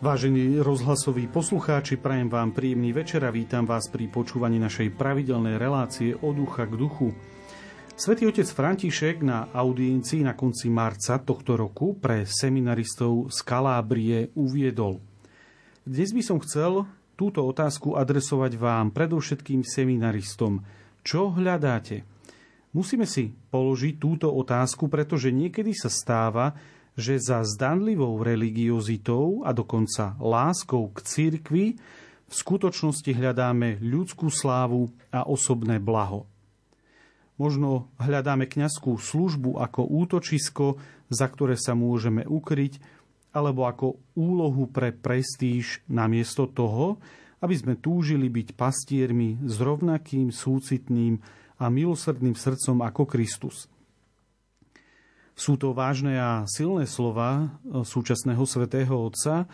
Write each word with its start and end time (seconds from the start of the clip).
Vážení 0.00 0.56
rozhlasoví 0.56 1.28
poslucháči, 1.28 2.00
prajem 2.00 2.32
vám 2.32 2.56
príjemný 2.56 2.88
večer 2.88 3.20
a 3.20 3.28
vítam 3.28 3.68
vás 3.68 3.84
pri 3.92 4.08
počúvaní 4.08 4.56
našej 4.56 4.96
pravidelnej 4.96 5.60
relácie 5.60 6.16
od 6.16 6.40
ducha 6.40 6.64
k 6.64 6.72
duchu. 6.72 7.12
Svetý 8.00 8.24
otec 8.24 8.48
František 8.48 9.20
na 9.20 9.52
audiencii 9.52 10.24
na 10.24 10.32
konci 10.32 10.72
marca 10.72 11.20
tohto 11.20 11.52
roku 11.52 12.00
pre 12.00 12.24
seminaristov 12.24 13.28
z 13.28 13.44
Kalábrie 13.44 14.32
uviedol. 14.40 15.04
Dnes 15.84 16.16
by 16.16 16.22
som 16.24 16.40
chcel 16.40 16.88
túto 17.12 17.44
otázku 17.44 17.92
adresovať 17.92 18.56
vám, 18.56 18.96
predovšetkým 18.96 19.68
seminaristom. 19.68 20.64
Čo 21.04 21.36
hľadáte? 21.36 22.08
Musíme 22.72 23.04
si 23.04 23.36
položiť 23.52 24.00
túto 24.00 24.32
otázku, 24.32 24.88
pretože 24.88 25.28
niekedy 25.28 25.76
sa 25.76 25.92
stáva, 25.92 26.56
že 27.00 27.16
za 27.16 27.40
zdanlivou 27.42 28.20
religiozitou 28.20 29.42
a 29.48 29.56
dokonca 29.56 30.14
láskou 30.20 30.92
k 30.92 30.98
cirkvi 31.00 31.66
v 32.30 32.34
skutočnosti 32.36 33.10
hľadáme 33.10 33.80
ľudskú 33.80 34.28
slávu 34.28 34.92
a 35.10 35.26
osobné 35.26 35.80
blaho. 35.80 36.28
Možno 37.40 37.88
hľadáme 37.96 38.44
kňazskú 38.44 39.00
službu 39.00 39.56
ako 39.58 39.88
útočisko, 39.88 40.76
za 41.08 41.26
ktoré 41.26 41.56
sa 41.56 41.72
môžeme 41.72 42.28
ukryť, 42.28 42.78
alebo 43.32 43.64
ako 43.64 43.96
úlohu 44.12 44.68
pre 44.68 44.92
prestíž 44.92 45.80
namiesto 45.88 46.44
toho, 46.44 47.00
aby 47.40 47.56
sme 47.56 47.74
túžili 47.80 48.28
byť 48.28 48.52
pastiermi 48.52 49.40
s 49.40 49.56
rovnakým 49.56 50.28
súcitným 50.28 51.16
a 51.56 51.64
milosrdným 51.72 52.36
srdcom 52.36 52.84
ako 52.84 53.08
Kristus– 53.08 53.64
sú 55.40 55.56
to 55.56 55.72
vážne 55.72 56.20
a 56.20 56.44
silné 56.44 56.84
slova 56.84 57.48
e, 57.64 57.80
súčasného 57.80 58.44
svätého 58.44 58.92
Otca 58.92 59.48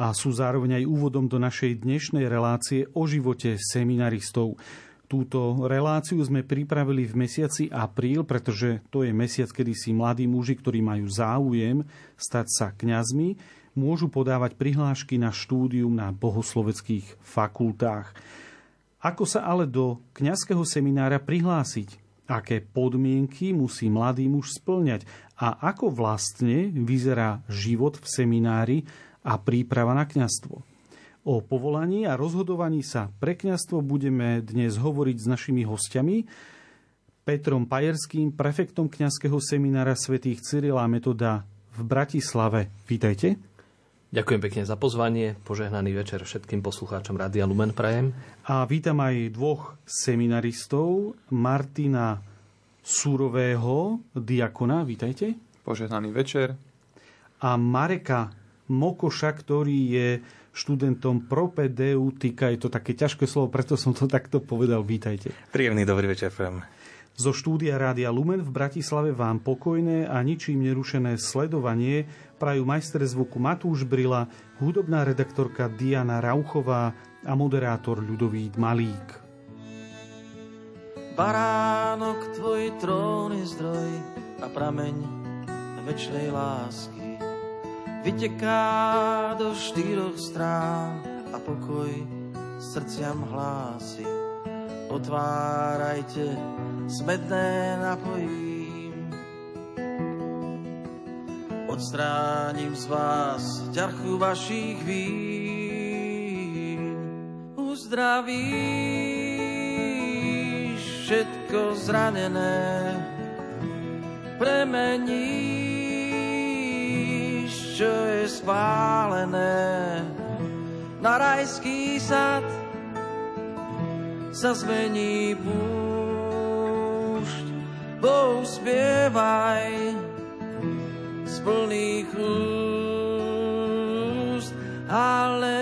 a 0.00 0.06
sú 0.16 0.32
zároveň 0.32 0.80
aj 0.80 0.88
úvodom 0.88 1.28
do 1.28 1.36
našej 1.36 1.84
dnešnej 1.84 2.24
relácie 2.24 2.88
o 2.96 3.04
živote 3.04 3.60
seminaristov. 3.60 4.56
Túto 5.04 5.68
reláciu 5.68 6.24
sme 6.24 6.40
pripravili 6.40 7.04
v 7.04 7.28
mesiaci 7.28 7.68
apríl, 7.68 8.24
pretože 8.24 8.80
to 8.88 9.04
je 9.04 9.12
mesiac, 9.12 9.52
kedy 9.52 9.76
si 9.76 9.92
mladí 9.92 10.24
muži, 10.24 10.56
ktorí 10.56 10.80
majú 10.80 11.04
záujem 11.04 11.84
stať 12.16 12.46
sa 12.48 12.66
kňazmi, 12.72 13.36
môžu 13.76 14.08
podávať 14.08 14.56
prihlášky 14.56 15.20
na 15.20 15.32
štúdium 15.32 15.92
na 15.92 16.12
bohosloveckých 16.16 17.20
fakultách. 17.20 18.16
Ako 19.04 19.28
sa 19.28 19.44
ale 19.44 19.68
do 19.68 20.00
kňazského 20.16 20.64
seminára 20.64 21.20
prihlásiť? 21.20 22.07
Aké 22.28 22.60
podmienky 22.60 23.56
musí 23.56 23.88
mladý 23.88 24.28
muž 24.28 24.60
splňať 24.60 25.08
a 25.40 25.72
ako 25.72 25.88
vlastne 25.88 26.68
vyzerá 26.68 27.40
život 27.48 27.96
v 27.96 28.06
seminári 28.06 28.78
a 29.24 29.40
príprava 29.40 29.96
na 29.96 30.04
kňastvo. 30.04 30.60
O 31.24 31.40
povolaní 31.40 32.04
a 32.04 32.14
rozhodovaní 32.14 32.84
sa 32.84 33.08
pre 33.18 33.34
kňastvo 33.34 33.80
budeme 33.80 34.44
dnes 34.44 34.76
hovoriť 34.76 35.16
s 35.16 35.26
našimi 35.26 35.64
hostiami, 35.64 36.16
Petrom 37.28 37.68
Pajerským, 37.68 38.32
prefektom 38.32 38.88
kňazského 38.88 39.36
seminára 39.36 39.92
svätých 39.92 40.40
Cyrila 40.40 40.88
Metoda 40.88 41.44
v 41.76 41.84
Bratislave. 41.84 42.72
Vítajte. 42.88 43.47
Ďakujem 44.08 44.40
pekne 44.40 44.62
za 44.64 44.72
pozvanie, 44.80 45.36
požehnaný 45.44 45.92
večer 45.92 46.24
všetkým 46.24 46.64
poslucháčom 46.64 47.20
Rádia 47.20 47.44
Lumen 47.44 47.76
Prajem. 47.76 48.16
A 48.48 48.64
vítam 48.64 49.04
aj 49.04 49.36
dvoch 49.36 49.76
seminaristov, 49.84 51.12
Martina 51.28 52.16
Súrového, 52.80 54.00
diakona, 54.16 54.88
vítajte. 54.88 55.36
Požehnaný 55.60 56.08
večer. 56.16 56.56
A 57.44 57.60
Mareka 57.60 58.32
Mokoša, 58.72 59.28
ktorý 59.28 59.76
je 59.92 60.08
študentom 60.56 61.28
propedeutika, 61.28 62.48
je 62.48 62.64
to 62.64 62.72
také 62.72 62.96
ťažké 62.96 63.28
slovo, 63.28 63.52
preto 63.52 63.76
som 63.76 63.92
to 63.92 64.08
takto 64.08 64.40
povedal, 64.40 64.88
vítajte. 64.88 65.36
Príjemný 65.52 65.84
dobrý 65.84 66.08
večer, 66.08 66.32
prajem. 66.32 66.64
Zo 67.18 67.34
štúdia 67.34 67.74
Rádia 67.82 68.14
Lumen 68.14 68.46
v 68.46 68.54
Bratislave 68.54 69.10
vám 69.10 69.42
pokojné 69.42 70.06
a 70.06 70.22
ničím 70.22 70.62
nerušené 70.62 71.18
sledovanie 71.18 72.06
prajú 72.38 72.62
majster 72.62 73.02
zvuku 73.02 73.42
Matúš 73.42 73.82
Brila, 73.82 74.30
hudobná 74.62 75.02
redaktorka 75.02 75.66
Diana 75.66 76.22
Rauchová 76.22 76.94
a 77.26 77.32
moderátor 77.34 77.98
Ľudovít 78.06 78.54
Malík. 78.54 79.18
Baránok, 81.18 82.38
tvoj 82.38 82.78
trón 82.78 83.34
je 83.34 83.50
zdroj 83.50 83.90
a 84.38 84.46
prameň 84.54 84.94
večnej 85.90 86.30
lásky. 86.30 87.18
Vyteká 88.06 88.62
do 89.34 89.58
štyroch 89.58 90.14
strán 90.14 91.02
a 91.34 91.42
pokoj 91.42 91.90
srdciam 92.62 93.26
hlási. 93.26 94.17
Otvárajte 94.88 96.32
smedné 96.88 97.76
napojím. 97.76 99.12
Odstránim 101.68 102.72
z 102.72 102.86
vás 102.88 103.68
ťarchu 103.76 104.16
vašich 104.16 104.80
vín. 104.88 105.06
Uzdravíš 107.52 108.48
všetko 111.04 111.76
zranené, 111.84 112.96
premeníš, 114.40 115.12
čo 117.76 117.92
je 117.92 118.24
spálené 118.28 120.00
na 121.00 121.20
rajský 121.20 122.00
sad 122.00 122.57
sa 124.38 124.54
zmení 124.54 125.34
púšť 125.34 126.26
Bohu 127.98 128.46
spievaj 128.46 129.98
z 131.26 131.34
plných 131.42 132.06
úst. 134.38 134.54
Hallelujah. 134.86 135.57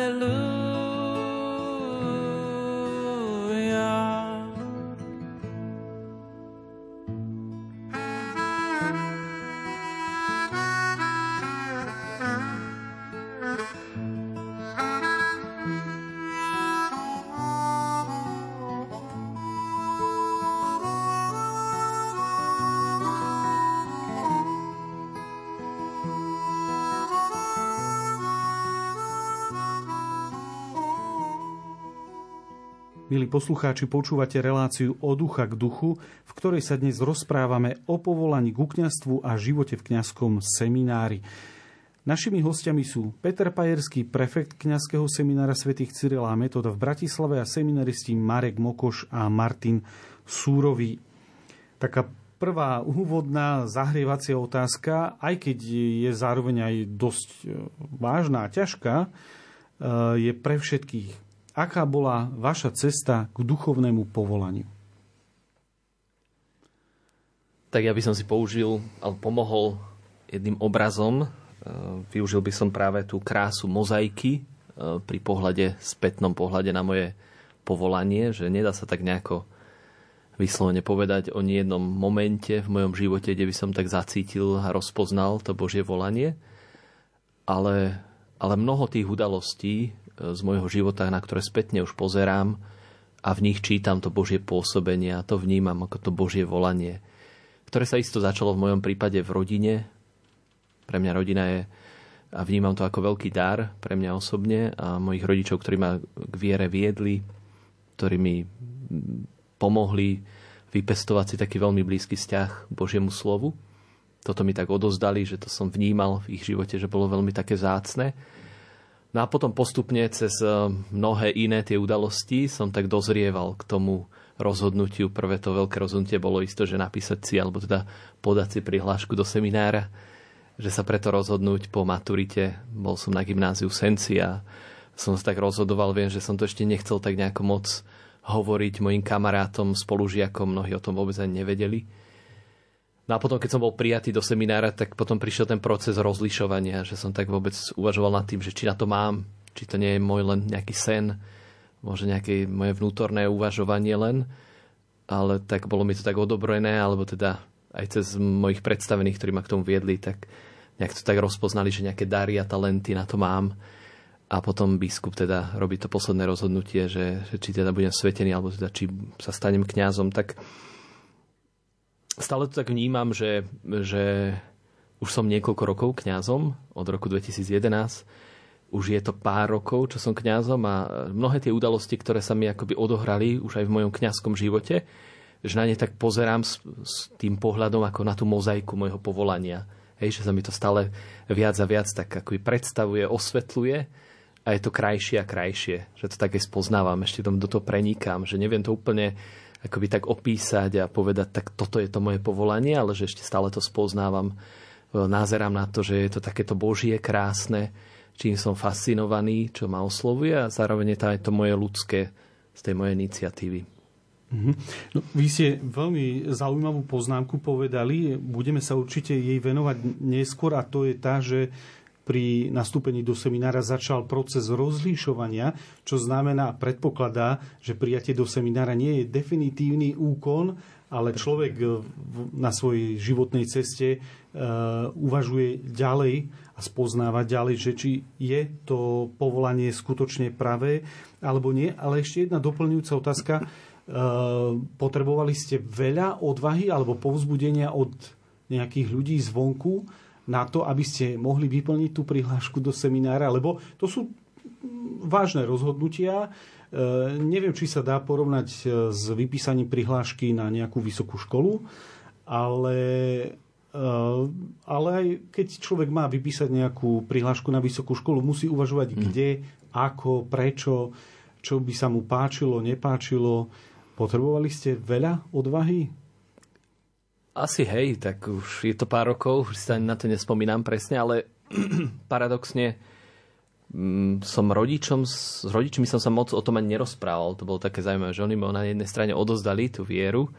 Milí 33.17 33.33
poslucháči, 33.33 33.89
počúvate 33.89 34.45
reláciu 34.45 35.01
od 35.01 35.17
ducha 35.17 35.49
k 35.49 35.57
duchu, 35.57 35.97
v 35.97 36.33
ktorej 36.37 36.61
sa 36.61 36.77
dnes 36.77 37.01
rozprávame 37.01 37.81
o 37.89 37.97
povolaní 37.97 38.53
k 38.53 38.61
kňastvu 38.61 39.25
a 39.25 39.41
živote 39.41 39.81
v 39.81 39.89
kňazskom 39.89 40.45
seminári. 40.45 41.25
Našimi 42.05 42.45
hostiami 42.45 42.85
sú 42.85 43.17
Peter 43.25 43.49
Pajerský, 43.49 44.05
prefekt 44.05 44.61
kňazského 44.61 45.09
seminára 45.09 45.57
svätých 45.57 45.97
Cyrila 45.97 46.29
a 46.29 46.37
Metoda 46.37 46.69
v 46.69 46.77
Bratislave 46.77 47.41
a 47.41 47.49
seminaristi 47.49 48.13
Marek 48.13 48.61
Mokoš 48.61 49.09
a 49.09 49.33
Martin 49.33 49.81
Súrový. 50.29 51.01
Taká 51.81 52.13
prvá 52.37 52.85
úvodná 52.85 53.65
zahrievacia 53.65 54.37
otázka, 54.37 55.17
aj 55.25 55.41
keď 55.41 55.59
je 56.05 56.13
zároveň 56.13 56.57
aj 56.69 56.75
dosť 57.01 57.29
e, 57.33 57.65
vážna 57.97 58.45
a 58.45 58.53
ťažká, 58.53 58.95
e, 59.01 59.09
je 60.21 60.33
pre 60.37 60.61
všetkých 60.61 61.25
aká 61.56 61.88
bola 61.88 62.29
vaša 62.37 62.76
cesta 62.76 63.32
k 63.32 63.41
duchovnému 63.41 64.12
povolaniu? 64.12 64.69
Tak 67.73 67.82
ja 67.82 67.97
by 67.97 68.03
som 68.05 68.14
si 68.14 68.29
použil, 68.29 68.79
alebo 69.00 69.19
pomohol 69.19 69.67
jedným 70.29 70.61
obrazom. 70.61 71.25
E, 71.25 71.29
využil 72.12 72.44
by 72.44 72.53
som 72.53 72.69
práve 72.69 73.03
tú 73.08 73.19
krásu 73.19 73.67
mozaiky 73.67 74.41
e, 74.41 75.00
pri 75.00 75.19
pohľade, 75.19 75.81
spätnom 75.81 76.37
pohľade 76.37 76.70
na 76.70 76.85
moje 76.85 77.17
povolanie, 77.67 78.31
že 78.31 78.47
nedá 78.47 78.70
sa 78.70 78.87
tak 78.87 79.03
nejako 79.03 79.49
vyslovene 80.37 80.85
povedať 80.85 81.32
o 81.32 81.41
jednom 81.41 81.81
momente 81.81 82.61
v 82.61 82.69
mojom 82.69 82.93
živote, 82.93 83.32
kde 83.32 83.49
by 83.49 83.55
som 83.56 83.70
tak 83.73 83.88
zacítil 83.88 84.61
a 84.61 84.70
rozpoznal 84.70 85.41
to 85.41 85.56
Božie 85.56 85.81
volanie. 85.81 86.37
Ale, 87.49 87.99
ale 88.37 88.55
mnoho 88.55 88.87
tých 88.87 89.08
udalostí 89.08 89.97
z 90.17 90.41
môjho 90.41 90.67
života, 90.69 91.09
na 91.13 91.21
ktoré 91.21 91.45
spätne 91.45 91.85
už 91.85 91.93
pozerám 91.93 92.57
a 93.21 93.31
v 93.37 93.53
nich 93.53 93.61
čítam 93.61 94.01
to 94.01 94.09
Božie 94.09 94.41
pôsobenie 94.41 95.13
a 95.13 95.27
to 95.27 95.37
vnímam 95.37 95.85
ako 95.85 95.97
to 95.99 96.11
Božie 96.13 96.45
volanie, 96.49 97.01
ktoré 97.69 97.85
sa 97.85 98.01
isto 98.01 98.21
začalo 98.23 98.57
v 98.57 98.63
mojom 98.69 98.81
prípade 98.81 99.21
v 99.21 99.31
rodine. 99.31 99.75
Pre 100.87 100.97
mňa 100.97 101.13
rodina 101.13 101.45
je 101.51 101.61
a 102.37 102.43
vnímam 102.43 102.75
to 102.75 102.83
ako 102.83 103.15
veľký 103.15 103.31
dar 103.31 103.73
pre 103.79 103.95
mňa 103.95 104.11
osobne 104.13 104.75
a 104.75 104.99
mojich 104.99 105.25
rodičov, 105.25 105.63
ktorí 105.63 105.77
ma 105.79 105.97
k 106.03 106.35
viere 106.35 106.67
viedli, 106.67 107.23
ktorí 107.97 108.17
mi 108.19 108.43
pomohli 109.57 110.21
vypestovať 110.75 111.27
si 111.33 111.37
taký 111.39 111.57
veľmi 111.63 111.81
blízky 111.87 112.19
vzťah 112.19 112.69
Božiemu 112.69 113.09
slovu. 113.09 113.55
Toto 114.21 114.43
mi 114.43 114.53
tak 114.53 114.69
odozdali, 114.69 115.23
že 115.23 115.39
to 115.39 115.47
som 115.47 115.71
vnímal 115.71 116.21
v 116.27 116.37
ich 116.37 116.43
živote, 116.45 116.77
že 116.77 116.91
bolo 116.91 117.07
veľmi 117.07 117.31
také 117.31 117.55
zácne. 117.55 118.13
No 119.14 119.23
a 119.23 119.26
potom 119.31 119.55
postupne 119.55 120.03
cez 120.11 120.43
eh, 120.43 120.50
mnohé 120.91 121.35
iné 121.35 121.62
tie 121.62 121.79
udalosti 121.79 122.50
som 122.50 122.75
tak 122.75 122.91
dozrieval 122.91 123.55
k 123.58 123.62
tomu 123.67 124.08
rozhodnutiu. 124.37 125.08
Prvé 125.08 125.41
to 125.41 125.56
veľké 125.56 125.81
rozhodnutie 125.81 126.20
bolo 126.20 126.44
isto, 126.44 126.69
že 126.69 126.76
napísať 126.76 127.19
si, 127.25 127.35
alebo 127.41 127.61
teda 127.61 127.88
podať 128.20 128.58
si 128.58 128.61
prihlášku 128.61 129.17
do 129.17 129.25
seminára, 129.25 129.88
že 130.61 130.69
sa 130.69 130.85
preto 130.85 131.08
rozhodnúť 131.12 131.73
po 131.73 131.88
maturite. 131.88 132.61
Bol 132.69 133.00
som 133.00 133.17
na 133.17 133.25
gymnáziu 133.25 133.73
Senci 133.73 134.20
a 134.20 134.44
som 134.97 135.17
sa 135.17 135.32
tak 135.32 135.41
rozhodoval, 135.41 135.93
viem, 135.93 136.08
že 136.08 136.25
som 136.25 136.37
to 136.37 136.49
ešte 136.49 136.64
nechcel 136.64 137.00
tak 137.00 137.20
nejako 137.20 137.43
moc 137.44 137.67
hovoriť 138.26 138.82
mojim 138.82 139.05
kamarátom, 139.05 139.76
spolužiakom, 139.76 140.50
mnohí 140.50 140.73
o 140.75 140.82
tom 140.82 140.97
vôbec 140.99 141.14
ani 141.20 141.44
nevedeli. 141.44 141.87
No 143.06 143.14
a 143.14 143.23
potom, 143.23 143.38
keď 143.38 143.55
som 143.55 143.62
bol 143.62 143.79
prijatý 143.79 144.11
do 144.11 144.19
seminára, 144.19 144.75
tak 144.75 144.99
potom 144.99 145.23
prišiel 145.23 145.47
ten 145.47 145.62
proces 145.62 145.94
rozlišovania, 145.94 146.82
že 146.82 146.99
som 146.99 147.14
tak 147.14 147.31
vôbec 147.31 147.55
uvažoval 147.79 148.11
nad 148.19 148.26
tým, 148.26 148.43
že 148.43 148.50
či 148.50 148.67
na 148.67 148.75
to 148.75 148.91
mám, 148.91 149.23
či 149.55 149.62
to 149.62 149.79
nie 149.79 149.94
je 149.94 150.03
môj 150.03 150.26
len 150.26 150.50
nejaký 150.50 150.75
sen, 150.75 151.14
možno 151.87 152.11
nejaké 152.11 152.50
moje 152.50 152.75
vnútorné 152.75 153.31
uvažovanie 153.31 153.94
len, 153.94 154.26
ale 155.06 155.38
tak 155.38 155.70
bolo 155.70 155.87
mi 155.87 155.94
to 155.94 156.03
tak 156.03 156.19
odobrené, 156.19 156.75
alebo 156.82 157.06
teda 157.06 157.38
aj 157.79 157.87
cez 157.94 158.19
mojich 158.19 158.58
predstavených, 158.58 159.23
ktorí 159.23 159.31
ma 159.31 159.47
k 159.47 159.55
tomu 159.55 159.62
viedli, 159.62 160.03
tak 160.03 160.26
nejak 160.82 160.99
to 160.99 161.06
tak 161.06 161.23
rozpoznali, 161.23 161.70
že 161.70 161.87
nejaké 161.87 162.11
dary 162.11 162.43
a 162.43 162.49
talenty 162.49 162.91
na 162.91 163.06
to 163.06 163.14
mám. 163.14 163.55
A 164.26 164.43
potom 164.43 164.82
biskup 164.82 165.14
teda 165.14 165.55
robí 165.55 165.79
to 165.79 165.87
posledné 165.87 166.26
rozhodnutie, 166.26 166.91
že, 166.91 167.23
že 167.31 167.37
či 167.38 167.55
teda 167.55 167.70
budem 167.70 167.94
svetený, 167.94 168.35
alebo 168.35 168.50
teda 168.50 168.75
či 168.75 168.91
sa 169.23 169.31
stanem 169.31 169.62
kňazom, 169.62 170.11
tak 170.11 170.35
stále 172.17 172.49
to 172.49 172.61
tak 172.61 172.73
vnímam, 172.73 173.13
že, 173.13 173.45
že 173.65 174.37
už 175.01 175.09
som 175.13 175.29
niekoľko 175.29 175.63
rokov 175.69 175.91
kňazom, 176.05 176.57
od 176.73 176.87
roku 176.89 177.13
2011, 177.13 178.09
už 178.75 178.85
je 178.91 179.01
to 179.01 179.15
pár 179.15 179.53
rokov, 179.53 179.95
čo 179.95 179.99
som 180.03 180.17
kňazom 180.17 180.61
a 180.67 180.77
mnohé 181.13 181.39
tie 181.39 181.55
udalosti, 181.55 181.95
ktoré 181.95 182.19
sa 182.19 182.35
mi 182.35 182.51
akoby 182.51 182.75
odohrali 182.75 183.39
už 183.39 183.63
aj 183.63 183.65
v 183.69 183.75
mojom 183.79 183.93
kňazskom 183.95 184.35
živote, 184.35 184.83
že 185.45 185.55
na 185.55 185.69
ne 185.69 185.79
tak 185.79 185.95
pozerám 185.95 186.43
s, 186.43 186.59
s 186.83 187.13
tým 187.21 187.39
pohľadom 187.39 187.85
ako 187.87 188.01
na 188.03 188.19
tú 188.19 188.27
mozaiku 188.27 188.75
môjho 188.75 188.99
povolania. 188.99 189.69
Hej, 189.97 190.21
že 190.21 190.29
sa 190.29 190.33
mi 190.35 190.45
to 190.45 190.53
stále 190.53 190.93
viac 191.31 191.57
a 191.57 191.65
viac 191.69 191.89
tak 191.89 192.11
akoby 192.11 192.43
predstavuje, 192.43 193.05
osvetľuje 193.07 193.77
a 194.45 194.49
je 194.53 194.61
to 194.61 194.71
krajšie 194.75 195.17
a 195.23 195.29
krajšie, 195.29 195.89
že 195.97 196.11
to 196.11 196.17
také 196.19 196.43
spoznávam, 196.43 197.01
ešte 197.07 197.25
do 197.25 197.49
toho 197.49 197.63
prenikám, 197.65 198.29
že 198.29 198.37
neviem 198.37 198.61
to 198.61 198.75
úplne 198.75 199.17
akoby 199.67 199.87
tak 199.91 200.05
opísať 200.07 200.83
a 200.83 200.91
povedať, 200.91 201.29
tak 201.31 201.47
toto 201.53 201.83
je 201.83 201.91
to 201.91 202.01
moje 202.01 202.23
povolanie, 202.23 202.75
ale 202.75 202.95
že 202.95 203.11
ešte 203.11 203.27
stále 203.27 203.51
to 203.53 203.61
spoznávam. 203.61 204.33
E, 204.33 204.35
názerám 204.97 205.53
na 205.53 205.67
to, 205.69 205.85
že 205.85 206.07
je 206.07 206.11
to 206.17 206.21
takéto 206.23 206.55
božie, 206.55 206.97
krásne, 207.03 207.75
čím 208.17 208.39
som 208.41 208.57
fascinovaný, 208.57 209.53
čo 209.53 209.69
ma 209.69 209.85
oslovuje 209.85 210.35
a 210.35 210.53
zároveň 210.53 210.97
je 210.97 210.99
to 210.99 211.07
aj 211.13 211.19
to 211.21 211.31
moje 211.31 211.55
ľudské 211.55 212.01
z 212.57 212.61
tej 212.65 212.75
mojej 212.75 212.97
iniciatívy. 212.97 213.61
Mm-hmm. 214.27 214.55
No, 214.97 214.99
vy 215.15 215.27
ste 215.31 215.47
veľmi 215.63 216.27
zaujímavú 216.35 216.83
poznámku 216.83 217.39
povedali, 217.39 218.19
budeme 218.19 218.59
sa 218.59 218.75
určite 218.75 219.15
jej 219.15 219.39
venovať 219.39 220.03
neskôr 220.03 220.59
a 220.59 220.67
to 220.67 220.83
je 220.83 220.95
tá, 220.99 221.23
že 221.23 221.55
pri 222.06 222.55
nastúpení 222.55 223.03
do 223.03 223.19
seminára 223.19 223.67
začal 223.67 224.06
proces 224.06 224.47
rozlíšovania, 224.47 225.58
čo 225.82 225.99
znamená, 225.99 226.55
predpokladá, 226.55 227.43
že 227.58 227.75
prijatie 227.75 228.14
do 228.14 228.23
seminára 228.23 228.79
nie 228.79 229.03
je 229.03 229.11
definitívny 229.11 229.99
úkon, 229.99 230.55
ale 230.87 231.19
človek 231.19 231.58
na 232.31 232.55
svojej 232.55 232.94
životnej 232.94 233.43
ceste 233.50 233.99
uh, 233.99 234.94
uvažuje 234.94 235.67
ďalej 235.67 236.31
a 236.55 236.61
spoznáva 236.62 237.26
ďalej, 237.26 237.56
že 237.58 237.73
či 237.75 237.91
je 238.23 238.47
to 238.62 239.11
povolanie 239.19 239.75
skutočne 239.75 240.31
pravé 240.31 240.87
alebo 241.19 241.50
nie. 241.50 241.75
Ale 241.75 242.06
ešte 242.06 242.31
jedna 242.31 242.38
doplňujúca 242.38 242.93
otázka. 243.03 243.35
Uh, 243.87 244.62
potrebovali 244.79 245.35
ste 245.35 245.58
veľa 245.58 246.23
odvahy 246.23 246.70
alebo 246.70 246.94
povzbudenia 246.94 247.75
od 247.75 247.91
nejakých 248.47 248.88
ľudí 248.94 249.19
zvonku, 249.19 250.06
na 250.26 250.43
to, 250.46 250.67
aby 250.67 250.82
ste 250.82 251.14
mohli 251.14 251.46
vyplniť 251.46 251.90
tú 251.94 252.02
prihlášku 252.02 252.58
do 252.58 252.75
seminára, 252.75 253.31
lebo 253.31 253.62
to 253.78 253.87
sú 253.87 254.11
vážne 255.06 255.46
rozhodnutia. 255.46 256.28
E, 256.75 257.19
neviem, 257.23 257.55
či 257.55 257.70
sa 257.70 257.82
dá 257.82 258.02
porovnať 258.02 258.49
e, 258.50 258.61
s 258.90 259.05
vypísaním 259.14 259.70
prihlášky 259.70 260.34
na 260.34 260.50
nejakú 260.50 260.82
vysokú 260.82 261.14
školu, 261.14 261.62
ale, 262.26 262.78
e, 263.70 263.87
ale 264.67 264.88
aj 264.90 265.06
keď 265.31 265.46
človek 265.62 265.88
má 265.94 266.11
vypísať 266.11 266.50
nejakú 266.50 267.06
prihlášku 267.06 267.55
na 267.55 267.62
vysokú 267.62 267.94
školu, 267.94 268.19
musí 268.19 268.50
uvažovať 268.50 268.88
mm. 268.93 268.99
kde, 268.99 269.29
ako, 269.70 270.26
prečo, 270.26 270.90
čo 271.38 271.62
by 271.62 271.72
sa 271.75 271.87
mu 271.87 272.02
páčilo, 272.02 272.58
nepáčilo. 272.58 273.46
Potrebovali 273.94 274.50
ste 274.50 274.75
veľa 274.75 275.31
odvahy? 275.31 276.06
Asi 277.37 277.69
hej, 277.69 278.00
tak 278.00 278.25
už 278.25 278.65
je 278.65 278.72
to 278.72 278.89
pár 278.89 279.13
rokov, 279.13 279.53
už 279.53 279.60
si 279.60 279.77
na 279.77 279.93
to 279.93 280.08
nespomínam 280.08 280.65
presne, 280.65 280.96
ale 280.96 281.15
paradoxne 282.13 282.81
mm, 283.77 284.25
som 284.25 284.49
rodičom, 284.49 285.05
s 285.05 285.44
rodičmi 285.44 285.84
som 285.84 286.01
sa 286.01 286.08
moc 286.08 286.32
o 286.32 286.41
tom 286.41 286.56
ani 286.56 286.72
nerozprával. 286.72 287.37
To 287.37 287.44
bolo 287.44 287.60
také 287.60 287.84
zaujímavé, 287.84 288.17
že 288.17 288.25
oni 288.25 288.41
ma 288.41 288.56
na 288.56 288.65
jednej 288.65 288.89
strane 288.89 289.13
odozdali 289.13 289.69
tú 289.69 289.84
vieru, 289.84 290.32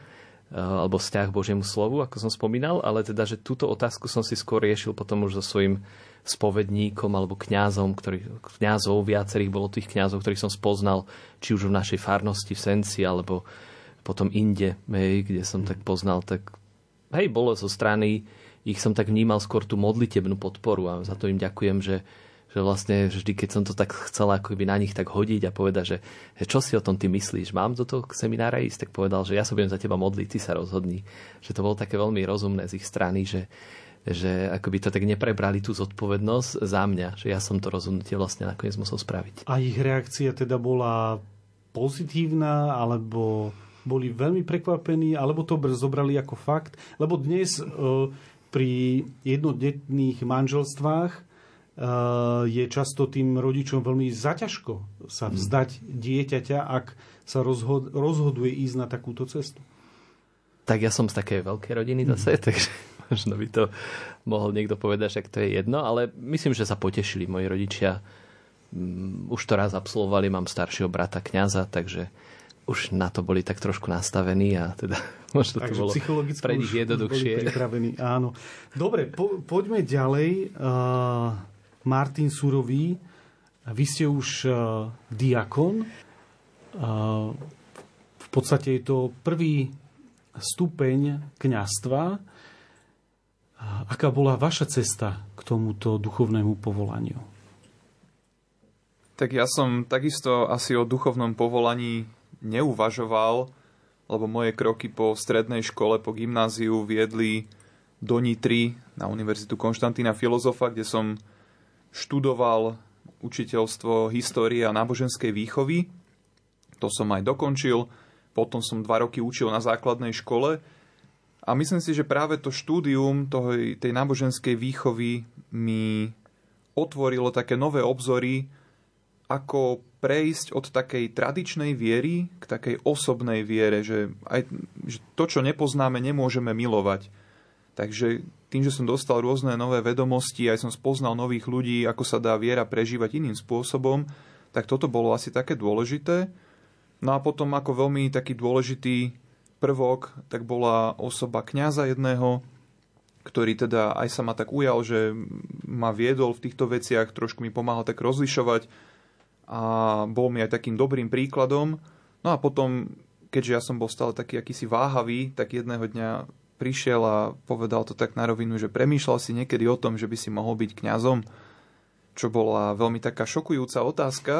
eh, 0.49 0.57
alebo 0.57 0.97
vzťah 0.97 1.29
Božiemu 1.29 1.61
slovu, 1.61 2.01
ako 2.01 2.17
som 2.17 2.31
spomínal, 2.33 2.81
ale 2.81 3.05
teda, 3.05 3.29
že 3.29 3.37
túto 3.37 3.69
otázku 3.69 4.09
som 4.09 4.25
si 4.25 4.33
skôr 4.33 4.65
riešil 4.65 4.97
potom 4.97 5.21
už 5.29 5.37
so 5.37 5.45
svojím 5.45 5.85
spovedníkom 6.25 7.13
alebo 7.13 7.37
kňazom, 7.37 7.93
ktorý, 7.93 8.41
kňazov, 8.57 9.05
viacerých 9.05 9.53
bolo 9.53 9.69
tých 9.69 9.85
kňazov, 9.85 10.25
ktorých 10.25 10.41
som 10.41 10.49
spoznal, 10.49 11.05
či 11.45 11.53
už 11.53 11.69
v 11.69 11.77
našej 11.77 12.01
farnosti 12.01 12.57
v 12.57 12.63
Senci, 12.73 13.05
alebo 13.05 13.45
potom 14.01 14.33
inde, 14.33 14.81
kde 14.89 15.45
som 15.45 15.61
tak 15.61 15.85
poznal, 15.85 16.25
tak 16.25 16.57
hej, 17.13 17.27
bolo 17.31 17.55
zo 17.55 17.71
strany, 17.71 18.27
ich 18.67 18.83
som 18.83 18.91
tak 18.91 19.07
vnímal 19.07 19.39
skôr 19.39 19.63
tú 19.63 19.79
modlitebnú 19.79 20.35
podporu 20.35 20.91
a 20.91 20.93
za 21.07 21.15
to 21.15 21.31
im 21.31 21.39
ďakujem, 21.39 21.79
že, 21.79 22.03
že 22.51 22.59
vlastne 22.59 23.07
vždy, 23.07 23.31
keď 23.31 23.49
som 23.49 23.63
to 23.63 23.71
tak 23.71 23.95
chcel 24.11 24.27
ako 24.27 24.59
by 24.59 24.67
na 24.67 24.75
nich 24.75 24.91
tak 24.91 25.07
hodiť 25.07 25.47
a 25.47 25.55
povedať, 25.55 25.85
že, 25.87 25.97
že 26.35 26.45
čo 26.51 26.59
si 26.59 26.75
o 26.75 26.83
tom 26.83 26.99
ty 26.99 27.07
myslíš, 27.07 27.55
mám 27.55 27.79
do 27.79 27.87
toho 27.87 28.03
seminára 28.11 28.59
ísť, 28.59 28.87
tak 28.87 28.89
povedal, 28.91 29.23
že 29.23 29.39
ja 29.39 29.47
sa 29.47 29.55
budem 29.55 29.71
za 29.71 29.79
teba 29.79 29.95
modliť, 29.95 30.27
ty 30.27 30.39
sa 30.39 30.51
rozhodni. 30.59 31.07
Že 31.39 31.55
to 31.55 31.63
bolo 31.63 31.79
také 31.79 31.95
veľmi 31.95 32.19
rozumné 32.27 32.67
z 32.67 32.75
ich 32.75 32.83
strany, 32.83 33.23
že, 33.23 33.47
že 34.03 34.51
akoby 34.51 34.83
to 34.83 34.89
tak 34.91 35.07
neprebrali 35.07 35.63
tú 35.63 35.71
zodpovednosť 35.71 36.63
za 36.63 36.83
mňa, 36.83 37.09
že 37.19 37.31
ja 37.31 37.39
som 37.39 37.63
to 37.63 37.71
rozhodnutie 37.71 38.19
vlastne 38.19 38.51
nakoniec 38.51 38.75
musel 38.75 38.99
spraviť. 38.99 39.47
A 39.47 39.63
ich 39.63 39.79
reakcia 39.79 40.35
teda 40.35 40.59
bola 40.59 41.23
pozitívna, 41.71 42.75
alebo 42.75 43.55
boli 43.87 44.11
veľmi 44.11 44.43
prekvapení, 44.43 45.15
alebo 45.15 45.47
to 45.47 45.55
zobrali 45.73 46.19
ako 46.19 46.35
fakt. 46.35 46.75
Lebo 46.99 47.15
dnes 47.15 47.57
e, 47.57 47.65
pri 48.51 49.03
jednodetných 49.23 50.21
manželstvách 50.21 51.11
e, 51.15 51.21
je 52.51 52.65
často 52.67 53.07
tým 53.07 53.39
rodičom 53.39 53.79
veľmi 53.81 54.11
zaťažko 54.11 55.07
sa 55.07 55.31
mhm. 55.31 55.33
vzdať 55.39 55.69
dieťaťa, 55.87 56.59
ak 56.59 56.85
sa 57.27 57.43
rozhod- 57.43 57.91
rozhoduje 57.91 58.51
ísť 58.63 58.75
na 58.79 58.87
takúto 58.87 59.27
cestu. 59.27 59.59
Tak 60.67 60.83
ja 60.83 60.91
som 60.91 61.07
z 61.07 61.15
takej 61.15 61.47
veľkej 61.47 61.73
rodiny 61.75 62.03
zase, 62.15 62.35
mm. 62.35 62.41
takže 62.47 62.69
možno 63.07 63.39
by 63.39 63.47
to 63.47 63.63
mohol 64.27 64.51
niekto 64.51 64.75
povedať, 64.75 65.19
že 65.19 65.31
to 65.31 65.39
je 65.43 65.59
jedno, 65.59 65.83
ale 65.83 66.11
myslím, 66.19 66.51
že 66.51 66.67
sa 66.67 66.75
potešili 66.75 67.23
moji 67.23 67.47
rodičia. 67.47 68.03
Mm, 68.75 69.31
už 69.31 69.41
to 69.47 69.53
raz 69.55 69.71
absolvovali, 69.71 70.27
mám 70.27 70.47
staršieho 70.47 70.91
brata 70.91 71.23
kňaza, 71.23 71.71
takže 71.71 72.11
už 72.67 72.91
na 72.91 73.07
to 73.07 73.23
boli 73.23 73.47
tak 73.47 73.63
trošku 73.63 73.87
nastavení 73.87 74.59
a 74.59 74.75
teda 74.75 74.99
možno 75.37 75.63
Takže 75.63 75.73
to 75.73 76.11
bolo 76.11 76.23
pre 76.43 76.53
nich 76.59 76.73
jednoduchšie. 76.75 77.47
áno. 78.03 78.35
Dobre, 78.75 79.07
po, 79.07 79.39
poďme 79.39 79.81
ďalej. 79.87 80.51
Uh, 80.59 81.31
Martin 81.87 82.27
Surový, 82.27 82.99
vy 83.71 83.85
ste 83.87 84.03
už 84.03 84.27
uh, 84.51 84.91
diakon. 85.07 85.87
Uh, 86.75 87.31
v 88.19 88.27
podstate 88.27 88.75
je 88.77 88.81
to 88.83 89.15
prvý 89.23 89.71
stupeň 90.35 91.23
kňastva. 91.39 92.03
Uh, 92.19 93.81
aká 93.87 94.11
bola 94.11 94.35
vaša 94.35 94.67
cesta 94.67 95.23
k 95.39 95.41
tomuto 95.47 95.95
duchovnému 95.95 96.59
povolaniu? 96.59 97.17
Tak 99.17 99.33
ja 99.33 99.49
som 99.49 99.87
takisto 99.87 100.45
asi 100.45 100.77
o 100.77 100.85
duchovnom 100.85 101.33
povolaní 101.33 102.05
neuvažoval, 102.41 103.49
lebo 104.07 104.25
moje 104.25 104.55
kroky 104.55 104.87
po 104.87 105.13
strednej 105.17 105.63
škole, 105.65 105.99
po 105.99 106.15
gymnáziu 106.15 106.87
viedli 106.87 107.49
do 107.99 108.21
Nitry 108.21 108.77
na 108.95 109.09
Univerzitu 109.09 109.57
Konštantína 109.57 110.13
Filozofa, 110.13 110.69
kde 110.69 110.85
som 110.85 111.17
študoval 111.91 112.77
učiteľstvo 113.25 114.13
histórie 114.13 114.61
a 114.63 114.75
náboženskej 114.75 115.33
výchovy. 115.33 115.89
To 116.77 116.87
som 116.93 117.09
aj 117.09 117.25
dokončil. 117.25 117.89
Potom 118.37 118.61
som 118.61 118.85
dva 118.85 119.01
roky 119.01 119.17
učil 119.17 119.49
na 119.49 119.57
základnej 119.57 120.13
škole. 120.13 120.61
A 121.41 121.49
myslím 121.57 121.81
si, 121.81 121.95
že 121.97 122.05
práve 122.05 122.37
to 122.37 122.53
štúdium 122.53 123.25
tej 123.81 123.91
náboženskej 123.95 124.53
výchovy 124.53 125.25
mi 125.49 126.11
otvorilo 126.77 127.33
také 127.33 127.57
nové 127.57 127.81
obzory, 127.81 128.45
ako 129.27 129.83
prejsť 129.99 130.55
od 130.55 130.71
takej 130.71 131.11
tradičnej 131.11 131.75
viery 131.75 132.31
k 132.39 132.43
takej 132.47 132.75
osobnej 132.87 133.43
viere, 133.43 133.83
že, 133.83 134.13
aj, 134.23 134.47
že 134.87 135.03
to, 135.19 135.27
čo 135.27 135.39
nepoznáme, 135.43 135.99
nemôžeme 135.99 136.55
milovať. 136.55 137.11
Takže 137.75 138.23
tým, 138.47 138.63
že 138.63 138.73
som 138.73 138.87
dostal 138.87 139.19
rôzne 139.19 139.59
nové 139.59 139.83
vedomosti, 139.83 140.47
aj 140.47 140.63
som 140.63 140.71
spoznal 140.71 141.13
nových 141.13 141.45
ľudí, 141.45 141.83
ako 141.83 142.03
sa 142.07 142.17
dá 142.23 142.33
viera 142.39 142.63
prežívať 142.63 143.19
iným 143.19 143.35
spôsobom, 143.35 144.07
tak 144.55 144.65
toto 144.65 144.87
bolo 144.87 145.11
asi 145.11 145.29
také 145.29 145.59
dôležité. 145.59 146.31
No 147.03 147.13
a 147.13 147.21
potom 147.21 147.53
ako 147.53 147.85
veľmi 147.85 148.09
taký 148.09 148.33
dôležitý 148.33 149.13
prvok, 149.59 150.15
tak 150.31 150.47
bola 150.47 150.95
osoba 150.97 151.43
kňaza 151.43 151.91
jedného, 151.91 152.41
ktorý 153.27 153.59
teda 153.59 153.91
aj 153.99 154.07
sa 154.07 154.21
ma 154.23 154.31
tak 154.31 154.55
ujal, 154.55 154.81
že 154.87 155.11
ma 155.67 155.91
viedol 155.91 156.31
v 156.31 156.47
týchto 156.47 156.71
veciach, 156.71 157.11
trošku 157.11 157.43
mi 157.43 157.51
pomáhal 157.51 157.83
tak 157.83 157.99
rozlišovať 157.99 158.71
a 159.47 159.61
bol 160.11 160.27
mi 160.27 160.43
aj 160.43 160.59
takým 160.59 160.75
dobrým 160.75 161.07
príkladom. 161.07 161.79
No 162.21 162.29
a 162.29 162.37
potom, 162.37 162.91
keďže 163.31 163.51
ja 163.55 163.61
som 163.63 163.79
bol 163.79 163.87
stále 163.87 164.11
taký 164.11 164.37
akýsi 164.37 164.67
váhavý, 164.67 165.31
tak 165.31 165.55
jedného 165.55 165.87
dňa 165.87 166.09
prišiel 166.59 167.01
a 167.01 167.17
povedal 167.47 167.87
to 167.87 167.95
tak 167.95 168.19
na 168.19 168.27
rovinu, 168.27 168.59
že 168.59 168.67
premýšľal 168.67 169.17
si 169.23 169.31
niekedy 169.31 169.69
o 169.69 169.79
tom, 169.79 169.95
že 169.95 170.09
by 170.09 170.17
si 170.19 170.29
mohol 170.33 170.59
byť 170.59 170.71
kňazom, 170.83 171.23
čo 172.17 172.27
bola 172.27 172.75
veľmi 172.75 172.99
taká 172.99 173.23
šokujúca 173.29 173.85
otázka, 173.85 174.35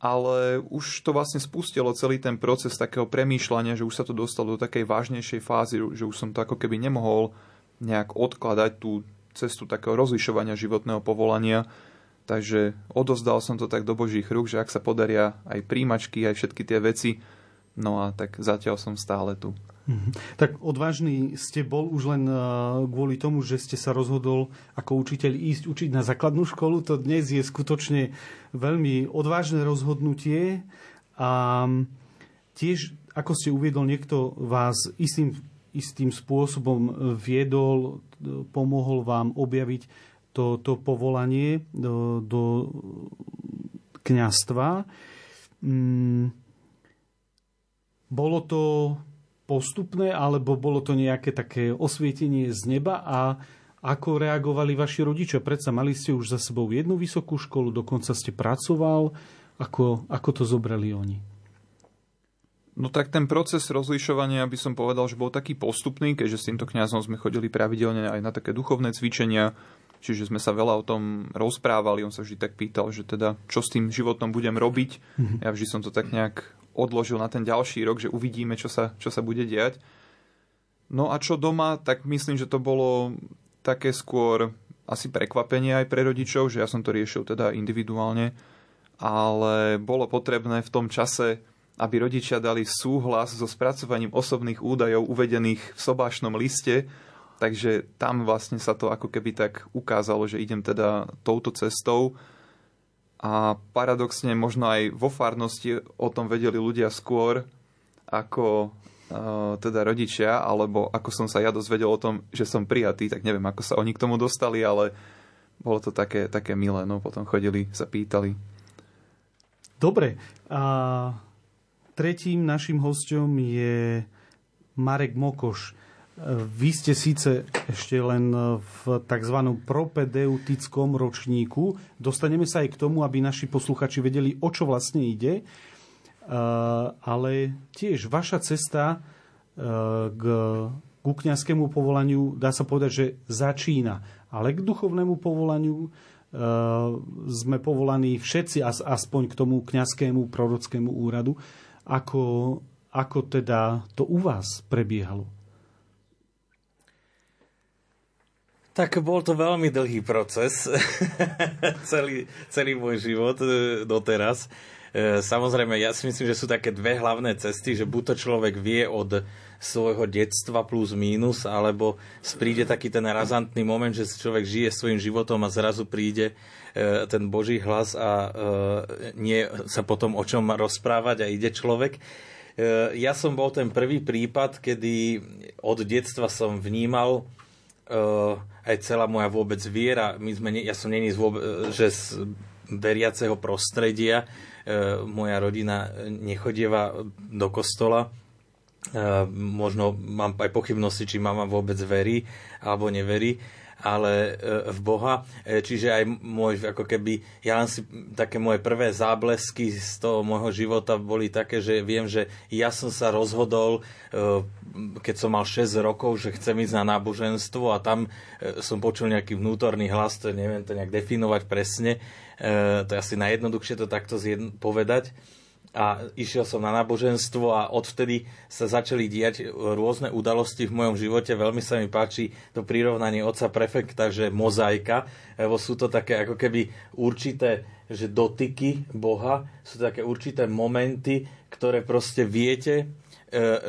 ale 0.00 0.60
už 0.68 1.04
to 1.04 1.12
vlastne 1.12 1.40
spustilo 1.40 1.92
celý 1.96 2.20
ten 2.20 2.36
proces 2.36 2.76
takého 2.76 3.08
premýšľania, 3.08 3.76
že 3.78 3.86
už 3.86 3.94
sa 3.96 4.04
to 4.04 4.16
dostalo 4.16 4.56
do 4.56 4.60
takej 4.60 4.84
vážnejšej 4.84 5.40
fázy, 5.40 5.80
že 5.96 6.04
už 6.04 6.16
som 6.16 6.32
to 6.32 6.44
ako 6.44 6.56
keby 6.56 6.76
nemohol 6.80 7.32
nejak 7.80 8.16
odkladať 8.16 8.80
tú 8.80 9.04
cestu 9.36 9.68
takého 9.68 9.92
rozlišovania 9.96 10.56
životného 10.56 11.04
povolania. 11.04 11.68
Takže 12.26 12.74
odozdal 12.90 13.38
som 13.38 13.54
to 13.54 13.70
tak 13.70 13.86
do 13.86 13.94
Božích 13.94 14.26
rúk, 14.26 14.50
že 14.50 14.58
ak 14.58 14.68
sa 14.74 14.82
podaria 14.82 15.38
aj 15.46 15.62
príjmačky, 15.62 16.26
aj 16.26 16.34
všetky 16.34 16.62
tie 16.66 16.78
veci, 16.82 17.10
no 17.78 18.02
a 18.02 18.10
tak 18.10 18.42
zatiaľ 18.42 18.76
som 18.76 18.98
stále 18.98 19.38
tu. 19.38 19.54
Mhm. 19.86 20.10
Tak 20.34 20.58
odvážny 20.58 21.38
ste 21.38 21.62
bol 21.62 21.86
už 21.86 22.10
len 22.10 22.26
eh, 22.26 22.36
kvôli 22.90 23.14
tomu, 23.14 23.46
že 23.46 23.62
ste 23.62 23.78
sa 23.78 23.94
rozhodol 23.94 24.50
ako 24.74 24.98
učiteľ 24.98 25.32
ísť 25.38 25.64
učiť 25.70 25.88
na 25.94 26.02
základnú 26.02 26.42
školu. 26.42 26.82
To 26.90 26.98
dnes 26.98 27.30
je 27.30 27.38
skutočne 27.38 28.10
veľmi 28.50 29.06
odvážne 29.06 29.62
rozhodnutie 29.62 30.66
a 31.14 31.64
tiež, 32.58 32.92
ako 33.14 33.32
ste 33.32 33.54
uviedol, 33.54 33.86
niekto 33.86 34.34
vás 34.36 34.90
istým, 34.98 35.38
istým 35.70 36.10
spôsobom 36.10 37.14
viedol, 37.16 38.04
pomohol 38.50 39.06
vám 39.06 39.32
objaviť 39.32 39.88
to, 40.36 40.60
to 40.60 40.76
povolanie 40.76 41.64
do, 41.72 42.20
do 42.20 42.68
kňastva. 44.04 44.84
Mm, 45.64 46.36
bolo 48.12 48.38
to 48.44 48.62
postupné, 49.48 50.12
alebo 50.12 50.60
bolo 50.60 50.84
to 50.84 50.92
nejaké 50.92 51.32
také 51.32 51.72
osvietenie 51.72 52.52
z 52.52 52.60
neba 52.68 53.00
a 53.00 53.40
ako 53.80 54.18
reagovali 54.18 54.74
vaši 54.74 55.06
rodičia? 55.06 55.38
Predsa 55.40 55.70
mali 55.70 55.94
ste 55.94 56.12
už 56.12 56.36
za 56.36 56.38
sebou 56.42 56.68
jednu 56.68 56.98
vysokú 56.98 57.38
školu, 57.38 57.70
dokonca 57.70 58.12
ste 58.12 58.34
pracoval. 58.34 59.14
Ako, 59.56 60.04
ako 60.12 60.30
to 60.36 60.42
zobrali 60.44 60.92
oni? 60.92 61.16
No 62.76 62.92
tak 62.92 63.08
ten 63.08 63.24
proces 63.24 63.72
rozlišovania 63.72 64.44
by 64.44 64.58
som 64.60 64.76
povedal, 64.76 65.08
že 65.08 65.16
bol 65.16 65.32
taký 65.32 65.56
postupný, 65.56 66.12
keďže 66.12 66.36
s 66.36 66.46
týmto 66.52 66.68
kňazom 66.68 67.00
sme 67.00 67.16
chodili 67.16 67.48
pravidelne 67.48 68.12
aj 68.12 68.20
na 68.20 68.30
také 68.36 68.52
duchovné 68.52 68.92
cvičenia, 68.92 69.56
čiže 70.06 70.30
sme 70.30 70.38
sa 70.38 70.54
veľa 70.54 70.78
o 70.78 70.86
tom 70.86 71.26
rozprávali, 71.34 72.06
on 72.06 72.14
sa 72.14 72.22
vždy 72.22 72.38
tak 72.38 72.54
pýtal, 72.54 72.94
že 72.94 73.02
teda 73.02 73.34
čo 73.50 73.58
s 73.58 73.74
tým 73.74 73.90
životom 73.90 74.30
budem 74.30 74.54
robiť. 74.54 75.18
Mm-hmm. 75.18 75.38
Ja 75.42 75.50
vždy 75.50 75.66
som 75.66 75.82
to 75.82 75.90
tak 75.90 76.14
nejak 76.14 76.46
odložil 76.78 77.18
na 77.18 77.26
ten 77.26 77.42
ďalší 77.42 77.82
rok, 77.82 77.98
že 77.98 78.12
uvidíme, 78.12 78.54
čo 78.54 78.70
sa, 78.70 78.94
čo 79.02 79.10
sa 79.10 79.24
bude 79.24 79.42
diať. 79.42 79.82
No 80.86 81.10
a 81.10 81.18
čo 81.18 81.34
doma, 81.34 81.82
tak 81.82 82.06
myslím, 82.06 82.38
že 82.38 82.46
to 82.46 82.62
bolo 82.62 83.18
také 83.66 83.90
skôr 83.90 84.54
asi 84.86 85.10
prekvapenie 85.10 85.74
aj 85.82 85.90
pre 85.90 86.06
rodičov, 86.06 86.46
že 86.46 86.62
ja 86.62 86.70
som 86.70 86.78
to 86.86 86.94
riešil 86.94 87.26
teda 87.26 87.50
individuálne, 87.50 88.30
ale 89.02 89.82
bolo 89.82 90.06
potrebné 90.06 90.62
v 90.62 90.70
tom 90.70 90.86
čase, 90.86 91.42
aby 91.76 92.06
rodičia 92.06 92.38
dali 92.38 92.62
súhlas 92.62 93.34
so 93.34 93.44
spracovaním 93.50 94.14
osobných 94.14 94.62
údajov 94.62 95.10
uvedených 95.10 95.74
v 95.74 95.80
sobášnom 95.80 96.38
liste, 96.38 96.86
takže 97.36 97.84
tam 98.00 98.24
vlastne 98.24 98.56
sa 98.56 98.72
to 98.72 98.88
ako 98.88 99.12
keby 99.12 99.36
tak 99.36 99.68
ukázalo, 99.76 100.24
že 100.24 100.40
idem 100.40 100.64
teda 100.64 101.10
touto 101.20 101.52
cestou 101.52 102.16
a 103.20 103.56
paradoxne 103.72 104.36
možno 104.36 104.68
aj 104.68 104.92
vo 104.92 105.08
farnosti 105.08 105.80
o 105.96 106.08
tom 106.12 106.28
vedeli 106.28 106.60
ľudia 106.60 106.92
skôr 106.92 107.48
ako 108.06 108.70
uh, 109.10 109.56
teda 109.58 109.82
rodičia, 109.82 110.38
alebo 110.38 110.92
ako 110.92 111.10
som 111.10 111.26
sa 111.26 111.42
ja 111.42 111.50
dozvedel 111.50 111.90
o 111.90 111.98
tom, 111.98 112.22
že 112.30 112.46
som 112.46 112.68
prijatý, 112.68 113.10
tak 113.10 113.26
neviem, 113.26 113.42
ako 113.42 113.62
sa 113.64 113.74
oni 113.80 113.96
k 113.96 114.02
tomu 114.04 114.14
dostali, 114.20 114.62
ale 114.62 114.94
bolo 115.58 115.80
to 115.80 115.90
také, 115.90 116.28
také 116.28 116.52
milé, 116.52 116.84
no 116.84 117.00
potom 117.00 117.24
chodili, 117.26 117.66
sa 117.72 117.88
pýtali. 117.88 118.36
Dobre, 119.76 120.16
a 120.48 121.12
tretím 121.96 122.44
našim 122.48 122.80
hostom 122.80 123.32
je 123.40 124.04
Marek 124.76 125.16
Mokoš. 125.16 125.76
Vy 126.56 126.72
ste 126.72 126.96
síce 126.96 127.44
ešte 127.68 128.00
len 128.00 128.32
v 128.56 128.80
tzv. 129.04 129.38
propedeutickom 129.68 130.96
ročníku. 130.96 131.76
Dostaneme 132.00 132.48
sa 132.48 132.64
aj 132.64 132.72
k 132.72 132.80
tomu, 132.80 133.04
aby 133.04 133.20
naši 133.20 133.44
posluchači 133.44 134.00
vedeli, 134.00 134.32
o 134.40 134.48
čo 134.48 134.64
vlastne 134.64 135.04
ide. 135.04 135.44
Ale 137.04 137.52
tiež 137.76 138.08
vaša 138.08 138.40
cesta 138.40 139.04
k, 140.16 140.24
k 141.04 141.04
kniazskému 141.04 141.68
povolaniu, 141.68 142.32
dá 142.40 142.48
sa 142.48 142.64
povedať, 142.64 142.90
že 142.90 143.06
začína. 143.28 144.00
Ale 144.32 144.56
k 144.56 144.64
duchovnému 144.64 145.20
povolaniu 145.20 145.92
sme 147.28 147.56
povolaní 147.60 148.16
všetci 148.16 148.64
aspoň 148.64 149.22
k 149.28 149.36
tomu 149.36 149.60
kňazskému 149.68 150.32
prorockému 150.32 150.96
úradu. 150.96 151.36
Ako, 151.84 152.56
ako 152.88 153.18
teda 153.28 153.84
to 153.92 154.08
u 154.08 154.16
vás 154.16 154.64
prebiehalo? 154.72 155.35
Tak 158.76 159.00
bol 159.00 159.24
to 159.24 159.32
veľmi 159.32 159.72
dlhý 159.72 160.04
proces, 160.04 160.68
celý, 161.90 162.28
celý 162.52 162.76
môj 162.76 163.08
život 163.08 163.40
e, 163.40 163.88
doteraz. 163.88 164.52
E, 164.92 165.24
samozrejme, 165.24 165.80
ja 165.80 165.96
si 165.96 166.04
myslím, 166.04 166.28
že 166.28 166.36
sú 166.36 166.44
také 166.44 166.76
dve 166.76 167.00
hlavné 167.00 167.40
cesty, 167.40 167.72
že 167.72 167.88
buď 167.88 168.12
to 168.12 168.14
človek 168.28 168.60
vie 168.60 168.84
od 168.84 169.24
svojho 169.56 170.04
detstva 170.04 170.68
plus 170.68 170.92
mínus, 170.92 171.48
alebo 171.48 171.96
príde 172.36 172.68
taký 172.68 172.92
ten 172.92 173.08
razantný 173.08 173.64
moment, 173.64 173.96
že 173.96 174.04
človek 174.04 174.44
žije 174.44 174.68
svojim 174.68 175.00
životom 175.00 175.40
a 175.40 175.48
zrazu 175.48 175.88
príde 175.88 176.36
e, 176.76 177.08
ten 177.08 177.32
Boží 177.32 177.56
hlas 177.56 177.96
a 177.96 178.28
nie 179.16 179.48
sa 179.72 179.88
potom 179.88 180.20
o 180.20 180.24
čom 180.28 180.52
rozprávať 180.52 181.24
a 181.24 181.32
ide 181.32 181.48
človek. 181.48 181.96
Ja 182.92 183.12
som 183.12 183.36
bol 183.36 183.52
ten 183.52 183.68
prvý 183.68 184.00
prípad, 184.00 184.60
kedy 184.64 185.20
od 185.60 185.84
detstva 185.84 186.28
som 186.28 186.56
vnímal 186.56 187.28
aj 188.66 188.76
celá 188.82 189.06
moja 189.06 189.30
vôbec 189.30 189.62
viera, 189.70 190.18
my 190.18 190.30
sme, 190.34 190.48
ja 190.58 190.74
som 190.74 190.90
není 190.90 191.14
z, 191.14 191.18
že 191.70 191.86
z 191.90 192.02
veriaceho 192.66 193.38
prostredia, 193.38 194.26
e, 194.66 194.98
moja 195.06 195.38
rodina 195.38 195.86
nechodieva 196.10 196.98
do 197.16 197.46
kostola, 197.54 198.10
možno 199.34 199.94
mám 199.98 200.38
aj 200.38 200.54
pochybnosti, 200.54 201.10
či 201.10 201.18
mama 201.18 201.42
vôbec 201.42 201.74
verí 201.82 202.22
alebo 202.62 202.86
neverí, 202.86 203.38
ale 203.86 204.34
e, 204.34 204.74
v 204.74 204.78
Boha. 204.82 205.22
E, 205.46 205.62
čiže 205.62 205.94
aj 205.94 206.04
môj, 206.18 206.54
ako 206.74 206.82
keby, 206.82 207.22
ja 207.46 207.62
len 207.62 207.70
si, 207.70 207.86
také 208.18 208.42
moje 208.42 208.58
prvé 208.58 208.90
záblesky 208.90 209.70
z 209.70 210.02
toho 210.02 210.26
môjho 210.26 210.50
života 210.50 210.98
boli 210.98 211.30
také, 211.30 211.62
že 211.62 211.86
viem, 211.86 212.10
že 212.10 212.26
ja 212.50 212.74
som 212.74 212.90
sa 212.90 213.14
rozhodol, 213.14 213.86
e, 214.10 214.42
keď 214.98 215.14
som 215.14 215.30
mal 215.30 215.46
6 215.46 215.78
rokov, 215.78 216.18
že 216.18 216.34
chcem 216.34 216.58
ísť 216.66 216.74
na 216.82 216.98
náboženstvo 216.98 217.70
a 217.70 217.78
tam 217.78 218.10
som 218.60 218.82
počul 218.82 219.14
nejaký 219.14 219.38
vnútorný 219.38 219.88
hlas, 219.88 220.18
to 220.18 220.34
neviem 220.34 220.66
to 220.66 220.76
nejak 220.76 220.92
definovať 220.92 221.42
presne, 221.48 222.02
to 222.84 222.90
je 222.92 223.00
asi 223.00 223.16
najjednoduchšie 223.16 223.80
to 223.80 223.88
takto 223.88 224.20
povedať 224.60 225.16
a 225.74 226.06
išiel 226.14 226.44
som 226.46 226.62
na 226.62 226.72
náboženstvo 226.72 227.52
a 227.52 227.72
odvtedy 227.72 228.28
sa 228.46 228.70
začali 228.70 229.10
diať 229.10 229.50
rôzne 229.52 230.08
udalosti 230.12 230.68
v 230.68 230.76
mojom 230.76 230.96
živote. 230.96 231.34
Veľmi 231.36 231.60
sa 231.60 231.80
mi 231.80 231.90
páči 231.90 232.32
to 232.54 232.62
prirovnanie 232.62 233.20
oca 233.20 233.50
prefekta, 233.52 234.08
že 234.08 234.32
mozaika, 234.32 235.04
lebo 235.36 235.58
sú 235.60 235.76
to 235.76 235.90
také 235.90 236.22
ako 236.24 236.38
keby 236.38 236.68
určité 236.96 237.76
že 237.86 238.10
dotyky 238.10 238.82
Boha, 238.90 239.46
sú 239.62 239.78
to 239.78 239.86
také 239.86 240.02
určité 240.02 240.50
momenty, 240.50 241.22
ktoré 241.46 241.86
proste 241.86 242.26
viete, 242.26 242.82
e, 242.82 242.84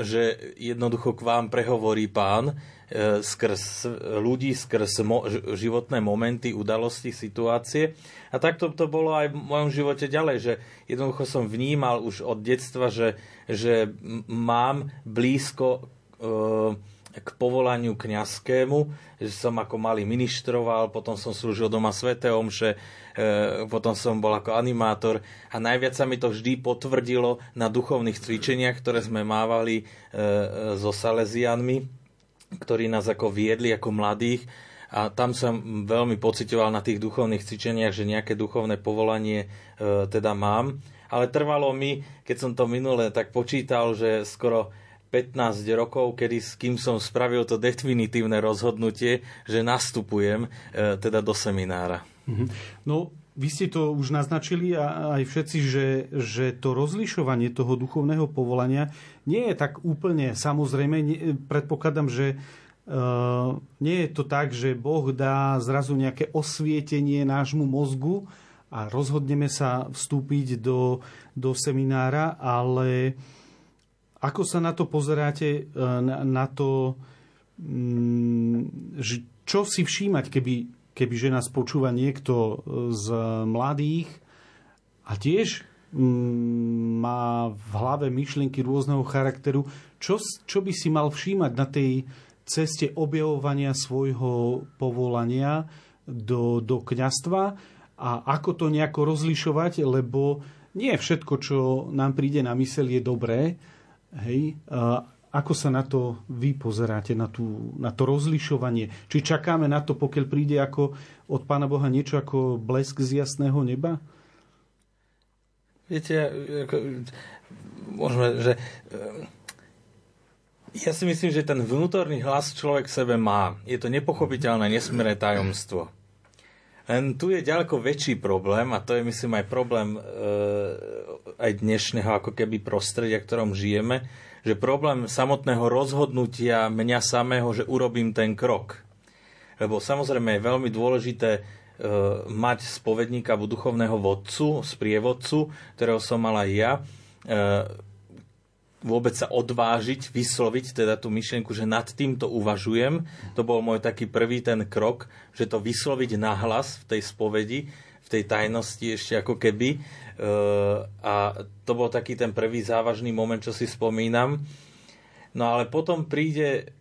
že 0.02 0.54
jednoducho 0.58 1.14
k 1.14 1.22
vám 1.22 1.54
prehovorí 1.54 2.10
pán 2.10 2.58
skrz 2.96 3.84
ľudí, 4.24 4.56
skrz 4.56 5.04
mo- 5.04 5.28
životné 5.60 6.00
momenty, 6.00 6.56
udalosti, 6.56 7.12
situácie. 7.12 8.00
A 8.32 8.40
takto 8.40 8.72
to 8.72 8.88
bolo 8.88 9.12
aj 9.12 9.36
v 9.36 9.36
mojom 9.36 9.70
živote 9.72 10.08
ďalej, 10.08 10.38
že 10.40 10.54
jednoducho 10.88 11.28
som 11.28 11.52
vnímal 11.52 12.00
už 12.00 12.24
od 12.24 12.40
detstva, 12.40 12.88
že, 12.88 13.20
že 13.52 13.92
mám 14.32 14.88
blízko 15.04 15.68
e, 15.76 15.80
k 17.20 17.30
povolaniu 17.36 18.00
kňazskému, 18.00 18.80
že 19.20 19.36
som 19.36 19.60
ako 19.60 19.76
malý 19.76 20.08
ministroval, 20.08 20.88
potom 20.88 21.20
som 21.20 21.36
slúžil 21.36 21.68
doma 21.68 21.92
Svete 21.92 22.32
Omše, 22.32 22.72
e, 22.72 22.78
potom 23.68 24.00
som 24.00 24.24
bol 24.24 24.32
ako 24.32 24.56
animátor 24.56 25.20
a 25.52 25.60
najviac 25.60 25.92
sa 25.92 26.08
mi 26.08 26.16
to 26.16 26.32
vždy 26.32 26.56
potvrdilo 26.64 27.44
na 27.52 27.68
duchovných 27.68 28.16
cvičeniach, 28.16 28.80
ktoré 28.80 29.04
sme 29.04 29.28
mávali 29.28 29.84
e, 29.84 29.84
so 30.80 30.96
Salesianmi 30.96 32.07
ktorí 32.56 32.88
nás 32.88 33.08
ako 33.12 33.28
viedli 33.34 33.76
ako 33.76 33.92
mladých 33.92 34.48
a 34.88 35.12
tam 35.12 35.36
som 35.36 35.84
veľmi 35.84 36.16
pocitoval 36.16 36.72
na 36.72 36.80
tých 36.80 37.04
duchovných 37.04 37.44
cvičeniach, 37.44 37.92
že 37.92 38.08
nejaké 38.08 38.40
duchovné 38.40 38.80
povolanie 38.80 39.46
e, 39.46 40.08
teda 40.08 40.32
mám. 40.32 40.80
Ale 41.12 41.28
trvalo 41.28 41.72
mi, 41.76 42.04
keď 42.24 42.38
som 42.40 42.52
to 42.56 42.68
minule 42.68 43.12
tak 43.12 43.36
počítal, 43.36 43.96
že 43.96 44.24
skoro 44.24 44.72
15 45.12 45.64
rokov, 45.76 46.20
kedy 46.20 46.38
s 46.40 46.56
kým 46.60 46.76
som 46.76 47.00
spravil 47.00 47.48
to 47.48 47.56
definitívne 47.60 48.40
rozhodnutie, 48.40 49.24
že 49.48 49.60
nastupujem 49.64 50.48
e, 50.48 50.50
teda 51.00 51.20
do 51.20 51.36
seminára. 51.36 52.04
Mhm. 52.28 52.46
No, 52.88 53.12
vy 53.38 53.48
ste 53.54 53.70
to 53.70 53.94
už 53.94 54.10
naznačili 54.10 54.74
a 54.74 55.14
aj 55.14 55.24
všetci, 55.30 55.58
že, 55.62 55.88
že 56.10 56.46
to 56.58 56.74
rozlišovanie 56.74 57.54
toho 57.54 57.78
duchovného 57.78 58.26
povolania 58.26 58.90
nie 59.28 59.52
je 59.52 59.56
tak 59.60 59.84
úplne 59.84 60.34
samozrejme. 60.34 60.98
Predpokladám, 61.46 62.08
že 62.08 62.40
Uh, 62.88 63.60
nie 63.84 64.08
je 64.08 64.16
to 64.16 64.24
tak, 64.24 64.56
že 64.56 64.72
Boh 64.72 65.12
dá 65.12 65.60
zrazu 65.60 65.92
nejaké 65.92 66.32
osvietenie 66.32 67.28
nášmu 67.28 67.68
mozgu 67.68 68.24
a 68.72 68.88
rozhodneme 68.88 69.52
sa 69.52 69.92
vstúpiť 69.92 70.56
do, 70.56 71.04
do 71.36 71.52
seminára, 71.52 72.40
ale 72.40 73.20
ako 74.24 74.48
sa 74.48 74.64
na 74.64 74.72
to 74.72 74.88
pozeráte, 74.88 75.68
na, 75.76 76.24
na 76.24 76.48
to, 76.48 76.96
že 79.04 79.28
čo 79.44 79.68
si 79.68 79.84
všímať, 79.84 80.32
keby, 80.32 80.56
keby 80.96 81.16
že 81.20 81.28
nás 81.28 81.52
počúva 81.52 81.92
niekto 81.92 82.64
z 82.96 83.06
mladých 83.44 84.08
a 85.04 85.20
tiež 85.20 85.68
Mm, 85.68 85.77
má 85.96 87.52
v 87.52 87.72
hlave 87.72 88.08
myšlienky 88.12 88.60
rôzneho 88.60 89.04
charakteru. 89.08 89.64
Čo, 89.98 90.20
čo 90.44 90.60
by 90.60 90.72
si 90.76 90.92
mal 90.92 91.08
všímať 91.08 91.52
na 91.56 91.66
tej 91.66 92.04
ceste 92.48 92.92
objavovania 92.96 93.76
svojho 93.76 94.64
povolania 94.80 95.68
do, 96.08 96.64
do 96.64 96.80
kňastva 96.80 97.44
a 97.98 98.10
ako 98.24 98.50
to 98.56 98.66
nejako 98.72 99.16
rozlišovať, 99.16 99.84
lebo 99.84 100.40
nie 100.78 100.94
všetko, 100.94 101.34
čo 101.42 101.58
nám 101.92 102.14
príde 102.14 102.46
na 102.46 102.54
mysel, 102.56 102.88
je 102.88 103.02
dobré. 103.02 103.58
Hej? 104.14 104.56
Ako 105.34 105.52
sa 105.52 105.68
na 105.74 105.84
to 105.84 106.24
vy 106.32 106.56
pozeráte, 106.56 107.12
na, 107.18 107.28
tú, 107.28 107.76
na 107.76 107.92
to 107.92 108.08
rozlišovanie? 108.08 109.10
Či 109.12 109.26
čakáme 109.26 109.68
na 109.68 109.84
to, 109.84 109.98
pokiaľ 109.98 110.26
príde 110.30 110.56
ako 110.62 110.96
od 111.28 111.42
Pána 111.44 111.68
Boha 111.68 111.92
niečo 111.92 112.16
ako 112.16 112.62
blesk 112.62 113.04
z 113.04 113.26
jasného 113.26 113.60
neba? 113.66 114.00
Viete, 115.88 116.16
ako, 116.68 116.76
môžeme, 117.96 118.28
že 118.44 118.54
eh, 118.92 119.38
ja 120.78 120.92
si 120.94 121.08
myslím, 121.08 121.32
že 121.32 121.48
ten 121.48 121.64
vnútorný 121.64 122.22
hlas 122.22 122.54
človek 122.54 122.86
sebe 122.92 123.16
má. 123.18 123.58
Je 123.64 123.80
to 123.80 123.90
nepochopiteľné, 123.90 124.70
nesmierné 124.70 125.18
tajomstvo. 125.18 125.90
Len 126.88 127.20
tu 127.20 127.36
je 127.36 127.44
ďaleko 127.44 127.84
väčší 127.84 128.16
problém, 128.16 128.72
a 128.72 128.80
to 128.80 128.96
je 128.96 129.04
myslím 129.04 129.42
aj 129.42 129.52
problém 129.52 130.00
e, 130.00 130.00
aj 131.36 131.60
dnešného 131.60 132.24
ako 132.24 132.32
keby 132.32 132.64
prostredia, 132.64 133.20
v 133.20 133.28
ktorom 133.28 133.52
žijeme, 133.52 134.08
že 134.48 134.56
problém 134.56 135.04
samotného 135.04 135.68
rozhodnutia 135.68 136.72
mňa 136.72 137.00
samého, 137.04 137.52
že 137.52 137.68
urobím 137.68 138.16
ten 138.16 138.40
krok. 138.40 138.80
Lebo 139.60 139.84
samozrejme 139.84 140.40
je 140.40 140.48
veľmi 140.48 140.70
dôležité 140.72 141.44
mať 142.34 142.66
spovedníka 142.66 143.38
alebo 143.38 143.46
duchovného 143.46 144.02
vodcu, 144.02 144.66
sprievodcu, 144.66 145.54
ktorého 145.78 146.02
som 146.02 146.18
mal 146.18 146.42
aj 146.42 146.50
ja, 146.50 146.72
e, 146.74 146.82
vôbec 148.82 149.14
sa 149.14 149.30
odvážiť, 149.30 150.10
vysloviť 150.10 150.74
teda 150.74 150.98
tú 150.98 151.14
myšlienku, 151.14 151.54
že 151.54 151.70
nad 151.70 151.86
týmto 151.86 152.30
uvažujem. 152.30 153.06
To 153.38 153.42
bol 153.46 153.62
môj 153.62 153.82
taký 153.82 154.10
prvý 154.10 154.42
ten 154.42 154.66
krok, 154.66 155.10
že 155.38 155.50
to 155.50 155.62
vysloviť 155.62 156.18
nahlas 156.18 156.82
v 156.86 156.98
tej 156.98 157.02
spovedi, 157.06 157.60
v 158.06 158.08
tej 158.08 158.24
tajnosti 158.26 158.88
ešte 158.98 159.14
ako 159.22 159.38
keby. 159.38 159.70
E, 159.76 159.80
a 161.06 161.46
to 161.62 161.72
bol 161.78 161.94
taký 161.94 162.18
ten 162.18 162.34
prvý 162.34 162.66
závažný 162.66 163.14
moment, 163.14 163.42
čo 163.42 163.54
si 163.54 163.70
spomínam. 163.70 164.42
No 165.38 165.54
ale 165.54 165.70
potom 165.70 166.10
príde 166.10 166.74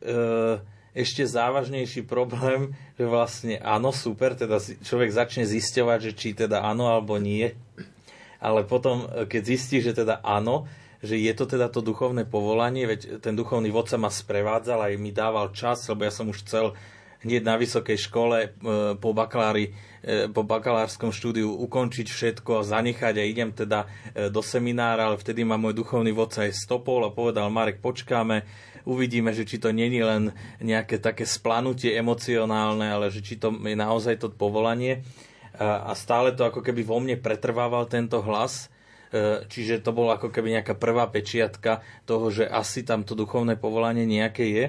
ešte 0.96 1.28
závažnejší 1.28 2.09
problém, 2.09 2.72
že 2.96 3.04
vlastne 3.04 3.61
áno, 3.61 3.92
super, 3.92 4.32
teda 4.32 4.56
človek 4.80 5.12
začne 5.12 5.44
zisťovať, 5.44 5.98
že 6.00 6.12
či 6.16 6.28
teda 6.32 6.64
áno 6.64 6.88
alebo 6.88 7.20
nie. 7.20 7.52
Ale 8.40 8.64
potom, 8.64 9.04
e, 9.04 9.28
keď 9.28 9.42
zistí, 9.44 9.85
že 9.85 9.92
teda 9.92 10.24
áno, 10.24 10.64
že 11.04 11.20
je 11.20 11.32
to 11.37 11.44
teda 11.44 11.68
to 11.68 11.85
duchovné 11.85 12.24
povolanie, 12.24 12.88
veď 12.88 13.20
ten 13.20 13.37
duchovný 13.37 13.68
vodca 13.68 14.00
ma 14.00 14.09
sprevádzal 14.09 14.88
aj 14.88 14.94
mi 14.96 15.12
dával 15.12 15.52
čas, 15.52 15.85
lebo 15.92 16.09
ja 16.09 16.12
som 16.12 16.32
už 16.32 16.40
chcel 16.48 16.72
hneď 17.20 17.44
na 17.44 17.61
vysokej 17.61 18.00
škole 18.00 18.38
e, 18.40 18.48
po 18.96 19.12
bakalári, 19.12 19.76
e, 20.00 20.32
po 20.32 20.48
bakalárskom 20.48 21.12
štúdiu 21.12 21.52
ukončiť 21.68 22.09
všetko 22.09 22.64
a 22.64 22.66
zanechať 22.66 23.20
a 23.20 23.28
idem 23.28 23.52
teda 23.52 23.85
do 24.32 24.40
seminára, 24.40 25.12
ale 25.12 25.20
vtedy 25.20 25.44
ma 25.44 25.61
môj 25.61 25.76
duchovný 25.76 26.16
vodca 26.16 26.48
aj 26.48 26.56
stopol 26.56 27.04
a 27.04 27.12
povedal, 27.12 27.52
Marek, 27.52 27.85
počkáme, 27.85 28.48
uvidíme, 28.87 29.35
že 29.35 29.44
či 29.44 29.59
to 29.59 29.75
není 29.75 30.01
len 30.01 30.31
nejaké 30.62 31.03
také 31.03 31.27
splanutie 31.27 31.92
emocionálne, 31.99 32.87
ale 32.87 33.11
že 33.11 33.20
či 33.20 33.37
to 33.37 33.51
je 33.51 33.77
naozaj 33.77 34.22
to 34.22 34.31
povolanie. 34.31 35.03
A 35.59 35.92
stále 35.99 36.33
to 36.33 36.46
ako 36.46 36.62
keby 36.62 36.87
vo 36.87 37.03
mne 37.03 37.18
pretrvával 37.18 37.88
tento 37.88 38.20
hlas, 38.20 38.68
e, 39.09 39.49
čiže 39.49 39.81
to 39.81 39.96
bolo 39.96 40.12
ako 40.12 40.29
keby 40.29 40.53
nejaká 40.61 40.77
prvá 40.77 41.09
pečiatka 41.09 41.81
toho, 42.05 42.29
že 42.29 42.44
asi 42.44 42.85
tam 42.85 43.09
to 43.09 43.16
duchovné 43.16 43.57
povolanie 43.57 44.05
nejaké 44.05 44.44
je. 44.53 44.66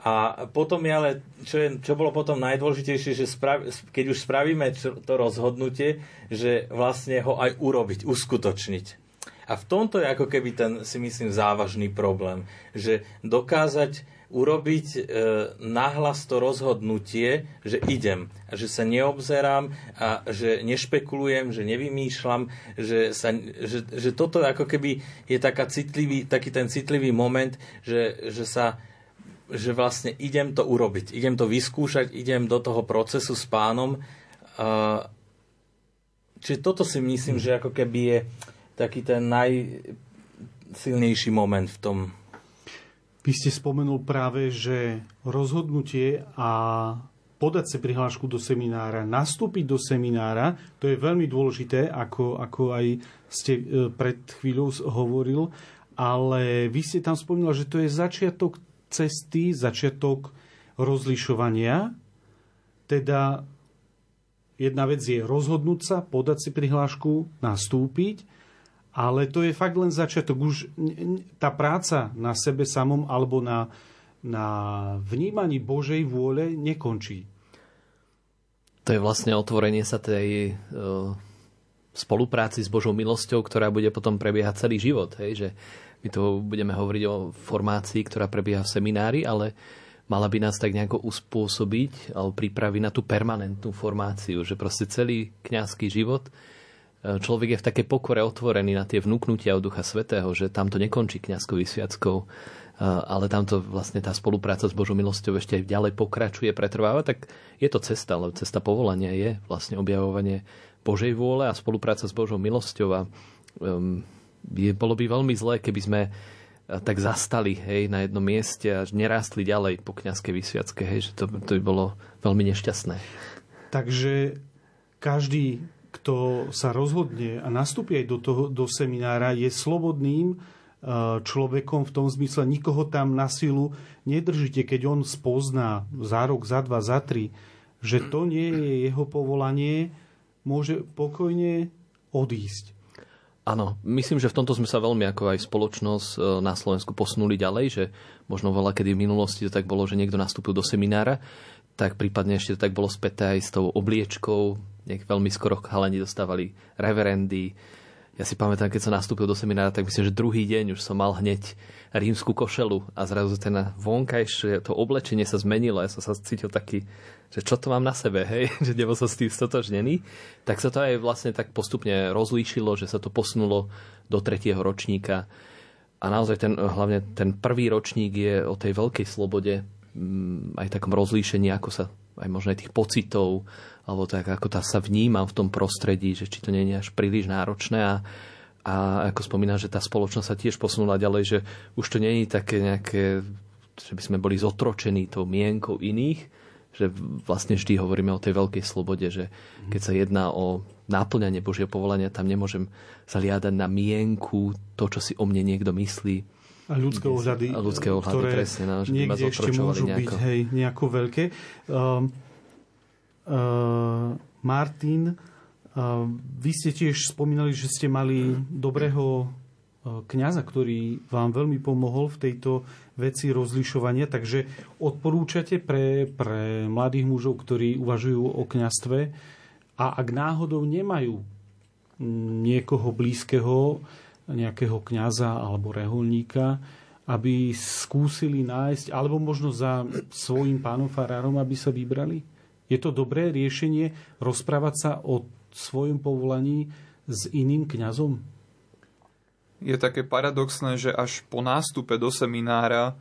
A 0.00 0.48
potom 0.50 0.82
je 0.82 0.92
ale, 0.92 1.10
čo, 1.46 1.56
je, 1.60 1.68
čo 1.78 1.94
bolo 1.94 2.10
potom 2.10 2.40
najdôležitejšie, 2.42 3.12
že 3.14 3.28
sprav, 3.28 3.68
keď 3.94 4.04
už 4.10 4.18
spravíme 4.24 4.72
to 4.80 5.14
rozhodnutie, 5.14 6.02
že 6.26 6.66
vlastne 6.72 7.20
ho 7.22 7.38
aj 7.38 7.60
urobiť, 7.60 8.08
uskutočniť. 8.08 8.99
A 9.50 9.58
v 9.58 9.64
tomto 9.66 9.98
je 9.98 10.06
ako 10.06 10.30
keby 10.30 10.50
ten, 10.54 10.72
si 10.86 11.02
myslím, 11.02 11.34
závažný 11.34 11.90
problém. 11.90 12.46
Že 12.70 13.02
dokázať 13.26 14.06
urobiť 14.30 14.86
e, 14.94 15.00
nahlas 15.58 16.22
to 16.30 16.38
rozhodnutie, 16.38 17.50
že 17.66 17.82
idem 17.90 18.30
že 18.50 18.66
sa 18.66 18.82
neobzerám 18.82 19.70
a 19.98 20.26
že 20.30 20.62
nešpekulujem, 20.66 21.54
že 21.54 21.62
nevymýšľam, 21.62 22.50
že, 22.74 23.14
sa, 23.14 23.30
že, 23.34 23.86
že 23.86 24.10
toto 24.10 24.42
ako 24.42 24.66
keby 24.66 25.02
je 25.30 25.38
taká 25.38 25.70
citlivý, 25.70 26.26
taký 26.26 26.50
ten 26.50 26.66
citlivý 26.66 27.14
moment, 27.14 27.54
že, 27.86 28.30
že 28.30 28.46
sa 28.46 28.78
že 29.50 29.74
vlastne 29.74 30.14
idem 30.22 30.54
to 30.54 30.62
urobiť, 30.62 31.10
idem 31.10 31.34
to 31.34 31.50
vyskúšať, 31.50 32.14
idem 32.14 32.46
do 32.46 32.62
toho 32.62 32.86
procesu 32.86 33.34
s 33.34 33.50
pánom. 33.50 33.98
čiže 36.38 36.62
toto 36.62 36.86
si 36.86 37.02
myslím, 37.02 37.42
že 37.42 37.58
ako 37.58 37.74
keby 37.74 38.00
je 38.06 38.18
taký 38.80 39.04
ten 39.04 39.28
najsilnejší 39.28 41.28
moment 41.28 41.68
v 41.68 41.80
tom. 41.84 42.08
Vy 43.20 43.36
ste 43.36 43.52
spomenul 43.52 44.00
práve, 44.00 44.48
že 44.48 45.04
rozhodnutie 45.28 46.24
a 46.40 46.50
podať 47.36 47.68
sa 47.68 47.76
prihlášku 47.76 48.24
do 48.24 48.40
seminára, 48.40 49.04
nastúpiť 49.04 49.64
do 49.68 49.76
seminára, 49.76 50.56
to 50.80 50.88
je 50.88 50.96
veľmi 50.96 51.28
dôležité, 51.28 51.92
ako, 51.92 52.40
ako 52.40 52.72
aj 52.72 52.96
ste 53.28 53.60
e, 53.60 53.92
pred 53.92 54.24
chvíľou 54.40 54.72
hovoril, 54.88 55.52
ale 56.00 56.72
vy 56.72 56.80
ste 56.80 57.04
tam 57.04 57.16
spomínali, 57.16 57.56
že 57.56 57.68
to 57.68 57.80
je 57.84 57.92
začiatok 57.92 58.56
cesty, 58.88 59.52
začiatok 59.52 60.32
rozlišovania, 60.80 61.92
teda 62.88 63.44
jedna 64.56 64.84
vec 64.88 65.04
je 65.04 65.20
rozhodnúť 65.20 65.80
sa, 65.80 66.00
podať 66.00 66.48
si 66.48 66.50
prihlášku, 66.52 67.28
nastúpiť 67.44 68.39
ale 68.90 69.30
to 69.30 69.46
je 69.46 69.54
fakt 69.54 69.78
len 69.78 69.94
začiatok. 69.94 70.36
Už 70.38 70.66
tá 71.38 71.50
práca 71.54 72.10
na 72.18 72.34
sebe 72.34 72.66
samom 72.66 73.06
alebo 73.06 73.38
na, 73.38 73.70
na 74.22 74.46
vnímaní 75.06 75.62
Božej 75.62 76.02
vôle 76.06 76.58
nekončí. 76.58 77.26
To 78.88 78.90
je 78.90 79.00
vlastne 79.00 79.36
otvorenie 79.36 79.86
sa 79.86 80.02
tej 80.02 80.58
uh, 80.74 81.14
spolupráci 81.94 82.64
s 82.64 82.72
Božou 82.72 82.90
milosťou, 82.90 83.44
ktorá 83.44 83.70
bude 83.70 83.92
potom 83.94 84.18
prebiehať 84.18 84.66
celý 84.66 84.82
život. 84.82 85.14
Hej? 85.20 85.32
Že 85.36 85.48
my 86.00 86.08
tu 86.08 86.20
budeme 86.42 86.72
hovoriť 86.74 87.02
o 87.06 87.30
formácii, 87.30 88.02
ktorá 88.08 88.26
prebieha 88.26 88.64
v 88.64 88.72
seminári, 88.72 89.20
ale 89.22 89.52
mala 90.10 90.26
by 90.26 90.42
nás 90.42 90.58
tak 90.58 90.74
nejako 90.74 91.06
uspôsobiť 91.06 92.16
alebo 92.16 92.34
pripraviť 92.34 92.80
na 92.82 92.90
tú 92.90 93.06
permanentnú 93.06 93.70
formáciu, 93.70 94.42
že 94.42 94.58
proste 94.58 94.88
celý 94.90 95.30
kňazský 95.46 95.86
život 95.86 96.26
človek 97.00 97.56
je 97.56 97.60
v 97.60 97.66
takej 97.66 97.86
pokore 97.88 98.20
otvorený 98.20 98.76
na 98.76 98.84
tie 98.84 99.00
vnúknutia 99.00 99.56
od 99.56 99.64
Ducha 99.64 99.80
Svetého, 99.80 100.28
že 100.36 100.52
tam 100.52 100.68
to 100.68 100.76
nekončí 100.76 101.20
kňazskou 101.20 101.56
vysviackou, 101.56 102.16
e, 102.20 102.24
ale 102.84 103.32
tamto 103.32 103.64
vlastne 103.64 104.04
tá 104.04 104.12
spolupráca 104.12 104.68
s 104.68 104.76
Božou 104.76 104.92
milosťou 104.92 105.40
ešte 105.40 105.64
ďalej 105.64 105.96
pokračuje, 105.96 106.52
pretrváva, 106.52 107.00
tak 107.00 107.28
je 107.56 107.68
to 107.72 107.80
cesta, 107.80 108.20
ale 108.20 108.36
cesta 108.36 108.60
povolania 108.60 109.16
je 109.16 109.40
vlastne 109.48 109.80
objavovanie 109.80 110.44
Božej 110.84 111.16
vôle 111.16 111.48
a 111.48 111.56
spolupráca 111.56 112.04
s 112.04 112.12
Božou 112.12 112.36
milosťou 112.36 112.88
a 112.92 113.00
um, 113.60 114.04
je, 114.52 114.72
bolo 114.72 114.96
by 114.96 115.04
veľmi 115.08 115.34
zlé, 115.36 115.60
keby 115.60 115.80
sme 115.80 116.00
tak 116.78 117.02
zastali 117.02 117.58
hej, 117.58 117.90
na 117.90 118.06
jednom 118.06 118.22
mieste 118.22 118.70
a 118.70 118.86
nerástli 118.94 119.42
ďalej 119.42 119.82
po 119.82 119.90
kniazkej 119.90 120.30
vysviacke, 120.30 120.86
hej, 120.86 121.10
že 121.10 121.18
to, 121.18 121.26
to 121.42 121.58
by 121.58 121.62
bolo 121.66 121.84
veľmi 122.22 122.46
nešťastné. 122.54 122.94
Takže 123.74 124.38
každý, 125.02 125.66
kto 125.90 126.48
sa 126.54 126.70
rozhodne 126.70 127.42
a 127.42 127.48
nastúpi 127.50 127.98
aj 128.02 128.06
do, 128.06 128.18
toho, 128.22 128.42
do 128.46 128.64
seminára, 128.70 129.34
je 129.34 129.50
slobodným 129.50 130.34
e, 130.34 130.36
človekom 131.22 131.82
v 131.86 131.94
tom 131.94 132.06
zmysle, 132.06 132.46
nikoho 132.46 132.86
tam 132.86 133.18
na 133.18 133.26
silu 133.26 133.74
nedržíte, 134.06 134.64
keď 134.64 134.86
on 134.86 135.00
spozná 135.02 135.84
za 135.98 136.24
rok, 136.24 136.46
za 136.46 136.62
dva, 136.62 136.80
za 136.80 137.02
tri, 137.02 137.34
že 137.82 138.00
to 138.08 138.24
nie 138.24 138.48
je 138.54 138.72
jeho 138.90 139.04
povolanie, 139.04 139.92
môže 140.46 140.86
pokojne 140.94 141.68
odísť. 142.14 142.80
Áno, 143.48 143.80
myslím, 143.82 144.20
že 144.20 144.28
v 144.30 144.36
tomto 144.36 144.52
sme 144.52 144.68
sa 144.68 144.78
veľmi 144.84 145.10
ako 145.10 145.34
aj 145.34 145.38
spoločnosť 145.48 146.08
e, 146.14 146.18
na 146.44 146.54
Slovensku 146.54 146.94
posunuli 146.94 147.40
ďalej, 147.40 147.66
že 147.72 147.84
možno 148.30 148.54
veľa 148.54 148.76
kedy 148.76 148.94
v 148.94 149.02
minulosti 149.08 149.48
to 149.48 149.50
tak 149.50 149.66
bolo, 149.66 149.88
že 149.88 149.98
niekto 149.98 150.20
nastúpil 150.20 150.54
do 150.54 150.62
seminára, 150.62 151.18
tak 151.80 151.96
prípadne 151.96 152.36
ešte 152.36 152.60
to 152.60 152.68
tak 152.68 152.76
bolo 152.76 152.92
späté 152.92 153.32
aj 153.32 153.40
s 153.40 153.50
tou 153.56 153.72
obliečkou, 153.72 154.60
nejak 154.84 155.08
veľmi 155.08 155.32
skoro 155.32 155.56
chalani 155.64 155.96
dostávali 155.96 156.52
reverendy. 156.76 157.56
Ja 158.20 158.28
si 158.28 158.36
pamätám, 158.36 158.68
keď 158.68 158.84
som 158.84 158.92
nastúpil 158.92 159.24
do 159.24 159.32
seminára, 159.32 159.72
tak 159.72 159.88
myslím, 159.88 160.12
že 160.12 160.12
druhý 160.12 160.44
deň 160.44 160.76
už 160.76 160.84
som 160.84 161.00
mal 161.00 161.16
hneď 161.16 161.56
rímsku 161.96 162.36
košelu 162.36 162.92
a 162.92 163.08
zrazu 163.08 163.40
ten 163.40 163.72
vonkajšie 163.80 164.60
to 164.60 164.76
oblečenie 164.76 165.24
sa 165.24 165.40
zmenilo. 165.40 165.80
Ja 165.80 165.88
som 165.88 166.04
sa 166.04 166.12
cítil 166.12 166.52
taký 166.52 166.84
že 167.30 167.46
čo 167.46 167.54
to 167.54 167.70
mám 167.70 167.86
na 167.86 167.94
sebe, 167.94 168.26
hej, 168.26 168.50
že 168.66 168.74
nebol 168.74 168.98
som 168.98 169.06
s 169.06 169.16
tým 169.16 169.30
stotožnený, 169.30 170.02
tak 170.42 170.58
sa 170.58 170.68
to 170.68 170.82
aj 170.82 170.98
vlastne 170.98 171.30
tak 171.30 171.54
postupne 171.54 172.10
rozlíšilo, 172.10 172.74
že 172.74 172.90
sa 172.90 172.98
to 172.98 173.08
posunulo 173.08 173.70
do 174.10 174.18
tretieho 174.18 174.58
ročníka. 174.58 175.30
A 176.02 176.06
naozaj 176.10 176.42
ten, 176.42 176.52
hlavne 176.58 177.06
ten 177.14 177.36
prvý 177.38 177.70
ročník 177.70 178.12
je 178.18 178.42
o 178.42 178.58
tej 178.58 178.74
veľkej 178.74 179.06
slobode, 179.06 179.62
aj 180.56 180.68
takom 180.70 180.94
rozlíšení, 180.94 181.50
ako 181.50 181.68
sa 181.70 181.84
aj 182.20 182.28
možno 182.30 182.52
aj 182.54 182.66
tých 182.66 182.72
pocitov, 182.74 183.42
alebo 183.88 184.04
tak, 184.06 184.28
ako 184.28 184.46
tá 184.46 184.60
sa 184.62 184.78
vnímam 184.78 185.26
v 185.26 185.36
tom 185.36 185.48
prostredí, 185.48 186.14
že 186.14 186.28
či 186.28 186.38
to 186.44 186.54
nie 186.54 186.68
je 186.70 186.78
až 186.78 186.88
príliš 186.94 187.26
náročné 187.26 187.80
a, 187.80 187.94
a 188.62 188.74
ako 189.10 189.26
spomínam, 189.26 189.58
že 189.58 189.72
tá 189.72 189.82
spoločnosť 189.82 190.28
sa 190.28 190.38
tiež 190.38 190.60
posunula 190.60 191.00
ďalej, 191.00 191.22
že 191.26 191.38
už 191.74 191.86
to 191.88 191.98
nie 191.98 192.22
je 192.22 192.28
také 192.30 192.62
nejaké, 192.62 193.24
že 193.74 193.92
by 193.96 194.02
sme 194.04 194.22
boli 194.22 194.36
zotročení 194.38 195.10
tou 195.10 195.26
mienkou 195.26 195.80
iných, 195.80 196.20
že 196.70 196.86
vlastne 197.26 197.58
vždy 197.58 197.82
hovoríme 197.82 198.14
o 198.14 198.22
tej 198.22 198.36
veľkej 198.36 198.62
slobode, 198.62 199.10
že 199.10 199.26
keď 199.74 199.80
sa 199.82 199.90
jedná 199.90 200.30
o 200.30 200.62
náplňanie 200.86 201.42
Božieho 201.42 201.66
povolania, 201.66 202.14
tam 202.14 202.30
nemôžem 202.30 202.70
zaliadať 203.10 203.50
na 203.50 203.66
mienku 203.66 204.54
to, 204.78 204.86
čo 204.86 205.00
si 205.02 205.12
o 205.18 205.26
mne 205.26 205.42
niekto 205.42 205.74
myslí. 205.74 206.22
A 206.70 206.78
ľudské 206.78 207.10
ohľady, 207.10 207.50
a 207.50 207.58
ľudské 207.58 207.90
ohľady 207.90 208.14
ktoré 208.14 208.30
presne, 208.30 208.64
no, 208.70 208.86
že 208.86 208.94
niekde 208.94 209.26
ešte 209.26 209.50
môžu 209.58 209.90
nejako. 209.90 209.98
byť 209.98 210.10
hej, 210.22 210.38
nejako 210.54 210.84
veľké. 210.86 211.24
Uh, 211.66 212.06
uh, 213.26 214.14
Martin, 214.46 215.02
uh, 215.10 216.06
vy 216.14 216.50
ste 216.54 216.70
tiež 216.70 217.10
spomínali, 217.10 217.50
že 217.50 217.66
ste 217.66 217.90
mali 217.90 218.38
dobrého 218.48 219.34
kňaza, 219.80 220.44
ktorý 220.44 221.08
vám 221.08 221.32
veľmi 221.32 221.56
pomohol 221.56 222.12
v 222.12 222.20
tejto 222.28 222.68
veci 223.00 223.32
rozlišovania, 223.32 224.04
takže 224.04 224.44
odporúčate 224.76 225.56
pre, 225.56 226.04
pre 226.04 226.68
mladých 226.68 227.08
mužov, 227.08 227.40
ktorí 227.40 227.80
uvažujú 227.80 228.20
o 228.20 228.44
kňastve 228.44 228.98
a 229.80 229.86
ak 229.96 230.08
náhodou 230.12 230.68
nemajú 230.68 231.24
niekoho 232.44 232.92
blízkeho, 232.92 233.80
nejakého 234.28 234.82
kňaza 234.82 235.40
alebo 235.40 235.72
reholníka, 235.72 236.60
aby 237.08 237.54
skúsili 237.56 238.44
nájsť, 238.44 238.92
alebo 238.92 239.16
možno 239.18 239.50
za 239.50 239.82
svojim 240.12 240.60
pánom 240.60 240.86
farárom, 240.86 241.40
aby 241.40 241.56
sa 241.56 241.72
vybrali? 241.72 242.22
Je 242.70 242.78
to 242.78 242.94
dobré 242.94 243.34
riešenie 243.34 244.18
rozprávať 244.22 244.74
sa 244.78 244.90
o 245.02 245.26
svojom 245.50 245.98
povolaní 245.98 246.70
s 247.10 247.26
iným 247.34 247.66
kňazom? 247.66 248.22
je 249.60 249.76
také 249.76 250.02
paradoxné, 250.02 250.80
že 250.80 250.90
až 250.90 251.20
po 251.28 251.44
nástupe 251.44 252.00
do 252.00 252.08
seminára 252.08 252.96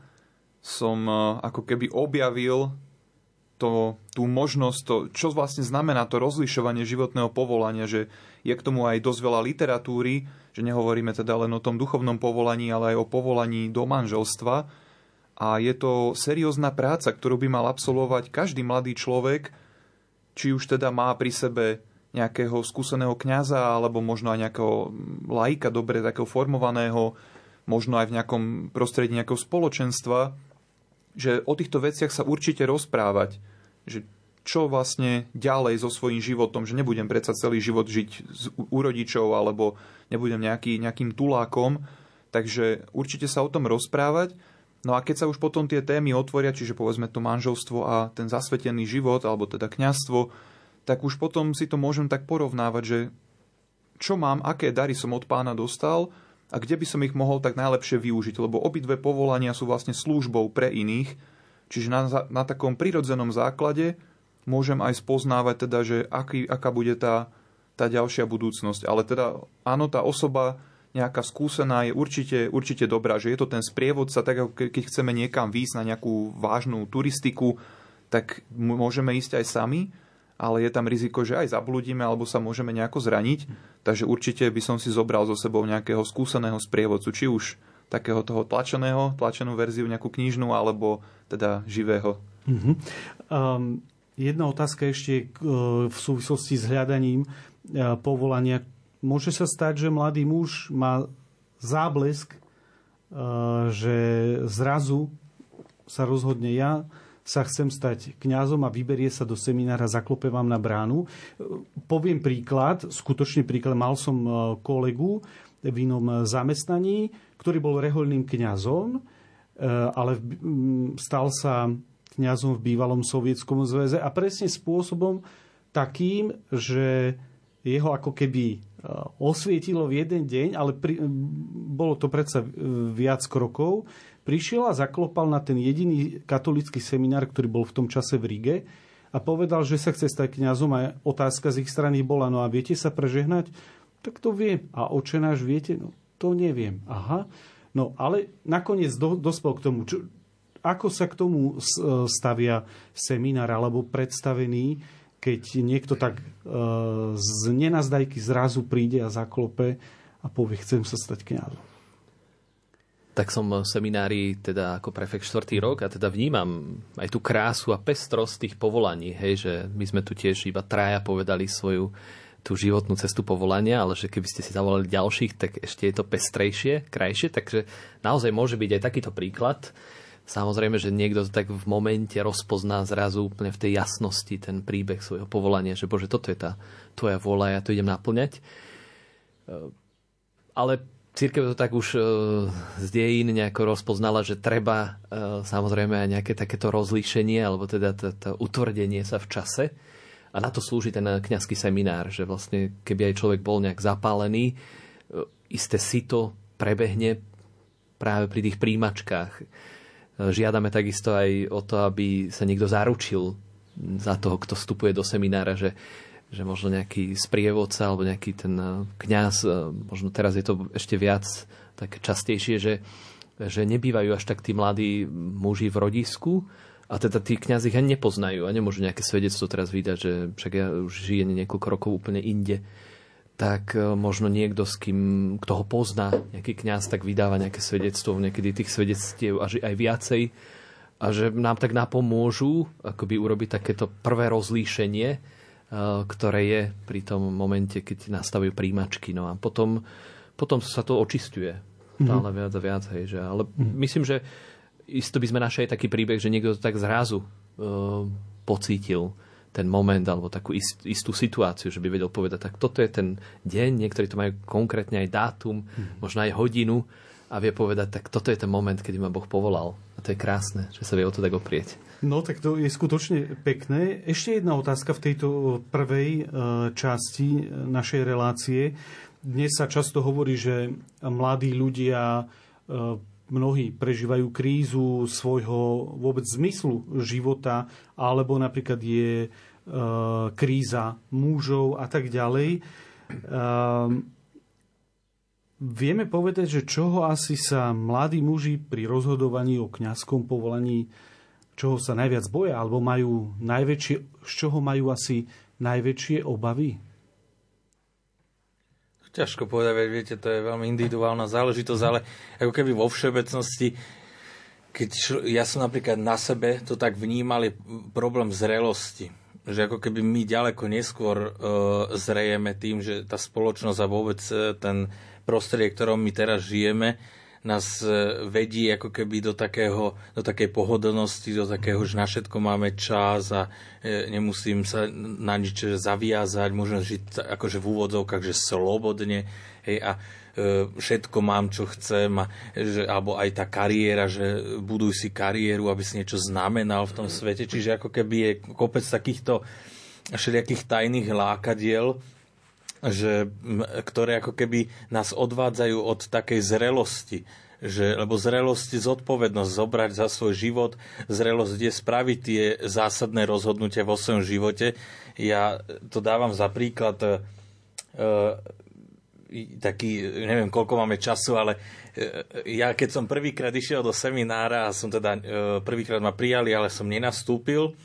som 0.60 1.08
e, 1.08 1.16
ako 1.40 1.64
keby 1.64 1.88
objavil 1.96 2.76
to, 3.60 4.00
tú 4.16 4.24
možnosť, 4.24 4.80
to, 4.88 4.96
čo 5.12 5.36
vlastne 5.36 5.68
znamená 5.68 6.08
to 6.08 6.18
rozlišovanie 6.18 6.88
životného 6.88 7.28
povolania, 7.28 7.86
že 7.86 8.08
je 8.48 8.56
k 8.56 8.66
tomu 8.66 8.88
aj 8.88 9.04
dosť 9.04 9.20
veľa 9.20 9.40
literatúry, 9.44 10.24
že 10.56 10.64
nehovoríme 10.64 11.12
teda 11.12 11.36
len 11.36 11.52
o 11.52 11.60
tom 11.60 11.76
duchovnom 11.76 12.18
povolaní, 12.18 12.72
ale 12.72 12.96
aj 12.96 13.04
o 13.04 13.10
povolaní 13.12 13.68
do 13.68 13.84
manželstva. 13.84 14.66
A 15.40 15.48
je 15.60 15.76
to 15.76 16.16
seriózna 16.16 16.72
práca, 16.72 17.12
ktorú 17.12 17.40
by 17.44 17.48
mal 17.52 17.68
absolvovať 17.68 18.32
každý 18.32 18.64
mladý 18.64 18.96
človek, 18.96 19.52
či 20.40 20.56
už 20.56 20.80
teda 20.80 20.88
má 20.92 21.12
pri 21.20 21.32
sebe 21.36 21.66
nejakého 22.16 22.64
skúseného 22.64 23.14
kňaza 23.14 23.76
alebo 23.76 24.00
možno 24.02 24.32
aj 24.34 24.40
nejakého 24.50 24.74
laika, 25.30 25.70
dobre 25.70 26.02
takého 26.02 26.26
formovaného, 26.26 27.14
možno 27.70 28.02
aj 28.02 28.10
v 28.10 28.16
nejakom 28.18 28.44
prostredí 28.74 29.14
nejakého 29.14 29.38
spoločenstva, 29.38 30.34
že 31.14 31.44
o 31.46 31.54
týchto 31.54 31.84
veciach 31.84 32.10
sa 32.10 32.26
určite 32.26 32.66
rozprávať, 32.66 33.38
že 33.90 34.02
čo 34.48 34.66
vlastne 34.66 35.30
ďalej 35.38 35.86
so 35.86 35.94
svojím 35.94 36.24
životom, 36.24 36.66
že 36.66 36.74
nebudem 36.74 37.06
predsa 37.06 37.38
celý 37.38 37.62
život 37.62 37.86
žiť 37.86 38.10
u 38.58 38.80
rodičov 38.82 39.38
alebo 39.38 39.78
nebudem 40.10 40.42
nejaký, 40.42 40.82
nejakým 40.82 41.14
tulákom, 41.14 41.86
takže 42.34 42.90
určite 42.96 43.30
sa 43.30 43.46
o 43.46 43.52
tom 43.52 43.70
rozprávať. 43.70 44.34
No 44.88 44.96
a 44.96 45.04
keď 45.04 45.22
sa 45.22 45.30
už 45.30 45.44
potom 45.44 45.68
tie 45.68 45.84
témy 45.84 46.16
otvoria, 46.16 46.56
čiže 46.56 46.74
povedzme 46.74 47.12
to 47.12 47.20
manželstvo 47.20 47.80
a 47.84 47.96
ten 48.16 48.32
zasvetený 48.32 48.88
život, 48.88 49.28
alebo 49.28 49.44
teda 49.44 49.68
kňazstvo, 49.68 50.32
tak 50.88 51.04
už 51.04 51.20
potom 51.20 51.52
si 51.52 51.68
to 51.68 51.76
môžem 51.76 52.08
tak 52.08 52.24
porovnávať, 52.26 52.84
že 52.88 53.00
čo 54.00 54.16
mám, 54.16 54.40
aké 54.42 54.72
dary 54.72 54.96
som 54.96 55.12
od 55.12 55.28
pána 55.28 55.52
dostal 55.52 56.10
a 56.50 56.58
kde 56.58 56.80
by 56.80 56.86
som 56.88 57.04
ich 57.04 57.12
mohol 57.14 57.44
tak 57.44 57.60
najlepšie 57.60 58.00
využiť, 58.00 58.40
lebo 58.40 58.58
obidve 58.64 58.96
povolania 58.96 59.52
sú 59.52 59.68
vlastne 59.68 59.92
službou 59.92 60.50
pre 60.56 60.72
iných, 60.72 61.14
čiže 61.70 61.88
na, 61.88 62.28
na 62.28 62.44
takom 62.44 62.76
prirodzenom 62.76 63.32
základe 63.32 63.96
môžem 64.50 64.82
aj 64.82 65.00
spoznávať 65.00 65.56
teda, 65.70 65.80
že 65.86 65.98
aký, 66.10 66.50
aká 66.50 66.74
bude 66.74 66.98
tá, 66.98 67.30
tá 67.78 67.86
ďalšia 67.86 68.26
budúcnosť. 68.26 68.84
Ale 68.90 69.06
teda 69.06 69.40
áno, 69.64 69.86
tá 69.88 70.02
osoba 70.02 70.58
nejaká 70.98 71.22
skúsená 71.22 71.86
je 71.86 71.94
určite, 71.94 72.50
určite 72.50 72.90
dobrá, 72.90 73.22
že 73.22 73.30
je 73.30 73.38
to 73.38 73.46
ten 73.46 73.62
sprievodca, 73.62 74.26
tak 74.26 74.58
keď 74.58 74.84
chceme 74.90 75.14
niekam 75.14 75.54
výjsť 75.54 75.78
na 75.78 75.94
nejakú 75.94 76.34
vážnu 76.34 76.90
turistiku, 76.90 77.62
tak 78.10 78.42
môžeme 78.50 79.14
ísť 79.14 79.38
aj 79.38 79.46
sami, 79.46 79.94
ale 80.42 80.66
je 80.66 80.72
tam 80.74 80.90
riziko, 80.90 81.22
že 81.22 81.38
aj 81.38 81.54
zabludíme 81.54 82.02
alebo 82.02 82.26
sa 82.26 82.42
môžeme 82.42 82.74
nejako 82.74 83.06
zraniť. 83.06 83.46
Takže 83.86 84.10
určite 84.10 84.50
by 84.50 84.62
som 84.66 84.78
si 84.82 84.90
zobral 84.90 85.30
so 85.30 85.38
sebou 85.38 85.62
nejakého 85.62 86.02
skúseného 86.02 86.58
sprievodcu, 86.58 87.10
či 87.14 87.30
už 87.30 87.62
takého 87.90 88.22
toho 88.26 88.46
tlačeného, 88.46 89.18
tlačenú 89.18 89.54
verziu, 89.54 89.86
nejakú 89.86 90.10
knižnú, 90.10 90.54
alebo 90.54 91.06
teda 91.30 91.62
živého. 91.70 92.18
Uh-huh. 92.50 92.74
Um, 93.30 93.86
jedna 94.18 94.50
otázka 94.50 94.90
ešte 94.90 95.30
uh, 95.40 95.86
v 95.86 95.98
súvislosti 95.98 96.58
s 96.58 96.66
hľadaním 96.66 97.24
uh, 97.24 97.94
povolania. 98.02 98.66
Môže 99.06 99.30
sa 99.30 99.46
stať, 99.46 99.88
že 99.88 99.94
mladý 99.94 100.26
muž 100.26 100.74
má 100.74 101.06
záblesk, 101.62 102.34
uh, 102.34 103.70
že 103.70 103.96
zrazu 104.50 105.14
sa 105.86 106.10
rozhodne 106.10 106.50
ja 106.50 106.90
sa 107.30 107.46
chcem 107.46 107.70
stať 107.70 108.18
kňazom 108.18 108.66
a 108.66 108.74
vyberie 108.74 109.14
sa 109.14 109.22
do 109.22 109.38
seminára, 109.38 109.86
zaklope 109.86 110.34
vám 110.34 110.50
na 110.50 110.58
bránu. 110.58 111.06
Poviem 111.86 112.26
príklad, 112.26 112.90
skutočne 112.90 113.46
príklad, 113.46 113.78
mal 113.78 113.94
som 113.94 114.18
kolegu, 114.66 115.22
v 115.62 115.76
inom 115.86 116.26
zamestnaní, 116.26 117.12
ktorý 117.38 117.60
bol 117.60 117.76
rehoľným 117.84 118.24
kňazom, 118.24 119.04
ale 119.94 120.18
stal 120.96 121.30
sa 121.36 121.68
kňazom 122.16 122.60
v 122.60 122.74
bývalom 122.74 123.04
sovietskom 123.04 123.68
zväze 123.68 124.00
a 124.00 124.10
presne 124.12 124.48
spôsobom 124.48 125.24
takým, 125.76 126.36
že 126.50 127.20
jeho 127.62 127.92
ako 127.92 128.16
keby 128.16 128.64
osvietilo 129.20 129.86
v 129.92 130.04
jeden 130.04 130.24
deň, 130.24 130.56
ale 130.56 130.72
pri, 130.72 131.04
bolo 131.76 132.00
to 132.00 132.08
predsa 132.08 132.40
viac 132.96 133.20
krokov, 133.28 133.84
prišiel 134.24 134.72
a 134.72 134.78
zaklopal 134.78 135.28
na 135.28 135.44
ten 135.44 135.60
jediný 135.60 136.24
katolický 136.24 136.80
seminár, 136.80 137.28
ktorý 137.28 137.48
bol 137.52 137.66
v 137.68 137.76
tom 137.76 137.88
čase 137.92 138.16
v 138.16 138.26
Rige 138.32 138.56
a 139.12 139.18
povedal, 139.20 139.68
že 139.68 139.76
sa 139.82 139.92
chce 139.92 140.08
stať 140.08 140.40
kňazom 140.40 140.72
a 140.72 140.80
otázka 141.04 141.52
z 141.52 141.68
ich 141.68 141.70
strany 141.70 142.00
bola, 142.06 142.32
no 142.32 142.46
a 142.46 142.48
viete 142.48 142.78
sa 142.78 142.94
prežehnať? 142.94 143.52
Tak 144.00 144.24
to 144.24 144.32
viem. 144.32 144.72
A 144.72 144.88
oče 144.88 145.20
náš 145.20 145.44
viete? 145.44 145.76
No 145.76 145.92
to 146.16 146.32
neviem. 146.32 146.80
Aha. 146.88 147.28
No 147.74 147.94
ale 147.98 148.34
nakoniec 148.46 148.94
do, 148.98 149.14
dospel 149.14 149.54
k 149.58 149.62
tomu, 149.62 149.86
čo, 149.86 150.10
ako 150.66 150.88
sa 150.92 151.06
k 151.08 151.16
tomu 151.16 151.56
stavia 152.10 152.66
seminár 152.92 153.48
alebo 153.54 153.86
predstavený, 153.86 154.82
keď 155.20 155.42
niekto 155.60 155.94
tak 156.00 156.20
e, 156.20 156.24
z 157.20 157.52
nenazdajky 157.52 158.18
zrazu 158.24 158.64
príde 158.64 159.04
a 159.04 159.12
zaklope 159.12 159.76
a 160.24 160.28
povie, 160.32 160.60
chcem 160.60 160.84
sa 160.88 160.96
stať 160.96 161.28
kňazom. 161.28 161.64
Tak 163.20 163.36
som 163.36 163.52
v 163.52 163.68
seminári 163.68 164.40
teda 164.40 164.80
ako 164.80 164.96
prefekt 164.96 165.28
štvrtý 165.28 165.60
rok 165.60 165.84
a 165.84 165.92
teda 165.92 166.08
vnímam 166.08 166.80
aj 166.96 167.12
tú 167.12 167.20
krásu 167.20 167.76
a 167.76 167.82
pestrosť 167.82 168.48
tých 168.48 168.56
povolaní, 168.56 169.12
hej, 169.12 169.34
že 169.44 169.54
my 169.68 169.84
sme 169.84 170.02
tu 170.08 170.16
tiež 170.16 170.48
iba 170.48 170.64
traja 170.64 171.04
povedali 171.04 171.44
svoju 171.44 171.92
tú 172.50 172.58
životnú 172.58 172.98
cestu 172.98 173.22
povolania, 173.22 173.86
ale 173.86 173.94
že 173.94 174.10
keby 174.10 174.26
ste 174.26 174.42
si 174.42 174.58
zavolali 174.58 174.90
ďalších, 174.90 175.38
tak 175.38 175.62
ešte 175.62 175.86
je 175.86 175.94
to 175.94 176.02
pestrejšie, 176.02 176.90
krajšie, 176.90 177.30
takže 177.30 177.70
naozaj 178.02 178.34
môže 178.34 178.58
byť 178.58 178.72
aj 178.74 178.82
takýto 178.82 179.14
príklad. 179.14 179.70
Samozrejme, 180.26 180.82
že 180.82 180.90
niekto 180.90 181.26
to 181.26 181.32
tak 181.34 181.54
v 181.54 181.66
momente 181.70 182.18
rozpozná 182.18 182.82
zrazu 182.90 183.30
úplne 183.30 183.54
v 183.54 183.62
tej 183.62 183.72
jasnosti 183.78 184.34
ten 184.42 184.66
príbeh 184.66 184.98
svojho 184.98 185.30
povolania, 185.30 185.78
že 185.78 185.86
bože, 185.86 186.10
toto 186.10 186.34
je 186.34 186.38
tá 186.42 186.58
tvoja 186.98 187.22
vôľa, 187.22 187.54
ja 187.54 187.62
to 187.62 187.74
idem 187.74 187.86
naplňať. 187.86 188.42
Ale 190.58 190.82
Církev 191.10 191.52
to 191.52 191.56
tak 191.58 191.76
už 191.76 191.98
e, 191.98 192.02
z 192.80 192.88
dejín 192.96 193.34
nejako 193.36 193.76
rozpoznala, 193.76 194.24
že 194.24 194.40
treba 194.40 195.02
e, 195.12 195.44
samozrejme 195.44 196.06
aj 196.06 196.08
nejaké 196.16 196.32
takéto 196.32 196.72
rozlíšenie, 196.72 197.44
alebo 197.44 197.68
teda 197.68 197.92
to 197.92 198.38
utvrdenie 198.40 199.04
sa 199.04 199.20
v 199.20 199.28
čase. 199.28 199.64
A 200.30 200.38
na 200.38 200.50
to 200.54 200.62
slúži 200.62 200.94
ten 200.94 201.06
kňazský 201.06 201.58
seminár, 201.58 202.14
že 202.14 202.26
vlastne 202.26 202.78
keby 202.86 203.12
aj 203.12 203.20
človek 203.20 203.42
bol 203.42 203.62
nejak 203.62 203.82
zapálený, 203.82 204.54
e, 204.54 204.56
isté 205.50 205.82
sito 205.82 206.38
prebehne 206.60 207.22
práve 207.98 208.30
pri 208.30 208.46
tých 208.46 208.58
príjimačkách. 208.62 209.34
Žiadame 210.20 210.68
takisto 210.68 211.16
aj 211.16 211.48
o 211.48 211.64
to, 211.64 211.88
aby 211.88 212.28
sa 212.28 212.44
niekto 212.44 212.68
zaručil 212.68 213.36
za 214.00 214.20
toho, 214.20 214.36
kto 214.36 214.56
vstupuje 214.56 214.92
do 214.92 215.04
seminára, 215.04 215.56
že 215.56 215.72
že 216.30 216.46
možno 216.46 216.70
nejaký 216.70 217.18
sprievodca 217.18 217.90
alebo 217.90 218.06
nejaký 218.06 218.32
ten 218.38 218.54
eh, 218.58 218.86
kňaz, 219.02 219.36
eh, 219.46 219.54
možno 219.74 220.14
teraz 220.14 220.38
je 220.38 220.46
to 220.46 220.70
ešte 220.78 220.96
viac 220.96 221.26
tak 221.74 221.98
častejšie, 222.04 222.56
že, 222.60 222.74
že 223.40 223.62
nebývajú 223.66 224.12
až 224.14 224.24
tak 224.28 224.44
tí 224.44 224.52
mladí 224.52 225.08
muži 225.10 225.72
v 225.72 225.80
rodisku 225.80 226.34
a 226.90 226.96
teda 226.98 227.22
tí 227.22 227.38
kňazi 227.38 227.70
ich 227.70 227.78
ani 227.78 227.94
nepoznajú 227.96 228.50
a 228.50 228.52
nemôžu 228.52 228.82
nejaké 228.82 229.06
svedectvo 229.06 229.46
teraz 229.46 229.70
vydať, 229.70 229.98
že 229.98 230.12
však 230.34 230.54
ja 230.58 230.74
už 230.74 230.94
žijem 230.94 231.38
niekoľko 231.38 231.68
rokov 231.70 231.92
úplne 232.02 232.20
inde 232.20 232.66
tak 233.40 233.78
eh, 233.78 233.96
možno 233.96 234.28
niekto, 234.28 234.68
s 234.68 234.76
kým, 234.76 235.00
kto 235.40 235.64
ho 235.64 235.64
pozná, 235.64 236.12
nejaký 236.36 236.60
kňaz, 236.60 236.92
tak 236.92 237.08
vydáva 237.08 237.40
nejaké 237.40 237.64
svedectvo, 237.64 238.20
niekedy 238.20 238.52
tých 238.52 238.74
svedectiev 238.74 239.40
až 239.40 239.64
aj 239.64 239.76
viacej 239.80 240.22
a 241.00 241.06
že 241.16 241.32
nám 241.32 241.56
tak 241.56 241.72
napomôžu 241.72 242.68
akoby 242.84 243.16
urobiť 243.16 243.56
takéto 243.56 243.88
prvé 243.88 244.28
rozlíšenie, 244.28 245.40
Eh, 245.70 246.02
ktoré 246.10 246.42
je 246.50 246.62
pri 246.90 247.06
tom 247.06 247.30
momente, 247.30 247.86
keď 247.86 248.10
nastavujú 248.10 248.58
príjimačky. 248.58 249.14
No 249.14 249.30
a 249.30 249.38
potom, 249.38 249.86
potom 250.34 250.66
sa 250.66 250.82
to 250.82 250.98
očistuje 250.98 251.54
stále 252.02 252.26
mm-hmm. 252.26 252.38
viac 252.42 252.54
a 252.58 252.62
viac. 252.66 252.84
Hej, 252.90 253.04
že, 253.14 253.20
ale 253.22 253.46
mm-hmm. 253.46 253.78
myslím, 253.78 254.02
že 254.02 254.26
isto 254.98 255.22
by 255.22 255.28
sme 255.30 255.44
našli 255.44 255.70
aj 255.70 255.78
taký 255.78 255.88
príbeh, 255.92 256.18
že 256.18 256.34
niekto 256.34 256.58
to 256.58 256.62
tak 256.62 256.80
zrazu 256.82 257.22
uh, 257.22 258.04
pocítil 258.44 259.14
ten 259.50 259.66
moment 259.66 260.06
alebo 260.06 260.30
takú 260.30 260.54
ist, 260.54 260.86
istú 260.86 261.10
situáciu, 261.10 261.74
že 261.74 261.82
by 261.82 261.90
vedel 261.90 262.10
povedať, 262.10 262.50
tak 262.50 262.62
toto 262.62 262.86
je 262.86 262.90
ten 262.90 263.18
deň, 263.46 263.82
niektorí 263.82 264.06
to 264.06 264.18
majú 264.18 264.38
konkrétne 264.46 265.02
aj 265.02 265.10
dátum, 265.10 265.66
mm-hmm. 265.66 266.02
možno 266.02 266.20
aj 266.22 266.38
hodinu 266.38 266.86
a 267.30 267.38
vie 267.38 267.54
povedať, 267.54 267.94
tak 267.94 268.10
toto 268.10 268.30
je 268.30 268.38
ten 268.38 268.50
moment, 268.50 268.78
kedy 268.78 268.98
ma 268.98 269.14
Boh 269.14 269.26
povolal. 269.26 269.78
A 269.98 270.02
to 270.02 270.14
je 270.14 270.22
krásne, 270.22 270.70
že 270.74 270.82
sa 270.82 270.98
vie 270.98 271.06
o 271.06 271.14
to 271.14 271.22
tak 271.22 271.34
oprieť. 271.34 271.78
No 272.02 272.24
tak 272.24 272.40
to 272.42 272.56
je 272.58 272.72
skutočne 272.72 273.38
pekné. 273.44 274.02
Ešte 274.08 274.40
jedna 274.40 274.56
otázka 274.56 274.96
v 274.96 275.04
tejto 275.12 275.28
prvej 275.70 276.10
e, 276.10 276.24
časti 276.74 277.52
našej 277.52 278.02
relácie. 278.08 278.74
Dnes 279.20 279.52
sa 279.54 279.68
často 279.68 280.00
hovorí, 280.00 280.40
že 280.40 280.72
mladí 281.04 281.52
ľudia 281.52 282.24
e, 282.24 282.98
mnohí 283.30 283.74
prežívajú 283.74 284.34
krízu 284.34 285.06
svojho 285.06 285.96
vôbec 285.98 286.26
zmyslu 286.26 286.86
života, 287.02 287.70
alebo 287.98 288.38
napríklad 288.38 288.82
je 288.82 289.26
e, 289.26 289.30
kríza 290.34 290.98
mužov 291.10 291.82
a 291.82 291.86
tak 291.90 292.10
ďalej. 292.10 292.62
Vieme 295.60 296.06
povedať, 296.08 296.48
že 296.48 296.70
čoho 296.70 297.04
asi 297.10 297.36
sa 297.36 297.76
mladí 297.76 298.24
muži 298.24 298.56
pri 298.56 298.88
rozhodovaní 298.88 299.60
o 299.60 299.68
kňazskom 299.68 300.24
povolaní 300.24 300.88
čoho 301.60 301.76
sa 301.76 301.92
najviac 301.92 302.24
boja, 302.32 302.56
alebo 302.56 302.80
majú 302.80 303.36
najväčšie, 303.44 304.24
z 304.24 304.32
čoho 304.32 304.64
majú 304.64 304.96
asi 304.96 305.28
najväčšie 305.60 306.24
obavy? 306.24 306.80
Ťažko 309.10 309.50
povedať, 309.50 309.74
viete, 309.90 310.16
to 310.22 310.30
je 310.30 310.46
veľmi 310.46 310.70
individuálna 310.70 311.26
záležitosť, 311.26 311.84
ale 311.86 312.06
ako 312.38 312.52
keby 312.54 312.72
vo 312.78 312.86
všeobecnosti, 312.86 313.74
keď 314.70 314.90
šlo, 314.94 315.20
ja 315.26 315.50
som 315.50 315.66
napríklad 315.66 315.98
na 315.98 316.14
sebe 316.14 316.62
to 316.62 316.78
tak 316.78 316.94
vnímal, 316.94 317.42
je 317.42 317.58
problém 317.90 318.30
zrelosti. 318.30 319.10
Že 319.50 319.66
ako 319.66 319.78
keby 319.82 320.06
my 320.06 320.22
ďaleko 320.30 320.64
neskôr 320.70 321.18
uh, 321.18 321.32
zrejeme 321.98 322.54
tým, 322.54 322.86
že 322.86 323.02
tá 323.10 323.18
spoločnosť 323.18 323.80
a 323.82 323.90
vôbec 323.90 324.22
uh, 324.30 324.54
ten 324.54 324.94
prostredie, 325.26 325.74
v 325.74 325.76
ktorom 325.78 325.98
my 325.98 326.12
teraz 326.14 326.46
žijeme, 326.46 327.02
nás 327.40 327.80
e, 327.80 328.28
vedí 328.28 328.68
ako 328.68 328.92
keby 328.92 329.24
do, 329.24 329.32
takého, 329.32 329.96
do 330.12 330.20
takej 330.20 330.52
pohodlnosti, 330.52 331.32
do 331.32 331.48
takého, 331.48 331.80
že 331.88 331.96
na 331.96 332.04
všetko 332.04 332.36
máme 332.36 332.76
čas 332.76 333.32
a 333.32 333.48
e, 333.80 334.12
nemusím 334.12 334.68
sa 334.68 334.92
na 334.92 335.40
nič 335.40 335.80
zaviazať, 335.80 336.50
môžem 336.52 336.84
žiť 336.84 337.24
akože 337.40 337.64
v 337.64 337.70
úvodzovkách, 337.72 338.24
že 338.28 338.36
slobodne 338.36 339.24
hej, 339.64 339.80
a 339.80 339.96
e, 339.96 340.00
všetko 340.68 341.18
mám, 341.24 341.48
čo 341.48 341.64
chcem, 341.72 342.12
a, 342.20 342.28
že, 342.52 342.84
alebo 342.84 343.16
aj 343.16 343.30
tá 343.32 343.48
kariéra, 343.48 344.12
že 344.12 344.60
buduj 344.60 344.92
si 344.92 345.08
kariéru, 345.16 345.72
aby 345.72 345.80
si 345.80 345.96
niečo 345.96 346.20
znamenal 346.20 346.92
v 346.92 346.96
tom 347.04 347.08
svete. 347.08 347.48
Čiže 347.48 347.80
ako 347.80 347.88
keby 347.88 348.16
je 348.20 348.32
kopec 348.52 348.84
takýchto 348.84 349.48
všelijakých 350.12 350.68
tajných 350.68 351.08
lákadiel, 351.08 351.96
že, 352.80 353.28
ktoré 353.84 354.24
ako 354.24 354.32
keby 354.36 354.72
nás 354.88 355.12
odvádzajú 355.12 355.78
od 355.84 356.00
takej 356.08 356.40
zrelosti. 356.40 357.20
Že, 357.60 358.00
lebo 358.00 358.16
zrelosť 358.16 358.80
je 358.80 358.88
zodpovednosť 358.88 359.52
zobrať 359.52 359.92
za 359.92 360.08
svoj 360.08 360.32
život, 360.32 360.72
zrelosť 361.12 361.60
je 361.60 361.72
spraviť 361.76 362.20
tie 362.24 362.44
zásadné 362.64 363.28
rozhodnutia 363.28 363.84
vo 363.84 364.00
svojom 364.00 364.24
živote. 364.24 364.80
Ja 365.20 365.60
to 365.92 366.00
dávam 366.00 366.32
za 366.32 366.48
príklad 366.48 367.04
e, 367.04 367.20
taký, 369.60 370.08
neviem 370.24 370.48
koľko 370.48 370.80
máme 370.80 370.96
času, 370.96 371.36
ale 371.36 371.60
e, 372.00 372.56
ja 372.64 372.72
keď 372.72 372.90
som 372.96 373.12
prvýkrát 373.12 373.52
išiel 373.52 373.84
do 373.84 373.92
seminára 373.92 374.72
a 374.72 374.76
som 374.76 374.88
teda 374.88 375.20
e, 375.20 375.22
prvýkrát 375.60 376.00
ma 376.00 376.16
prijali, 376.16 376.56
ale 376.56 376.72
som 376.72 376.88
nenastúpil, 376.88 377.76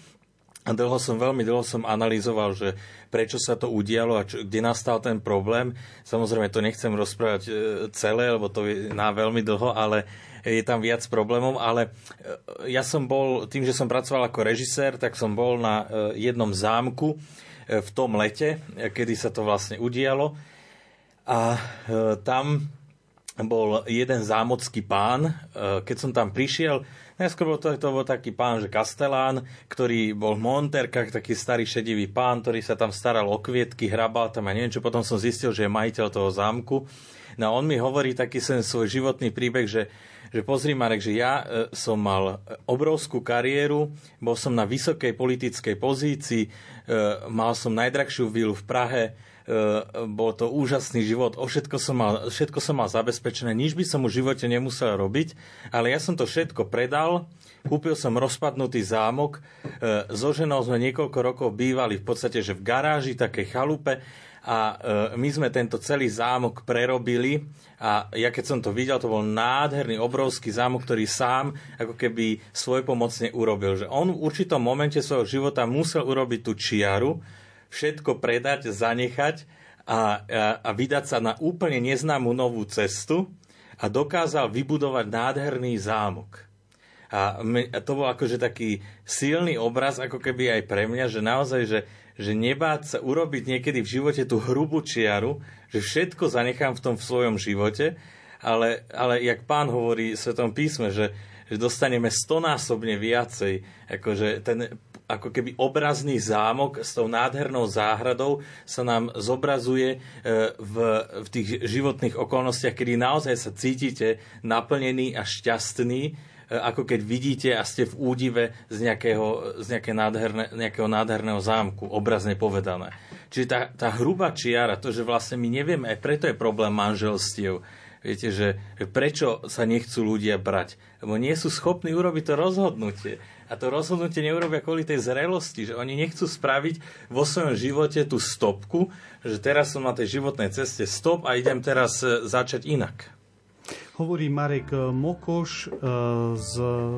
a 0.65 0.73
dlho 0.73 0.97
som, 0.97 1.21
veľmi 1.21 1.45
dlho 1.45 1.61
som 1.61 1.85
analyzoval, 1.85 2.57
že 2.57 2.73
prečo 3.13 3.37
sa 3.37 3.53
to 3.53 3.69
udialo 3.69 4.17
a 4.17 4.25
čo, 4.25 4.49
kde 4.49 4.65
nastal 4.65 4.97
ten 4.97 5.21
problém. 5.21 5.77
Samozrejme, 6.09 6.49
to 6.49 6.65
nechcem 6.65 6.89
rozprávať 6.97 7.43
e, 7.45 7.53
celé, 7.93 8.33
lebo 8.33 8.49
to 8.49 8.65
je 8.65 8.89
na 8.89 9.13
veľmi 9.13 9.45
dlho, 9.45 9.77
ale 9.77 10.09
je 10.41 10.65
tam 10.65 10.81
viac 10.81 11.05
problémov, 11.13 11.61
ale 11.61 11.93
e, 12.65 12.73
ja 12.73 12.81
som 12.81 13.05
bol, 13.05 13.45
tým, 13.45 13.69
že 13.69 13.77
som 13.77 13.93
pracoval 13.93 14.33
ako 14.33 14.41
režisér, 14.41 14.97
tak 14.97 15.21
som 15.21 15.37
bol 15.37 15.61
na 15.61 15.85
e, 15.85 16.25
jednom 16.33 16.49
zámku 16.49 17.21
v 17.65 17.91
tom 17.97 18.17
lete, 18.17 18.61
kedy 18.77 19.17
sa 19.17 19.33
to 19.33 19.41
vlastne 19.41 19.81
udialo. 19.81 20.37
A 21.25 21.57
tam 22.21 22.69
bol 23.43 23.83
jeden 23.91 24.23
zámocký 24.23 24.87
pán. 24.87 25.27
E, 25.27 25.33
keď 25.83 25.97
som 25.99 26.11
tam 26.15 26.31
prišiel, 26.31 26.87
najskôr 27.19 27.59
to, 27.59 27.75
to 27.75 27.89
bol 27.91 28.07
taký 28.07 28.31
pán, 28.31 28.63
že 28.63 28.71
Kastelán, 28.71 29.43
ktorý 29.67 30.15
bol 30.15 30.39
v 30.39 30.47
monterkách, 30.47 31.11
taký 31.11 31.35
starý 31.35 31.67
šedivý 31.67 32.07
pán, 32.07 32.47
ktorý 32.47 32.63
sa 32.63 32.79
tam 32.79 32.95
staral 32.95 33.27
o 33.27 33.43
kvietky, 33.43 33.91
hrabal 33.91 34.31
tam 34.31 34.47
a 34.47 34.55
neviem 34.55 34.71
čo. 34.71 34.79
Potom 34.79 35.03
som 35.03 35.19
zistil, 35.19 35.51
že 35.51 35.67
je 35.67 35.73
majiteľ 35.73 36.07
toho 36.15 36.31
zámku. 36.31 36.87
No 37.35 37.51
a 37.51 37.55
on 37.59 37.67
mi 37.67 37.75
hovorí 37.75 38.15
taký 38.15 38.39
sen 38.39 38.63
svoj 38.63 38.87
životný 38.87 39.35
príbeh, 39.35 39.67
že, 39.67 39.91
že 40.31 40.47
pozri 40.47 40.79
Marek, 40.79 41.03
že 41.03 41.19
ja 41.19 41.43
e, 41.43 41.75
som 41.75 41.99
mal 41.99 42.39
obrovskú 42.71 43.19
kariéru, 43.19 43.91
bol 44.23 44.39
som 44.39 44.55
na 44.55 44.63
vysokej 44.63 45.11
politickej 45.19 45.75
pozícii, 45.75 46.47
e, 46.47 46.51
mal 47.35 47.59
som 47.59 47.75
najdrahšiu 47.75 48.31
vilu 48.31 48.55
v 48.55 48.63
Prahe, 48.63 49.05
bol 50.09 50.33
to 50.33 50.49
úžasný 50.49 51.05
život, 51.05 51.37
o 51.37 51.45
všetko 51.45 51.77
som, 51.77 51.97
mal, 52.01 52.15
všetko 52.33 52.65
som 52.65 52.81
mal 52.81 52.89
zabezpečené, 52.89 53.53
nič 53.53 53.77
by 53.77 53.85
som 53.85 54.01
v 54.01 54.17
živote 54.17 54.49
nemusel 54.49 54.97
robiť, 54.97 55.37
ale 55.69 55.93
ja 55.93 56.01
som 56.01 56.17
to 56.17 56.25
všetko 56.25 56.73
predal, 56.73 57.29
kúpil 57.65 57.97
som 57.97 58.21
rozpadnutý 58.21 58.85
zámok, 58.85 59.41
eh, 59.41 60.05
so 60.13 60.31
ženou 60.37 60.61
sme 60.63 60.81
niekoľko 60.81 61.19
rokov 61.25 61.49
bývali 61.57 61.97
v 61.97 62.05
podstate, 62.05 62.45
že 62.45 62.53
v 62.53 62.65
garáži, 62.65 63.17
takej 63.17 63.47
chalupe. 63.49 64.05
A 64.45 64.77
eh, 64.77 65.17
my 65.17 65.29
sme 65.33 65.49
tento 65.49 65.81
celý 65.81 66.05
zámok 66.13 66.69
prerobili. 66.69 67.49
A 67.81 68.13
ja 68.13 68.29
keď 68.29 68.45
som 68.45 68.59
to 68.61 68.77
videl, 68.77 69.01
to 69.01 69.09
bol 69.09 69.25
nádherný, 69.25 69.97
obrovský 69.97 70.53
zámok, 70.53 70.85
ktorý 70.85 71.09
sám 71.09 71.57
ako 71.81 71.97
keby 71.97 72.41
svojpomocne 72.53 73.33
urobil. 73.33 73.81
Že 73.81 73.89
on 73.89 74.13
v 74.13 74.21
určitom 74.21 74.61
momente 74.61 75.01
svojho 75.01 75.25
života 75.25 75.65
musel 75.65 76.05
urobiť 76.05 76.41
tú 76.45 76.53
čiaru, 76.57 77.25
všetko 77.75 78.23
predať, 78.23 78.71
zanechať 78.71 79.43
a, 79.85 79.91
a, 79.91 80.01
a 80.63 80.71
vydať 80.71 81.05
sa 81.11 81.19
na 81.19 81.35
úplne 81.43 81.83
neznámu 81.83 82.31
novú 82.31 82.63
cestu 82.71 83.27
a 83.77 83.91
dokázal 83.91 84.47
vybudovať 84.55 85.11
nádherný 85.11 85.75
zámok. 85.83 86.47
A, 87.11 87.43
to 87.83 87.93
bol 87.99 88.07
akože 88.07 88.39
taký 88.39 88.81
silný 89.03 89.59
obraz, 89.59 89.99
ako 89.99 90.23
keby 90.23 90.55
aj 90.55 90.63
pre 90.71 90.87
mňa, 90.87 91.07
že 91.11 91.21
naozaj, 91.21 91.63
že, 91.67 91.81
že 92.15 92.33
nebáť 92.33 92.81
sa 92.97 92.99
urobiť 93.03 93.59
niekedy 93.59 93.83
v 93.83 93.93
živote 94.01 94.23
tú 94.25 94.39
hrubú 94.39 94.83
čiaru, 94.83 95.43
že 95.75 95.83
všetko 95.83 96.31
zanechám 96.31 96.79
v 96.79 96.83
tom 96.83 96.95
v 96.95 97.07
svojom 97.07 97.37
živote, 97.37 97.99
ale, 98.39 98.87
ale 98.95 99.25
jak 99.25 99.47
pán 99.47 99.67
hovorí 99.71 100.15
v 100.15 100.21
Svetom 100.21 100.55
písme, 100.55 100.95
že, 100.95 101.11
že 101.51 101.57
dostaneme 101.59 102.13
stonásobne 102.13 102.99
viacej. 103.01 103.65
Akože 103.89 104.43
ten 104.45 104.79
ako 105.05 105.29
keby 105.29 105.61
obrazný 105.61 106.17
zámok 106.17 106.81
s 106.81 106.97
tou 106.97 107.05
nádhernou 107.05 107.69
záhradou 107.69 108.41
sa 108.65 108.81
nám 108.81 109.13
zobrazuje 109.21 109.97
e, 109.97 109.99
v, 110.57 110.75
v 111.25 111.29
tých 111.29 111.49
životných 111.61 112.17
okolnostiach, 112.17 112.73
kedy 112.73 112.97
naozaj 112.97 113.37
sa 113.37 113.51
cítite 113.53 114.25
naplnený 114.41 115.13
a 115.13 115.29
šťastný, 115.29 116.03
e, 116.09 116.13
ako 116.57 116.89
keď 116.89 117.01
vidíte 117.05 117.51
a 117.53 117.69
ste 117.69 117.85
v 117.85 118.01
údive 118.01 118.57
z 118.73 118.89
nejakého, 118.89 119.61
z 119.61 119.77
nejaké 119.77 119.93
nádherné, 119.93 120.45
nejakého 120.57 120.89
nádherného 120.89 121.41
zámku, 121.45 121.85
obrazne 121.85 122.33
povedané. 122.33 122.97
Čiže 123.29 123.47
tá, 123.47 123.61
tá 123.77 123.89
hrubá 123.93 124.33
čiara, 124.33 124.81
to, 124.81 124.89
že 124.89 125.05
vlastne 125.05 125.37
my 125.37 125.53
nevieme, 125.53 125.85
aj 125.93 126.01
preto 126.01 126.25
je 126.25 126.37
problém 126.37 126.73
manželstiev, 126.73 127.61
Viete, 128.05 128.29
že 128.29 128.61
prečo 128.93 129.49
sa 129.49 129.65
nechcú 129.65 130.05
ľudia 130.05 130.37
brať? 130.37 130.77
Lebo 131.01 131.17
nie 131.17 131.33
sú 131.41 131.49
schopní 131.49 131.97
urobiť 131.97 132.29
to 132.29 132.35
rozhodnutie. 132.37 133.17
A 133.49 133.61
to 133.61 133.69
rozhodnutie 133.69 134.25
neurobia 134.25 134.65
kvôli 134.65 134.89
tej 134.89 135.05
zrelosti, 135.05 135.69
že 135.69 135.77
oni 135.77 135.97
nechcú 135.97 136.25
spraviť 136.25 137.09
vo 137.13 137.29
svojom 137.29 137.55
živote 137.57 138.01
tú 138.09 138.17
stopku, 138.17 138.89
že 139.21 139.37
teraz 139.41 139.77
som 139.77 139.85
na 139.85 139.93
tej 139.93 140.21
životnej 140.21 140.49
ceste 140.53 140.89
stop 140.89 141.29
a 141.29 141.37
idem 141.37 141.61
teraz 141.61 142.01
e, 142.01 142.25
začať 142.25 142.65
inak. 142.65 143.13
Hovorí 144.01 144.27
Marek 144.33 144.73
Mokoš 144.75 145.51
e, 145.51 145.69
z, 146.41 146.55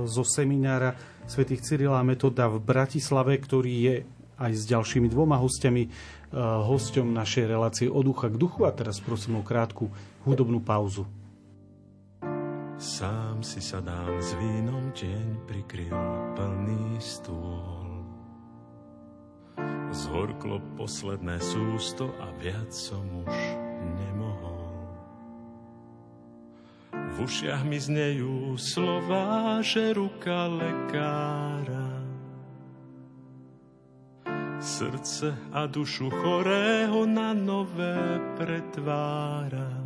zo 0.07 0.25
seminára 0.25 0.95
svätých 1.27 1.67
Cyrila 1.67 2.07
Metoda 2.07 2.47
v 2.47 2.63
Bratislave, 2.63 3.37
ktorý 3.37 3.75
je 3.83 3.97
aj 4.37 4.53
s 4.53 4.65
ďalšími 4.69 5.09
dvoma 5.09 5.41
hostiami 5.41 5.89
hosťom 6.37 7.15
našej 7.15 7.45
relácie 7.49 7.87
od 7.89 8.05
ducha 8.05 8.29
k 8.29 8.37
duchu. 8.37 8.69
A 8.69 8.75
teraz 8.75 9.01
prosím 9.01 9.41
o 9.41 9.47
krátku 9.47 9.89
hudobnú 10.27 10.61
pauzu. 10.61 11.07
Sám 12.77 13.41
si 13.41 13.57
sadám 13.65 14.21
s 14.21 14.37
vínom, 14.37 14.93
deň 14.93 15.49
prikryl 15.49 15.97
plný 16.37 17.01
stôl. 17.01 18.05
Zhorklo 19.97 20.61
posledné 20.77 21.41
sústo 21.41 22.13
a 22.21 22.29
viac 22.37 22.69
som 22.69 23.01
už 23.25 23.37
nemohol. 23.97 24.69
V 26.93 27.17
ušiach 27.25 27.65
mi 27.65 27.81
znejú 27.81 28.61
slova, 28.61 29.65
že 29.65 29.97
ruka 29.97 30.45
lekára 30.45 31.97
srdce 34.61 35.33
a 35.49 35.65
dušu 35.65 36.13
chorého 36.13 37.09
na 37.09 37.33
nové 37.33 38.21
pretvára 38.37 39.86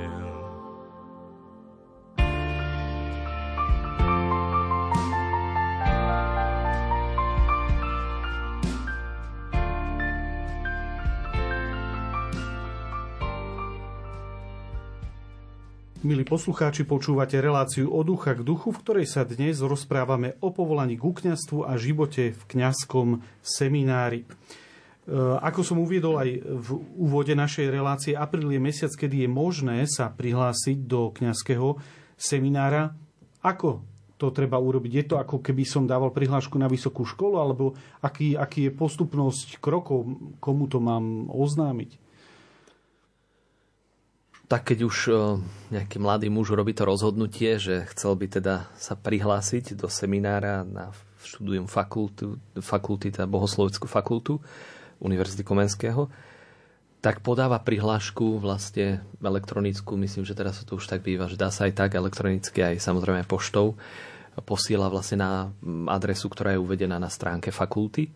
Milí 16.01 16.25
poslucháči, 16.25 16.81
počúvate 16.81 17.37
reláciu 17.37 17.93
od 17.93 18.09
ducha 18.09 18.33
k 18.33 18.41
duchu, 18.41 18.73
v 18.73 18.81
ktorej 18.81 19.05
sa 19.05 19.21
dnes 19.21 19.61
rozprávame 19.61 20.33
o 20.41 20.49
povolaní 20.49 20.97
k 20.97 21.05
kňastvu 21.05 21.61
a 21.61 21.77
živote 21.77 22.33
v 22.33 22.41
kňazskom 22.41 23.21
seminári. 23.45 24.25
E, 24.25 24.27
ako 25.45 25.61
som 25.61 25.77
uviedol 25.77 26.17
aj 26.17 26.41
v 26.41 26.69
úvode 26.97 27.37
našej 27.37 27.69
relácie, 27.69 28.17
apríl 28.17 28.49
je 28.49 28.57
mesiac, 28.57 28.89
kedy 28.89 29.21
je 29.21 29.29
možné 29.29 29.85
sa 29.85 30.09
prihlásiť 30.09 30.89
do 30.89 31.13
kňazského 31.13 31.77
seminára. 32.17 32.97
Ako 33.45 33.85
to 34.17 34.33
treba 34.33 34.57
urobiť? 34.57 34.91
Je 34.97 35.05
to 35.05 35.21
ako 35.21 35.37
keby 35.37 35.69
som 35.69 35.85
dával 35.85 36.09
prihlášku 36.09 36.57
na 36.57 36.65
vysokú 36.65 37.05
školu, 37.05 37.37
alebo 37.37 37.77
aký, 38.01 38.33
aký 38.33 38.73
je 38.73 38.73
postupnosť 38.73 39.61
krokov, 39.61 40.09
komu 40.41 40.65
to 40.65 40.81
mám 40.81 41.29
oznámiť? 41.29 42.01
Tak 44.51 44.67
keď 44.67 44.79
už 44.83 44.97
e, 45.07 45.11
nejaký 45.71 45.95
mladý 45.95 46.27
muž 46.27 46.51
robí 46.51 46.75
to 46.75 46.83
rozhodnutie, 46.83 47.55
že 47.55 47.87
chcel 47.95 48.19
by 48.19 48.27
teda 48.27 48.67
sa 48.75 48.99
prihlásiť 48.99 49.79
do 49.79 49.87
seminára 49.87 50.67
na 50.67 50.91
študujem 51.23 51.71
fakultu, 51.71 52.35
fakulty, 52.59 53.15
teda 53.15 53.31
bohoslovickú 53.31 53.87
fakultu 53.87 54.43
Univerzity 54.99 55.47
Komenského, 55.47 56.11
tak 56.99 57.23
podáva 57.23 57.63
prihlášku 57.63 58.43
vlastne 58.43 58.99
elektronickú, 59.23 59.95
myslím, 59.95 60.27
že 60.27 60.35
teraz 60.35 60.59
to 60.67 60.75
už 60.75 60.83
tak 60.83 60.99
býva, 60.99 61.31
že 61.31 61.39
dá 61.39 61.47
sa 61.47 61.71
aj 61.71 61.87
tak 61.87 61.95
elektronicky, 61.95 62.59
aj 62.59 62.83
samozrejme 62.83 63.23
poštou, 63.23 63.79
posiela 64.43 64.91
vlastne 64.91 65.23
na 65.23 65.47
adresu, 65.87 66.27
ktorá 66.27 66.53
je 66.53 66.61
uvedená 66.61 66.99
na 66.99 67.07
stránke 67.07 67.55
fakulty. 67.55 68.11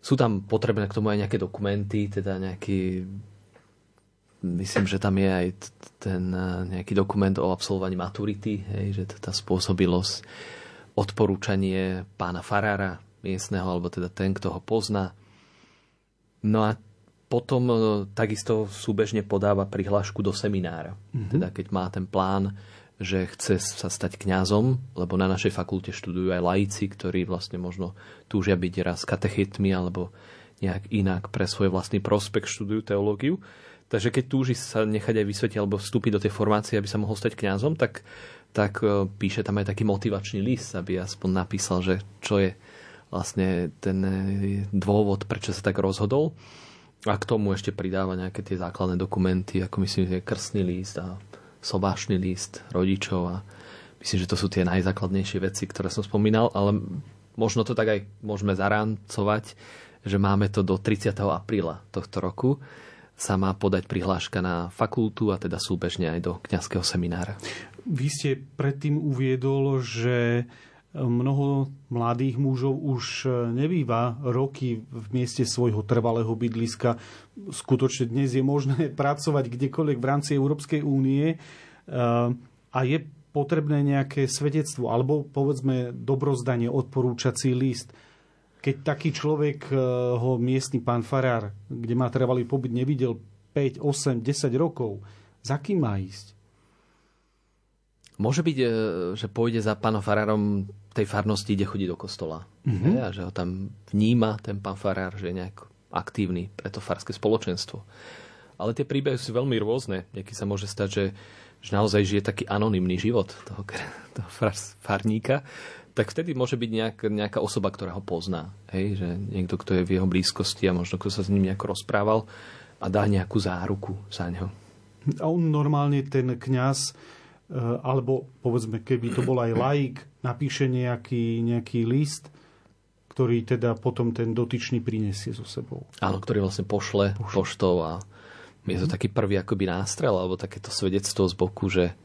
Sú 0.00 0.16
tam 0.16 0.40
potrebné 0.48 0.88
k 0.88 0.96
tomu 0.96 1.12
aj 1.12 1.28
nejaké 1.28 1.36
dokumenty, 1.36 2.08
teda 2.08 2.40
nejaký 2.40 3.04
myslím, 4.54 4.86
že 4.86 5.02
tam 5.02 5.18
je 5.18 5.30
aj 5.30 5.46
ten 5.98 6.22
eh, 6.30 6.78
nejaký 6.78 6.94
dokument 6.94 7.34
o 7.42 7.50
absolvovaní 7.50 7.98
maturity, 7.98 8.62
hej, 8.62 9.02
že 9.02 9.02
tá 9.18 9.34
spôsobilosť, 9.34 10.22
odporúčanie 10.96 12.08
pána 12.16 12.40
Farára 12.40 13.02
miestneho, 13.20 13.66
alebo 13.68 13.92
teda 13.92 14.08
ten, 14.08 14.32
kto 14.32 14.54
ho 14.54 14.60
pozná. 14.62 15.12
No 16.46 16.64
a 16.64 16.78
potom 17.26 17.62
eh, 17.68 17.78
takisto 18.14 18.70
súbežne 18.70 19.26
podáva 19.26 19.66
prihlášku 19.66 20.22
do 20.22 20.30
seminára. 20.30 20.94
Mm-hmm. 21.12 21.30
Teda 21.34 21.48
keď 21.50 21.66
má 21.74 21.84
ten 21.90 22.06
plán, 22.06 22.54
že 22.96 23.28
chce 23.28 23.60
sa 23.60 23.92
stať 23.92 24.16
kňazom, 24.16 24.96
lebo 24.96 25.20
na 25.20 25.28
našej 25.28 25.52
fakulte 25.52 25.92
študujú 25.92 26.32
aj 26.32 26.40
laici, 26.40 26.88
ktorí 26.88 27.28
vlastne 27.28 27.60
možno 27.60 27.92
túžia 28.24 28.56
byť 28.56 28.74
raz 28.80 29.04
katechetmi 29.04 29.68
alebo 29.68 30.16
nejak 30.64 30.88
inak 30.88 31.28
pre 31.28 31.44
svoj 31.44 31.68
vlastný 31.68 32.00
prospekt 32.00 32.48
študujú 32.48 32.88
teológiu 32.88 33.36
Takže 33.86 34.10
keď 34.10 34.24
túži 34.26 34.54
sa 34.58 34.82
nechať 34.82 35.22
aj 35.22 35.26
vysvetliť 35.30 35.58
alebo 35.62 35.78
vstúpiť 35.78 36.18
do 36.18 36.22
tej 36.22 36.32
formácie, 36.34 36.74
aby 36.74 36.90
sa 36.90 36.98
mohol 36.98 37.14
stať 37.14 37.38
kňazom, 37.38 37.78
tak, 37.78 38.02
tak 38.50 38.82
e, 38.82 39.06
píše 39.06 39.46
tam 39.46 39.62
aj 39.62 39.70
taký 39.70 39.86
motivačný 39.86 40.42
list, 40.42 40.74
aby 40.74 40.98
aspoň 40.98 41.30
napísal, 41.30 41.86
že 41.86 42.02
čo 42.18 42.42
je 42.42 42.58
vlastne 43.14 43.70
ten 43.78 43.98
e, 44.02 44.14
dôvod, 44.74 45.30
prečo 45.30 45.54
sa 45.54 45.62
tak 45.62 45.78
rozhodol. 45.78 46.34
A 47.06 47.14
k 47.14 47.28
tomu 47.30 47.54
ešte 47.54 47.70
pridáva 47.70 48.18
nejaké 48.18 48.42
tie 48.42 48.58
základné 48.58 48.98
dokumenty, 48.98 49.62
ako 49.62 49.86
myslím, 49.86 50.10
že 50.10 50.26
krstný 50.26 50.66
list 50.66 50.98
a 50.98 51.14
sobášny 51.62 52.18
list 52.18 52.66
rodičov 52.74 53.22
a 53.30 53.36
myslím, 54.02 54.18
že 54.26 54.30
to 54.30 54.34
sú 54.34 54.50
tie 54.50 54.66
najzákladnejšie 54.66 55.38
veci, 55.38 55.70
ktoré 55.70 55.94
som 55.94 56.02
spomínal, 56.02 56.50
ale 56.50 56.82
možno 57.38 57.62
to 57.62 57.78
tak 57.78 57.86
aj 57.86 58.00
môžeme 58.26 58.58
zaráncovať, 58.58 59.54
že 60.02 60.16
máme 60.18 60.50
to 60.50 60.66
do 60.66 60.74
30. 60.74 61.14
apríla 61.14 61.86
tohto 61.94 62.18
roku 62.18 62.50
sa 63.16 63.40
má 63.40 63.56
podať 63.56 63.88
prihláška 63.88 64.44
na 64.44 64.68
fakultu 64.68 65.32
a 65.32 65.40
teda 65.40 65.56
súbežne 65.56 66.12
aj 66.12 66.20
do 66.20 66.32
kňazského 66.44 66.84
seminára. 66.84 67.40
Vy 67.88 68.06
ste 68.12 68.30
predtým 68.36 69.00
uviedol, 69.00 69.80
že 69.80 70.44
mnoho 70.96 71.72
mladých 71.92 72.40
mužov 72.40 72.76
už 72.76 73.28
nebýva 73.52 74.16
roky 74.24 74.80
v 74.88 75.06
mieste 75.12 75.44
svojho 75.44 75.84
trvalého 75.84 76.32
bydliska. 76.32 76.96
Skutočne 77.52 78.08
dnes 78.08 78.32
je 78.32 78.44
možné 78.44 78.88
pracovať 79.00 79.44
kdekoľvek 79.48 79.98
v 80.00 80.08
rámci 80.08 80.30
Európskej 80.36 80.80
únie 80.80 81.36
a 82.72 82.78
je 82.84 82.98
potrebné 83.36 83.84
nejaké 83.84 84.24
svedectvo 84.24 84.88
alebo 84.88 85.24
povedzme 85.28 85.92
dobrozdanie, 85.92 86.72
odporúčací 86.72 87.52
list 87.52 87.92
keď 88.66 88.82
taký 88.82 89.14
človek 89.14 89.70
eh, 89.70 89.78
ho 90.18 90.34
miestny 90.42 90.82
pán 90.82 91.06
Farár, 91.06 91.54
kde 91.70 91.94
má 91.94 92.10
trvalý 92.10 92.42
pobyt, 92.42 92.74
nevidel 92.74 93.14
5, 93.54 93.78
8, 93.78 94.26
10 94.26 94.50
rokov, 94.58 94.98
za 95.46 95.62
kým 95.62 95.86
má 95.86 95.94
ísť? 96.02 96.34
Môže 98.18 98.42
byť, 98.42 98.58
eh, 98.58 98.70
že 99.14 99.30
pôjde 99.30 99.62
za 99.62 99.78
pánom 99.78 100.02
Farárom 100.02 100.66
tej 100.90 101.06
farnosti, 101.06 101.54
kde 101.54 101.70
chodí 101.70 101.86
do 101.86 101.94
kostola. 101.94 102.42
Mm-hmm. 102.66 102.92
A 102.98 103.14
že 103.14 103.22
ho 103.22 103.30
tam 103.30 103.70
vníma 103.94 104.42
ten 104.42 104.58
pán 104.58 104.74
Farár, 104.74 105.14
že 105.14 105.30
je 105.30 105.38
nejak 105.38 105.62
aktívny 105.94 106.50
pre 106.50 106.66
to 106.66 106.82
farské 106.82 107.14
spoločenstvo. 107.14 107.86
Ale 108.56 108.72
tie 108.72 108.88
príbehy 108.88 109.20
sú 109.20 109.36
veľmi 109.36 109.54
rôzne. 109.60 110.08
Nieký 110.16 110.32
sa 110.32 110.48
môže 110.48 110.64
stať, 110.64 110.88
že, 110.88 111.04
že 111.60 111.70
naozaj 111.76 112.08
žije 112.08 112.22
taký 112.24 112.44
anonymný 112.48 112.96
život 112.96 113.28
toho, 113.44 113.62
toho 114.16 114.30
farníka, 114.80 115.44
tak 115.96 116.12
vtedy 116.12 116.36
môže 116.36 116.60
byť 116.60 116.70
nejak, 116.70 116.96
nejaká 117.08 117.40
osoba, 117.40 117.72
ktorá 117.72 117.96
ho 117.96 118.04
pozná. 118.04 118.52
Hej? 118.68 119.00
Že 119.00 119.08
niekto, 119.32 119.56
kto 119.56 119.80
je 119.80 119.86
v 119.88 119.94
jeho 119.96 120.04
blízkosti 120.04 120.68
a 120.68 120.76
možno 120.76 121.00
kto 121.00 121.08
sa 121.08 121.24
s 121.24 121.32
ním 121.32 121.48
nejako 121.48 121.72
rozprával 121.72 122.28
a 122.76 122.86
dá 122.92 123.08
nejakú 123.08 123.40
záruku 123.40 123.96
za 124.12 124.28
neho. 124.28 124.52
A 125.16 125.24
on 125.24 125.48
normálne 125.48 126.04
ten 126.04 126.36
kňaz, 126.36 126.92
e, 126.92 126.92
alebo 127.80 128.28
povedzme, 128.44 128.84
keby 128.84 129.16
to 129.16 129.24
bol 129.24 129.40
aj 129.40 129.56
laik, 129.56 129.96
napíše 130.20 130.68
nejaký, 130.68 131.40
nejaký 131.40 131.88
list, 131.88 132.28
ktorý 133.16 133.48
teda 133.48 133.80
potom 133.80 134.12
ten 134.12 134.36
dotyčný 134.36 134.84
prinesie 134.84 135.32
so 135.32 135.48
sebou. 135.48 135.88
Áno, 136.04 136.20
ktorý 136.20 136.44
vlastne 136.44 136.68
pošle, 136.68 137.16
pošle. 137.16 137.32
poštou 137.32 137.74
a 137.80 137.92
je 138.68 138.76
to 138.76 138.90
mhm. 138.90 138.92
taký 138.92 139.08
prvý 139.08 139.40
akoby 139.40 139.64
nástrel, 139.64 140.12
alebo 140.12 140.36
takéto 140.36 140.68
svedectvo 140.68 141.24
z 141.24 141.34
boku, 141.38 141.72
že 141.72 141.96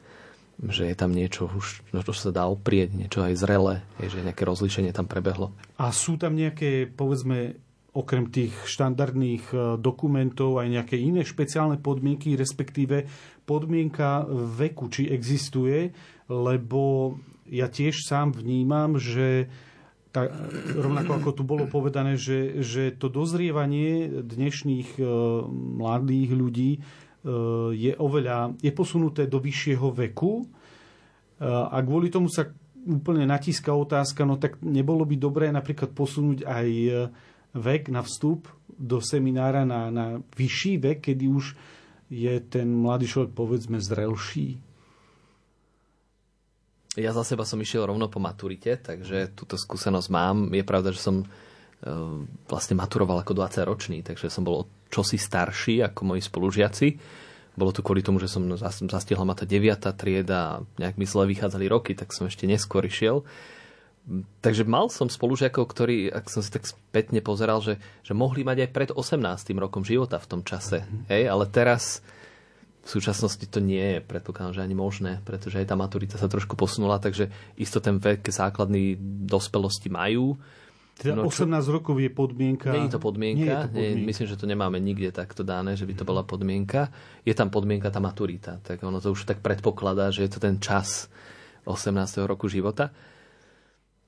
že 0.70 0.86
je 0.86 0.96
tam 0.96 1.10
niečo, 1.10 1.50
už, 1.50 1.82
no 1.90 2.06
čo 2.06 2.14
sa 2.14 2.30
dá 2.30 2.46
oprieť, 2.46 2.94
niečo 2.94 3.26
aj 3.26 3.34
zrelé, 3.34 3.82
je, 3.98 4.14
že 4.14 4.26
nejaké 4.26 4.46
rozlíšenie 4.46 4.94
tam 4.94 5.10
prebehlo. 5.10 5.50
A 5.82 5.90
sú 5.90 6.22
tam 6.22 6.38
nejaké, 6.38 6.86
povedzme, 6.86 7.58
okrem 7.92 8.32
tých 8.32 8.56
štandardných 8.70 9.46
e, 9.52 9.56
dokumentov 9.76 10.64
aj 10.64 10.68
nejaké 10.70 10.96
iné 10.96 11.28
špeciálne 11.28 11.82
podmienky, 11.82 12.40
respektíve 12.40 13.04
podmienka 13.44 14.24
veku, 14.32 14.88
či 14.88 15.12
existuje, 15.12 15.92
lebo 16.32 17.16
ja 17.52 17.68
tiež 17.68 18.08
sám 18.08 18.32
vnímam, 18.32 18.96
že 18.96 19.52
tak, 20.12 20.32
rovnako 20.76 21.24
ako 21.24 21.30
tu 21.36 21.44
bolo 21.48 21.68
povedané, 21.72 22.20
že, 22.20 22.60
že 22.64 22.92
to 22.96 23.08
dozrievanie 23.08 24.24
dnešných 24.24 25.00
e, 25.00 25.04
mladých 25.80 26.30
ľudí 26.32 26.72
je 27.78 27.94
oveľa, 28.02 28.58
je 28.58 28.72
posunuté 28.74 29.30
do 29.30 29.38
vyššieho 29.38 29.94
veku 29.94 30.42
e, 30.42 30.46
a 31.46 31.78
kvôli 31.86 32.10
tomu 32.10 32.34
sa 32.34 32.50
úplne 32.82 33.30
natíska 33.30 33.70
otázka, 33.70 34.26
no 34.26 34.42
tak 34.42 34.58
nebolo 34.66 35.06
by 35.06 35.16
dobré 35.22 35.46
napríklad 35.54 35.94
posunúť 35.94 36.50
aj 36.50 36.68
e, 36.68 36.90
vek 37.54 37.94
na 37.94 38.02
vstup 38.02 38.50
do 38.74 38.98
seminára 38.98 39.62
na, 39.70 39.94
na 39.94 40.06
vyšší 40.34 40.82
vek, 40.82 41.14
kedy 41.14 41.26
už 41.30 41.54
je 42.10 42.34
ten 42.42 42.68
mladý 42.68 43.06
človek 43.08 43.32
povedzme 43.38 43.78
zrelší. 43.78 44.58
Ja 47.00 47.16
za 47.16 47.24
seba 47.24 47.48
som 47.48 47.62
išiel 47.62 47.88
rovno 47.88 48.12
po 48.12 48.20
maturite, 48.20 48.76
takže 48.76 49.32
túto 49.32 49.56
skúsenosť 49.56 50.08
mám. 50.12 50.52
Je 50.52 50.66
pravda, 50.68 50.92
že 50.92 51.00
som 51.00 51.24
vlastne 52.46 52.78
maturoval 52.78 53.26
ako 53.26 53.34
20 53.34 53.66
ročný, 53.66 53.98
takže 54.06 54.30
som 54.30 54.46
bol 54.46 54.70
čosi 54.94 55.18
starší 55.18 55.82
ako 55.82 56.14
moji 56.14 56.22
spolužiaci. 56.22 56.88
Bolo 57.58 57.74
to 57.74 57.84
kvôli 57.84 58.06
tomu, 58.06 58.22
že 58.22 58.32
som 58.32 58.46
zastihla 58.88 59.26
ma 59.26 59.34
tá 59.34 59.44
9. 59.44 59.82
trieda 59.98 60.38
a 60.40 60.62
nejak 60.78 60.96
mi 60.96 61.10
zle 61.10 61.28
vychádzali 61.28 61.66
roky, 61.68 61.98
tak 61.98 62.14
som 62.14 62.30
ešte 62.30 62.46
neskôr 62.46 62.86
išiel. 62.86 63.26
Takže 64.42 64.66
mal 64.66 64.90
som 64.90 65.10
spolužiakov, 65.10 65.70
ktorí, 65.70 66.10
ak 66.10 66.26
som 66.30 66.42
si 66.42 66.50
tak 66.50 66.66
spätne 66.66 67.22
pozeral, 67.22 67.62
že, 67.62 67.78
že 68.02 68.18
mohli 68.18 68.42
mať 68.42 68.66
aj 68.66 68.70
pred 68.74 68.90
18. 68.94 69.22
rokom 69.62 69.86
života 69.86 70.18
v 70.18 70.30
tom 70.30 70.42
čase. 70.42 70.82
Mm-hmm. 70.82 71.02
Hej, 71.10 71.24
ale 71.30 71.46
teraz 71.50 72.02
v 72.82 72.88
súčasnosti 72.90 73.46
to 73.46 73.62
nie 73.62 73.98
je, 73.98 74.00
predpokladám, 74.02 74.58
že 74.58 74.66
ani 74.66 74.74
možné, 74.74 75.22
pretože 75.22 75.62
aj 75.62 75.70
tá 75.70 75.76
maturita 75.78 76.18
sa 76.18 76.26
trošku 76.26 76.58
posunula, 76.58 76.98
takže 76.98 77.30
isto 77.54 77.78
ten 77.78 78.02
vek 78.02 78.26
základný 78.26 78.98
dospelosti 79.30 79.94
majú 79.94 80.34
teda 80.98 81.18
no, 81.18 81.26
18 81.26 81.50
čo... 81.50 81.72
rokov 81.72 81.96
je 81.98 82.12
podmienka. 82.14 82.70
Nie 82.70 82.86
je 82.86 82.94
to 82.94 83.02
podmienka. 83.02 83.42
Nie 83.42 83.50
je 83.50 83.58
to 83.58 83.70
podmienka. 83.74 83.98
Nie, 83.98 84.06
myslím, 84.06 84.28
že 84.30 84.38
to 84.38 84.46
nemáme 84.46 84.78
nikde 84.78 85.10
takto 85.10 85.42
dané, 85.42 85.74
že 85.74 85.90
by 85.90 85.94
to 85.98 86.04
bola 86.06 86.22
podmienka. 86.22 86.94
Je 87.26 87.34
tam 87.34 87.50
podmienka 87.50 87.90
tá 87.90 87.98
maturita. 87.98 88.62
Tak 88.62 88.86
ono 88.86 89.02
to 89.02 89.16
už 89.16 89.26
tak 89.26 89.42
predpokladá, 89.42 90.14
že 90.14 90.28
je 90.28 90.32
to 90.32 90.40
ten 90.44 90.62
čas 90.62 91.10
18. 91.66 91.96
roku 92.30 92.46
života. 92.46 92.94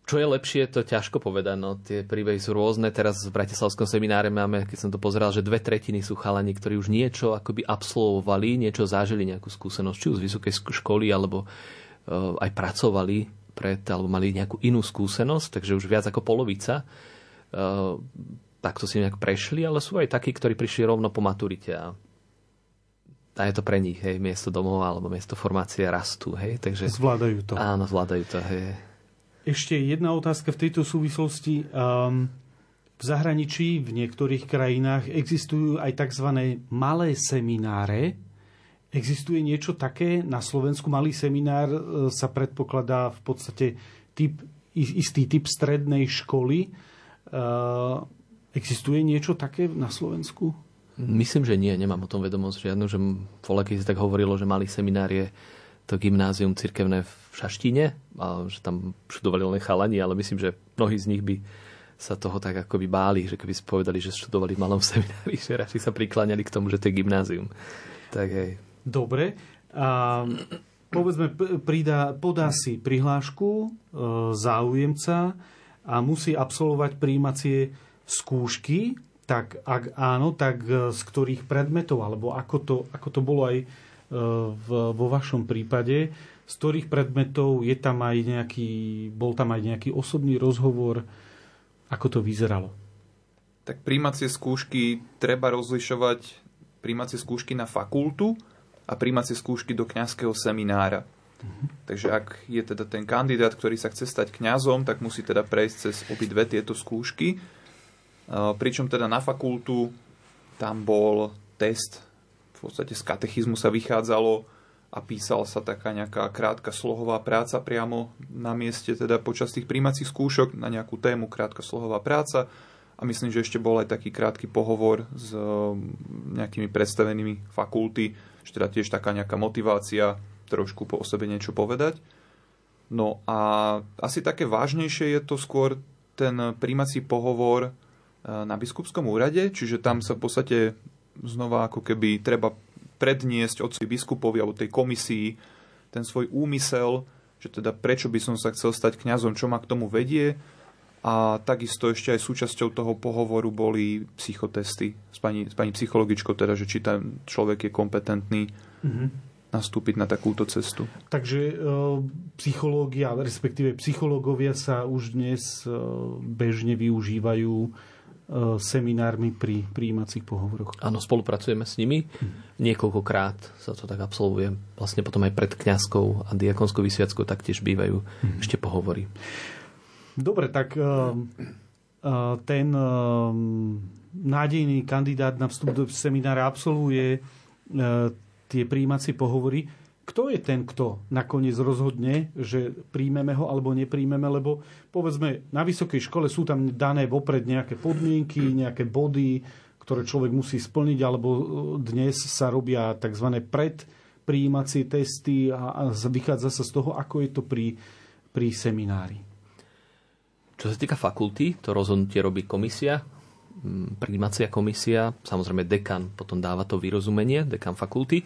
Čo 0.04 0.20
je 0.20 0.28
lepšie, 0.28 0.68
to 0.68 0.84
ťažko 0.84 1.24
povedať. 1.24 1.56
No, 1.56 1.80
tie 1.80 2.04
príbehy 2.04 2.36
sú 2.36 2.52
rôzne. 2.52 2.92
Teraz 2.92 3.24
v 3.24 3.32
Bratislavskom 3.32 3.88
semináre 3.88 4.28
máme, 4.28 4.68
keď 4.68 4.78
som 4.78 4.92
to 4.92 5.00
pozeral, 5.00 5.32
že 5.32 5.40
dve 5.40 5.64
tretiny 5.64 6.04
sú 6.04 6.20
chalani, 6.20 6.52
ktorí 6.52 6.76
už 6.76 6.92
niečo 6.92 7.32
akoby 7.32 7.64
absolvovali, 7.64 8.60
niečo 8.60 8.84
zažili, 8.84 9.24
nejakú 9.24 9.48
skúsenosť, 9.48 9.98
či 9.98 10.08
už 10.12 10.18
z 10.20 10.26
vysokej 10.28 10.54
školy, 10.76 11.08
alebo 11.08 11.48
uh, 11.48 12.36
aj 12.36 12.52
pracovali 12.52 13.43
pred, 13.54 13.82
alebo 13.88 14.10
mali 14.10 14.34
nejakú 14.34 14.60
inú 14.66 14.82
skúsenosť, 14.82 15.62
takže 15.62 15.78
už 15.78 15.86
viac 15.86 16.06
ako 16.10 16.26
polovica 16.26 16.84
uh, 17.54 17.95
takto 18.64 18.88
si 18.88 19.04
nejak 19.04 19.20
prešli, 19.20 19.68
ale 19.68 19.84
sú 19.84 19.99
aj 19.99 20.10
takí, 20.10 20.32
ktorí 20.32 20.56
prišli 20.56 20.88
rovno 20.88 21.12
po 21.12 21.20
maturite 21.20 21.72
a 21.76 21.91
a 23.34 23.49
je 23.49 23.54
to 23.58 23.66
pre 23.66 23.82
nich, 23.82 23.97
hej, 23.97 24.22
miesto 24.22 24.54
domova 24.54 24.93
alebo 24.93 25.10
miesto 25.10 25.34
formácie 25.34 25.89
rastu, 25.89 26.38
hej, 26.38 26.62
takže... 26.62 26.86
Zvládajú 26.86 27.41
to. 27.49 27.58
Áno, 27.58 27.89
zvládajú 27.89 28.30
to, 28.30 28.38
hej. 28.45 28.78
Ešte 29.41 29.74
jedna 29.74 30.14
otázka 30.14 30.54
v 30.54 30.62
tejto 30.62 30.86
súvislosti. 30.86 31.66
Um, 31.74 32.30
v 32.93 33.04
zahraničí, 33.04 33.82
v 33.82 33.89
niektorých 33.89 34.45
krajinách 34.45 35.10
existujú 35.10 35.82
aj 35.82 35.97
tzv. 35.97 36.62
malé 36.70 37.18
semináre, 37.18 38.22
Existuje 38.94 39.41
niečo 39.41 39.74
také? 39.74 40.22
Na 40.22 40.38
Slovensku 40.38 40.86
malý 40.86 41.10
seminár 41.18 41.66
e, 41.74 41.80
sa 42.14 42.30
predpokladá 42.30 43.10
v 43.10 43.20
podstate 43.26 43.66
typ, 44.14 44.38
istý 44.78 45.26
typ 45.26 45.50
strednej 45.50 46.06
školy. 46.06 46.70
E, 46.70 47.39
existuje 48.54 49.02
niečo 49.02 49.34
také 49.34 49.66
na 49.66 49.89
Slovensku? 49.89 50.54
Myslím, 51.02 51.41
že 51.41 51.58
nie. 51.58 51.74
Nemám 51.74 52.06
o 52.06 52.12
tom 52.12 52.22
vedomosť 52.22 52.70
žiadnu, 52.70 52.86
že 52.86 53.02
voľa, 53.50 53.66
keď 53.66 53.76
si 53.82 53.89
tak 53.89 53.98
hovorilo, 53.98 54.38
že 54.38 54.46
malý 54.46 54.70
seminár 54.70 55.10
je 55.10 55.34
to 55.89 55.98
gymnázium 55.98 56.54
cirkevné 56.54 57.02
v 57.02 57.14
Šaštine 57.34 57.98
a 58.22 58.46
že 58.46 58.62
tam 58.62 58.94
študovali 59.10 59.58
len 59.58 59.58
chalani, 59.58 59.98
ale 59.98 60.14
myslím, 60.16 60.38
že 60.38 60.54
mnohí 60.78 60.96
z 61.02 61.10
nich 61.10 61.26
by 61.26 61.41
sa 61.98 62.14
toho 62.14 62.38
tak 62.38 62.68
ako 62.68 62.78
by 62.78 62.88
báli, 62.88 63.26
že 63.26 63.41
keby 63.41 63.58
povedali, 63.66 63.98
že 63.98 64.14
študovali 64.14 64.54
v 64.54 64.62
malom 64.62 64.82
seminári, 64.86 65.34
že 65.34 65.58
radšej 65.58 65.82
sa 65.82 65.89
prikláňali 65.89 66.46
k 66.46 66.54
tomu, 66.54 66.70
že 66.70 66.78
to 66.78 66.94
je 66.94 67.02
gymnázium. 67.02 67.50
Tak 68.14 68.30
hej. 68.30 68.62
Dobre. 68.84 69.34
A 69.74 70.24
povedzme, 70.94 71.34
pridá, 71.66 72.14
podá 72.14 72.54
si 72.54 72.78
prihlášku 72.78 73.50
e, 73.50 73.68
záujemca 74.38 75.34
a 75.84 75.96
musí 76.06 76.38
absolvovať 76.38 77.02
príjímacie 77.02 77.74
skúšky, 78.06 78.96
tak 79.26 79.58
ak 79.66 79.98
áno, 79.98 80.38
tak 80.38 80.62
e, 80.70 80.94
z 80.94 81.02
ktorých 81.02 81.50
predmetov, 81.50 82.06
alebo 82.06 82.38
ako 82.38 82.58
to, 82.62 82.76
ako 82.94 83.08
to 83.10 83.20
bolo 83.26 83.50
aj 83.50 83.58
e, 83.64 83.66
v, 84.54 84.68
vo 84.94 85.08
vašom 85.10 85.50
prípade, 85.50 86.14
z 86.46 86.54
ktorých 86.62 86.92
predmetov 86.92 87.66
je 87.66 87.74
tam 87.74 88.06
aj 88.06 88.18
nejaký, 88.22 88.70
bol 89.10 89.34
tam 89.34 89.56
aj 89.56 89.62
nejaký 89.74 89.90
osobný 89.90 90.38
rozhovor, 90.38 91.02
ako 91.90 92.08
to 92.14 92.20
vyzeralo? 92.22 92.70
Tak 93.64 93.82
príjmacie 93.82 94.28
skúšky 94.28 95.02
treba 95.18 95.50
rozlišovať 95.56 96.44
príjmacie 96.84 97.16
skúšky 97.16 97.56
na 97.56 97.64
fakultu 97.64 98.36
a 98.84 98.94
príjmacie 99.00 99.36
skúšky 99.36 99.72
do 99.72 99.88
kňazského 99.88 100.36
seminára. 100.36 101.08
Takže 101.84 102.08
ak 102.08 102.48
je 102.48 102.64
teda 102.64 102.88
ten 102.88 103.04
kandidát, 103.04 103.52
ktorý 103.52 103.76
sa 103.76 103.92
chce 103.92 104.08
stať 104.08 104.32
kňazom, 104.32 104.88
tak 104.88 105.04
musí 105.04 105.28
teda 105.28 105.44
prejsť 105.44 105.76
cez 105.76 106.08
obidve 106.08 106.48
tieto 106.48 106.72
skúšky. 106.72 107.36
Pričom 108.32 108.88
teda 108.88 109.12
na 109.12 109.20
fakultu 109.20 109.92
tam 110.56 110.88
bol 110.88 111.36
test, 111.60 112.00
v 112.56 112.72
podstate 112.72 112.96
z 112.96 113.04
katechizmu 113.04 113.60
sa 113.60 113.68
vychádzalo 113.68 114.48
a 114.94 115.00
písala 115.04 115.44
sa 115.44 115.60
taká 115.60 115.92
nejaká 115.92 116.32
krátka 116.32 116.72
slohová 116.72 117.20
práca 117.20 117.60
priamo 117.60 118.16
na 118.32 118.56
mieste, 118.56 118.96
teda 118.96 119.20
počas 119.20 119.52
tých 119.52 119.68
príjmacích 119.68 120.08
skúšok 120.08 120.56
na 120.56 120.72
nejakú 120.72 120.96
tému 120.96 121.28
krátka 121.28 121.60
slohová 121.60 122.00
práca 122.00 122.48
a 122.96 123.02
myslím, 123.04 123.36
že 123.36 123.44
ešte 123.44 123.60
bol 123.60 123.84
aj 123.84 123.92
taký 123.92 124.16
krátky 124.16 124.48
pohovor 124.48 125.04
s 125.12 125.36
nejakými 126.40 126.72
predstavenými 126.72 127.52
fakulty, 127.52 128.16
že 128.44 128.52
teda 128.56 128.68
tiež 128.70 128.91
taká 128.91 129.16
nejaká 129.16 129.39
motivácia 129.39 130.20
trošku 130.52 130.86
po 130.86 131.02
sebe 131.02 131.26
niečo 131.26 131.56
povedať. 131.56 131.98
No 132.94 133.24
a 133.26 133.80
asi 133.98 134.22
také 134.22 134.46
vážnejšie 134.46 135.18
je 135.18 135.22
to 135.24 135.36
skôr 135.39 135.82
ten 136.14 136.54
príjmací 136.62 137.02
pohovor 137.02 137.70
e, 137.70 137.72
na 138.30 138.54
biskupskom 138.54 139.10
úrade, 139.10 139.50
čiže 139.50 139.82
tam 139.82 140.04
sa 140.06 140.14
v 140.14 140.22
podstate 140.22 140.58
znova 141.26 141.66
ako 141.66 141.82
keby 141.82 142.22
treba 142.22 142.54
predniesť 143.02 143.66
od 143.66 143.74
biskupovi 143.82 144.38
alebo 144.38 144.54
tej 144.54 144.70
komisii 144.70 145.36
ten 145.94 146.02
svoj 146.02 146.30
úmysel, 146.34 147.06
že 147.38 147.54
teda 147.54 147.70
prečo 147.76 148.10
by 148.10 148.18
som 148.18 148.36
sa 148.38 148.50
chcel 148.54 148.74
stať 148.74 148.98
kňazom, 148.98 149.38
čo 149.38 149.46
ma 149.46 149.62
k 149.62 149.70
tomu 149.70 149.86
vedie. 149.86 150.39
A 151.04 151.43
takisto 151.43 151.91
ešte 151.91 152.16
aj 152.16 152.24
súčasťou 152.24 152.72
toho 152.72 152.95
pohovoru 152.95 153.51
boli 153.51 154.08
psychotesty 154.16 154.95
s 155.12 155.20
pani, 155.20 155.51
s 155.51 155.56
pani 155.56 155.76
psychologičkou, 155.76 156.32
teda, 156.32 156.56
že 156.56 156.64
či 156.64 156.80
ten 156.80 157.20
človek 157.28 157.68
je 157.68 157.72
kompetentný 157.76 158.47
mm-hmm 158.82 159.34
nastúpiť 159.54 159.95
na 160.01 160.10
takúto 160.10 160.49
cestu. 160.49 160.89
Takže 161.14 161.41
e, 161.54 161.56
psychológia, 162.41 163.14
respektíve 163.14 163.78
psychológovia 163.78 164.58
sa 164.58 164.89
už 164.89 165.14
dnes 165.14 165.62
e, 165.64 165.70
bežne 166.26 166.74
využívajú 166.74 167.54
e, 167.54 167.70
seminármi 168.58 169.30
pri 169.30 169.62
príjímacích 169.70 170.26
pohovoroch. 170.26 170.74
Áno, 170.82 170.97
spolupracujeme 170.97 171.70
s 171.70 171.78
nimi. 171.78 172.10
Niekoľkokrát 172.58 173.62
sa 173.62 173.78
to 173.78 173.86
tak 173.86 174.01
absolvuje. 174.01 174.58
Vlastne 174.74 175.06
potom 175.06 175.22
aj 175.22 175.38
pred 175.38 175.54
kňazkou 175.54 176.26
a 176.26 176.34
diakonskou 176.34 176.82
vysviackou 176.82 177.22
taktiež 177.22 177.62
bývajú 177.62 178.01
hmm. 178.01 178.41
ešte 178.41 178.58
pohovory. 178.58 179.06
Dobre, 180.14 180.49
tak 180.53 180.78
ten 182.45 182.68
nádejný 184.14 184.78
kandidát 184.86 185.39
na 185.41 185.49
vstup 185.49 185.74
do 185.74 185.84
seminára 185.89 186.45
absolvuje 186.45 187.18
tie 188.51 188.64
príjímacie 188.70 189.18
pohovory, 189.18 189.66
kto 190.03 190.28
je 190.28 190.38
ten, 190.38 190.68
kto 190.68 190.99
nakoniec 191.16 191.55
rozhodne, 191.55 192.28
že 192.36 192.76
príjmeme 192.91 193.32
ho 193.39 193.47
alebo 193.47 193.72
nepríjmeme, 193.72 194.28
lebo 194.28 194.59
povedzme 194.91 195.47
na 195.55 195.64
vysokej 195.64 196.11
škole 196.11 196.28
sú 196.28 196.43
tam 196.43 196.76
dané 196.76 197.07
vopred 197.07 197.47
nejaké 197.47 197.80
podmienky, 197.80 198.43
nejaké 198.51 198.84
body, 198.84 199.39
ktoré 199.80 200.03
človek 200.03 200.36
musí 200.36 200.59
splniť, 200.59 200.99
alebo 201.01 201.30
dnes 201.80 202.20
sa 202.20 202.51
robia 202.51 202.91
tzv. 202.99 203.41
predpríjímacie 203.47 204.91
testy 204.91 205.47
a, 205.49 205.88
vychádza 205.91 206.51
sa 206.51 206.68
z 206.68 206.72
toho, 206.76 206.99
ako 206.99 207.24
je 207.24 207.30
to 207.32 207.41
pri, 207.41 207.80
pri 208.36 208.51
seminári. 208.51 209.33
Čo 210.64 210.72
sa 210.72 210.80
týka 210.80 210.95
fakulty, 210.95 211.59
to 211.59 211.76
rozhodnutie 211.76 212.24
robí 212.24 212.47
komisia, 212.47 213.03
príjímacia 213.99 214.47
komisia, 214.47 215.11
samozrejme 215.11 215.68
dekan 215.68 216.16
potom 216.16 216.39
dáva 216.39 216.64
to 216.64 216.80
vyrozumenie, 216.80 217.43
dekan 217.43 217.76
fakulty 217.76 218.24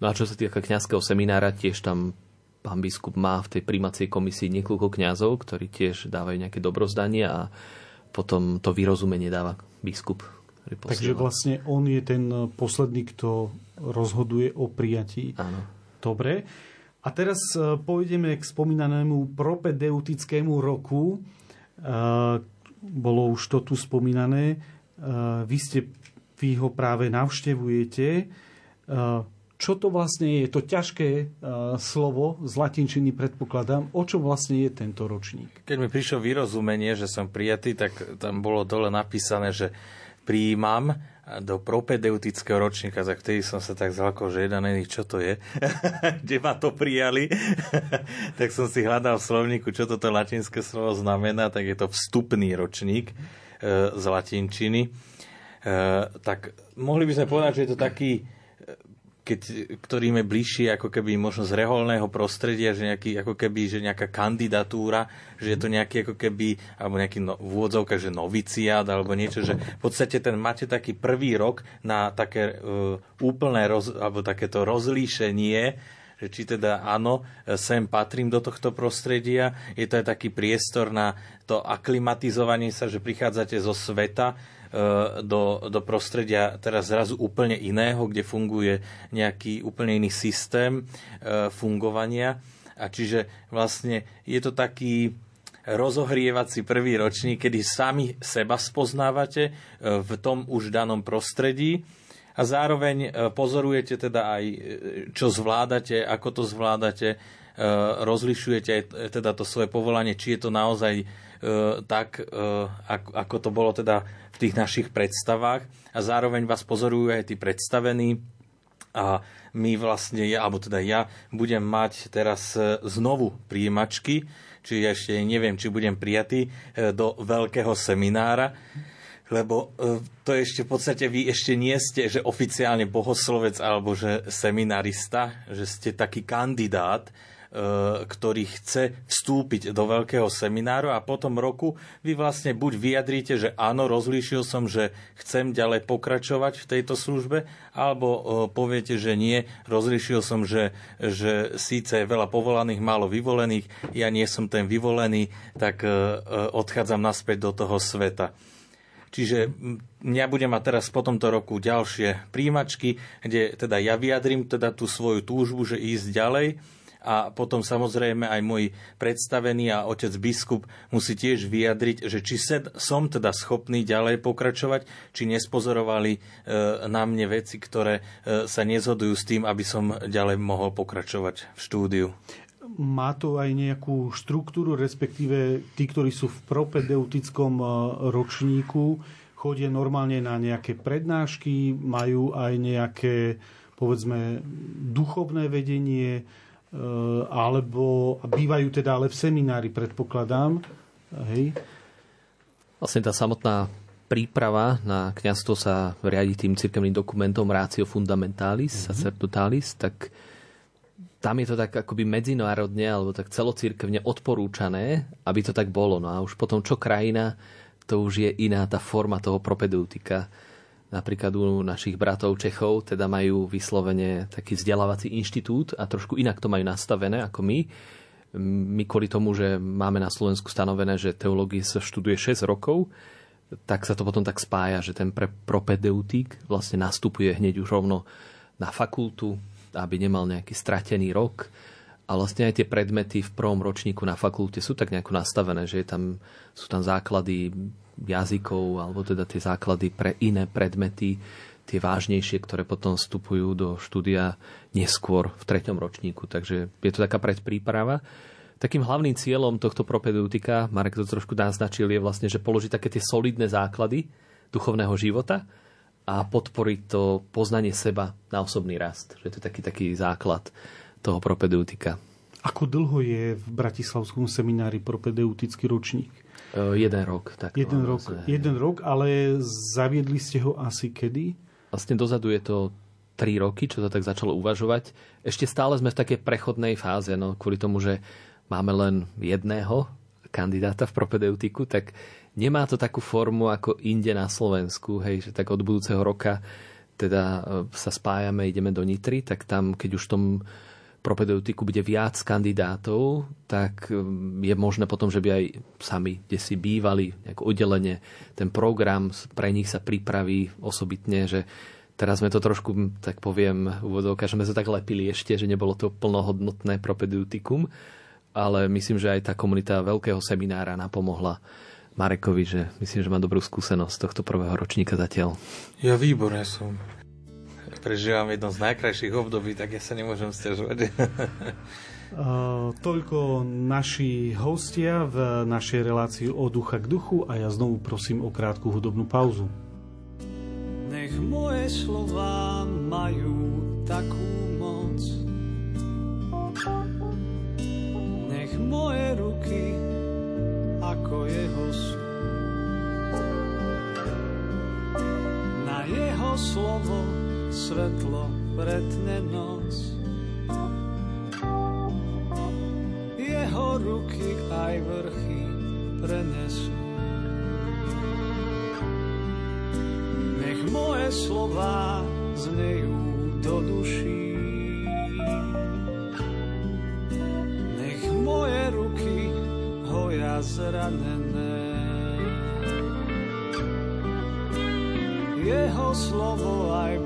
No 0.00 0.08
a 0.08 0.16
čo 0.16 0.24
sa 0.24 0.32
týka 0.32 0.64
kňazského 0.64 1.04
seminára, 1.04 1.52
tiež 1.52 1.84
tam 1.84 2.16
pán 2.64 2.80
biskup 2.80 3.20
má 3.20 3.40
v 3.44 3.56
tej 3.56 3.62
príjmacej 3.68 4.08
komisii 4.08 4.48
niekoľko 4.48 4.96
kňazov, 4.96 5.44
ktorí 5.44 5.68
tiež 5.68 6.08
dávajú 6.08 6.40
nejaké 6.40 6.60
dobrozdanie 6.60 7.28
a 7.28 7.52
potom 8.10 8.58
to 8.64 8.72
vyrozumenie 8.72 9.28
dáva 9.28 9.60
biskup. 9.84 10.24
Takže 10.64 11.16
vlastne 11.16 11.60
on 11.68 11.88
je 11.88 12.00
ten 12.00 12.52
posledný, 12.52 13.12
kto 13.12 13.52
rozhoduje 13.80 14.52
o 14.56 14.68
prijatí. 14.68 15.36
Áno. 15.40 15.64
Dobre. 16.00 16.44
A 17.00 17.08
teraz 17.16 17.40
e, 17.56 17.80
pôjdeme 17.80 18.36
k 18.36 18.44
spomínanému 18.44 19.32
propedeutickému 19.32 20.52
roku. 20.60 21.16
Bolo 22.80 23.22
už 23.32 23.42
to 23.48 23.58
tu 23.60 23.74
spomínané. 23.76 24.60
Vy, 25.44 25.58
ste, 25.60 25.88
vy 26.40 26.56
ho 26.60 26.68
práve 26.72 27.08
navštevujete 27.08 28.28
čo 29.60 29.76
to 29.76 29.92
vlastne 29.92 30.40
je, 30.40 30.48
to 30.48 30.64
ťažké 30.64 31.36
slovo 31.76 32.40
z 32.48 32.52
latinčiny 32.56 33.12
predpokladám, 33.12 33.92
o 33.92 34.02
čo 34.08 34.16
vlastne 34.16 34.64
je 34.64 34.72
tento 34.72 35.04
ročník? 35.04 35.52
Keď 35.68 35.76
mi 35.76 35.92
prišlo 35.92 36.24
vyrozumenie, 36.24 36.96
že 36.96 37.04
som 37.04 37.28
prijatý, 37.28 37.76
tak 37.76 37.92
tam 38.16 38.40
bolo 38.40 38.64
dole 38.64 38.88
napísané, 38.88 39.52
že 39.52 39.68
prijímam 40.24 40.96
do 41.38 41.62
propedeutického 41.62 42.58
ročníka, 42.58 43.06
tak 43.06 43.22
vtedy 43.22 43.46
som 43.46 43.62
sa 43.62 43.78
tak 43.78 43.94
zlakol, 43.94 44.34
že 44.34 44.50
jeden 44.50 44.66
iný, 44.66 44.82
čo 44.90 45.06
to 45.06 45.22
je, 45.22 45.38
kde 46.26 46.36
ma 46.42 46.58
to 46.58 46.74
prijali, 46.74 47.30
tak 48.38 48.50
som 48.50 48.66
si 48.66 48.82
hľadal 48.82 49.22
v 49.22 49.26
slovníku, 49.30 49.70
čo 49.70 49.86
toto 49.86 50.10
latinské 50.10 50.58
slovo 50.66 50.98
znamená, 50.98 51.54
tak 51.54 51.70
je 51.70 51.76
to 51.78 51.86
vstupný 51.86 52.58
ročník 52.58 53.14
e, 53.14 53.94
z 53.94 54.04
latinčiny. 54.10 54.80
E, 54.86 54.88
tak 56.26 56.50
mohli 56.74 57.06
by 57.06 57.22
sme 57.22 57.26
povedať, 57.30 57.52
že 57.54 57.62
je 57.62 57.70
to 57.70 57.78
taký 57.78 58.26
keď, 59.20 59.40
ktorým 59.84 60.20
je 60.20 60.24
bližšie 60.24 60.66
ako 60.74 60.88
keby 60.88 61.20
možno 61.20 61.44
z 61.44 61.52
reholného 61.52 62.08
prostredia, 62.08 62.72
že 62.72 62.88
nejaký, 62.88 63.20
ako 63.20 63.36
keby, 63.36 63.60
že 63.68 63.78
nejaká 63.84 64.08
kandidatúra, 64.08 65.06
že 65.36 65.54
je 65.54 65.58
to 65.60 65.68
nejaký 65.68 66.02
ako 66.02 66.14
keby, 66.16 66.56
alebo 66.80 66.96
nejaký 66.96 67.20
no, 67.20 67.36
v 67.36 67.50
úvodzovkách, 67.60 68.00
že 68.00 68.10
noviciát, 68.10 68.86
alebo 68.88 69.12
niečo, 69.12 69.44
že 69.44 69.56
v 69.56 69.80
podstate 69.80 70.18
ten 70.18 70.34
máte 70.40 70.64
taký 70.64 70.96
prvý 70.96 71.36
rok 71.36 71.62
na 71.84 72.10
také 72.10 72.58
uh, 72.58 72.96
úplné, 73.20 73.68
roz, 73.68 73.92
alebo 73.92 74.24
takéto 74.24 74.64
rozlíšenie, 74.64 75.62
že 76.20 76.26
či 76.28 76.44
teda 76.44 76.84
áno, 76.84 77.24
sem 77.56 77.88
patrím 77.88 78.28
do 78.28 78.44
tohto 78.44 78.76
prostredia, 78.76 79.56
je 79.72 79.88
to 79.88 80.04
aj 80.04 80.16
taký 80.16 80.28
priestor 80.28 80.92
na 80.92 81.16
to 81.48 81.64
aklimatizovanie 81.64 82.68
sa, 82.72 82.92
že 82.92 83.00
prichádzate 83.00 83.56
zo 83.56 83.72
sveta, 83.72 84.36
E, 84.36 84.59
do, 85.26 85.66
do 85.66 85.80
prostredia 85.82 86.54
teraz 86.62 86.94
zrazu 86.94 87.18
úplne 87.18 87.58
iného, 87.58 88.06
kde 88.06 88.22
funguje 88.22 88.78
nejaký 89.10 89.66
úplne 89.66 89.98
iný 89.98 90.14
systém 90.14 90.78
e, 90.78 91.50
fungovania. 91.50 92.38
A 92.78 92.86
čiže 92.86 93.26
vlastne 93.50 94.06
je 94.22 94.38
to 94.38 94.54
taký 94.54 95.12
rozohrievací 95.66 96.64
prvý 96.64 96.96
ročník, 96.96 97.44
kedy 97.44 97.60
sami 97.60 98.06
seba 98.22 98.56
spoznávate 98.56 99.50
e, 99.50 99.52
v 100.00 100.10
tom 100.22 100.46
už 100.46 100.70
danom 100.70 101.02
prostredí 101.02 101.82
a 102.38 102.46
zároveň 102.46 103.10
pozorujete 103.34 103.98
teda 103.98 104.38
aj, 104.38 104.44
čo 105.12 105.28
zvládate, 105.28 106.00
ako 106.06 106.40
to 106.40 106.42
zvládate, 106.46 107.18
rozlišujete 108.06 108.70
aj 108.70 108.82
teda 109.12 109.36
to 109.36 109.44
svoje 109.44 109.68
povolanie, 109.68 110.16
či 110.16 110.38
je 110.38 110.48
to 110.48 110.50
naozaj 110.54 111.04
tak, 111.88 112.20
ako 113.16 113.36
to 113.40 113.48
bolo 113.48 113.72
teda 113.72 114.04
tých 114.40 114.56
našich 114.56 114.88
predstavách. 114.88 115.68
A 115.92 115.98
zároveň 116.00 116.48
vás 116.48 116.64
pozorujú 116.64 117.12
aj 117.12 117.28
tí 117.28 117.36
predstavení. 117.36 118.24
A 118.96 119.20
my 119.52 119.76
vlastne, 119.76 120.24
ja, 120.24 120.42
alebo 120.42 120.56
teda 120.56 120.80
ja, 120.80 121.06
budem 121.30 121.62
mať 121.62 122.10
teraz 122.10 122.58
e, 122.58 122.78
znovu 122.90 123.38
príjimačky, 123.46 124.26
či 124.66 124.82
ešte 124.82 125.14
neviem, 125.22 125.54
či 125.54 125.70
budem 125.70 125.94
prijatý 125.94 126.46
e, 126.46 126.90
do 126.90 127.14
veľkého 127.22 127.70
seminára, 127.78 128.50
lebo 129.30 129.74
e, 129.78 130.02
to 130.26 130.34
ešte 130.34 130.66
v 130.66 130.70
podstate 130.74 131.06
vy 131.06 131.30
ešte 131.30 131.54
nie 131.54 131.74
ste, 131.78 132.10
že 132.10 132.26
oficiálne 132.26 132.86
bohoslovec 132.90 133.62
alebo 133.62 133.94
že 133.94 134.26
seminarista, 134.26 135.46
že 135.50 135.66
ste 135.70 135.90
taký 135.94 136.26
kandidát, 136.26 137.10
E, 137.10 137.14
ktorý 138.06 138.46
chce 138.46 138.94
vstúpiť 139.10 139.74
do 139.74 139.82
veľkého 139.90 140.30
semináru 140.30 140.94
a 140.94 141.02
potom 141.02 141.34
roku 141.34 141.74
vy 142.06 142.14
vlastne 142.14 142.54
buď 142.54 142.72
vyjadríte, 142.78 143.34
že 143.34 143.50
áno, 143.58 143.90
rozlíšil 143.90 144.46
som, 144.46 144.70
že 144.70 144.94
chcem 145.18 145.50
ďalej 145.50 145.82
pokračovať 145.82 146.62
v 146.62 146.68
tejto 146.70 146.94
službe, 146.94 147.50
alebo 147.74 148.06
e, 148.06 148.20
poviete, 148.54 149.02
že 149.02 149.18
nie, 149.18 149.50
rozlíšil 149.66 150.22
som, 150.22 150.46
že, 150.46 150.70
že 151.02 151.58
síce 151.58 152.02
je 152.02 152.06
veľa 152.06 152.30
povolaných, 152.30 152.78
málo 152.78 153.10
vyvolených, 153.10 153.66
ja 153.98 154.14
nie 154.14 154.30
som 154.30 154.46
ten 154.46 154.70
vyvolený, 154.70 155.34
tak 155.58 155.82
e, 155.82 155.90
odchádzam 156.54 157.02
naspäť 157.02 157.50
do 157.50 157.52
toho 157.66 157.82
sveta. 157.82 158.30
Čiže 159.10 159.50
ja 160.06 160.30
budem 160.30 160.54
mať 160.54 160.62
teraz 160.70 160.86
po 160.86 161.02
tomto 161.02 161.34
roku 161.34 161.58
ďalšie 161.58 162.30
príjimačky, 162.30 163.02
kde 163.26 163.58
teda 163.58 163.82
ja 163.82 163.98
vyjadrím 163.98 164.46
teda 164.46 164.70
tú 164.70 164.86
svoju 164.86 165.26
túžbu, 165.26 165.66
že 165.66 165.82
ísť 165.82 166.14
ďalej 166.14 166.48
a 167.00 167.32
potom 167.32 167.64
samozrejme 167.64 168.28
aj 168.28 168.40
môj 168.44 168.64
predstavený 169.00 169.72
a 169.72 169.88
otec 169.88 170.12
biskup 170.20 170.68
musí 170.92 171.16
tiež 171.16 171.48
vyjadriť, 171.48 172.06
že 172.06 172.20
či 172.20 172.36
som 172.76 173.08
teda 173.08 173.32
schopný 173.32 173.82
ďalej 173.82 174.20
pokračovať, 174.20 174.84
či 175.16 175.24
nespozorovali 175.24 176.12
e, 176.16 176.18
na 176.86 177.08
mne 177.08 177.32
veci, 177.32 177.56
ktoré 177.56 178.00
e, 178.00 178.44
sa 178.44 178.62
nezhodujú 178.62 179.14
s 179.16 179.24
tým, 179.24 179.42
aby 179.48 179.64
som 179.64 179.96
ďalej 179.96 180.36
mohol 180.36 180.70
pokračovať 180.76 181.56
v 181.56 181.60
štúdiu. 181.60 182.06
Má 182.70 183.16
to 183.18 183.40
aj 183.40 183.50
nejakú 183.50 184.14
štruktúru, 184.14 184.78
respektíve 184.78 185.64
tí, 185.74 185.84
ktorí 185.90 186.14
sú 186.14 186.30
v 186.30 186.38
propedeutickom 186.46 187.54
e, 187.58 187.66
ročníku, 188.12 189.00
chodia 189.40 189.72
normálne 189.72 190.20
na 190.20 190.36
nejaké 190.36 190.76
prednášky, 190.76 191.72
majú 191.72 192.36
aj 192.36 192.52
nejaké, 192.60 193.16
povedzme, 193.80 194.44
duchovné 194.92 195.48
vedenie, 195.48 196.28
Eh, 196.70 197.22
alebo 197.26 198.18
bývajú 198.22 198.70
teda 198.70 198.94
ale 198.94 199.10
v 199.10 199.18
seminári, 199.18 199.74
predpokladám. 199.74 200.62
Hej. 201.34 201.58
Vlastne 202.78 203.02
tá 203.02 203.10
samotná 203.10 203.66
príprava 204.06 204.78
na 204.86 205.10
kňazstvo 205.10 205.54
sa 205.58 205.98
riadi 205.98 206.46
tým 206.46 206.54
cirkevným 206.54 206.94
dokumentom 206.94 207.50
Ratio 207.50 207.82
Fundamentalis, 207.82 208.70
mm-hmm. 208.70 208.86
Sacerdotalis, 208.86 209.74
tak 209.74 210.14
tam 211.18 211.42
je 211.42 211.46
to 211.50 211.58
tak 211.58 211.74
akoby 211.74 212.06
medzinárodne 212.06 212.86
alebo 212.86 213.10
tak 213.10 213.34
celocirkevne 213.34 214.06
odporúčané, 214.06 215.10
aby 215.26 215.40
to 215.42 215.50
tak 215.50 215.74
bolo. 215.74 215.98
No 215.98 216.06
a 216.06 216.22
už 216.22 216.38
potom 216.38 216.62
čo 216.62 216.78
krajina, 216.78 217.34
to 217.90 217.98
už 217.98 218.14
je 218.22 218.30
iná 218.46 218.62
tá 218.70 218.78
forma 218.78 219.18
toho 219.18 219.42
propedeutika 219.42 220.30
Napríklad 220.90 221.30
u 221.38 221.62
našich 221.62 221.94
bratov 221.94 222.34
Čechov 222.42 222.90
teda 222.94 223.06
majú 223.06 223.46
vyslovene 223.46 224.26
taký 224.26 224.58
vzdelávací 224.58 225.14
inštitút 225.22 225.78
a 225.78 225.86
trošku 225.86 226.18
inak 226.18 226.42
to 226.42 226.50
majú 226.50 226.66
nastavené 226.66 227.22
ako 227.22 227.46
my. 227.46 227.58
My 228.74 228.82
kvôli 228.86 229.06
tomu, 229.06 229.30
že 229.30 229.54
máme 229.58 230.02
na 230.02 230.10
Slovensku 230.10 230.50
stanovené, 230.50 230.98
že 230.98 231.14
teológie 231.14 231.62
sa 231.62 231.78
študuje 231.78 232.18
6 232.18 232.42
rokov, 232.42 232.90
tak 233.66 233.86
sa 233.86 233.98
to 233.98 234.06
potom 234.06 234.22
tak 234.22 234.38
spája, 234.38 234.82
že 234.82 234.94
ten 234.94 235.10
pre 235.10 235.26
propedeutik 235.26 236.38
vlastne 236.46 236.82
nastupuje 236.82 237.34
hneď 237.34 237.62
už 237.62 237.70
rovno 237.70 238.06
na 238.58 238.70
fakultu, 238.70 239.38
aby 239.74 239.94
nemal 239.98 240.26
nejaký 240.26 240.54
stratený 240.54 241.10
rok. 241.14 241.50
A 242.10 242.18
vlastne 242.18 242.50
aj 242.50 242.58
tie 242.58 242.66
predmety 242.66 243.22
v 243.22 243.34
prvom 243.34 243.62
ročníku 243.62 244.02
na 244.02 244.18
fakulte 244.18 244.58
sú 244.58 244.74
tak 244.74 244.90
nejako 244.90 245.14
nastavené, 245.14 245.62
že 245.70 245.82
je 245.82 245.86
tam, 245.86 246.02
sú 246.58 246.66
tam 246.66 246.82
základy 246.82 247.54
jazykov, 247.98 248.82
alebo 248.82 249.02
teda 249.02 249.26
tie 249.26 249.42
základy 249.42 249.90
pre 249.90 250.14
iné 250.22 250.46
predmety, 250.46 251.18
tie 251.70 251.78
vážnejšie, 251.78 252.42
ktoré 252.42 252.66
potom 252.66 252.98
vstupujú 252.98 253.54
do 253.54 253.68
štúdia 253.78 254.34
neskôr 254.74 255.30
v 255.38 255.42
treťom 255.46 255.78
ročníku. 255.78 256.26
Takže 256.26 256.66
je 256.66 256.92
to 256.92 257.04
taká 257.06 257.22
predpríprava. 257.22 258.02
Takým 258.60 258.84
hlavným 258.84 259.16
cieľom 259.16 259.56
tohto 259.56 259.86
propedeutika, 259.86 260.68
Marek 260.68 260.98
to 260.98 261.08
trošku 261.08 261.32
naznačil, 261.32 261.88
je 261.88 262.02
vlastne, 262.02 262.28
že 262.28 262.42
položiť 262.42 262.76
také 262.76 262.92
tie 262.92 263.00
solidné 263.00 263.48
základy 263.48 264.04
duchovného 264.52 264.92
života 265.00 265.48
a 266.04 266.26
podporiť 266.26 266.80
to 266.90 267.22
poznanie 267.30 267.72
seba 267.72 268.12
na 268.28 268.42
osobný 268.42 268.76
rast. 268.76 269.16
Že 269.22 269.28
to 269.30 269.36
je 269.38 269.44
taký, 269.46 269.60
taký 269.62 269.86
základ 269.94 270.50
toho 271.00 271.22
propedeutika. 271.22 271.96
Ako 272.40 272.64
dlho 272.66 273.04
je 273.04 273.24
v 273.36 273.46
Bratislavskom 273.48 274.24
seminári 274.24 274.80
propedeutický 274.80 275.68
ročník? 275.68 276.12
Uh, 276.50 276.74
jeden 276.74 277.04
rok. 277.06 277.38
Tak 277.38 277.54
jeden, 277.54 277.86
rok 277.86 278.02
vlastne. 278.02 278.26
jeden 278.26 278.58
rok, 278.58 278.82
ale 278.82 279.38
zaviedli 279.74 280.18
ste 280.18 280.42
ho 280.42 280.58
asi 280.58 280.90
kedy? 280.90 281.38
Vlastne 281.70 281.94
dozadu 281.94 282.34
je 282.34 282.42
to 282.42 282.56
3 283.20 283.36
roky, 283.38 283.68
čo 283.68 283.84
to 283.84 283.92
tak 283.92 284.02
začalo 284.02 284.34
uvažovať. 284.34 284.96
Ešte 285.22 285.46
stále 285.46 285.76
sme 285.76 285.94
v 285.94 286.00
takej 286.00 286.18
prechodnej 286.24 286.74
fáze, 286.74 287.14
no, 287.14 287.36
kvôli 287.36 287.60
tomu, 287.60 287.78
že 287.78 288.02
máme 288.50 288.72
len 288.74 288.94
jedného 289.20 289.86
kandidáta 290.32 290.86
v 290.86 290.96
propedeutiku, 290.96 291.66
tak 291.66 291.92
nemá 292.38 292.64
to 292.64 292.78
takú 292.78 293.02
formu 293.02 293.50
ako 293.50 293.78
inde 293.82 294.14
na 294.14 294.30
Slovensku, 294.30 295.02
hej, 295.02 295.28
že 295.28 295.30
tak 295.34 295.50
od 295.50 295.60
budúceho 295.60 296.00
roka 296.00 296.40
teda 296.94 297.22
e, 297.24 297.40
sa 297.74 297.90
spájame, 297.90 298.46
ideme 298.46 298.70
do 298.70 298.86
Nitry, 298.86 299.26
tak 299.26 299.44
tam, 299.44 299.74
keď 299.74 299.90
už 299.98 300.02
v 300.06 300.10
tom 300.10 300.24
propedeutiku 301.00 301.64
bude 301.64 301.80
viac 301.80 302.20
kandidátov, 302.20 303.24
tak 303.48 303.88
um, 303.88 304.40
je 304.44 304.52
možné 304.52 304.84
potom, 304.84 305.08
že 305.08 305.24
by 305.24 305.28
aj 305.32 305.44
sami, 305.80 306.20
kde 306.28 306.38
si 306.38 306.54
bývali, 306.60 307.16
nejak 307.24 307.40
oddelenie, 307.40 308.04
ten 308.36 308.52
program 308.52 309.08
pre 309.32 309.48
nich 309.50 309.68
sa 309.68 309.80
pripraví 309.80 310.52
osobitne, 310.60 311.24
že 311.24 311.48
teraz 311.96 312.20
sme 312.20 312.28
to 312.28 312.40
trošku, 312.40 313.00
tak 313.00 313.20
poviem, 313.24 313.80
úvodovka, 313.80 314.28
že 314.28 314.36
sme 314.36 314.48
sa 314.48 314.56
tak 314.56 314.68
lepili 314.68 315.08
ešte, 315.08 315.36
že 315.36 315.48
nebolo 315.48 315.72
to 315.72 315.88
plnohodnotné 315.88 316.80
propedeutikum, 316.80 317.68
ale 318.36 318.70
myslím, 318.70 319.00
že 319.00 319.10
aj 319.10 319.20
tá 319.26 319.32
komunita 319.34 319.82
veľkého 319.82 320.20
seminára 320.22 320.78
napomohla 320.78 321.42
Marekovi, 321.98 322.44
že 322.46 322.60
myslím, 322.78 323.00
že 323.02 323.12
má 323.12 323.18
dobrú 323.18 323.42
skúsenosť 323.42 323.96
tohto 324.08 324.22
prvého 324.22 324.54
ročníka 324.54 324.94
zatiaľ. 324.94 325.34
Ja 325.82 325.98
výborne 325.98 326.46
som 326.46 326.78
prežívam 327.80 328.28
jedno 328.28 328.52
z 328.52 328.60
najkrajších 328.60 329.16
období, 329.16 329.56
tak 329.56 329.72
ja 329.72 329.80
sa 329.80 329.96
nemôžem 329.96 330.30
stiažovať. 330.30 330.78
Uh, 332.10 332.74
toľko 332.82 333.46
naši 333.46 334.34
hostia 334.34 335.06
v 335.06 335.46
našej 335.46 335.86
relácii 335.86 336.26
od 336.26 336.50
ducha 336.50 336.82
k 336.82 336.90
duchu 336.90 337.22
a 337.30 337.38
ja 337.38 337.46
znovu 337.54 337.78
prosím 337.78 338.26
o 338.26 338.34
krátku 338.34 338.66
hudobnú 338.66 339.06
pauzu. 339.06 339.46
Nech 340.90 341.14
moje 341.22 341.70
slova 341.70 342.66
majú 342.66 343.62
takú 343.86 344.26
moc 344.58 344.98
Nech 348.26 348.58
moje 348.58 349.06
ruky 349.14 349.78
ako 350.82 351.30
jeho 351.30 351.66
sú 351.70 351.98
Na 355.62 355.86
jeho 355.86 356.32
slovo 356.34 357.19
svetlo 357.50 358.30
pretne 358.54 359.18
noc. 359.26 359.74
Jeho 363.18 363.68
ruky 363.82 364.30
aj 364.50 364.74
vrchy 364.86 365.42
prenesú. 365.98 366.78
Nech 370.40 370.60
moje 370.70 371.08
slova 371.10 372.06
znejú 372.38 372.98
do 373.42 373.54
duší. 373.66 374.22
Nech 377.76 378.02
moje 378.22 378.62
ruky 378.72 379.16
hoja 379.90 380.38
zranené. 380.40 381.58
Jeho 385.40 385.90
slovo 385.96 386.76
aj 386.76 386.99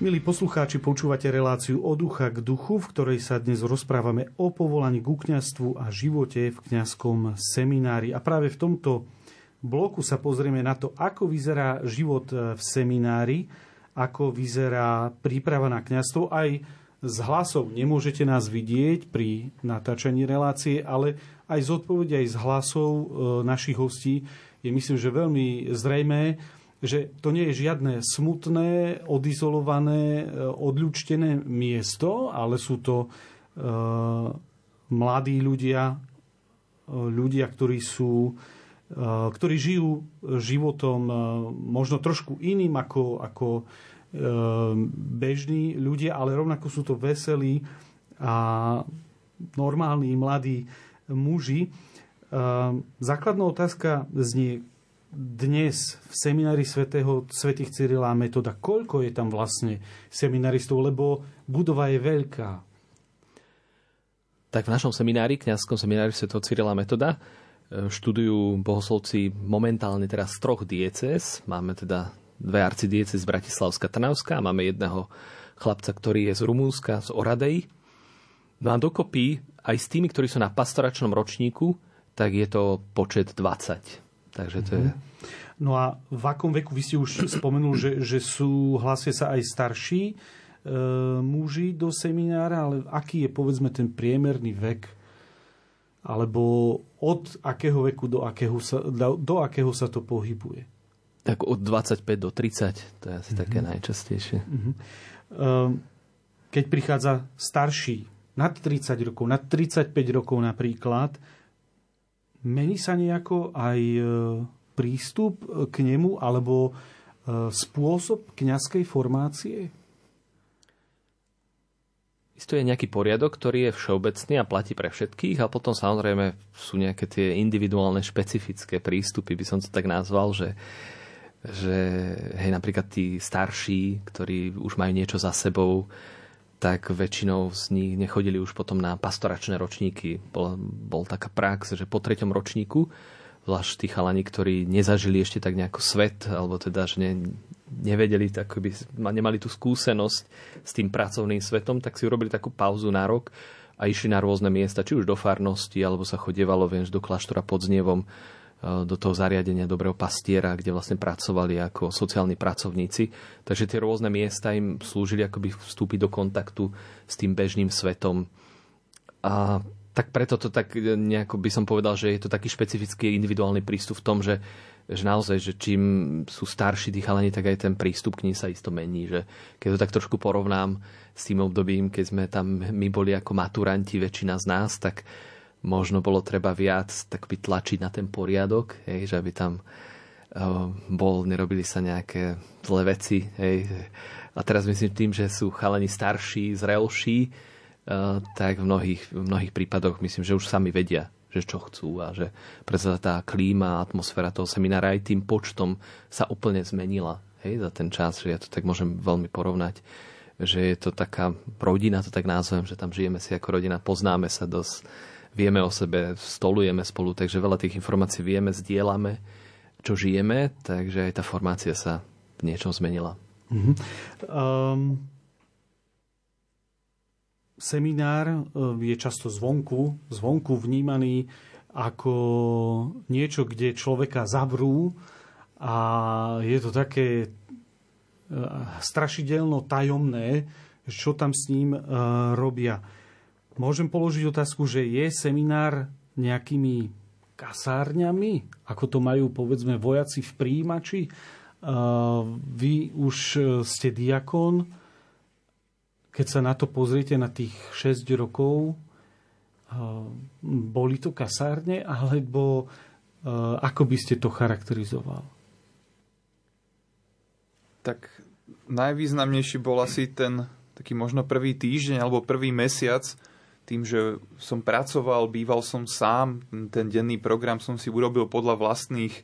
Milí 0.00 0.16
poslucháči, 0.16 0.80
počúvate 0.80 1.28
reláciu 1.28 1.84
od 1.84 2.00
ducha 2.00 2.32
k 2.32 2.40
duchu, 2.40 2.80
v 2.80 2.88
ktorej 2.88 3.18
sa 3.20 3.36
dnes 3.36 3.60
rozprávame 3.60 4.32
o 4.40 4.48
povolaní 4.48 5.04
ku 5.04 5.12
kňastvu 5.12 5.76
a 5.76 5.92
živote 5.92 6.48
v 6.48 6.56
kňazskom 6.56 7.36
seminári. 7.36 8.16
A 8.16 8.24
práve 8.24 8.48
v 8.48 8.56
tomto 8.56 9.04
bloku 9.60 10.00
sa 10.00 10.16
pozrieme 10.16 10.64
na 10.64 10.72
to, 10.72 10.96
ako 10.96 11.28
vyzerá 11.28 11.84
život 11.84 12.32
v 12.32 12.56
seminári, 12.64 13.52
ako 13.92 14.32
vyzerá 14.32 15.12
príprava 15.20 15.68
na 15.68 15.84
kňazstvo. 15.84 16.32
Aj 16.32 16.48
z 17.04 17.16
hlasov 17.20 17.68
nemôžete 17.68 18.24
nás 18.24 18.48
vidieť 18.48 19.12
pri 19.12 19.52
natáčaní 19.60 20.24
relácie, 20.24 20.80
ale 20.80 21.20
aj 21.44 21.60
z 21.60 21.68
odpovede, 21.76 22.24
aj 22.24 22.28
z 22.32 22.36
hlasov 22.40 22.88
e, 22.88 23.04
našich 23.44 23.76
hostí 23.76 24.24
je 24.64 24.72
myslím, 24.72 24.96
že 24.96 25.12
veľmi 25.12 25.76
zrejmé, 25.76 26.40
že 26.80 27.12
to 27.20 27.28
nie 27.32 27.52
je 27.52 27.68
žiadne 27.68 28.00
smutné, 28.00 29.04
odizolované, 29.04 30.24
e, 30.24 30.48
odľučtené 30.48 31.44
miesto, 31.44 32.32
ale 32.32 32.56
sú 32.56 32.80
to 32.80 33.06
uh, 33.06 34.32
mladí 34.88 35.44
ľudia, 35.44 35.92
uh, 35.92 36.00
ľudia, 36.90 37.46
ktorí 37.52 37.78
sú 37.80 38.34
ktorí 39.30 39.54
žijú 39.54 40.02
životom 40.42 41.00
možno 41.54 42.02
trošku 42.02 42.42
iným 42.42 42.74
ako, 42.74 43.22
ako 43.22 43.48
bežní 44.98 45.78
ľudia, 45.78 46.18
ale 46.18 46.34
rovnako 46.34 46.66
sú 46.66 46.82
to 46.82 46.98
veselí 46.98 47.62
a 48.18 48.34
normálni 49.54 50.18
mladí 50.18 50.66
muži. 51.06 51.70
Základná 52.98 53.44
otázka 53.46 54.10
znie 54.10 54.66
dnes 55.10 55.98
v 56.06 56.14
seminári 56.14 56.62
svätého 56.62 57.26
Svetých 57.34 57.74
Cyrila 57.74 58.14
a 58.14 58.18
Metoda. 58.18 58.54
Koľko 58.54 59.02
je 59.02 59.10
tam 59.10 59.26
vlastne 59.26 59.82
seminaristov, 60.06 60.78
lebo 60.78 61.26
budova 61.50 61.90
je 61.90 61.98
veľká. 61.98 62.50
Tak 64.50 64.66
v 64.66 64.74
našom 64.74 64.94
seminári, 64.94 65.34
kňazskom 65.34 65.74
seminári 65.74 66.14
svätého 66.14 66.38
Cyrila 66.38 66.78
Metoda, 66.78 67.18
e, 67.18 67.90
študujú 67.90 68.62
bohoslovci 68.62 69.34
momentálne 69.34 70.06
teraz 70.06 70.38
z 70.38 70.46
troch 70.46 70.62
dieces. 70.62 71.42
Máme 71.46 71.74
teda 71.74 72.14
dve 72.38 72.62
arcidiece 72.62 73.18
z 73.18 73.26
Bratislavska 73.26 73.90
Trnavska 73.90 74.38
a 74.38 74.44
máme 74.46 74.62
jedného 74.70 75.10
chlapca, 75.58 75.90
ktorý 75.90 76.30
je 76.30 76.38
z 76.38 76.42
Rumúnska, 76.46 77.02
z 77.02 77.10
Oradej. 77.10 77.66
No 78.62 78.74
a 78.74 78.76
dokopy 78.78 79.42
aj 79.66 79.76
s 79.76 79.90
tými, 79.90 80.06
ktorí 80.06 80.30
sú 80.30 80.38
na 80.38 80.54
pastoračnom 80.54 81.10
ročníku, 81.10 81.74
tak 82.14 82.30
je 82.34 82.46
to 82.46 82.78
počet 82.94 83.34
20. 83.34 84.09
Takže 84.34 84.58
to 84.62 84.72
je... 84.76 84.88
Mhm. 84.90 84.98
No 85.60 85.76
a 85.76 86.00
v 86.08 86.24
akom 86.24 86.56
veku, 86.56 86.72
vy 86.72 86.82
ste 86.82 86.96
už 86.96 87.26
spomenul, 87.38 87.76
že, 87.76 88.00
že 88.00 88.18
sú, 88.18 88.80
hlasia 88.80 89.12
sa 89.12 89.36
aj 89.36 89.40
starší 89.44 90.02
e, 90.10 90.14
muži 91.20 91.76
do 91.76 91.92
seminára, 91.92 92.64
ale 92.64 92.76
aký 92.88 93.28
je 93.28 93.30
povedzme 93.30 93.68
ten 93.68 93.92
priemerný 93.92 94.56
vek? 94.56 94.88
Alebo 96.00 96.40
od 97.04 97.36
akého 97.44 97.84
veku 97.84 98.08
do 98.08 98.24
akého 98.24 98.56
sa, 98.56 98.80
do, 98.80 99.20
do 99.20 99.44
akého 99.44 99.68
sa 99.76 99.84
to 99.84 100.00
pohybuje? 100.00 100.64
Tak 101.20 101.44
od 101.44 101.60
25 101.60 102.00
do 102.16 102.32
30, 102.32 103.04
to 103.04 103.12
je 103.12 103.14
asi 103.20 103.36
mm-hmm. 103.36 103.40
také 103.44 103.58
najčastejšie. 103.60 104.38
Mm-hmm. 104.40 104.74
Keď 106.48 106.64
prichádza 106.72 107.28
starší, 107.36 108.08
nad 108.40 108.56
30 108.56 108.96
rokov, 109.04 109.28
nad 109.28 109.44
35 109.44 109.92
rokov 110.16 110.40
napríklad, 110.40 111.20
Mení 112.40 112.80
sa 112.80 112.96
nejako 112.96 113.52
aj 113.52 113.80
e, 113.80 114.02
prístup 114.72 115.44
e, 115.44 115.68
k 115.68 115.84
nemu 115.84 116.16
alebo 116.16 116.72
e, 116.72 117.52
spôsob 117.52 118.32
kňazskej 118.32 118.84
formácie? 118.88 119.68
Isto 122.40 122.56
je 122.56 122.64
nejaký 122.64 122.88
poriadok, 122.88 123.36
ktorý 123.36 123.68
je 123.68 123.76
všeobecný 123.76 124.40
a 124.40 124.48
platí 124.48 124.72
pre 124.72 124.88
všetkých 124.88 125.44
a 125.44 125.52
potom 125.52 125.76
samozrejme 125.76 126.32
sú 126.56 126.80
nejaké 126.80 127.04
tie 127.04 127.36
individuálne 127.36 128.00
špecifické 128.00 128.80
prístupy, 128.80 129.36
by 129.36 129.44
som 129.44 129.60
to 129.60 129.68
tak 129.68 129.84
nazval, 129.84 130.32
že, 130.32 130.56
že 131.44 131.76
hej, 132.40 132.48
napríklad 132.48 132.88
tí 132.88 133.20
starší, 133.20 134.00
ktorí 134.08 134.56
už 134.56 134.80
majú 134.80 134.92
niečo 134.96 135.20
za 135.20 135.36
sebou, 135.36 135.92
tak 136.60 136.92
väčšinou 136.92 137.48
z 137.56 137.72
nich 137.72 137.92
nechodili 137.96 138.36
už 138.36 138.52
potom 138.52 138.76
na 138.76 139.00
pastoračné 139.00 139.56
ročníky. 139.56 140.20
Bol, 140.20 140.60
bol 140.60 141.08
taká 141.08 141.32
prax, 141.32 141.72
že 141.72 141.88
po 141.88 142.04
treťom 142.04 142.28
ročníku, 142.28 142.92
zvlášť 143.48 143.72
tí 143.80 143.86
chalani, 143.88 144.20
ktorí 144.20 144.68
nezažili 144.68 145.24
ešte 145.24 145.40
tak 145.40 145.56
nejako 145.56 145.80
svet, 145.80 146.28
alebo 146.28 146.60
teda, 146.60 146.84
že 146.84 147.00
ne, 147.00 147.32
nevedeli, 147.72 148.28
tak 148.28 148.52
by 148.60 148.70
nemali 148.92 149.40
tú 149.40 149.48
skúsenosť 149.48 150.20
s 150.60 150.70
tým 150.76 150.92
pracovným 150.92 151.40
svetom, 151.40 151.80
tak 151.80 151.96
si 151.96 152.04
urobili 152.04 152.28
takú 152.28 152.52
pauzu 152.52 152.92
na 152.92 153.08
rok 153.08 153.32
a 153.80 153.88
išli 153.88 154.12
na 154.12 154.20
rôzne 154.20 154.52
miesta, 154.52 154.84
či 154.84 154.92
už 155.00 155.08
do 155.08 155.16
farnosti, 155.16 155.80
alebo 155.80 156.04
sa 156.04 156.20
chodievalo, 156.20 156.68
viem, 156.68 156.84
do 156.84 157.00
kláštora 157.00 157.40
pod 157.40 157.64
Znievom, 157.64 158.04
do 158.60 158.96
toho 159.00 159.16
zariadenia 159.16 159.64
dobrého 159.64 159.96
pastiera, 159.96 160.52
kde 160.52 160.76
vlastne 160.76 161.00
pracovali 161.00 161.56
ako 161.64 161.88
sociálni 161.88 162.36
pracovníci. 162.36 163.08
Takže 163.40 163.64
tie 163.64 163.80
rôzne 163.80 164.12
miesta 164.12 164.52
im 164.52 164.76
slúžili 164.76 165.24
akoby 165.24 165.56
vstúpiť 165.56 165.98
do 166.04 166.12
kontaktu 166.12 166.68
s 167.08 167.14
tým 167.16 167.32
bežným 167.32 167.72
svetom. 167.72 168.28
A 169.24 169.64
tak 169.96 170.12
preto 170.12 170.36
to 170.36 170.52
tak 170.52 170.76
nejako 170.76 171.40
by 171.40 171.50
som 171.50 171.64
povedal, 171.64 171.96
že 171.96 172.12
je 172.12 172.20
to 172.20 172.28
taký 172.28 172.52
špecifický 172.52 173.16
individuálny 173.16 173.64
prístup 173.64 173.98
v 173.98 174.06
tom, 174.06 174.20
že, 174.20 174.38
že 174.86 175.02
naozaj, 175.08 175.36
že 175.40 175.52
čím 175.56 175.82
sú 176.28 176.44
starší 176.44 176.92
tí 176.92 177.00
chalani, 177.00 177.32
tak 177.32 177.48
aj 177.48 177.64
ten 177.64 177.74
prístup 177.74 178.20
k 178.20 178.28
ním 178.28 178.36
sa 178.36 178.52
isto 178.52 178.68
mení. 178.68 179.08
Že 179.08 179.24
keď 179.56 179.68
to 179.72 179.80
tak 179.80 179.94
trošku 179.96 180.20
porovnám 180.20 180.84
s 181.16 181.26
tým 181.26 181.40
obdobím, 181.40 181.88
keď 181.88 182.04
sme 182.06 182.24
tam 182.28 182.60
my 182.60 182.88
boli 182.92 183.16
ako 183.16 183.32
maturanti, 183.32 183.96
väčšina 183.96 184.36
z 184.36 184.44
nás, 184.46 184.76
tak 184.76 185.02
možno 185.60 186.00
bolo 186.00 186.24
treba 186.24 186.56
viac 186.56 186.88
tak 187.08 187.28
by 187.28 187.36
tlačiť 187.36 187.78
na 187.80 187.92
ten 187.92 188.08
poriadok, 188.08 188.80
hej, 188.88 189.12
že 189.12 189.14
aby 189.20 189.30
tam 189.32 189.60
uh, 189.60 190.72
bol, 190.88 191.28
nerobili 191.28 191.64
sa 191.64 191.84
nejaké 191.84 192.40
zlé 192.64 192.82
veci. 192.96 193.28
Hej. 193.36 193.68
A 194.32 194.40
teraz 194.40 194.64
myslím 194.64 194.92
tým, 194.96 195.10
že 195.12 195.28
sú 195.28 195.52
chalani 195.52 195.88
starší, 195.88 196.56
zrelší, 196.56 197.28
uh, 197.28 198.24
tak 198.32 198.60
v 198.60 198.64
mnohých, 198.64 199.02
v 199.12 199.22
mnohých 199.28 199.52
prípadoch 199.52 200.00
myslím, 200.00 200.24
že 200.24 200.36
už 200.36 200.48
sami 200.48 200.72
vedia, 200.72 201.12
že 201.28 201.44
čo 201.44 201.60
chcú 201.60 202.00
a 202.00 202.16
že 202.16 202.32
predsa 202.64 202.96
tá 202.96 203.20
klíma, 203.20 203.84
atmosféra 203.84 204.32
toho 204.32 204.48
seminára 204.48 204.96
aj 204.96 205.12
tým 205.12 205.20
počtom 205.20 205.76
sa 206.08 206.24
úplne 206.32 206.64
zmenila 206.64 207.20
hej, 207.44 207.60
za 207.60 207.68
ten 207.68 207.92
čas, 207.92 208.24
že 208.24 208.32
ja 208.32 208.38
to 208.40 208.48
tak 208.48 208.64
môžem 208.64 208.96
veľmi 208.96 209.28
porovnať 209.28 209.84
že 210.40 210.72
je 210.72 210.76
to 210.80 210.88
taká 210.88 211.36
rodina, 211.60 212.00
to 212.00 212.08
tak 212.08 212.24
názvem, 212.24 212.64
že 212.64 212.72
tam 212.72 212.88
žijeme 212.88 213.20
si 213.20 213.36
ako 213.36 213.60
rodina, 213.60 213.76
poznáme 213.76 214.24
sa 214.32 214.48
dosť 214.48 214.88
vieme 215.34 215.62
o 215.62 215.70
sebe, 215.70 216.18
stolujeme 216.18 216.82
spolu, 216.82 217.14
takže 217.14 217.42
veľa 217.42 217.58
tých 217.60 217.78
informácií 217.78 218.22
vieme, 218.22 218.50
zdieľame, 218.50 219.18
čo 219.80 219.96
žijeme, 219.96 220.52
takže 220.66 221.10
aj 221.10 221.12
tá 221.20 221.22
formácia 221.24 221.72
sa 221.72 222.04
v 222.42 222.50
niečom 222.50 222.74
zmenila. 222.74 223.16
Mm-hmm. 223.50 223.74
Um, 224.30 225.02
seminár 227.60 228.26
e, 228.30 228.38
je 228.80 228.96
často 228.96 229.28
zvonku, 229.28 229.98
zvonku 230.08 230.56
vnímaný 230.56 231.28
ako 231.70 232.14
niečo, 233.06 233.46
kde 233.46 233.78
človeka 233.78 234.26
zavrú 234.26 234.94
a 235.60 235.74
je 236.42 236.58
to 236.58 236.70
také 236.74 237.06
e, 237.22 237.28
strašidelno 238.80 239.68
tajomné, 239.68 240.50
čo 240.90 241.14
tam 241.14 241.30
s 241.30 241.46
ním 241.46 241.70
uh, 241.70 242.34
robia. 242.34 242.82
Môžem 243.60 243.92
položiť 243.92 244.24
otázku, 244.24 244.64
že 244.64 244.80
je 244.88 245.12
seminár 245.12 245.92
nejakými 246.16 246.88
kasárňami, 247.36 248.48
ako 248.64 248.84
to 248.88 248.98
majú 249.04 249.28
povedzme 249.28 249.76
vojaci 249.76 250.24
v 250.24 250.32
príjimači. 250.32 251.12
Vy 252.56 252.96
už 252.96 253.16
ste 253.68 253.92
diakon. 253.92 254.64
Keď 256.08 256.26
sa 256.26 256.40
na 256.40 256.56
to 256.56 256.64
pozriete 256.72 257.20
na 257.20 257.28
tých 257.28 257.52
6 257.76 258.08
rokov, 258.16 258.80
boli 260.44 260.96
to 260.96 261.12
kasárne, 261.12 261.84
alebo 261.84 262.64
ako 263.60 263.82
by 263.84 263.96
ste 264.00 264.16
to 264.16 264.32
charakterizoval? 264.32 265.20
Tak 267.84 268.08
najvýznamnejší 268.72 269.60
bol 269.60 269.84
asi 269.84 270.08
ten 270.08 270.48
taký 270.72 270.96
možno 270.96 271.28
prvý 271.28 271.52
týždeň 271.52 272.00
alebo 272.00 272.24
prvý 272.24 272.56
mesiac, 272.56 273.04
tým, 273.70 273.86
že 273.86 274.18
som 274.34 274.58
pracoval, 274.58 275.30
býval 275.30 275.62
som 275.62 275.86
sám, 275.86 276.42
ten 276.74 276.90
denný 276.90 277.22
program 277.22 277.62
som 277.62 277.78
si 277.78 277.86
urobil 277.86 278.26
podľa 278.26 278.58
vlastných 278.58 279.14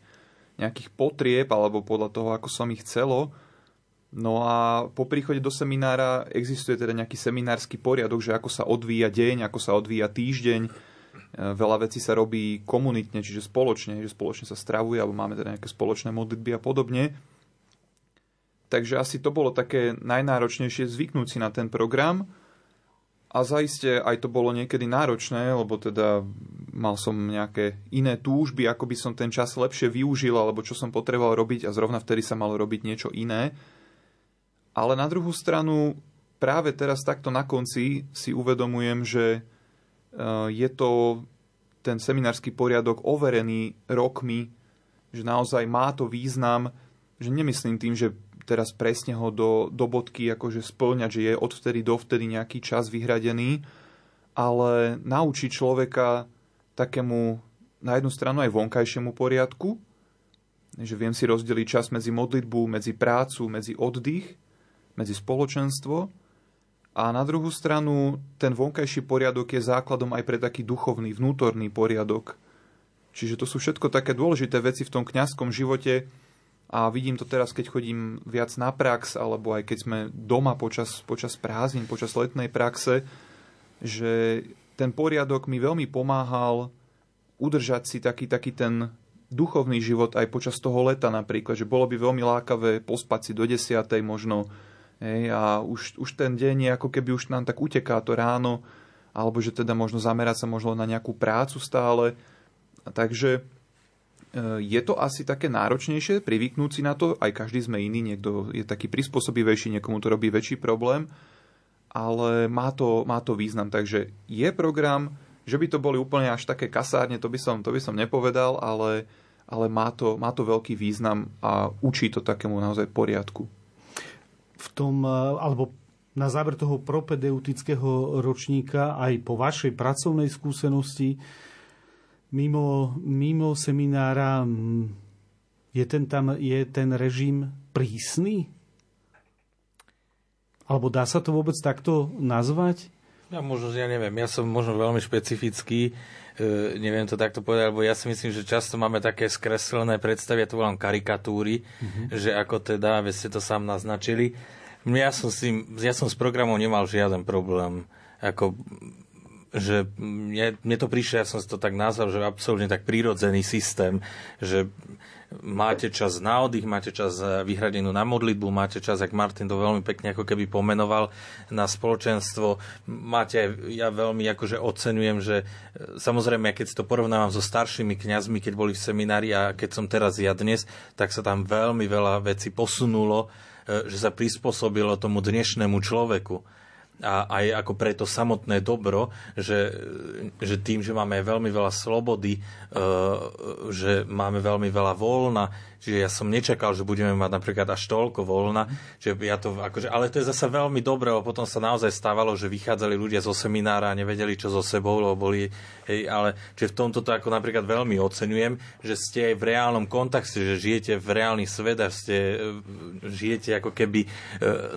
nejakých 0.62 0.94
potrieb 0.94 1.50
alebo 1.50 1.82
podľa 1.82 2.14
toho, 2.14 2.30
ako 2.30 2.46
som 2.46 2.70
ich 2.70 2.86
chcelo. 2.86 3.34
No 4.14 4.46
a 4.46 4.86
po 4.94 5.04
príchode 5.10 5.42
do 5.42 5.50
seminára 5.50 6.30
existuje 6.30 6.78
teda 6.78 6.94
nejaký 6.94 7.18
seminársky 7.18 7.74
poriadok, 7.74 8.22
že 8.22 8.38
ako 8.38 8.48
sa 8.48 8.62
odvíja 8.62 9.10
deň, 9.10 9.50
ako 9.50 9.58
sa 9.58 9.74
odvíja 9.74 10.06
týždeň. 10.06 10.62
E, 10.64 10.70
veľa 11.52 11.84
vecí 11.84 11.98
sa 11.98 12.14
robí 12.14 12.62
komunitne, 12.62 13.20
čiže 13.20 13.44
spoločne, 13.44 13.98
že 13.98 14.14
spoločne 14.14 14.46
sa 14.46 14.56
stravuje, 14.56 15.02
alebo 15.02 15.12
máme 15.12 15.34
teda 15.34 15.58
nejaké 15.58 15.68
spoločné 15.68 16.14
modlitby 16.14 16.54
a 16.54 16.62
podobne. 16.62 17.18
Takže 18.70 18.96
asi 18.96 19.18
to 19.18 19.34
bolo 19.34 19.50
také 19.50 19.98
najnáročnejšie 19.98 20.86
zvyknúť 20.86 21.26
si 21.26 21.38
na 21.42 21.50
ten 21.50 21.66
program. 21.66 22.24
A 23.26 23.42
zaiste 23.42 23.98
aj 24.00 24.22
to 24.22 24.28
bolo 24.30 24.54
niekedy 24.54 24.86
náročné, 24.86 25.50
lebo 25.50 25.76
teda 25.76 26.22
mal 26.76 26.94
som 27.00 27.16
nejaké 27.16 27.80
iné 27.90 28.20
túžby, 28.20 28.68
ako 28.68 28.84
by 28.86 28.96
som 28.96 29.12
ten 29.16 29.32
čas 29.32 29.56
lepšie 29.56 29.88
využil, 29.90 30.36
alebo 30.36 30.62
čo 30.62 30.76
som 30.76 30.92
potreboval 30.92 31.34
robiť 31.34 31.66
a 31.66 31.74
zrovna 31.74 31.98
vtedy 31.98 32.22
sa 32.22 32.38
malo 32.38 32.54
robiť 32.60 32.80
niečo 32.84 33.08
iné. 33.10 33.56
Ale 34.76 34.92
na 34.92 35.08
druhú 35.08 35.32
stranu, 35.32 35.96
práve 36.36 36.76
teraz 36.76 37.00
takto 37.00 37.32
na 37.32 37.48
konci 37.48 38.04
si 38.12 38.30
uvedomujem, 38.36 39.08
že 39.08 39.26
e, 39.36 39.40
je 40.52 40.68
to 40.68 41.24
ten 41.80 41.96
seminársky 41.96 42.52
poriadok 42.52 43.06
overený 43.08 43.72
rokmi, 43.88 44.52
že 45.16 45.24
naozaj 45.24 45.64
má 45.64 45.96
to 45.96 46.10
význam, 46.10 46.68
že 47.16 47.32
nemyslím 47.32 47.80
tým, 47.80 47.96
že 47.96 48.12
teraz 48.46 48.70
presne 48.70 49.18
ho 49.18 49.34
do, 49.34 49.68
do 49.74 49.90
bodky 49.90 50.30
akože 50.30 50.62
splňať, 50.62 51.10
že 51.10 51.20
je 51.20 51.34
odvtedy 51.34 51.82
dovtedy 51.82 52.30
nejaký 52.30 52.62
čas 52.62 52.86
vyhradený, 52.88 53.66
ale 54.38 55.02
naučí 55.02 55.50
človeka 55.50 56.30
takému 56.78 57.42
na 57.82 57.98
jednu 57.98 58.08
stranu 58.08 58.40
aj 58.46 58.54
vonkajšiemu 58.54 59.10
poriadku, 59.12 59.76
že 60.76 60.94
viem 60.94 61.12
si 61.12 61.26
rozdeliť 61.26 61.66
čas 61.66 61.88
medzi 61.90 62.14
modlitbu, 62.14 62.68
medzi 62.68 62.92
prácu, 62.94 63.48
medzi 63.50 63.72
oddych, 63.76 64.38
medzi 64.96 65.12
spoločenstvo 65.12 66.08
A 66.96 67.12
na 67.12 67.20
druhú 67.28 67.52
stranu, 67.52 68.24
ten 68.40 68.56
vonkajší 68.56 69.04
poriadok 69.04 69.52
je 69.52 69.60
základom 69.60 70.16
aj 70.16 70.24
pre 70.24 70.40
taký 70.40 70.64
duchovný, 70.64 71.12
vnútorný 71.12 71.68
poriadok. 71.68 72.40
Čiže 73.12 73.36
to 73.36 73.44
sú 73.44 73.60
všetko 73.60 73.92
také 73.92 74.16
dôležité 74.16 74.64
veci 74.64 74.80
v 74.84 74.92
tom 74.92 75.04
kňazskom 75.04 75.52
živote 75.52 76.08
a 76.66 76.90
vidím 76.90 77.14
to 77.14 77.22
teraz, 77.22 77.54
keď 77.54 77.70
chodím 77.70 78.18
viac 78.26 78.50
na 78.58 78.74
prax, 78.74 79.14
alebo 79.14 79.54
aj 79.54 79.70
keď 79.70 79.78
sme 79.78 79.98
doma 80.10 80.58
počas, 80.58 81.02
počas 81.06 81.38
prázdnin, 81.38 81.86
počas 81.86 82.18
letnej 82.18 82.50
praxe, 82.50 83.06
že 83.78 84.42
ten 84.74 84.90
poriadok 84.90 85.46
mi 85.46 85.62
veľmi 85.62 85.86
pomáhal 85.86 86.74
udržať 87.38 87.82
si 87.86 87.98
taký, 88.02 88.26
taký 88.26 88.50
ten 88.50 88.90
duchovný 89.30 89.78
život 89.78 90.14
aj 90.18 90.26
počas 90.30 90.56
toho 90.58 90.86
leta 90.86 91.10
napríklad, 91.10 91.58
že 91.58 91.68
bolo 91.68 91.86
by 91.86 91.98
veľmi 91.98 92.22
lákavé 92.22 92.82
pospať 92.82 93.30
si 93.30 93.32
do 93.34 93.46
desiatej 93.46 94.02
možno, 94.02 94.50
Hej, 94.96 95.28
a 95.28 95.60
už, 95.60 96.00
už 96.00 96.16
ten 96.16 96.40
deň 96.40 96.56
je 96.56 96.70
ako 96.72 96.88
keby 96.88 97.12
už 97.12 97.28
nám 97.28 97.44
tak 97.44 97.60
uteká 97.60 98.00
to 98.00 98.16
ráno, 98.16 98.64
alebo 99.12 99.44
že 99.44 99.52
teda 99.52 99.76
možno 99.76 100.00
zamerať 100.00 100.44
sa 100.44 100.46
možno 100.48 100.72
na 100.72 100.88
nejakú 100.88 101.12
prácu 101.12 101.60
stále. 101.60 102.16
Takže 102.88 103.30
e, 103.36 103.40
je 104.60 104.80
to 104.84 105.00
asi 105.00 105.24
také 105.24 105.48
náročnejšie 105.48 106.20
privyknúť 106.20 106.70
si 106.70 106.82
na 106.84 106.92
to, 106.92 107.16
aj 107.16 107.32
každý 107.32 107.64
sme 107.64 107.80
iný, 107.80 108.04
niekto 108.04 108.52
je 108.52 108.68
taký 108.68 108.92
prispôsobivejší, 108.92 109.72
niekomu 109.72 109.96
to 109.98 110.12
robí 110.12 110.28
väčší 110.28 110.60
problém, 110.60 111.08
ale 111.88 112.44
má 112.46 112.68
to, 112.76 113.08
má 113.08 113.24
to 113.24 113.32
význam. 113.32 113.72
Takže 113.72 114.12
je 114.28 114.48
program, 114.52 115.16
že 115.48 115.56
by 115.56 115.66
to 115.72 115.78
boli 115.80 115.96
úplne 115.96 116.28
až 116.28 116.44
také 116.44 116.68
kasárne, 116.68 117.16
to 117.16 117.32
by 117.32 117.40
som, 117.40 117.64
to 117.64 117.72
by 117.72 117.80
som 117.80 117.96
nepovedal, 117.96 118.60
ale, 118.60 119.08
ale 119.48 119.72
má, 119.72 119.88
to, 119.88 120.20
má 120.20 120.30
to 120.36 120.44
veľký 120.44 120.76
význam 120.76 121.32
a 121.40 121.72
učí 121.80 122.12
to 122.12 122.20
takému 122.20 122.60
naozaj 122.60 122.92
poriadku 122.92 123.48
v 124.56 124.68
tom, 124.72 125.04
e, 125.04 125.12
alebo 125.36 125.70
na 126.16 126.32
záver 126.32 126.56
toho 126.56 126.80
propedeutického 126.80 128.24
ročníka 128.24 128.96
aj 128.96 129.20
po 129.20 129.36
vašej 129.36 129.76
pracovnej 129.76 130.32
skúsenosti 130.32 131.20
mimo, 132.30 132.96
mimo 133.02 133.54
seminára 133.54 134.46
je 135.76 135.84
ten, 135.84 136.08
tam, 136.08 136.34
je 136.40 136.64
ten 136.64 136.88
režim 136.96 137.52
prísny? 137.76 138.48
Alebo 140.66 140.90
dá 140.90 141.06
sa 141.06 141.22
to 141.22 141.30
vôbec 141.30 141.54
takto 141.60 142.10
nazvať? 142.18 142.90
Ja 143.30 143.42
možno, 143.42 143.74
ja 143.74 143.90
neviem, 143.90 144.14
ja 144.22 144.30
som 144.30 144.46
možno 144.46 144.78
veľmi 144.78 145.02
špecifický, 145.02 145.90
e, 146.38 146.78
neviem 146.78 147.10
to 147.10 147.18
takto 147.18 147.42
povedať, 147.42 147.74
lebo 147.74 147.82
ja 147.82 147.98
si 147.98 148.06
myslím, 148.06 148.30
že 148.30 148.46
často 148.46 148.78
máme 148.78 149.02
také 149.02 149.26
skreslené 149.26 149.98
predstavy, 149.98 150.46
ja 150.46 150.50
to 150.50 150.62
volám 150.62 150.78
karikatúry, 150.78 151.66
mm-hmm. 151.66 152.14
že 152.14 152.30
ako 152.38 152.62
teda, 152.62 153.02
veď 153.02 153.14
ste 153.14 153.28
to 153.30 153.42
sám 153.42 153.66
naznačili. 153.66 154.38
Ja 154.86 155.10
som, 155.10 155.34
si, 155.34 155.66
ja 155.82 155.90
som 155.90 156.06
s 156.06 156.14
programom 156.14 156.54
nemal 156.54 156.86
žiaden 156.86 157.26
problém. 157.26 157.90
Ako, 158.22 158.54
že 159.54 159.86
mne, 159.98 160.58
mne 160.62 160.76
to 160.78 160.90
prišlo, 160.90 161.22
ja 161.22 161.26
som 161.28 161.38
si 161.38 161.46
to 161.46 161.60
tak 161.60 161.76
nazval, 161.76 162.10
že 162.10 162.22
absolútne 162.22 162.66
tak 162.66 162.82
prírodzený 162.82 163.46
systém, 163.46 164.02
že 164.42 164.66
máte 165.42 165.90
čas 165.90 166.22
na 166.22 166.42
oddych, 166.42 166.66
máte 166.66 166.94
čas 166.94 167.18
vyhradenú 167.18 167.90
na 167.90 168.06
modlitbu, 168.06 168.46
máte 168.50 168.78
čas, 168.78 169.02
ak 169.02 169.10
Martin 169.10 169.50
to 169.50 169.58
veľmi 169.58 169.82
pekne 169.82 170.14
ako 170.14 170.22
keby 170.22 170.46
pomenoval, 170.46 171.10
na 171.50 171.66
spoločenstvo. 171.66 172.62
Máte, 172.86 173.58
ja 173.70 173.90
veľmi 173.90 174.22
akože 174.32 174.58
ocenujem, 174.58 175.18
že 175.18 175.36
e, 175.42 175.44
samozrejme, 175.98 176.54
keď 176.54 176.66
si 176.70 176.78
to 176.78 176.86
porovnávam 176.86 177.34
so 177.34 177.42
staršími 177.42 177.98
kňazmi, 177.98 178.38
keď 178.38 178.54
boli 178.54 178.72
v 178.74 178.82
seminári 178.82 179.30
a 179.34 179.52
keď 179.52 179.70
som 179.74 179.90
teraz 179.90 180.18
ja 180.22 180.32
dnes, 180.32 180.64
tak 180.94 181.10
sa 181.10 181.26
tam 181.26 181.42
veľmi 181.42 181.86
veľa 181.90 182.22
vecí 182.22 182.54
posunulo, 182.54 183.26
e, 183.66 183.86
že 183.90 183.98
sa 183.98 184.10
prispôsobilo 184.14 184.94
tomu 184.98 185.18
dnešnému 185.22 185.78
človeku 185.82 186.42
a 187.04 187.28
aj 187.28 187.60
ako 187.60 187.72
pre 187.76 187.92
to 187.92 188.08
samotné 188.08 188.64
dobro, 188.64 189.12
že, 189.36 189.68
že 190.40 190.56
tým, 190.64 190.80
že 190.80 190.96
máme 190.96 191.20
veľmi 191.20 191.52
veľa 191.52 191.68
slobody, 191.68 192.40
e, 192.40 192.80
že 193.68 194.08
máme 194.08 194.40
veľmi 194.40 194.72
veľa 194.72 194.96
voľna, 194.96 195.52
čiže 195.76 195.98
ja 196.00 196.08
som 196.08 196.32
nečakal, 196.32 196.72
že 196.72 196.88
budeme 196.88 197.12
mať 197.12 197.30
napríklad 197.36 197.68
až 197.68 197.84
toľko 197.92 198.24
voľna, 198.24 198.64
že 198.96 199.12
ja 199.12 199.36
to, 199.36 199.52
akože, 199.60 199.92
ale 199.92 200.08
to 200.08 200.24
je 200.24 200.30
zase 200.32 200.48
veľmi 200.48 200.80
dobré, 200.80 201.12
lebo 201.12 201.28
potom 201.28 201.44
sa 201.44 201.60
naozaj 201.60 201.92
stávalo, 201.92 202.32
že 202.32 202.48
vychádzali 202.48 202.96
ľudia 202.96 203.20
zo 203.20 203.36
seminára 203.36 203.92
a 203.92 203.98
nevedeli, 203.98 204.32
čo 204.32 204.48
so 204.48 204.64
sebou, 204.64 204.96
lebo 204.96 205.28
boli, 205.28 205.52
hej, 205.84 206.08
ale 206.08 206.32
že 206.56 206.72
v 206.72 206.76
tomto 206.80 207.04
to 207.04 207.12
ako 207.12 207.28
napríklad 207.28 207.68
veľmi 207.68 208.00
oceňujem, 208.00 208.56
že 208.80 208.94
ste 208.96 209.20
aj 209.32 209.34
v 209.36 209.46
reálnom 209.52 209.84
kontexte, 209.84 210.40
že 210.40 210.56
žijete 210.56 210.92
v 210.96 211.08
reálny 211.12 211.44
svet 211.44 211.76
a 211.84 211.92
ste, 211.92 212.16
e, 212.16 212.36
žijete 213.04 213.60
ako 213.60 213.76
keby 213.76 214.08
e, 214.08 214.08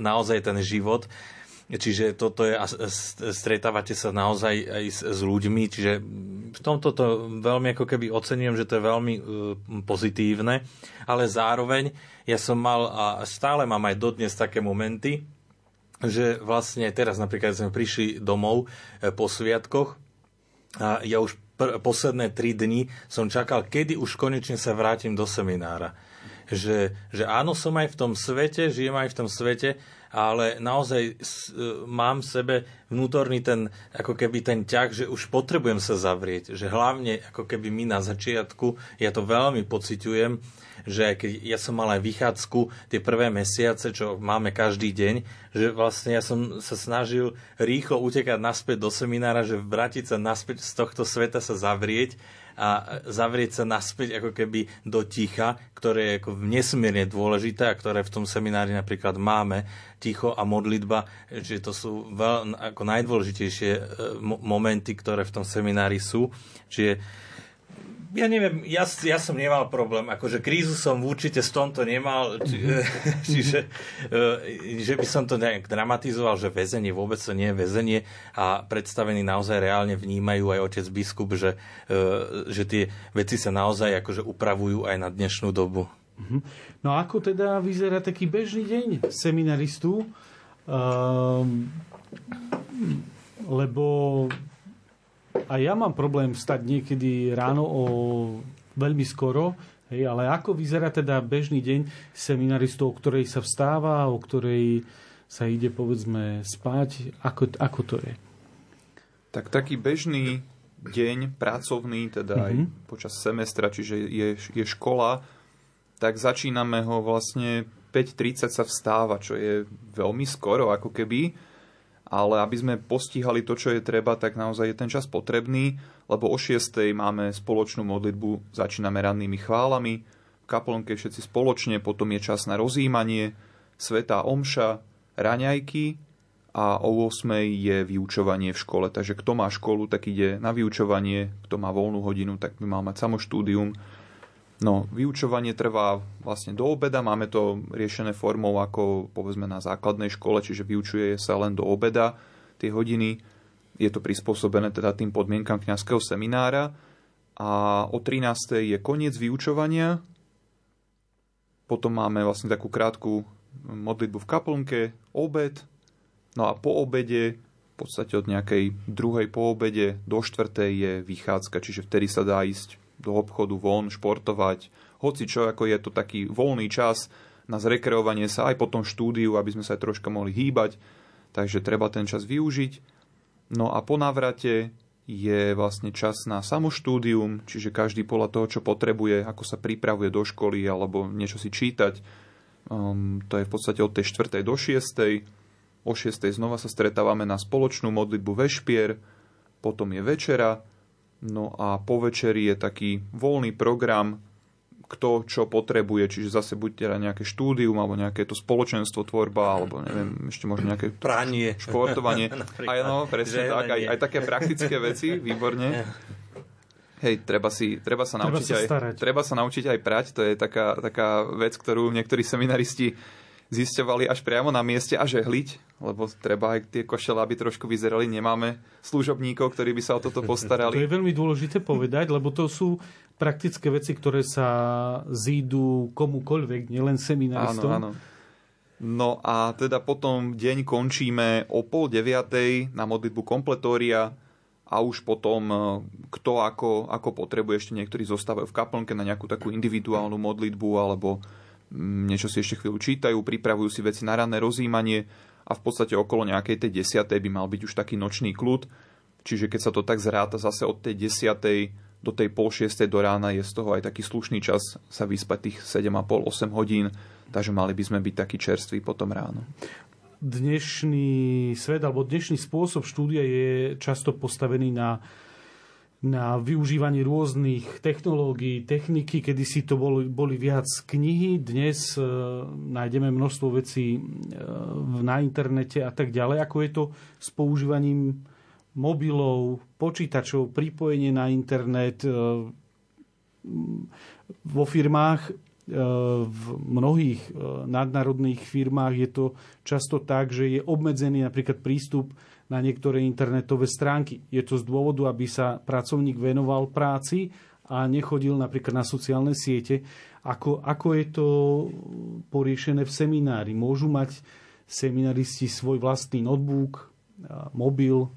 naozaj 0.03 0.43
ten 0.43 0.59
život 0.59 1.07
Čiže 1.69 2.17
toto 2.17 2.41
je, 2.49 2.57
stretávate 3.29 3.93
sa 3.93 4.09
naozaj 4.09 4.55
aj 4.65 4.85
s, 4.89 4.99
s 5.05 5.19
ľuďmi, 5.21 5.69
čiže 5.69 6.01
v 6.49 6.59
tomto 6.65 6.97
to 6.97 7.29
veľmi 7.45 7.77
ako 7.77 7.85
keby 7.85 8.09
ocenujem, 8.09 8.57
že 8.57 8.65
to 8.65 8.81
je 8.81 8.87
veľmi 8.89 9.13
uh, 9.21 9.21
pozitívne, 9.85 10.65
ale 11.05 11.29
zároveň 11.29 11.93
ja 12.25 12.41
som 12.41 12.57
mal 12.57 12.89
a 12.89 13.05
stále 13.29 13.69
mám 13.69 13.85
aj 13.85 14.01
dodnes 14.01 14.33
také 14.33 14.65
momenty, 14.65 15.21
že 16.01 16.41
vlastne 16.41 16.89
teraz 16.89 17.21
napríklad 17.21 17.53
sme 17.53 17.75
prišli 17.75 18.23
domov 18.23 18.71
e, 19.03 19.11
po 19.11 19.27
sviatkoch 19.27 19.99
a 20.79 21.03
ja 21.03 21.19
už 21.19 21.35
pr- 21.59 21.75
posledné 21.83 22.31
tri 22.31 22.55
dni 22.55 22.87
som 23.11 23.27
čakal, 23.27 23.67
kedy 23.67 23.99
už 23.99 24.15
konečne 24.15 24.55
sa 24.55 24.71
vrátim 24.71 25.11
do 25.11 25.27
seminára. 25.27 25.91
Že, 26.47 26.95
že 27.13 27.23
áno, 27.27 27.51
som 27.51 27.75
aj 27.77 27.93
v 27.93 27.99
tom 27.99 28.11
svete, 28.15 28.71
žijem 28.71 28.95
aj 28.95 29.11
v 29.11 29.17
tom 29.21 29.27
svete, 29.29 29.75
ale 30.09 30.57
naozaj 30.57 31.03
e, 31.05 31.13
mám 31.85 32.25
v 32.25 32.29
sebe 32.29 32.55
vnútorný 32.89 33.45
ten, 33.45 33.69
ako 33.93 34.17
keby 34.17 34.41
ten 34.41 34.65
ťah, 34.65 34.89
že 34.89 35.05
už 35.05 35.29
potrebujem 35.29 35.77
sa 35.77 35.93
zavrieť, 35.93 36.57
že 36.57 36.65
hlavne 36.69 37.21
ako 37.29 37.45
keby 37.45 37.69
my 37.69 37.93
na 37.93 37.99
začiatku, 38.01 38.77
ja 38.97 39.13
to 39.13 39.21
veľmi 39.21 39.61
pociťujem, 39.69 40.41
že 40.89 41.13
keď 41.13 41.31
ja 41.45 41.57
som 41.61 41.77
mal 41.77 41.93
aj 41.93 42.01
vychádzku 42.01 42.89
tie 42.89 42.99
prvé 43.03 43.29
mesiace, 43.29 43.93
čo 43.93 44.17
máme 44.17 44.49
každý 44.49 44.89
deň, 44.89 45.15
že 45.53 45.69
vlastne 45.69 46.17
ja 46.17 46.23
som 46.25 46.63
sa 46.63 46.73
snažil 46.73 47.37
rýchlo 47.61 48.01
utekať 48.01 48.41
naspäť 48.41 48.77
do 48.81 48.89
seminára, 48.89 49.45
že 49.45 49.61
vrátiť 49.61 50.15
sa 50.15 50.17
naspäť 50.17 50.65
z 50.65 50.71
tohto 50.73 51.03
sveta 51.05 51.43
sa 51.43 51.53
zavrieť 51.53 52.17
a 52.59 52.99
zavrieť 53.07 53.51
sa 53.55 53.63
naspäť 53.63 54.19
ako 54.19 54.35
keby 54.35 54.67
do 54.83 55.07
ticha, 55.07 55.55
ktoré 55.71 56.01
je 56.03 56.17
ako 56.19 56.31
nesmierne 56.43 57.07
dôležité 57.07 57.71
a 57.71 57.77
ktoré 57.79 58.03
v 58.03 58.11
tom 58.11 58.27
seminári 58.27 58.75
napríklad 58.75 59.15
máme, 59.15 59.63
ticho 59.95 60.35
a 60.35 60.43
modlitba, 60.43 61.07
že 61.31 61.63
to 61.63 61.71
sú 61.71 62.11
veľ, 62.11 62.59
ako 62.59 62.81
najdôležitejšie 62.83 63.71
e, 63.71 63.81
momenty, 64.19 64.91
ktoré 64.99 65.23
v 65.23 65.39
tom 65.39 65.45
seminári 65.47 66.03
sú. 66.03 66.27
Čiže 66.67 66.99
ja 68.09 68.25
neviem, 68.25 68.65
ja, 68.65 68.89
ja 69.05 69.17
som 69.21 69.37
nemal 69.37 69.69
problém, 69.69 70.09
akože 70.09 70.41
krízu 70.41 70.73
som 70.73 70.97
určite 71.05 71.45
z 71.45 71.51
tomto 71.53 71.85
nemal, 71.85 72.41
či, 72.41 72.57
mhm. 72.57 72.81
čiže 73.31 73.59
e, 74.09 74.81
že 74.81 74.97
by 74.97 75.05
som 75.05 75.29
to 75.29 75.37
nejak 75.37 75.69
dramatizoval, 75.69 76.37
že 76.41 76.49
väzenie 76.49 76.89
vôbec 76.89 77.21
to 77.21 77.37
nie 77.37 77.53
je 77.53 77.59
väzenie 77.59 77.99
a 78.33 78.65
predstavení 78.65 79.21
naozaj 79.21 79.61
reálne 79.61 79.93
vnímajú 79.93 80.57
aj 80.57 80.59
otec 80.59 80.85
biskup, 80.89 81.37
že, 81.37 81.57
e, 81.85 81.97
že 82.49 82.63
tie 82.65 82.83
veci 83.13 83.37
sa 83.37 83.53
naozaj 83.53 84.01
akože 84.01 84.25
upravujú 84.25 84.89
aj 84.89 84.95
na 84.97 85.09
dnešnú 85.13 85.53
dobu. 85.53 85.85
Mhm. 86.19 86.39
No 86.83 86.97
ako 86.97 87.31
teda 87.31 87.61
vyzerá 87.63 88.01
taký 88.03 88.25
bežný 88.25 88.65
deň 88.67 88.87
seminaristu? 89.13 90.03
Um, 90.69 91.73
lebo 93.49 93.85
a 95.33 95.53
ja 95.61 95.73
mám 95.77 95.93
problém 95.93 96.33
vstať 96.33 96.61
niekedy 96.65 97.33
ráno 97.37 97.65
o 97.65 97.83
veľmi 98.77 99.05
skoro, 99.05 99.53
hej, 99.93 100.05
ale 100.09 100.29
ako 100.29 100.57
vyzerá 100.57 100.89
teda 100.89 101.21
bežný 101.21 101.61
deň 101.61 102.11
seminaristov, 102.13 102.93
o 102.93 102.97
ktorej 102.97 103.29
sa 103.29 103.41
vstáva, 103.41 104.09
o 104.09 104.17
ktorej 104.17 104.85
sa 105.29 105.45
ide 105.45 105.69
povedzme 105.69 106.41
spať, 106.41 107.13
ako, 107.21 107.53
ako 107.61 107.79
to 107.85 107.95
je? 108.01 108.13
Tak 109.29 109.53
taký 109.53 109.77
bežný 109.77 110.41
deň, 110.81 111.37
pracovný, 111.37 112.09
teda 112.09 112.33
mm-hmm. 112.33 112.49
aj 112.49 112.53
mhm. 112.55 112.67
počas 112.89 113.13
semestra, 113.19 113.69
čiže 113.69 113.95
je, 113.99 114.27
je 114.37 114.65
škola, 114.65 115.21
tak 115.99 116.15
začíname 116.15 116.81
ho 116.87 117.03
vlastne 117.03 117.67
5.30 117.91 118.49
sa 118.49 118.63
vstáva, 118.63 119.19
čo 119.19 119.35
je 119.35 119.67
veľmi 119.93 120.23
skoro 120.23 120.71
ako 120.71 120.93
keby 120.93 121.48
ale 122.09 122.41
aby 122.41 122.55
sme 122.57 122.73
postihali 122.81 123.45
to, 123.45 123.53
čo 123.53 123.73
je 123.73 123.85
treba, 123.85 124.17
tak 124.17 124.33
naozaj 124.33 124.73
je 124.73 124.75
ten 124.77 124.89
čas 124.89 125.05
potrebný, 125.05 125.77
lebo 126.09 126.25
o 126.29 126.37
6. 126.37 126.57
máme 126.97 127.29
spoločnú 127.29 127.85
modlitbu, 127.85 128.53
začíname 128.53 128.97
rannými 128.99 129.37
chválami, 129.37 130.01
v 130.43 130.45
kaplnke 130.49 130.97
všetci 130.97 131.29
spoločne, 131.29 131.77
potom 131.77 132.09
je 132.17 132.19
čas 132.25 132.49
na 132.49 132.57
rozjímanie, 132.57 133.37
svetá 133.77 134.25
omša, 134.25 134.81
raňajky 135.15 136.01
a 136.57 136.81
o 136.81 137.05
8. 137.05 137.45
je 137.45 137.85
vyučovanie 137.85 138.51
v 138.51 138.61
škole. 138.61 138.89
Takže 138.89 139.13
kto 139.13 139.37
má 139.37 139.47
školu, 139.53 139.85
tak 139.85 140.09
ide 140.09 140.41
na 140.41 140.49
vyučovanie, 140.49 141.29
kto 141.45 141.61
má 141.61 141.69
voľnú 141.69 142.01
hodinu, 142.01 142.41
tak 142.41 142.57
by 142.57 142.65
mal 142.65 142.81
mať 142.81 143.05
samoštúdium. 143.05 143.77
No, 144.59 144.91
vyučovanie 144.91 145.55
trvá 145.55 146.03
vlastne 146.19 146.51
do 146.51 146.67
obeda, 146.67 146.99
máme 146.99 147.31
to 147.31 147.63
riešené 147.71 148.11
formou 148.11 148.59
ako 148.59 149.07
povedzme 149.15 149.47
na 149.47 149.63
základnej 149.63 150.11
škole, 150.11 150.43
čiže 150.43 150.67
vyučuje 150.67 151.15
sa 151.15 151.39
len 151.39 151.55
do 151.55 151.63
obeda 151.63 152.19
tie 152.59 152.67
hodiny. 152.67 153.23
Je 153.79 153.87
to 153.87 154.03
prispôsobené 154.03 154.75
teda 154.75 154.91
tým 154.91 155.15
podmienkam 155.15 155.63
kňazského 155.63 156.03
seminára 156.03 156.75
a 157.39 157.49
o 157.87 158.03
13. 158.03 158.75
je 158.75 158.77
koniec 158.83 159.15
vyučovania. 159.15 160.03
Potom 161.63 161.95
máme 161.95 162.19
vlastne 162.27 162.51
takú 162.51 162.67
krátku 162.67 163.23
modlitbu 163.63 164.19
v 164.19 164.27
kaplnke, 164.27 164.81
obed, 165.15 165.63
no 166.35 166.51
a 166.51 166.53
po 166.59 166.83
obede 166.83 167.39
v 167.39 167.75
podstate 167.79 168.19
od 168.19 168.27
nejakej 168.27 168.75
druhej 168.91 169.31
po 169.31 169.55
obede 169.55 170.03
do 170.03 170.19
štvrtej 170.19 170.71
je 170.75 170.93
vychádzka, 171.07 171.63
čiže 171.63 171.87
vtedy 171.87 172.11
sa 172.11 172.27
dá 172.27 172.43
ísť 172.43 172.88
do 172.99 173.15
obchodu 173.15 173.55
von, 173.55 173.87
športovať, 173.87 174.69
hoci 174.99 175.23
čo, 175.25 175.47
ako 175.47 175.63
je 175.67 175.77
to 175.79 175.89
taký 175.95 176.27
voľný 176.27 176.67
čas 176.67 177.07
na 177.49 177.57
zrekreovanie 177.57 178.29
sa 178.29 178.53
aj 178.53 178.61
po 178.61 178.69
tom 178.69 178.85
štúdiu, 178.85 179.33
aby 179.33 179.57
sme 179.57 179.65
sa 179.65 179.73
aj 179.73 179.81
troška 179.81 180.13
mohli 180.13 180.29
hýbať, 180.29 180.77
takže 181.33 181.65
treba 181.65 181.89
ten 181.89 182.05
čas 182.05 182.29
využiť. 182.29 182.77
No 183.57 183.73
a 183.73 183.81
po 183.81 183.97
návrate 183.97 184.69
je 185.09 185.57
vlastne 185.57 185.89
čas 185.89 186.29
na 186.29 186.45
samoštúdium, 186.45 187.41
čiže 187.49 187.73
každý 187.73 188.05
podľa 188.05 188.29
toho, 188.29 188.45
čo 188.45 188.59
potrebuje, 188.61 189.25
ako 189.25 189.41
sa 189.41 189.57
pripravuje 189.57 190.13
do 190.13 190.21
školy 190.21 190.61
alebo 190.69 191.09
niečo 191.09 191.41
si 191.41 191.49
čítať. 191.49 191.97
Um, 192.69 193.25
to 193.25 193.41
je 193.41 193.47
v 193.49 193.51
podstate 193.51 193.81
od 193.81 193.97
tej 193.97 194.05
4. 194.05 194.45
do 194.45 194.53
6. 194.53 195.89
O 195.89 195.97
6. 195.97 196.29
znova 196.29 196.61
sa 196.61 196.69
stretávame 196.69 197.25
na 197.25 197.41
spoločnú 197.41 197.89
modlitbu 197.89 198.45
vešpier, 198.45 199.01
potom 199.65 199.89
je 199.89 200.05
večera, 200.05 200.61
No 201.19 201.51
a 201.59 201.75
po 201.83 201.99
večeri 201.99 202.47
je 202.47 202.55
taký 202.55 203.03
voľný 203.11 203.51
program, 203.51 204.23
kto 204.89 205.29
čo 205.29 205.45
potrebuje, 205.45 206.09
čiže 206.09 206.33
zase 206.33 206.57
buď 206.57 206.71
teda 206.73 206.95
nejaké 206.97 207.21
štúdium, 207.21 207.77
alebo 207.77 207.93
nejaké 207.93 208.25
to 208.25 208.33
spoločenstvo 208.33 209.05
tvorba, 209.05 209.59
alebo 209.61 209.85
neviem, 209.85 210.33
ešte 210.33 210.49
možno 210.49 210.73
nejaké 210.73 210.89
Pranie. 210.89 211.53
športovanie. 211.61 212.33
aj 212.71 212.79
no, 212.81 213.05
presne 213.05 213.53
tak, 213.53 213.69
aj, 213.69 213.81
aj 213.85 213.97
také 214.01 214.19
praktické 214.25 214.75
veci, 214.81 215.13
výborne. 215.21 215.85
Hej, 216.99 217.23
treba, 217.23 217.47
si, 217.47 217.79
treba, 217.79 218.03
sa 218.03 218.19
naučiť 218.19 218.43
treba, 218.43 218.67
sa 218.67 218.75
aj, 218.75 218.95
treba 218.99 219.21
sa 219.23 219.33
naučiť 219.39 219.65
aj 219.71 219.79
prať, 219.79 220.05
to 220.11 220.21
je 220.25 220.33
taká, 220.35 220.75
taká 220.83 221.23
vec, 221.31 221.55
ktorú 221.55 221.95
niektorí 221.95 222.27
seminaristi 222.27 222.91
zisťovali 223.49 224.05
až 224.05 224.21
priamo 224.21 224.53
na 224.53 224.61
mieste 224.61 224.93
a 224.93 225.09
žehliť, 225.09 225.81
lebo 225.81 226.05
treba 226.21 226.57
aj 226.57 226.69
tie 226.69 226.83
košele, 226.85 227.17
aby 227.17 227.33
trošku 227.33 227.65
vyzerali. 227.65 228.05
Nemáme 228.05 228.61
služobníkov, 228.85 229.57
ktorí 229.57 229.73
by 229.73 229.81
sa 229.81 229.97
o 229.97 230.03
toto 230.03 230.21
postarali. 230.29 230.77
To 230.77 230.85
je 230.85 230.95
veľmi 230.95 231.13
dôležité 231.13 231.57
povedať, 231.61 232.13
lebo 232.13 232.29
to 232.29 232.45
sú 232.45 232.77
praktické 233.17 233.67
veci, 233.73 233.97
ktoré 233.97 234.21
sa 234.23 234.47
zídu 235.11 235.91
komukoľvek, 235.97 236.71
nielen 236.71 236.95
seminaristom. 236.95 237.71
Áno, 237.73 237.89
áno. 237.89 238.17
No 238.79 239.19
a 239.27 239.51
teda 239.59 239.83
potom 239.83 240.39
deň 240.39 240.63
končíme 240.63 241.43
o 241.51 241.67
pol 241.67 241.91
deviatej 241.91 242.71
na 242.71 242.87
modlitbu 242.87 243.27
kompletória 243.27 244.15
a 244.69 244.75
už 244.79 245.03
potom 245.03 245.41
e, 245.51 245.57
kto 246.07 246.39
ako, 246.39 246.87
ako 246.87 247.09
potrebuje, 247.11 247.59
ešte 247.59 247.75
niektorí 247.75 248.07
zostávajú 248.07 248.47
v 248.47 248.55
kaplnke 248.55 248.95
na 248.95 249.03
nejakú 249.03 249.27
takú 249.27 249.51
individuálnu 249.51 250.15
modlitbu 250.15 250.69
alebo 250.79 251.19
niečo 251.75 252.29
si 252.29 252.41
ešte 252.41 252.61
chvíľu 252.61 252.81
čítajú, 252.81 253.17
pripravujú 253.21 253.69
si 253.69 253.81
veci 253.85 254.01
na 254.05 254.17
ranné 254.17 254.41
rozímanie 254.41 255.05
a 255.45 255.57
v 255.57 255.61
podstate 255.61 255.97
okolo 255.97 256.29
nejakej 256.29 256.65
tej 256.65 256.71
desiatej 256.81 257.19
by 257.21 257.29
mal 257.29 257.47
byť 257.49 257.61
už 257.65 257.73
taký 257.73 257.97
nočný 257.97 258.33
kľud. 258.33 258.69
Čiže 259.25 259.51
keď 259.51 259.59
sa 259.61 259.71
to 259.73 259.81
tak 259.85 260.01
zráta 260.01 260.37
zase 260.41 260.65
od 260.65 260.79
tej 260.81 260.95
desiatej 260.95 261.73
do 261.99 262.15
tej 262.15 262.31
pol 262.31 262.47
šiestej 262.47 262.87
do 262.87 263.03
rána 263.03 263.35
je 263.35 263.43
z 263.43 263.51
toho 263.51 263.75
aj 263.75 263.91
taký 263.91 263.99
slušný 263.99 264.39
čas 264.39 264.79
sa 264.87 265.03
vyspať 265.03 265.39
tých 265.51 265.57
7,5-8 265.67 266.55
hodín, 266.55 266.87
takže 267.27 267.51
mali 267.51 267.75
by 267.75 267.83
sme 267.83 267.99
byť 267.99 268.15
taký 268.15 268.37
čerství 268.39 268.79
potom 268.79 269.11
ráno. 269.11 269.43
Dnešný 270.19 271.51
svet 271.55 271.83
alebo 271.83 272.07
dnešný 272.07 272.39
spôsob 272.39 272.87
štúdia 272.87 273.23
je 273.23 273.79
často 273.79 274.15
postavený 274.15 274.71
na 274.71 274.99
na 275.99 276.39
využívanie 276.39 277.03
rôznych 277.03 277.83
technológií, 277.83 278.63
techniky, 278.63 279.19
kedy 279.19 279.43
si 279.43 279.67
to 279.67 279.75
boli, 279.75 280.07
boli 280.07 280.39
viac 280.39 280.63
knihy, 280.87 281.43
dnes 281.43 281.99
e, 281.99 282.03
nájdeme 282.47 283.11
množstvo 283.11 283.59
vecí 283.59 283.99
e, 283.99 283.99
na 285.03 285.19
internete 285.19 285.83
a 285.83 285.91
tak 285.91 286.15
ďalej. 286.15 286.39
Ako 286.39 286.57
je 286.63 286.69
to 286.71 286.83
s 287.19 287.27
používaním 287.35 288.23
mobilov, 288.79 289.59
počítačov, 289.75 290.55
pripojenie 290.55 291.11
na 291.11 291.27
internet 291.27 292.07
e, 292.07 292.11
vo 294.47 294.63
firmách, 294.63 295.21
e, 295.27 295.31
v 296.23 296.43
mnohých 296.63 297.21
e, 297.27 297.31
nadnárodných 297.67 298.39
firmách 298.39 298.93
je 298.95 299.09
to 299.11 299.25
často 299.67 299.99
tak, 299.99 300.31
že 300.31 300.47
je 300.47 300.61
obmedzený 300.63 301.27
napríklad 301.27 301.59
prístup 301.59 302.15
na 302.49 302.59
niektoré 302.59 303.05
internetové 303.05 303.69
stránky. 303.69 304.25
Je 304.33 304.41
to 304.41 304.57
z 304.57 304.65
dôvodu, 304.65 305.05
aby 305.05 305.29
sa 305.29 305.61
pracovník 305.61 306.17
venoval 306.17 306.73
práci 306.73 307.29
a 307.69 307.85
nechodil 307.85 308.33
napríklad 308.33 308.81
na 308.81 308.85
sociálne 308.85 309.37
siete. 309.37 309.85
Ako, 310.25 310.65
ako 310.65 310.87
je 310.97 311.05
to 311.13 311.27
poriešené 312.33 312.83
v 312.83 312.91
seminári? 312.91 313.53
Môžu 313.53 313.87
mať 313.87 314.19
seminaristi 314.65 315.45
svoj 315.45 315.77
vlastný 315.77 316.25
notebook, 316.25 316.89
mobil? 317.53 318.09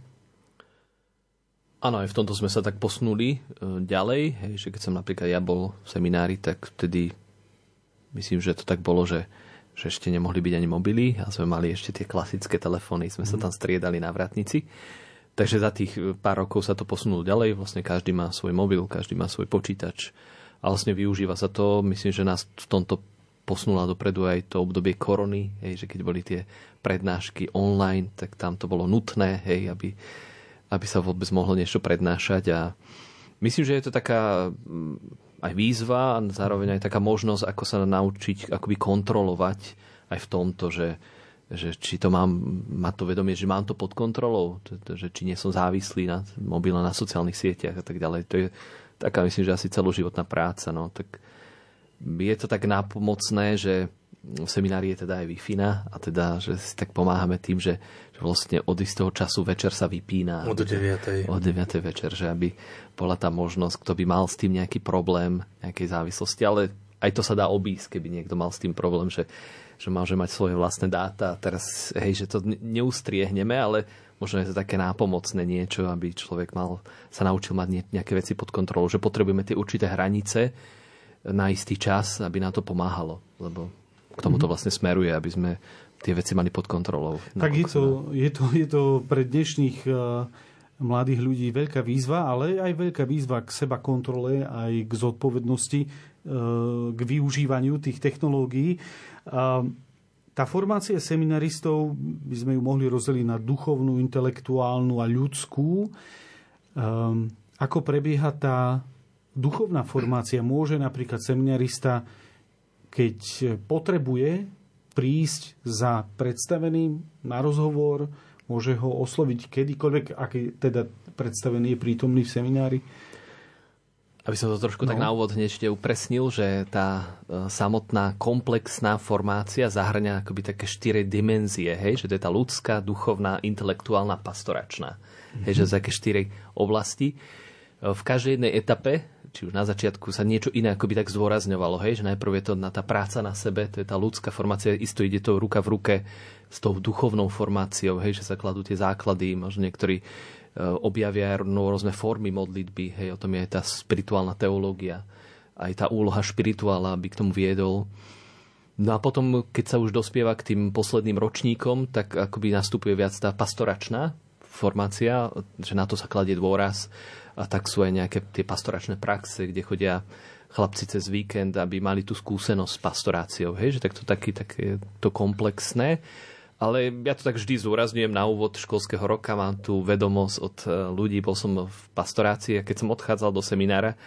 Áno, 1.82 1.96
aj 1.98 2.08
v 2.08 2.16
tomto 2.16 2.32
sme 2.32 2.46
sa 2.46 2.62
tak 2.62 2.78
posunuli 2.78 3.36
e, 3.36 3.38
ďalej, 3.82 4.54
že 4.54 4.70
keď 4.70 4.80
som 4.86 4.94
napríklad 4.94 5.26
ja 5.26 5.42
bol 5.42 5.74
v 5.82 5.88
seminári, 5.90 6.38
tak 6.38 6.70
vtedy 6.78 7.10
myslím, 8.14 8.38
že 8.38 8.54
to 8.54 8.62
tak 8.62 8.78
bolo, 8.78 9.02
že 9.02 9.26
že 9.72 9.88
ešte 9.88 10.12
nemohli 10.12 10.44
byť 10.44 10.54
ani 10.56 10.68
mobily 10.68 11.06
a 11.16 11.32
sme 11.32 11.48
mali 11.48 11.72
ešte 11.72 11.90
tie 11.96 12.06
klasické 12.06 12.60
telefóny, 12.60 13.08
sme 13.08 13.24
sa 13.24 13.40
mhm. 13.40 13.42
tam 13.48 13.52
striedali 13.52 13.98
na 13.98 14.12
vratnici. 14.12 14.64
Takže 15.32 15.56
za 15.64 15.72
tých 15.72 15.92
e, 15.96 16.12
pár 16.12 16.44
rokov 16.44 16.68
sa 16.68 16.76
to 16.76 16.84
posunulo 16.84 17.24
ďalej, 17.24 17.56
vlastne 17.56 17.80
každý 17.80 18.12
má 18.12 18.28
svoj 18.28 18.52
mobil, 18.52 18.84
každý 18.84 19.16
má 19.16 19.32
svoj 19.32 19.48
počítač 19.48 20.12
a 20.60 20.68
vlastne 20.68 20.92
využíva 20.92 21.34
sa 21.40 21.48
to. 21.48 21.80
Myslím, 21.80 22.12
že 22.12 22.28
nás 22.28 22.44
v 22.44 22.66
tomto 22.68 23.00
posunula 23.42 23.88
dopredu 23.88 24.28
aj 24.28 24.52
to 24.52 24.62
obdobie 24.62 24.94
korony, 24.94 25.50
hej, 25.64 25.84
že 25.84 25.86
keď 25.90 26.00
boli 26.04 26.20
tie 26.22 26.46
prednášky 26.84 27.50
online, 27.56 28.14
tak 28.14 28.38
tam 28.38 28.54
to 28.54 28.70
bolo 28.70 28.86
nutné, 28.86 29.42
hej, 29.42 29.72
aby, 29.72 29.90
aby 30.70 30.86
sa 30.86 31.02
vôbec 31.02 31.26
mohlo 31.34 31.58
niečo 31.58 31.82
prednášať 31.82 32.44
a 32.54 32.60
myslím, 33.42 33.64
že 33.66 33.76
je 33.80 33.84
to 33.88 33.92
taká 33.92 34.52
aj 35.42 35.52
výzva 35.58 36.16
a 36.16 36.22
zároveň 36.30 36.78
aj 36.78 36.86
taká 36.86 37.02
možnosť, 37.02 37.42
ako 37.44 37.64
sa 37.66 37.82
naučiť 37.82 38.54
akoby 38.54 38.76
kontrolovať 38.78 39.60
aj 40.14 40.18
v 40.22 40.30
tomto, 40.30 40.70
že, 40.70 40.88
že 41.50 41.74
či 41.74 41.98
to 41.98 42.14
mám, 42.14 42.30
má 42.70 42.94
to 42.94 43.02
vedomie, 43.02 43.34
že 43.34 43.50
mám 43.50 43.66
to 43.66 43.74
pod 43.74 43.92
kontrolou, 43.92 44.62
že 44.94 45.10
či 45.10 45.26
nie 45.26 45.34
som 45.34 45.50
závislý 45.50 46.06
na 46.06 46.22
mobile, 46.38 46.78
na 46.78 46.94
sociálnych 46.94 47.34
sieťach 47.34 47.82
a 47.82 47.84
tak 47.84 47.98
ďalej. 47.98 48.20
To 48.30 48.34
je 48.38 48.46
taká, 49.02 49.26
myslím, 49.26 49.50
že 49.50 49.56
asi 49.58 49.66
celoživotná 49.66 50.22
práca. 50.22 50.70
No. 50.70 50.94
Tak 50.94 51.18
je 52.02 52.36
to 52.38 52.46
tak 52.46 52.62
nápomocné, 52.62 53.58
že 53.58 53.90
v 54.22 54.46
seminári 54.46 54.94
je 54.94 55.02
teda 55.02 55.18
aj 55.18 55.26
wi 55.26 55.38
a 55.66 55.96
teda, 55.98 56.38
že 56.38 56.54
si 56.54 56.78
tak 56.78 56.94
pomáhame 56.94 57.42
tým, 57.42 57.58
že, 57.58 57.82
vlastne 58.22 58.62
od 58.62 58.78
istého 58.78 59.10
času 59.10 59.42
večer 59.42 59.74
sa 59.74 59.90
vypína. 59.90 60.46
Od 60.46 60.56
9. 60.56 61.26
Od 61.28 61.42
9. 61.42 61.82
večer, 61.82 62.14
že 62.14 62.30
aby 62.30 62.54
bola 62.94 63.18
tá 63.18 63.28
možnosť, 63.28 63.82
kto 63.82 63.92
by 63.98 64.04
mal 64.06 64.24
s 64.30 64.38
tým 64.38 64.56
nejaký 64.56 64.78
problém, 64.78 65.42
nejakej 65.60 65.90
závislosti, 65.90 66.42
ale 66.46 66.70
aj 67.02 67.10
to 67.10 67.22
sa 67.26 67.34
dá 67.34 67.50
obísť, 67.50 67.98
keby 67.98 68.22
niekto 68.22 68.38
mal 68.38 68.54
s 68.54 68.62
tým 68.62 68.70
problém, 68.70 69.10
že, 69.10 69.26
že 69.74 69.90
môže 69.90 70.14
mať 70.14 70.30
svoje 70.30 70.54
vlastné 70.54 70.86
dáta. 70.86 71.34
Teraz, 71.42 71.90
hej, 71.98 72.24
že 72.24 72.30
to 72.30 72.38
neustriehneme, 72.46 73.58
ale 73.58 73.84
možno 74.22 74.38
je 74.38 74.54
to 74.54 74.54
také 74.54 74.78
nápomocné 74.78 75.42
niečo, 75.42 75.90
aby 75.90 76.14
človek 76.14 76.54
mal, 76.54 76.78
sa 77.10 77.26
naučil 77.26 77.58
mať 77.58 77.90
nejaké 77.90 78.14
veci 78.14 78.38
pod 78.38 78.54
kontrolou, 78.54 78.86
že 78.86 79.02
potrebujeme 79.02 79.42
tie 79.42 79.58
určité 79.58 79.90
hranice 79.90 80.54
na 81.26 81.50
istý 81.50 81.74
čas, 81.74 82.22
aby 82.22 82.38
nám 82.38 82.54
to 82.54 82.62
pomáhalo, 82.62 83.18
lebo 83.42 83.66
k 84.14 84.20
tomuto 84.22 84.46
mhm. 84.46 84.50
vlastne 84.54 84.70
smeruje, 84.70 85.10
aby 85.10 85.30
sme 85.32 85.50
tie 86.02 86.12
veci 86.12 86.34
mali 86.34 86.50
pod 86.50 86.66
kontrolou. 86.66 87.22
Tak 87.38 87.52
je 87.54 87.66
to, 87.70 87.82
je, 88.10 88.30
to, 88.34 88.44
je 88.50 88.66
to 88.66 88.82
pre 89.06 89.22
dnešných 89.22 89.86
uh, 89.86 90.26
mladých 90.82 91.20
ľudí 91.22 91.48
veľká 91.54 91.80
výzva, 91.80 92.26
ale 92.26 92.58
aj 92.58 92.72
veľká 92.74 93.06
výzva 93.06 93.46
k 93.46 93.54
seba 93.54 93.78
kontrole, 93.78 94.42
aj 94.42 94.90
k 94.90 94.92
zodpovednosti, 94.92 95.80
uh, 95.86 96.90
k 96.92 97.00
využívaniu 97.00 97.78
tých 97.78 98.02
technológií. 98.02 98.82
Tá 100.32 100.48
formácia 100.48 100.96
seminaristov 100.96 101.92
by 102.00 102.36
sme 102.40 102.52
ju 102.56 102.62
mohli 102.64 102.88
rozdeliť 102.88 103.26
na 103.28 103.36
duchovnú, 103.36 104.00
intelektuálnu 104.00 104.98
a 104.98 105.06
ľudskú. 105.06 105.92
Um, 106.72 107.28
ako 107.60 107.78
prebieha 107.84 108.32
tá 108.32 108.80
duchovná 109.36 109.84
formácia? 109.84 110.40
Môže 110.40 110.80
napríklad 110.80 111.20
seminarista 111.20 112.02
keď 112.92 113.16
potrebuje 113.64 114.44
prísť 114.92 115.56
za 115.64 116.04
predstaveným 116.16 117.00
na 117.24 117.40
rozhovor, 117.40 118.12
môže 118.46 118.76
ho 118.76 119.00
osloviť 119.02 119.48
kedykoľvek, 119.48 120.04
aký 120.14 120.56
teda 120.60 120.86
predstavený 121.16 121.74
je 121.74 121.82
prítomný 121.82 122.22
v 122.22 122.32
seminári? 122.32 122.78
Aby 124.22 124.38
som 124.38 124.54
to 124.54 124.62
trošku 124.62 124.86
no. 124.86 124.94
tak 124.94 125.02
na 125.02 125.10
úvod 125.10 125.34
hneď 125.34 125.50
ešte 125.50 125.66
upresnil, 125.66 126.30
že 126.30 126.62
tá 126.70 127.18
e, 127.26 127.50
samotná 127.50 128.14
komplexná 128.22 128.94
formácia 128.94 129.66
zahrňa 129.66 130.22
akoby 130.22 130.54
také 130.54 130.70
štyri 130.70 131.02
dimenzie, 131.02 131.74
hej? 131.74 131.98
že 131.98 132.06
to 132.06 132.14
je 132.14 132.22
tá 132.22 132.30
ľudská, 132.30 132.78
duchovná, 132.78 133.42
intelektuálna, 133.42 134.22
pastoračná. 134.22 134.94
Mm-hmm. 134.94 135.42
Hej, 135.42 135.54
že 135.58 135.64
z 135.66 135.72
také 135.74 135.90
štyri 135.90 136.22
oblasti. 136.54 137.18
E, 137.82 137.90
v 137.90 138.02
každej 138.06 138.38
jednej 138.38 138.54
etape, 138.54 139.02
či 139.32 139.48
už 139.48 139.52
na 139.56 139.64
začiatku 139.64 140.12
sa 140.12 140.22
niečo 140.22 140.52
iné 140.52 140.76
akoby 140.76 141.00
tak 141.00 141.08
zdôrazňovalo, 141.08 141.80
hej? 141.82 142.04
že 142.04 142.08
najprv 142.08 142.32
je 142.38 142.44
to 142.48 142.54
na 142.54 142.68
tá 142.68 142.84
práca 142.84 143.24
na 143.24 143.32
sebe, 143.32 143.66
to 143.72 143.80
je 143.80 143.88
tá 143.88 143.96
ľudská 143.96 144.28
formácia, 144.28 144.76
isto 144.76 145.00
ide 145.02 145.24
to 145.24 145.40
ruka 145.40 145.64
v 145.64 145.68
ruke 145.72 145.94
s 146.52 146.60
tou 146.60 146.76
duchovnou 146.76 147.32
formáciou, 147.32 147.96
hej, 148.04 148.20
že 148.20 148.28
sa 148.28 148.36
kladú 148.36 148.60
tie 148.60 148.76
základy, 148.76 149.32
možno 149.34 149.64
niektorí 149.64 150.04
Eh, 150.52 150.60
objavia 150.84 151.40
rôzne 151.40 151.96
formy 151.96 152.28
modlitby. 152.28 152.92
Hej, 152.92 153.16
o 153.16 153.20
tom 153.20 153.32
je 153.32 153.40
aj 153.40 153.50
tá 153.56 153.60
spirituálna 153.64 154.36
teológia, 154.36 155.00
aj 155.56 155.72
tá 155.80 155.86
úloha 155.88 156.20
špirituála, 156.20 156.92
aby 156.92 157.08
k 157.08 157.24
tomu 157.24 157.32
viedol. 157.32 157.88
No 158.76 158.92
a 158.92 159.00
potom, 159.00 159.48
keď 159.48 159.64
sa 159.64 159.80
už 159.80 159.96
dospieva 159.96 160.36
k 160.36 160.52
tým 160.52 160.68
posledným 160.68 161.16
ročníkom, 161.16 161.88
tak 161.88 162.12
akoby 162.12 162.52
nastupuje 162.52 162.92
viac 162.92 163.16
tá 163.16 163.32
pastoračná 163.32 164.12
formácia, 164.44 165.32
že 165.56 165.72
na 165.72 165.88
to 165.88 165.96
sa 165.96 166.04
kladie 166.04 166.36
dôraz. 166.36 166.92
A 167.36 167.48
tak 167.48 167.68
sú 167.68 167.80
aj 167.80 167.92
nejaké 167.92 168.18
tie 168.32 168.44
pastoračné 168.44 169.00
praxe, 169.00 169.48
kde 169.48 169.62
chodia 169.64 169.94
chlapci 170.52 170.84
cez 170.84 171.08
víkend, 171.08 171.56
aby 171.56 171.80
mali 171.80 172.04
tú 172.04 172.12
skúsenosť 172.12 172.72
s 172.76 172.82
pastoráciou. 172.82 173.56
Hej, 173.56 173.80
že 173.80 173.82
tak 173.88 173.96
to 173.96 174.04
také, 174.04 174.36
také 174.36 174.76
to 175.00 175.08
komplexné. 175.08 176.04
Ale 176.62 176.94
ja 177.02 177.18
to 177.18 177.26
tak 177.26 177.40
vždy 177.40 177.58
zúrazňujem 177.58 178.12
na 178.14 178.22
úvod 178.22 178.54
školského 178.54 179.02
roka, 179.02 179.34
mám 179.34 179.58
tú 179.58 179.82
vedomosť 179.82 180.36
od 180.38 180.56
e, 180.62 180.68
ľudí, 180.94 181.18
bol 181.18 181.34
som 181.34 181.66
v 181.66 181.78
pastorácii 181.90 182.62
a 182.62 182.62
keď 182.62 182.86
som 182.86 182.94
odchádzal 182.94 183.34
do 183.34 183.42
seminára, 183.42 183.98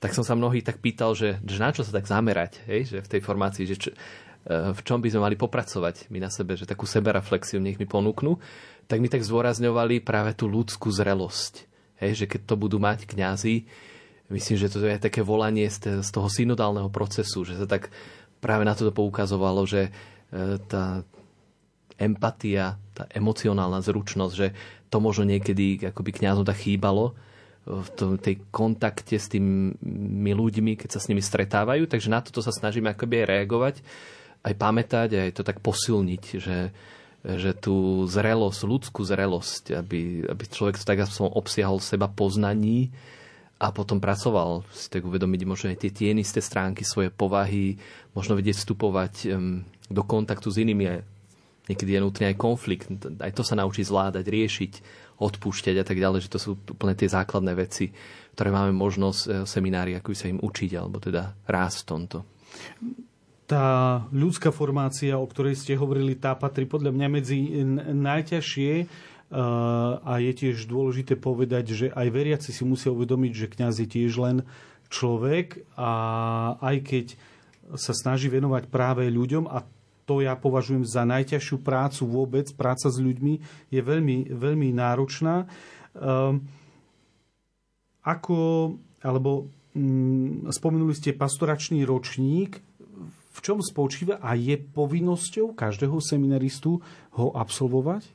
tak 0.00 0.16
som 0.16 0.24
sa 0.24 0.32
mnohých 0.32 0.64
tak 0.64 0.80
pýtal, 0.80 1.12
že, 1.12 1.36
že 1.44 1.60
na 1.60 1.68
čo 1.68 1.84
sa 1.84 1.92
tak 1.92 2.08
zamerať, 2.08 2.64
hej? 2.64 2.88
že 2.88 2.98
v 3.04 3.10
tej 3.12 3.20
formácii, 3.20 3.68
že 3.68 3.76
čo, 3.76 3.90
e, 3.92 4.72
v 4.72 4.80
čom 4.88 5.04
by 5.04 5.08
sme 5.12 5.20
mali 5.28 5.36
popracovať 5.36 6.08
my 6.08 6.24
na 6.24 6.32
sebe, 6.32 6.56
že 6.56 6.64
takú 6.64 6.88
sebereflexiu 6.88 7.60
nech 7.60 7.76
mi 7.76 7.84
ponúknú, 7.84 8.40
tak 8.88 9.04
mi 9.04 9.12
tak 9.12 9.20
zdôrazňovali 9.20 10.00
práve 10.00 10.32
tú 10.32 10.48
ľudskú 10.48 10.88
zrelosť. 10.88 11.67
Hej? 12.02 12.24
Že 12.24 12.26
keď 12.26 12.40
to 12.46 12.54
budú 12.54 12.78
mať 12.82 13.06
kňazi, 13.06 13.66
myslím, 14.32 14.56
že 14.56 14.68
to 14.68 14.84
je 14.84 15.00
také 15.00 15.24
volanie 15.24 15.68
z 15.70 16.04
toho 16.08 16.28
synodálneho 16.28 16.92
procesu, 16.92 17.44
že 17.44 17.56
sa 17.56 17.66
tak 17.66 17.88
práve 18.38 18.62
na 18.62 18.76
to 18.76 18.88
poukazovalo, 18.92 19.64
že 19.66 19.88
e, 19.88 20.60
tá, 20.68 21.02
empatia, 21.98 22.78
tá 22.94 23.10
emocionálna 23.10 23.82
zručnosť, 23.82 24.34
že 24.34 24.54
to 24.88 25.02
možno 25.02 25.28
niekedy 25.28 25.82
akoby 25.90 26.22
kňazom 26.22 26.46
tak 26.46 26.64
chýbalo 26.64 27.12
v 27.68 27.88
tom, 27.92 28.16
tej 28.16 28.40
kontakte 28.48 29.20
s 29.20 29.28
tými 29.28 30.32
ľuďmi, 30.32 30.80
keď 30.80 30.88
sa 30.96 31.00
s 31.04 31.12
nimi 31.12 31.20
stretávajú. 31.20 31.84
Takže 31.84 32.08
na 32.08 32.24
toto 32.24 32.40
sa 32.40 32.48
snažíme 32.48 32.88
akoby 32.88 33.24
aj 33.24 33.26
reagovať, 33.28 33.74
aj 34.40 34.54
pamätať, 34.56 35.08
aj 35.12 35.30
to 35.36 35.42
tak 35.44 35.60
posilniť, 35.60 36.22
že, 36.40 36.72
že 37.26 37.50
tú 37.58 38.06
zrelosť, 38.06 38.60
ľudskú 38.62 39.02
zrelosť, 39.02 39.74
aby, 39.74 40.22
aby 40.26 40.42
človek 40.46 40.78
tak 40.82 41.02
obsiahol 41.18 41.82
seba 41.82 42.06
poznaní 42.06 42.94
a 43.58 43.74
potom 43.74 43.98
pracoval, 43.98 44.62
si 44.70 44.86
tak 44.86 45.02
uvedomiť 45.02 45.42
možno 45.42 45.66
aj 45.74 45.82
tie 45.82 45.90
tienisté 45.90 46.38
stránky 46.38 46.86
svoje 46.86 47.10
povahy, 47.10 47.74
možno 48.14 48.38
vedieť 48.38 48.62
vstupovať 48.62 49.34
do 49.90 50.02
kontaktu 50.06 50.46
s 50.46 50.62
inými. 50.62 51.02
Niekedy 51.66 51.98
je 51.98 52.00
nutný 52.00 52.24
aj 52.32 52.40
konflikt, 52.40 52.86
aj 53.18 53.34
to 53.34 53.42
sa 53.42 53.58
naučí 53.58 53.82
zvládať, 53.82 54.24
riešiť, 54.24 54.72
odpúšťať 55.18 55.76
a 55.82 55.84
tak 55.84 55.98
ďalej, 55.98 56.24
že 56.24 56.32
to 56.32 56.38
sú 56.38 56.50
úplne 56.54 56.94
tie 56.94 57.10
základné 57.10 57.52
veci, 57.58 57.90
ktoré 58.38 58.54
máme 58.54 58.70
možnosť 58.70 59.20
e, 59.20 59.28
seminári, 59.44 59.98
ako 59.98 60.14
sa 60.14 60.30
im 60.30 60.38
učiť, 60.38 60.70
alebo 60.78 61.02
teda 61.02 61.34
rásť 61.44 61.76
v 61.82 61.88
tomto. 61.90 62.18
Tá 63.48 64.04
ľudská 64.12 64.52
formácia, 64.52 65.16
o 65.16 65.24
ktorej 65.24 65.56
ste 65.56 65.72
hovorili, 65.72 66.12
tá 66.12 66.36
patrí 66.36 66.68
podľa 66.68 66.92
mňa 66.92 67.08
medzi 67.08 67.64
najťažšie 67.96 68.72
e, 68.76 68.86
a 70.04 70.12
je 70.20 70.32
tiež 70.36 70.68
dôležité 70.68 71.16
povedať, 71.16 71.64
že 71.72 71.86
aj 71.96 72.08
veriaci 72.12 72.52
si 72.52 72.60
musia 72.68 72.92
uvedomiť, 72.92 73.32
že 73.32 73.46
kňaz 73.48 73.74
je 73.80 73.88
tiež 73.88 74.12
len 74.20 74.36
človek 74.92 75.64
a 75.80 75.90
aj 76.60 76.76
keď 76.84 77.06
sa 77.76 77.96
snaží 77.96 78.28
venovať 78.28 78.68
práve 78.68 79.08
ľuďom 79.08 79.48
a 79.48 79.64
to 80.08 80.24
ja 80.24 80.36
považujem 80.36 80.88
za 80.88 81.04
najťažšiu 81.04 81.60
prácu 81.60 82.08
vôbec. 82.08 82.48
Práca 82.56 82.88
s 82.88 82.96
ľuďmi 82.96 83.44
je 83.68 83.80
veľmi, 83.84 84.32
veľmi 84.32 84.72
náročná. 84.72 85.44
Um, 85.92 86.48
ako, 88.00 88.36
alebo 89.04 89.52
um, 89.76 90.48
spomenuli 90.48 90.96
ste 90.96 91.12
pastoračný 91.12 91.84
ročník, 91.84 92.64
v 93.38 93.40
čom 93.40 93.58
spočíva 93.62 94.18
a 94.18 94.34
je 94.34 94.58
povinnosťou 94.58 95.54
každého 95.54 96.02
seminaristu 96.02 96.82
ho 97.14 97.26
absolvovať? 97.38 98.10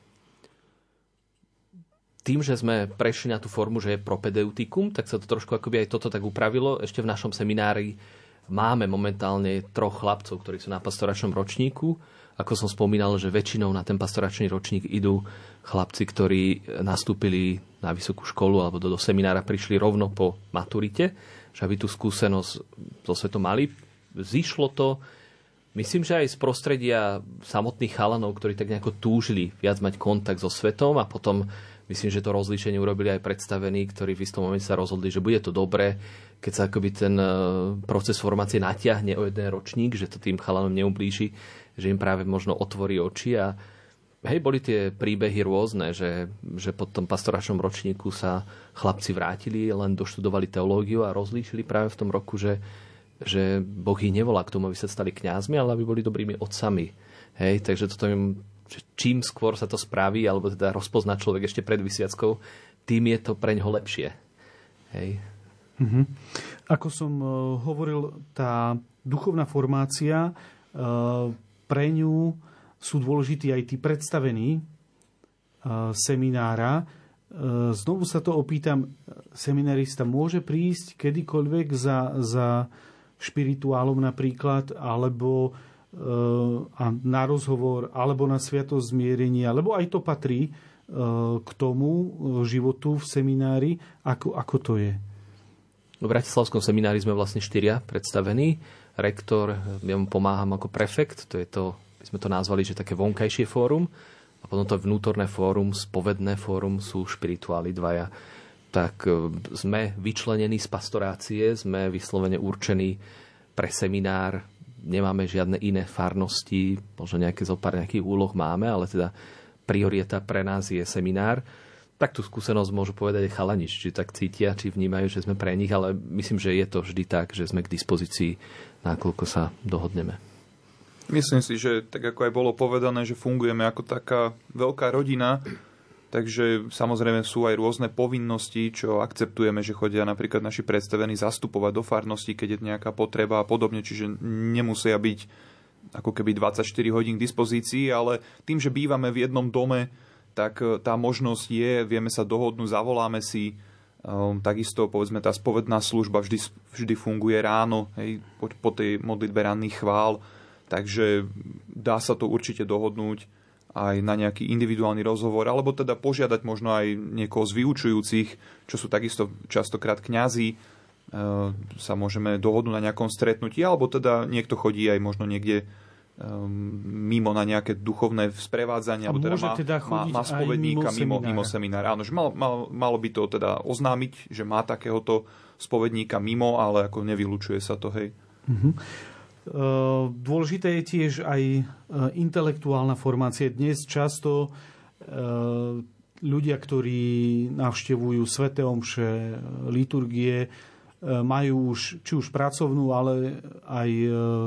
Tým, 2.24 2.40
že 2.40 2.56
sme 2.56 2.88
prešli 2.88 3.32
na 3.32 3.40
tú 3.40 3.52
formu, 3.52 3.80
že 3.80 3.96
je 3.96 4.00
propedeutikum, 4.00 4.92
tak 4.92 5.08
sa 5.08 5.20
to 5.20 5.28
trošku 5.28 5.56
akoby 5.56 5.84
aj 5.84 5.92
toto 5.92 6.08
tak 6.08 6.24
upravilo. 6.24 6.80
Ešte 6.80 7.04
v 7.04 7.10
našom 7.12 7.36
seminári 7.36 8.00
Máme 8.52 8.84
momentálne 8.84 9.64
troch 9.72 10.04
chlapcov, 10.04 10.44
ktorí 10.44 10.60
sú 10.60 10.68
na 10.68 10.76
pastoračnom 10.76 11.32
ročníku. 11.32 11.96
Ako 12.36 12.52
som 12.52 12.68
spomínal, 12.68 13.16
že 13.16 13.32
väčšinou 13.32 13.72
na 13.72 13.86
ten 13.86 13.96
pastoračný 13.96 14.52
ročník 14.52 14.84
idú 14.84 15.24
chlapci, 15.64 16.04
ktorí 16.04 16.42
nastúpili 16.84 17.62
na 17.80 17.96
vysokú 17.96 18.28
školu 18.28 18.60
alebo 18.60 18.76
do, 18.76 18.92
do 18.92 19.00
seminára 19.00 19.40
prišli 19.40 19.80
rovno 19.80 20.12
po 20.12 20.36
maturite, 20.52 21.16
že 21.56 21.64
aby 21.64 21.80
tú 21.80 21.88
skúsenosť 21.88 22.50
so 23.06 23.14
svetom 23.16 23.40
mali. 23.40 23.70
Zišlo 24.14 24.70
to, 24.70 25.02
myslím, 25.74 26.06
že 26.06 26.22
aj 26.22 26.26
z 26.32 26.36
prostredia 26.38 27.00
samotných 27.42 27.92
chalanov, 27.92 28.38
ktorí 28.38 28.54
tak 28.54 28.70
nejako 28.70 28.94
túžili 28.96 29.50
viac 29.58 29.82
mať 29.82 29.98
kontakt 29.98 30.38
so 30.38 30.48
svetom 30.48 30.96
a 31.02 31.06
potom 31.06 31.46
myslím, 31.90 32.10
že 32.14 32.24
to 32.24 32.32
rozlíšenie 32.32 32.80
urobili 32.80 33.12
aj 33.12 33.26
predstavení, 33.26 33.84
ktorí 33.90 34.16
v 34.16 34.24
istom 34.24 34.46
momente 34.46 34.64
sa 34.64 34.78
rozhodli, 34.78 35.12
že 35.12 35.20
bude 35.20 35.42
to 35.42 35.52
dobré, 35.52 35.98
keď 36.40 36.52
sa 36.52 36.62
akoby 36.70 36.90
ten 36.94 37.14
e, 37.18 37.26
proces 37.84 38.16
formácie 38.16 38.62
natiahne 38.62 39.18
o 39.18 39.28
jeden 39.28 39.48
ročník, 39.52 39.98
že 39.98 40.08
to 40.08 40.22
tým 40.22 40.40
chalanom 40.40 40.72
neublíži, 40.72 41.34
že 41.76 41.90
im 41.90 42.00
práve 42.00 42.24
možno 42.24 42.56
otvorí 42.56 42.96
oči 42.96 43.36
a 43.36 43.52
hej, 44.24 44.40
boli 44.40 44.60
tie 44.60 44.88
príbehy 44.88 45.44
rôzne, 45.44 45.92
že, 45.92 46.32
že 46.56 46.72
po 46.72 46.88
tom 46.88 47.04
pastoračnom 47.04 47.60
ročníku 47.60 48.08
sa 48.08 48.48
chlapci 48.72 49.12
vrátili, 49.12 49.68
len 49.68 49.92
doštudovali 49.92 50.48
teológiu 50.48 51.04
a 51.04 51.12
rozlíšili 51.12 51.60
práve 51.66 51.92
v 51.92 51.98
tom 52.00 52.08
roku, 52.08 52.40
že, 52.40 52.56
že 53.22 53.62
Boh 53.62 53.94
ich 54.02 54.10
nevolá 54.10 54.42
k 54.42 54.52
tomu, 54.58 54.66
aby 54.66 54.78
sa 54.78 54.90
stali 54.90 55.14
kňazmi, 55.14 55.54
ale 55.54 55.76
aby 55.76 55.84
boli 55.86 56.00
dobrými 56.02 56.40
otcami. 56.42 56.90
Hej, 57.38 57.62
takže 57.62 57.86
toto 57.90 58.10
im, 58.10 58.42
čím 58.98 59.22
skôr 59.22 59.54
sa 59.54 59.70
to 59.70 59.78
spraví, 59.78 60.26
alebo 60.26 60.50
teda 60.50 60.74
rozpozná 60.74 61.14
človek 61.14 61.46
ešte 61.46 61.62
pred 61.62 61.78
vysviackou, 61.78 62.42
tým 62.86 63.04
je 63.14 63.18
to 63.22 63.32
pre 63.38 63.54
ňoho 63.54 63.70
lepšie. 63.78 64.10
Hej. 64.94 65.22
Uh-huh. 65.82 66.06
Ako 66.70 66.86
som 66.90 67.12
uh, 67.18 67.30
hovoril, 67.62 68.22
tá 68.34 68.78
duchovná 69.02 69.46
formácia, 69.46 70.30
uh, 70.30 71.30
pre 71.66 71.86
ňu 71.90 72.34
sú 72.78 73.02
dôležití 73.02 73.50
aj 73.50 73.62
tí 73.66 73.76
predstavení 73.78 74.58
uh, 74.58 75.94
seminára. 75.94 77.04
Znovu 77.74 78.06
sa 78.06 78.22
to 78.22 78.30
opýtam, 78.30 78.94
seminarista 79.34 80.06
môže 80.06 80.38
prísť 80.38 80.94
kedykoľvek 80.94 81.66
za, 81.74 82.14
za 82.22 82.70
špirituálom 83.24 83.96
napríklad, 84.04 84.76
alebo 84.76 85.56
uh, 85.56 86.68
a 86.76 86.92
na 86.92 87.24
rozhovor, 87.24 87.88
alebo 87.96 88.28
na 88.28 88.36
sviatosť 88.36 88.92
zmierenia, 88.92 89.56
lebo 89.56 89.72
aj 89.72 89.88
to 89.88 90.04
patrí 90.04 90.52
uh, 90.52 91.40
k 91.40 91.50
tomu 91.56 92.12
životu 92.44 93.00
v 93.00 93.04
seminári. 93.08 93.70
Ako, 94.04 94.36
ako 94.36 94.56
to 94.60 94.72
je? 94.76 94.92
V 96.04 96.06
Bratislavskom 96.12 96.60
seminári 96.60 97.00
sme 97.00 97.16
vlastne 97.16 97.40
štyria 97.40 97.80
predstavení. 97.80 98.60
Rektor, 99.00 99.56
ja 99.80 99.96
mu 99.96 100.04
pomáham 100.04 100.52
ako 100.52 100.68
prefekt, 100.68 101.26
to 101.32 101.40
je 101.40 101.48
to, 101.48 101.72
by 101.98 102.04
sme 102.12 102.18
to 102.20 102.28
nazvali, 102.28 102.62
že 102.62 102.76
také 102.76 102.92
vonkajšie 102.92 103.48
fórum. 103.48 103.88
A 104.38 104.44
potom 104.44 104.68
to 104.68 104.76
vnútorné 104.76 105.24
fórum, 105.24 105.72
spovedné 105.72 106.36
fórum 106.36 106.76
sú 106.76 107.08
špirituáli 107.08 107.72
dvaja. 107.72 108.12
Tak 108.74 109.06
e, 109.06 109.30
sme 109.54 109.94
vyčlenení 109.94 110.58
z 110.58 110.66
pastorácie, 110.66 111.54
sme 111.54 111.86
vyslovene 111.86 112.34
určení 112.34 112.98
pre 113.54 113.70
seminár, 113.70 114.42
nemáme 114.82 115.30
žiadne 115.30 115.62
iné 115.62 115.86
farnosti, 115.86 116.74
možno 116.98 117.22
nejaké 117.22 117.46
zo 117.46 117.54
pár 117.54 117.78
nejakých 117.78 118.02
úloh 118.02 118.34
máme, 118.34 118.66
ale 118.66 118.90
teda 118.90 119.14
priorita 119.62 120.18
pre 120.18 120.42
nás 120.42 120.74
je 120.74 120.82
seminár 120.82 121.46
tak 121.94 122.10
tú 122.10 122.26
skúsenosť 122.26 122.74
môžu 122.74 122.92
povedať 122.92 123.30
aj 123.30 123.36
chalani, 123.38 123.70
či 123.70 123.94
tak 123.94 124.10
cítia, 124.10 124.58
či 124.58 124.74
vnímajú, 124.74 125.06
že 125.06 125.22
sme 125.22 125.38
pre 125.38 125.54
nich, 125.54 125.70
ale 125.70 125.94
myslím, 125.94 126.42
že 126.42 126.50
je 126.52 126.66
to 126.66 126.82
vždy 126.82 127.06
tak, 127.06 127.30
že 127.30 127.46
sme 127.46 127.62
k 127.62 127.70
dispozícii, 127.70 128.34
nakoľko 128.82 129.24
sa 129.24 129.54
dohodneme. 129.62 130.18
Myslím 131.08 131.44
si, 131.44 131.54
že 131.60 131.84
tak 131.84 132.02
ako 132.12 132.26
aj 132.26 132.32
bolo 132.32 132.50
povedané, 132.56 133.06
že 133.06 133.14
fungujeme 133.14 133.62
ako 133.68 133.84
taká 133.86 134.20
veľká 134.56 134.90
rodina, 134.90 135.38
Takže 136.14 136.70
samozrejme 136.70 137.26
sú 137.26 137.50
aj 137.50 137.58
rôzne 137.58 137.90
povinnosti, 137.90 138.70
čo 138.70 139.02
akceptujeme, 139.02 139.66
že 139.66 139.74
chodia 139.74 140.06
napríklad 140.06 140.46
naši 140.46 140.62
predstavení 140.62 141.18
zastupovať 141.18 141.74
do 141.74 141.82
farnosti, 141.82 142.38
keď 142.38 142.54
je 142.54 142.68
nejaká 142.70 142.94
potreba 142.94 143.42
a 143.42 143.48
podobne, 143.48 143.82
čiže 143.82 144.22
nemusia 144.22 144.94
byť 144.94 145.26
ako 145.90 146.14
keby 146.14 146.38
24 146.38 146.70
hodín 146.94 147.18
k 147.18 147.24
dispozícii, 147.26 147.90
ale 147.90 148.22
tým, 148.46 148.62
že 148.62 148.70
bývame 148.70 149.10
v 149.10 149.26
jednom 149.26 149.50
dome, 149.50 149.90
tak 150.38 150.62
e, 150.62 150.78
tá 150.78 150.94
možnosť 150.94 151.44
je, 151.50 151.72
vieme 151.82 152.14
sa 152.14 152.22
dohodnúť, 152.22 152.70
zavoláme 152.70 153.18
si, 153.18 153.58
um, 154.06 154.38
takisto 154.38 154.86
povedzme 154.86 155.18
tá 155.18 155.34
spovedná 155.34 155.82
služba 155.82 156.22
vždy, 156.22 156.38
vždy 156.78 156.94
funguje 156.94 157.42
ráno, 157.42 157.90
hej, 157.98 158.22
po, 158.38 158.46
po 158.54 158.70
tej 158.70 159.02
modlitbe 159.02 159.42
ranných 159.42 159.82
chvál, 159.82 160.22
takže 160.70 161.26
dá 161.74 161.98
sa 161.98 162.14
to 162.14 162.30
určite 162.30 162.62
dohodnúť 162.62 163.26
aj 163.74 163.96
na 164.06 164.14
nejaký 164.14 164.46
individuálny 164.54 165.02
rozhovor, 165.02 165.50
alebo 165.50 165.74
teda 165.74 165.98
požiadať 165.98 166.46
možno 166.46 166.78
aj 166.78 166.94
niekoho 166.94 167.42
z 167.42 167.52
vyučujúcich, 167.58 168.28
čo 168.70 168.76
sú 168.78 168.86
takisto 168.86 169.34
častokrát 169.50 169.98
kňazi, 169.98 170.54
e, 170.54 170.56
sa 171.74 171.92
môžeme 171.98 172.38
dohodnúť 172.38 172.74
na 172.74 172.84
nejakom 172.90 173.10
stretnutí, 173.10 173.66
alebo 173.66 173.90
teda 173.90 174.30
niekto 174.30 174.54
chodí 174.54 174.86
aj 174.86 175.02
možno 175.02 175.26
niekde 175.26 175.66
um, 176.18 176.46
mimo 177.10 177.34
na 177.34 177.42
nejaké 177.42 177.74
duchovné 177.74 178.30
sprevádzanie, 178.30 179.10
alebo 179.10 179.26
teda 179.26 179.38
má, 179.42 179.54
teda 179.58 179.76
má, 179.90 180.02
má 180.06 180.22
spovedníka 180.22 180.94
mimo, 180.94 181.18
mimo, 181.18 181.42
mimo 181.42 181.42
seminár. 181.42 181.90
Áno, 181.90 182.06
že 182.06 182.14
mal, 182.14 182.30
mal, 182.30 182.70
malo 182.70 182.96
by 182.98 183.10
to 183.10 183.26
teda 183.26 183.58
oznámiť, 183.66 184.30
že 184.30 184.46
má 184.46 184.62
takéhoto 184.62 185.26
spovedníka 185.58 186.22
mimo, 186.22 186.62
ale 186.62 186.86
ako 186.86 187.02
nevylučuje 187.02 187.58
sa 187.58 187.74
to, 187.74 187.90
hej. 187.94 188.14
Uh-huh. 188.46 188.76
Eh, 189.44 190.04
dôležité 190.08 190.80
je 190.80 190.82
tiež 190.88 191.12
aj 191.20 191.42
eh, 191.44 191.64
intelektuálna 192.16 192.96
formácia. 192.96 193.52
Dnes 193.52 193.84
často 193.84 194.48
eh, 194.48 195.84
ľudia, 196.24 196.56
ktorí 196.56 197.52
navštevujú 197.52 198.24
sveté 198.24 198.64
omše, 198.64 199.36
liturgie, 199.68 200.48
majú 201.04 201.76
už 201.76 202.00
či 202.00 202.16
už 202.16 202.32
pracovnú, 202.32 202.96
ale 202.96 203.36
aj 203.68 203.90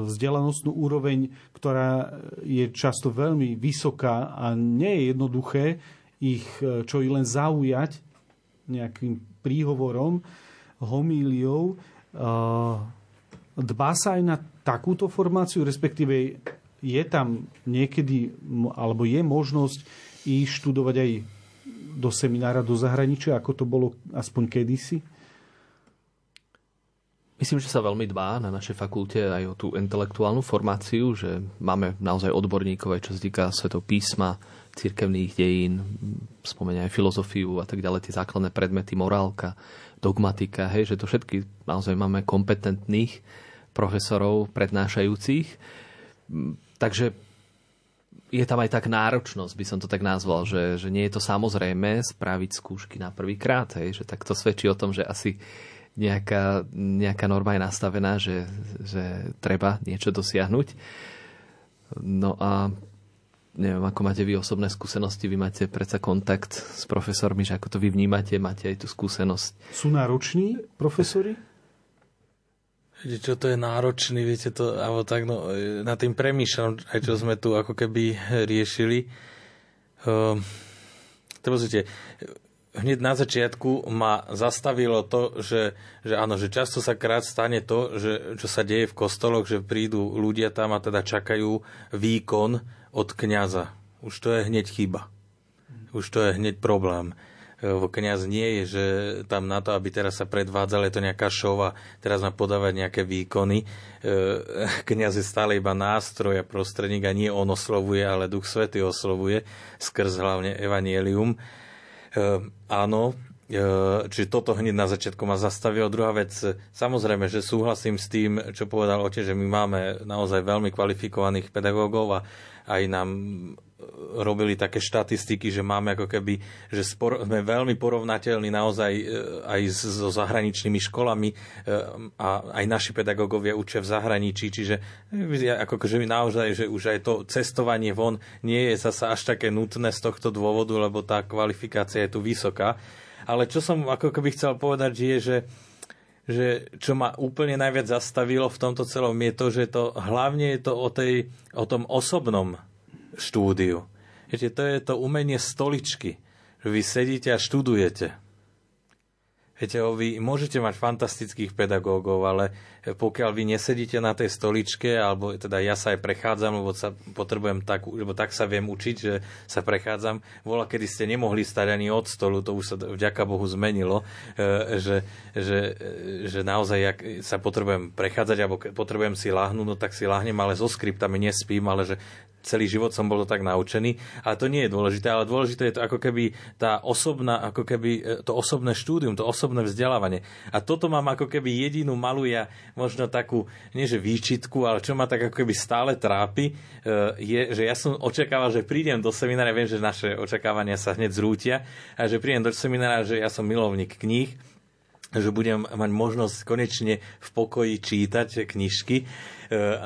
vzdelanostnú 0.09 0.73
úroveň, 0.73 1.29
ktorá 1.53 2.17
je 2.41 2.73
často 2.73 3.13
veľmi 3.13 3.53
vysoká 3.53 4.33
a 4.33 4.57
nie 4.57 4.89
je 4.89 5.03
jednoduché 5.13 5.65
ich 6.17 6.49
čo 6.89 7.05
i 7.05 7.13
len 7.13 7.29
zaujať 7.29 8.01
nejakým 8.73 9.21
príhovorom, 9.45 10.25
homíliou. 10.81 11.77
Dbá 13.53 13.91
sa 13.93 14.17
aj 14.17 14.21
na 14.25 14.41
takúto 14.67 15.07
formáciu, 15.07 15.63
respektíve 15.63 16.43
je 16.83 17.03
tam 17.07 17.47
niekedy, 17.63 18.35
alebo 18.75 19.07
je 19.07 19.23
možnosť 19.23 19.79
ísť 20.27 20.51
študovať 20.51 20.95
aj 20.99 21.11
do 21.97 22.09
seminára 22.11 22.59
do 22.59 22.75
zahraničia, 22.75 23.39
ako 23.39 23.51
to 23.55 23.63
bolo 23.63 23.95
aspoň 24.11 24.43
kedysi? 24.51 24.99
Myslím, 27.37 27.61
že 27.61 27.69
sa 27.69 27.85
veľmi 27.85 28.09
dbá 28.09 28.41
na 28.41 28.49
našej 28.49 28.73
fakulte 28.73 29.21
aj 29.21 29.43
o 29.45 29.53
tú 29.53 29.67
intelektuálnu 29.77 30.41
formáciu, 30.41 31.13
že 31.13 31.37
máme 31.61 31.93
naozaj 32.01 32.33
odborníkov 32.33 32.97
aj 32.97 33.01
čo 33.05 33.13
sa 33.13 33.21
týka 33.21 33.43
svetov 33.53 33.85
písma, 33.85 34.41
cirkevných 34.73 35.37
dejín, 35.37 35.85
spomenia 36.41 36.89
aj 36.89 36.93
filozofiu 36.93 37.61
a 37.61 37.65
tak 37.69 37.81
ďalej, 37.81 38.09
tie 38.09 38.17
základné 38.17 38.49
predmety, 38.49 38.97
morálka, 38.97 39.53
dogmatika, 40.01 40.65
hej, 40.69 40.93
že 40.93 40.97
to 40.97 41.05
všetky 41.05 41.45
naozaj 41.69 41.93
máme 41.93 42.25
kompetentných 42.25 43.21
profesorov 43.77 44.49
prednášajúcich. 44.49 45.47
Takže 46.81 47.13
je 48.27 48.45
tam 48.49 48.59
aj 48.59 48.73
tak 48.73 48.91
náročnosť, 48.91 49.53
by 49.55 49.65
som 49.65 49.79
to 49.79 49.87
tak 49.87 50.03
nazval, 50.03 50.43
že, 50.43 50.75
že 50.81 50.89
nie 50.91 51.07
je 51.07 51.15
to 51.15 51.21
samozrejme 51.23 52.03
spraviť 52.03 52.51
skúšky 52.59 52.97
na 52.99 53.13
prvýkrát, 53.13 53.71
že 53.71 54.03
tak 54.03 54.27
to 54.27 54.35
svedčí 54.35 54.67
o 54.67 54.75
tom, 54.75 54.91
že 54.91 55.05
asi 55.05 55.39
nejaká, 55.95 56.67
nejaká 56.75 57.25
norma 57.25 57.55
je 57.55 57.61
nastavená, 57.63 58.19
že, 58.19 58.45
že 58.83 59.33
treba 59.39 59.79
niečo 59.87 60.11
dosiahnuť. 60.11 60.67
No 62.03 62.35
a 62.37 62.69
neviem, 63.57 63.81
ako 63.81 64.01
máte 64.05 64.21
vy 64.21 64.37
osobné 64.37 64.69
skúsenosti, 64.69 65.25
vy 65.25 65.39
máte 65.39 65.65
predsa 65.65 65.97
kontakt 65.97 66.53
s 66.53 66.85
profesormi, 66.85 67.47
že 67.47 67.57
ako 67.57 67.67
to 67.73 67.77
vy 67.81 67.89
vnímate, 67.89 68.37
máte 68.37 68.69
aj 68.69 68.85
tú 68.85 68.87
skúsenosť. 68.91 69.73
Sú 69.73 69.89
nároční 69.89 70.61
profesori? 70.77 71.33
Čo 73.05 73.37
to 73.37 73.53
je 73.53 73.57
náročný, 73.61 74.25
viete 74.25 74.49
to, 74.49 74.81
alebo 74.81 75.05
tak, 75.05 75.29
no, 75.29 75.53
na 75.85 75.93
tým 75.93 76.17
premýšľam, 76.17 76.81
aj 76.89 76.99
čo 77.05 77.13
sme 77.13 77.37
tu 77.37 77.53
ako 77.53 77.77
keby 77.77 78.17
riešili. 78.49 79.05
Uh, 80.01 80.41
to 81.45 81.53
pozrite, 81.53 81.85
hneď 82.73 82.97
na 82.97 83.13
začiatku 83.13 83.85
ma 83.93 84.25
zastavilo 84.33 85.05
to, 85.05 85.37
že, 85.45 85.77
že 86.01 86.13
áno, 86.17 86.41
že 86.41 86.49
často 86.49 86.81
sa 86.81 86.97
krát 86.97 87.21
stane 87.21 87.61
to, 87.61 88.01
že 88.01 88.41
čo 88.41 88.49
sa 88.49 88.65
deje 88.65 88.89
v 88.89 88.97
kostoloch, 88.97 89.45
že 89.45 89.61
prídu 89.61 90.17
ľudia 90.17 90.49
tam 90.49 90.73
a 90.73 90.81
teda 90.81 91.05
čakajú 91.05 91.61
výkon 91.93 92.51
od 92.97 93.09
kňaza. 93.13 93.77
Už 94.01 94.13
to 94.17 94.33
je 94.33 94.49
hneď 94.49 94.65
chyba. 94.73 95.05
Už 95.93 96.09
to 96.09 96.25
je 96.25 96.33
hneď 96.33 96.57
problém 96.57 97.13
kniaz 97.65 98.29
nie 98.29 98.61
je, 98.61 98.63
že 98.69 98.83
tam 99.25 99.49
na 99.49 99.65
to, 99.65 99.73
aby 99.73 99.89
teraz 99.89 100.21
sa 100.21 100.29
predvádzal, 100.29 100.85
je 100.87 100.93
to 100.93 101.05
nejaká 101.05 101.27
show 101.33 101.57
a 101.65 101.73
teraz 101.97 102.21
má 102.21 102.29
podávať 102.29 102.85
nejaké 102.85 103.01
výkony. 103.01 103.65
E, 103.65 103.65
kniaz 104.85 105.17
je 105.17 105.25
stále 105.25 105.57
iba 105.57 105.73
nástroj 105.73 106.37
a 106.37 106.45
prostredník 106.45 107.09
a 107.09 107.17
nie 107.17 107.33
on 107.33 107.49
oslovuje, 107.49 108.05
ale 108.05 108.29
Duch 108.29 108.45
Svety 108.45 108.85
oslovuje 108.85 109.41
skrz 109.81 110.21
hlavne 110.21 110.53
Evangelium. 110.53 111.33
E, 111.33 111.37
áno, 112.69 113.17
Čiže 113.47 114.27
toto 114.27 114.51
hneď 114.51 114.75
na 114.75 114.91
začiatku 114.91 115.23
ma 115.23 115.39
zastavilo. 115.39 115.87
Druhá 115.87 116.11
vec, 116.11 116.35
samozrejme, 116.75 117.31
že 117.31 117.39
súhlasím 117.39 117.95
s 117.95 118.11
tým, 118.11 118.51
čo 118.51 118.67
povedal 118.67 118.99
otec, 118.99 119.23
že 119.23 119.31
my 119.31 119.47
máme 119.47 119.79
naozaj 120.03 120.43
veľmi 120.43 120.67
kvalifikovaných 120.75 121.55
pedagógov 121.55 122.19
a 122.19 122.19
aj 122.67 122.81
nám 122.91 123.09
robili 124.17 124.57
také 124.57 124.81
štatistiky, 124.81 125.53
že 125.53 125.61
máme 125.61 125.93
ako 125.93 126.09
keby, 126.09 126.41
že 126.73 126.81
spor, 126.81 127.21
sme 127.21 127.45
veľmi 127.45 127.77
porovnateľní 127.77 128.49
naozaj 128.49 128.91
e, 128.97 129.03
aj 129.45 129.61
so 129.69 130.09
zahraničnými 130.09 130.81
školami 130.81 131.29
e, 131.29 131.35
a 132.17 132.29
aj 132.57 132.65
naši 132.65 132.91
pedagógovia 132.97 133.53
učia 133.53 133.85
v 133.85 133.89
zahraničí, 133.93 134.49
čiže 134.49 134.75
e, 135.13 135.53
ako 135.53 135.77
že 135.85 136.09
naozaj, 136.09 136.47
že 136.57 136.65
už 136.65 136.97
aj 136.97 136.99
to 137.05 137.13
cestovanie 137.29 137.93
von 137.93 138.17
nie 138.41 138.73
je 138.73 138.81
zasa 138.81 139.13
až 139.13 139.37
také 139.37 139.53
nutné 139.53 139.93
z 139.93 140.01
tohto 140.01 140.33
dôvodu, 140.33 140.73
lebo 140.73 141.05
tá 141.05 141.21
kvalifikácia 141.21 142.09
je 142.09 142.17
tu 142.17 142.19
vysoká. 142.25 142.81
Ale 143.29 143.45
čo 143.45 143.61
som 143.61 143.85
ako 143.85 144.09
keby 144.09 144.33
chcel 144.33 144.57
povedať, 144.57 144.93
je, 144.97 145.17
že 145.21 145.37
že 146.27 146.67
čo 146.83 146.91
ma 146.91 147.15
úplne 147.15 147.55
najviac 147.55 147.87
zastavilo 147.87 148.51
v 148.51 148.59
tomto 148.59 148.83
celom 148.83 149.15
je 149.15 149.31
to, 149.31 149.45
že 149.47 149.71
to 149.71 149.95
hlavne 149.95 150.43
je 150.43 150.59
to 150.59 150.75
o, 150.75 150.91
tej, 150.91 151.31
o 151.55 151.63
tom 151.63 151.87
osobnom 151.87 152.59
štúdiu. 153.17 153.89
Viete, 154.31 154.53
to 154.53 154.63
je 154.63 154.79
to 154.79 154.95
umenie 154.95 155.41
stoličky, 155.41 156.21
že 156.61 156.67
vy 156.69 156.81
sedíte 156.85 157.29
a 157.33 157.41
študujete. 157.41 158.15
Viete, 159.57 159.81
vy 159.81 160.21
môžete 160.21 160.61
mať 160.61 160.77
fantastických 160.77 161.57
pedagógov, 161.57 162.21
ale 162.29 162.53
pokiaľ 162.85 163.33
vy 163.33 163.57
nesedíte 163.57 163.97
na 163.97 164.13
tej 164.13 164.29
stoličke, 164.29 165.01
alebo 165.01 165.33
teda 165.33 165.57
ja 165.65 165.73
sa 165.73 165.97
aj 165.97 165.99
prechádzam, 166.05 166.61
lebo 166.61 166.77
sa 166.77 166.93
potrebujem 166.93 167.65
tak, 167.65 167.89
lebo 167.89 168.13
tak 168.13 168.37
sa 168.37 168.45
viem 168.45 168.69
učiť, 168.69 168.95
že 168.95 169.25
sa 169.49 169.65
prechádzam. 169.65 170.21
Vola, 170.45 170.69
kedy 170.69 170.85
ste 170.85 171.09
nemohli 171.09 171.41
stať 171.41 171.73
ani 171.73 171.89
od 171.89 172.05
stolu, 172.05 172.45
to 172.45 172.53
už 172.53 172.65
sa 172.69 172.75
vďaka 172.77 173.25
Bohu 173.25 173.43
zmenilo, 173.49 174.05
e, 174.37 174.77
že, 174.77 175.01
že, 175.33 175.59
že 176.29 176.39
naozaj, 176.45 176.79
ak 176.85 176.97
sa 177.25 177.41
potrebujem 177.41 177.89
prechádzať, 177.97 178.37
alebo 178.37 178.61
potrebujem 178.61 179.17
si 179.17 179.33
lahnúť, 179.33 179.65
no 179.65 179.73
tak 179.73 179.97
si 179.97 180.05
lahnem, 180.05 180.37
ale 180.37 180.53
so 180.53 180.69
skriptami 180.69 181.17
nespím, 181.17 181.65
ale 181.65 181.83
že 181.83 181.95
celý 182.45 182.69
život 182.71 182.95
som 182.95 183.11
bol 183.11 183.27
tak 183.27 183.43
naučený. 183.43 183.99
Ale 184.23 184.39
to 184.39 184.47
nie 184.47 184.65
je 184.65 184.73
dôležité, 184.73 185.07
ale 185.11 185.27
dôležité 185.27 185.69
je 185.69 185.75
to 185.75 185.85
ako 185.85 185.97
keby 185.99 186.31
tá 186.55 186.79
osobná, 186.79 187.43
ako 187.43 187.67
keby 187.67 187.91
e, 187.99 188.01
to 188.23 188.31
osobné 188.31 188.71
štúdium, 188.71 189.19
to 189.19 189.27
osobné 189.27 189.67
vzdelávanie. 189.67 190.23
A 190.55 190.63
toto 190.63 190.87
mám 190.87 191.05
ako 191.11 191.27
keby 191.27 191.67
jedinú 191.67 191.99
malú 191.99 192.23
ja, 192.23 192.47
možno 192.79 193.11
takú, 193.11 193.45
nie 193.75 193.83
že 193.83 193.99
výčitku, 193.99 194.63
ale 194.63 194.79
čo 194.79 194.95
ma 194.95 195.09
tak 195.09 195.27
ako 195.27 195.35
keby 195.43 195.53
stále 195.53 195.99
trápi, 195.99 196.51
e, 196.51 196.53
je, 197.19 197.41
že 197.51 197.63
ja 197.67 197.75
som 197.75 197.99
očakával, 197.99 198.53
že 198.55 198.63
prídem 198.63 199.03
do 199.03 199.11
seminára, 199.11 199.51
viem, 199.51 199.67
že 199.67 199.81
naše 199.81 200.15
očakávania 200.15 200.79
sa 200.79 200.95
hneď 200.95 201.11
zrútia, 201.11 201.67
a 201.99 202.07
že 202.07 202.21
prídem 202.21 202.47
do 202.47 202.55
seminára, 202.55 203.03
že 203.03 203.19
ja 203.19 203.27
som 203.27 203.43
milovník 203.43 203.99
kníh, 203.99 204.31
že 205.07 205.31
budem 205.31 205.63
mať 205.63 205.91
možnosť 205.91 206.43
konečne 206.43 206.99
v 206.99 207.29
pokoji 207.31 207.79
čítať 207.79 208.43
knižky 208.43 209.07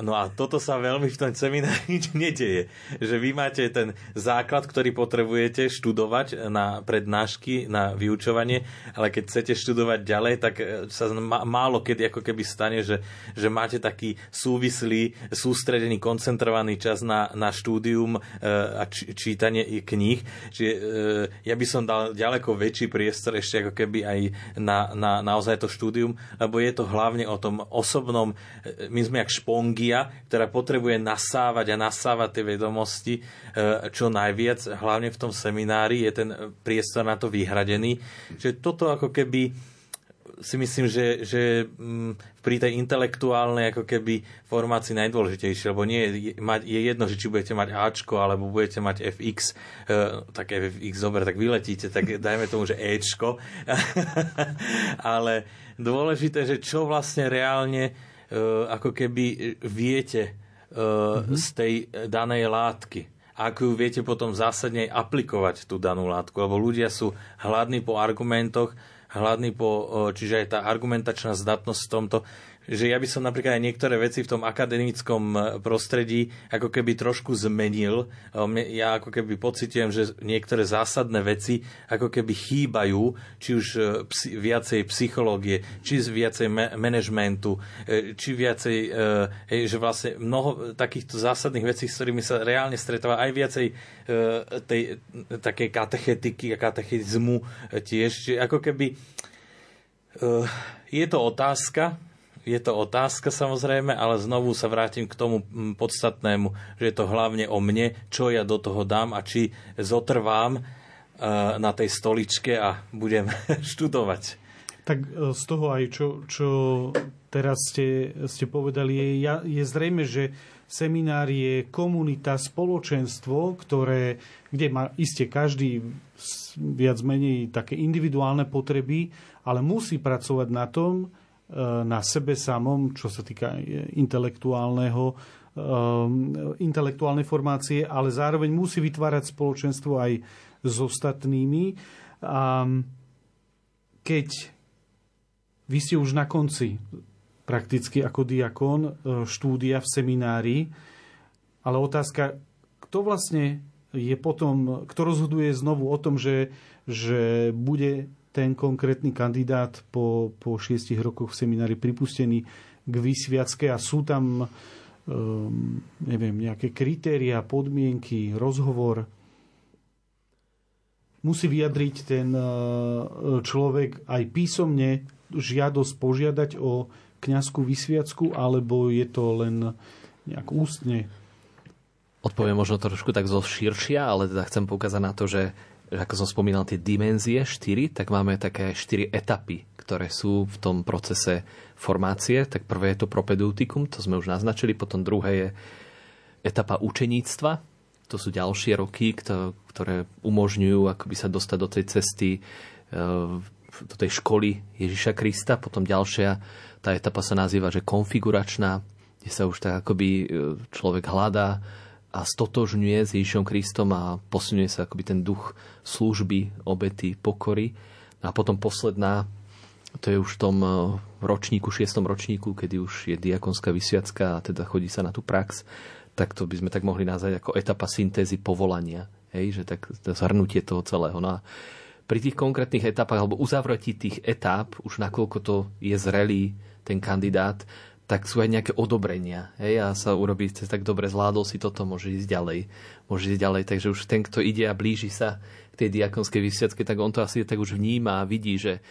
No 0.02 0.18
a 0.18 0.30
toto 0.34 0.58
sa 0.58 0.82
veľmi 0.82 1.08
v 1.10 1.18
tom 1.20 1.32
seminári 1.34 2.02
nedeje. 2.18 2.68
Že 2.98 3.16
vy 3.22 3.30
máte 3.36 3.64
ten 3.70 3.94
základ, 4.18 4.66
ktorý 4.66 4.94
potrebujete 4.94 5.70
študovať 5.70 6.50
na 6.50 6.82
prednášky, 6.82 7.70
na 7.70 7.94
vyučovanie, 7.94 8.66
ale 8.98 9.14
keď 9.14 9.24
chcete 9.30 9.54
študovať 9.54 10.00
ďalej, 10.02 10.34
tak 10.42 10.54
e, 10.60 10.66
sa 10.90 11.10
málo 11.46 11.86
kedy 11.86 12.10
ako 12.10 12.22
keby 12.26 12.44
stane, 12.46 12.80
že, 12.82 13.02
že 13.38 13.48
máte 13.48 13.78
taký 13.78 14.18
súvislý, 14.34 15.14
sústredený, 15.30 16.02
koncentrovaný 16.02 16.82
čas 16.82 17.06
na, 17.06 17.30
na 17.38 17.54
štúdium 17.54 18.18
a 18.42 18.84
čítanie 18.92 19.64
kníh. 19.84 20.20
Čiže 20.54 20.74
ja 21.46 21.56
by 21.56 21.66
som 21.68 21.86
dal 21.86 22.14
ďaleko 22.14 22.58
väčší 22.58 22.88
priestor 22.90 23.38
ešte 23.38 23.66
ako 23.66 23.72
keby 23.74 24.00
aj 24.04 24.20
na, 24.58 24.92
na 24.94 25.12
naozaj 25.22 25.62
to 25.62 25.68
štúdium, 25.70 26.18
lebo 26.38 26.58
je 26.60 26.72
to 26.74 26.84
hlavne 26.88 27.26
o 27.26 27.38
tom 27.38 27.64
osobnom, 27.70 28.34
my 28.90 29.02
sme 29.02 29.22
jak 29.24 29.32
špongia, 29.52 30.08
ktorá 30.32 30.48
potrebuje 30.48 30.96
nasávať 31.04 31.76
a 31.76 31.82
nasávať 31.92 32.40
tie 32.40 32.44
vedomosti 32.56 33.20
e, 33.20 33.22
čo 33.92 34.08
najviac, 34.08 34.80
hlavne 34.80 35.12
v 35.12 35.20
tom 35.20 35.36
seminári 35.36 36.08
je 36.08 36.12
ten 36.16 36.30
priestor 36.64 37.04
na 37.04 37.20
to 37.20 37.28
vyhradený. 37.28 38.00
Čiže 38.40 38.64
toto 38.64 38.88
ako 38.88 39.12
keby 39.12 39.52
si 40.40 40.56
myslím, 40.56 40.88
že, 40.88 41.28
že 41.28 41.68
mm, 41.68 42.40
pri 42.40 42.64
tej 42.64 42.80
intelektuálnej 42.80 43.76
ako 43.76 43.84
keby 43.84 44.24
formácii 44.48 44.96
najdôležitejšie, 44.96 45.70
lebo 45.76 45.84
nie 45.84 46.00
je, 46.00 46.10
je 46.64 46.80
jedno, 46.80 47.06
že 47.12 47.20
či 47.20 47.28
budete 47.28 47.52
mať 47.52 47.76
Ačko 47.76 48.24
alebo 48.24 48.48
budete 48.48 48.80
mať 48.80 49.04
FX, 49.20 49.52
e, 49.92 50.24
tak 50.32 50.48
FX, 50.56 50.96
dobre, 51.04 51.28
tak 51.28 51.36
vyletíte, 51.36 51.92
tak 51.92 52.08
dajme 52.08 52.48
tomu, 52.48 52.64
že 52.64 52.80
Ečko. 52.80 53.36
Ale 55.12 55.44
dôležité, 55.76 56.48
že 56.48 56.64
čo 56.64 56.88
vlastne 56.88 57.28
reálne 57.28 58.11
ako 58.72 58.96
keby 58.96 59.60
viete 59.60 60.40
mm-hmm. 60.72 61.36
z 61.36 61.46
tej 61.52 61.74
danej 62.08 62.48
látky 62.48 63.12
ako 63.42 63.62
ju 63.64 63.74
viete 63.74 64.02
potom 64.06 64.38
zásadne 64.38 64.86
aplikovať 64.86 65.66
tú 65.66 65.82
danú 65.82 66.06
látku, 66.06 66.38
lebo 66.38 66.62
ľudia 66.62 66.94
sú 66.94 67.16
hladní 67.42 67.82
po 67.82 67.98
argumentoch, 67.98 68.78
hladný 69.12 69.50
po, 69.56 69.90
čiže 70.14 70.46
aj 70.46 70.48
tá 70.54 70.60
argumentačná 70.68 71.34
zdatnosť 71.34 71.82
v 71.82 71.92
tomto, 71.92 72.18
že 72.70 72.94
ja 72.94 72.98
by 73.02 73.08
som 73.10 73.26
napríklad 73.26 73.58
aj 73.58 73.64
niektoré 73.64 73.98
veci 73.98 74.22
v 74.22 74.38
tom 74.38 74.46
akademickom 74.46 75.24
e, 75.34 75.40
prostredí 75.66 76.30
ako 76.54 76.70
keby 76.70 76.94
trošku 76.94 77.34
zmenil. 77.34 78.06
Ja 78.70 79.02
ako 79.02 79.10
keby 79.10 79.42
pocitujem, 79.42 79.90
že 79.90 80.14
niektoré 80.22 80.62
zásadné 80.62 81.26
veci 81.26 81.66
ako 81.90 82.14
keby 82.14 82.34
chýbajú, 82.38 83.18
či 83.42 83.50
už 83.58 83.66
e, 83.76 83.82
psi, 84.06 84.38
viacej 84.38 84.82
psychológie, 84.94 85.66
či 85.82 85.98
viacej 86.06 86.48
manažmentu, 86.78 87.58
e, 87.90 88.14
či 88.14 88.38
viacej, 88.38 88.78
že 89.50 89.78
vlastne 89.82 90.22
mnoho 90.22 90.78
takýchto 90.78 91.18
zásadných 91.18 91.66
vecí, 91.66 91.90
s 91.90 91.98
ktorými 91.98 92.22
sa 92.22 92.46
reálne 92.46 92.78
stretáva, 92.78 93.22
aj 93.22 93.32
viacej 93.34 93.68
tej 94.66 94.82
takej 95.30 95.70
katechetiky 95.72 96.54
a 96.54 96.62
katechizmu 96.62 97.42
tiež. 97.72 98.12
Čiže 98.12 98.40
ako 98.42 98.58
keby 98.60 98.86
je 100.92 101.06
to 101.08 101.18
otázka, 101.18 101.96
je 102.46 102.60
to 102.60 102.72
otázka 102.74 103.30
samozrejme, 103.30 103.94
ale 103.94 104.18
znovu 104.18 104.54
sa 104.58 104.66
vrátim 104.66 105.06
k 105.06 105.18
tomu 105.18 105.46
podstatnému, 105.78 106.54
že 106.82 106.90
je 106.90 106.96
to 106.96 107.06
hlavne 107.06 107.46
o 107.46 107.62
mne, 107.62 107.94
čo 108.10 108.34
ja 108.34 108.42
do 108.42 108.58
toho 108.58 108.82
dám 108.82 109.14
a 109.14 109.22
či 109.22 109.54
zotrvám 109.78 110.58
e, 110.58 110.62
na 111.62 111.72
tej 111.74 111.90
stoličke 111.90 112.58
a 112.58 112.82
budem 112.90 113.30
študovať. 113.72 114.42
Tak 114.82 114.98
e, 115.06 115.10
z 115.38 115.44
toho 115.46 115.66
aj, 115.70 115.84
čo, 115.94 116.08
čo 116.26 116.48
teraz 117.30 117.62
ste, 117.70 118.18
ste 118.26 118.50
povedali, 118.50 119.22
je, 119.22 119.34
je 119.46 119.64
zrejme, 119.64 120.04
že 120.04 120.34
seminár 120.72 121.28
je 121.28 121.68
komunita, 121.68 122.40
spoločenstvo, 122.40 123.60
ktoré, 123.60 124.24
kde 124.50 124.68
má 124.72 124.96
iste 124.96 125.28
každý 125.28 125.84
viac 126.56 127.04
menej 127.04 127.52
také 127.52 127.76
individuálne 127.76 128.48
potreby, 128.48 129.12
ale 129.44 129.60
musí 129.60 130.00
pracovať 130.00 130.48
na 130.48 130.66
tom, 130.72 131.12
na 131.84 132.00
sebe 132.00 132.40
samom, 132.40 132.96
čo 132.96 133.12
sa 133.12 133.28
týka 133.28 133.60
intelektuálneho, 133.92 135.04
um, 135.12 136.56
intelektuálnej 136.64 137.28
formácie, 137.28 137.84
ale 137.84 138.08
zároveň 138.08 138.48
musí 138.48 138.80
vytvárať 138.80 139.36
spoločenstvo 139.36 140.00
aj 140.00 140.12
s 140.64 140.76
ostatnými. 140.80 141.76
A 142.24 142.64
keď 144.02 144.28
vy 145.68 145.80
ste 145.80 145.96
už 146.00 146.16
na 146.16 146.24
konci 146.24 146.80
prakticky 147.44 148.00
ako 148.00 148.22
diakon 148.24 148.82
štúdia 149.28 149.84
v 149.84 149.88
seminári, 149.92 150.58
ale 151.68 151.78
otázka, 151.78 152.40
kto 152.80 152.98
vlastne 153.04 153.60
je 153.92 154.16
potom, 154.16 154.88
kto 154.88 155.02
rozhoduje 155.04 155.52
znovu 155.52 155.92
o 155.92 155.98
tom, 156.00 156.16
že, 156.16 156.56
že 156.88 157.52
bude 157.52 158.08
ten 158.32 158.56
konkrétny 158.56 159.12
kandidát 159.12 159.84
po, 159.92 160.32
po 160.40 160.56
šiestich 160.56 161.00
rokoch 161.00 161.36
v 161.36 161.40
seminári 161.44 161.76
pripustený 161.76 162.48
k 162.88 162.96
vysviacke 162.96 163.68
a 163.68 163.78
sú 163.78 164.08
tam 164.08 164.48
um, 164.48 165.80
neviem, 166.04 166.36
nejaké 166.36 166.72
kritéria, 166.72 167.44
podmienky, 167.44 168.34
rozhovor. 168.34 169.06
Musí 171.22 171.46
vyjadriť 171.46 171.96
ten 172.08 172.34
uh, 172.34 173.40
človek 173.46 174.10
aj 174.10 174.24
písomne 174.34 175.06
žiadosť 175.30 175.94
požiadať 176.02 176.52
o 176.58 176.90
kňazskú 177.22 177.62
vysviacku, 177.62 178.34
alebo 178.34 178.90
je 178.90 179.06
to 179.06 179.46
len 179.46 179.56
nejak 180.26 180.50
ústne? 180.50 181.06
Odpoviem 182.26 182.58
možno 182.58 182.82
trošku 182.82 183.14
tak 183.14 183.30
zo 183.30 183.42
širšia, 183.42 184.02
ale 184.02 184.30
teda 184.30 184.46
chcem 184.50 184.66
poukázať 184.66 185.02
na 185.02 185.14
to, 185.14 185.26
že 185.30 185.54
ako 185.92 186.24
som 186.24 186.28
spomínal, 186.28 186.64
tie 186.64 186.80
dimenzie 186.80 187.44
4, 187.44 187.92
tak 187.92 188.08
máme 188.16 188.40
také 188.40 188.72
4 188.72 189.12
etapy, 189.12 189.68
ktoré 189.76 190.08
sú 190.08 190.48
v 190.48 190.58
tom 190.64 190.88
procese 190.88 191.44
formácie. 191.76 192.48
Tak 192.48 192.64
prvé 192.64 192.96
je 192.96 193.04
to 193.04 193.12
propedeutikum, 193.12 193.92
to 193.92 194.00
sme 194.00 194.16
už 194.16 194.32
naznačili, 194.32 194.72
potom 194.72 195.04
druhé 195.04 195.32
je 195.36 195.48
etapa 196.48 196.80
učeníctva, 196.80 197.60
to 198.08 198.16
sú 198.20 198.32
ďalšie 198.32 198.76
roky, 198.76 199.16
ktoré 199.16 200.04
umožňujú 200.24 200.92
akoby 200.92 201.16
sa 201.16 201.32
dostať 201.32 201.58
do 201.60 201.70
tej 201.72 201.84
cesty 201.88 202.30
e, 202.36 202.40
do 203.72 203.96
tej 203.96 204.20
školy 204.20 204.60
Ježiša 204.76 205.16
Krista. 205.16 205.56
Potom 205.56 205.88
ďalšia, 205.88 206.36
tá 206.84 206.92
etapa 206.92 207.24
sa 207.24 207.40
nazýva, 207.40 207.72
že 207.72 207.80
konfiguračná, 207.80 208.84
kde 209.24 209.32
sa 209.32 209.48
už 209.48 209.64
tak 209.64 209.80
akoby 209.80 210.10
e, 210.12 210.26
človek 210.76 211.08
hľadá 211.08 211.64
a 212.12 212.28
stotožňuje 212.28 213.00
s 213.08 213.16
Ježišom 213.16 213.48
Kristom 213.48 213.96
a 213.96 214.20
posunuje 214.28 214.68
sa 214.68 214.84
akoby 214.84 215.04
ten 215.08 215.20
duch 215.24 215.56
služby, 215.88 216.68
obety, 216.68 217.16
pokory. 217.16 217.72
A 218.22 218.36
potom 218.36 218.60
posledná, 218.60 219.26
to 220.04 220.12
je 220.12 220.18
už 220.20 220.36
v 220.36 220.42
tom 220.42 220.58
eh, 220.62 220.72
ročníku, 221.24 221.72
šiestom 221.72 222.04
ročníku, 222.04 222.52
kedy 222.52 222.76
už 222.84 222.94
je 223.16 223.18
diakonská 223.18 223.72
vysviacka 223.72 224.38
a 224.38 224.44
teda 224.44 224.68
chodí 224.68 224.92
sa 224.92 225.02
na 225.02 225.16
tú 225.16 225.24
prax, 225.24 225.64
tak 226.14 226.36
to 226.36 226.44
by 226.44 226.60
sme 226.60 226.70
tak 226.70 226.84
mohli 226.84 227.08
nazvať 227.08 227.40
ako 227.40 227.56
etapa 227.56 227.88
syntézy 227.88 228.36
povolania. 228.36 229.08
Hej, 229.32 229.64
že 229.64 229.64
tak 229.64 229.88
to 230.04 230.12
zhrnutie 230.12 230.60
toho 230.60 230.84
celého. 230.84 231.16
No 231.24 231.40
a 231.40 231.44
pri 232.04 232.20
tých 232.20 232.36
konkrétnych 232.36 232.84
etapách 232.84 233.24
alebo 233.24 233.40
uzavretí 233.40 233.96
tých 233.96 234.20
etáp, 234.28 234.76
už 234.84 235.00
nakoľko 235.00 235.38
to 235.40 235.56
je 235.80 235.96
zrelý 235.96 236.52
ten 236.84 237.00
kandidát, 237.00 237.64
tak 238.10 238.28
sú 238.28 238.44
aj 238.44 238.50
nejaké 238.52 238.72
odobrenia. 238.76 239.56
Hej, 239.56 239.74
a 239.80 239.88
sa 239.96 240.12
urobí, 240.12 240.52
tak 240.52 240.84
dobre 240.84 241.08
zvládol 241.08 241.48
si 241.48 241.56
toto, 241.56 241.88
môže 241.88 242.12
ísť 242.12 242.28
ďalej. 242.28 242.60
Môže 243.08 243.32
ísť 243.32 243.42
ďalej. 243.42 243.64
Takže 243.68 243.88
už 243.94 244.00
ten, 244.04 244.22
kto 244.22 244.44
ide 244.44 244.68
a 244.68 244.76
blíži 244.76 245.08
sa 245.08 245.40
k 245.72 245.88
tej 245.88 245.90
diakonskej 246.02 246.42
vysviacke, 246.44 246.84
tak 246.84 247.00
on 247.00 247.16
to 247.16 247.24
asi 247.24 247.48
tak 247.48 247.58
už 247.58 247.80
vníma 247.80 248.20
a 248.20 248.28
vidí, 248.28 248.60
že, 248.60 248.84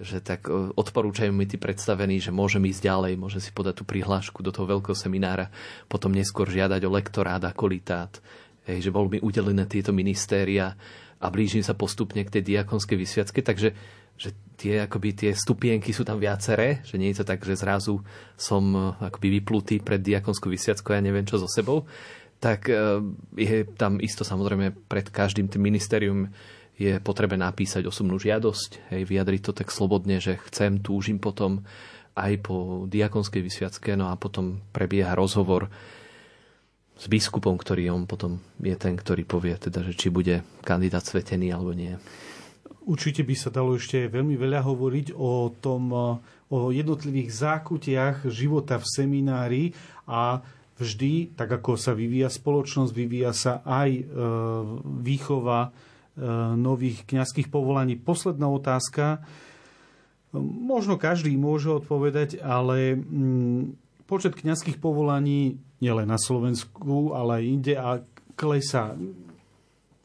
že 0.00 0.24
tak 0.24 0.48
e, 0.48 0.72
odporúčajú 0.72 1.28
mi 1.28 1.44
tí 1.44 1.60
predstavení, 1.60 2.16
že 2.16 2.32
môžem 2.32 2.64
ísť 2.64 2.80
ďalej, 2.80 3.12
môže 3.20 3.44
si 3.44 3.52
podať 3.52 3.80
tú 3.80 3.84
prihlášku 3.84 4.40
do 4.40 4.48
toho 4.48 4.64
veľkého 4.64 4.96
seminára, 4.96 5.52
potom 5.92 6.08
neskôr 6.08 6.48
žiadať 6.48 6.80
o 6.88 6.94
lektorát 6.96 7.44
a 7.44 7.52
kolitát. 7.52 8.16
Hej, 8.64 8.88
že 8.88 8.94
bol 8.94 9.10
mi 9.10 9.20
udelené 9.20 9.68
tieto 9.68 9.92
ministéria 9.92 10.72
a 11.20 11.26
blížim 11.28 11.60
sa 11.60 11.76
postupne 11.76 12.24
k 12.24 12.40
tej 12.40 12.42
diakonskej 12.56 12.96
vysviacke, 12.96 13.44
takže 13.44 13.76
že 14.22 14.30
tie, 14.54 14.86
akoby, 14.86 15.10
tie 15.18 15.30
stupienky 15.34 15.90
sú 15.90 16.06
tam 16.06 16.22
viaceré, 16.22 16.86
že 16.86 16.94
nie 16.94 17.10
je 17.10 17.18
to 17.18 17.34
tak, 17.34 17.42
že 17.42 17.58
zrazu 17.58 17.98
som 18.38 18.62
eh, 18.70 19.10
akoby 19.10 19.42
vyplutý 19.42 19.82
pred 19.82 19.98
diakonskou 19.98 20.46
vysviackou 20.46 20.94
a 20.94 21.02
ja 21.02 21.02
neviem 21.02 21.26
čo 21.26 21.42
so 21.42 21.50
sebou, 21.50 21.90
tak 22.38 22.70
eh, 22.70 23.02
je 23.34 23.66
tam 23.74 23.98
isto 23.98 24.22
samozrejme 24.22 24.86
pred 24.86 25.10
každým 25.10 25.50
tým 25.50 25.66
ministerium 25.66 26.30
je 26.78 27.02
potrebe 27.02 27.34
napísať 27.36 27.84
osobnú 27.84 28.16
žiadosť, 28.16 28.94
hej, 28.94 29.02
vyjadriť 29.04 29.42
to 29.44 29.52
tak 29.52 29.68
slobodne, 29.68 30.22
že 30.22 30.40
chcem, 30.48 30.80
túžim 30.80 31.20
potom 31.20 31.66
aj 32.16 32.32
po 32.44 32.84
diakonskej 32.88 33.42
vysviacke, 33.44 33.92
no 33.96 34.08
a 34.08 34.16
potom 34.16 34.60
prebieha 34.72 35.12
rozhovor 35.12 35.68
s 36.96 37.04
biskupom, 37.08 37.56
ktorý 37.56 37.92
on 37.92 38.04
potom 38.06 38.40
je 38.60 38.76
ten, 38.76 38.94
ktorý 38.94 39.24
povie, 39.24 39.56
teda, 39.56 39.82
že 39.84 39.96
či 39.96 40.08
bude 40.12 40.44
kandidát 40.62 41.02
svetený 41.02 41.50
alebo 41.50 41.72
nie. 41.72 41.96
Určite 42.82 43.22
by 43.22 43.34
sa 43.38 43.54
dalo 43.54 43.78
ešte 43.78 44.10
veľmi 44.10 44.34
veľa 44.34 44.66
hovoriť 44.66 45.14
o 45.14 45.54
tom, 45.62 45.94
o 46.52 46.58
jednotlivých 46.68 47.30
zákutiach 47.30 48.16
života 48.28 48.76
v 48.76 48.86
seminári 48.86 49.64
a 50.04 50.42
vždy, 50.82 51.38
tak 51.38 51.48
ako 51.48 51.78
sa 51.78 51.94
vyvíja 51.94 52.28
spoločnosť, 52.28 52.92
vyvíja 52.92 53.32
sa 53.32 53.62
aj 53.62 53.90
e, 53.92 54.02
výchova 55.06 55.68
e, 55.68 55.70
nových 56.58 57.06
kňazských 57.06 57.48
povolaní. 57.48 57.94
Posledná 57.94 58.50
otázka. 58.50 59.22
Možno 60.42 60.98
každý 60.98 61.36
môže 61.38 61.70
odpovedať, 61.70 62.42
ale 62.42 62.98
mm, 62.98 63.78
počet 64.10 64.34
kňazských 64.34 64.82
povolaní 64.82 65.60
nielen 65.78 66.08
na 66.10 66.18
Slovensku, 66.18 67.14
ale 67.14 67.40
aj 67.40 67.44
inde 67.46 67.74
a 67.78 68.02
klesá 68.34 68.96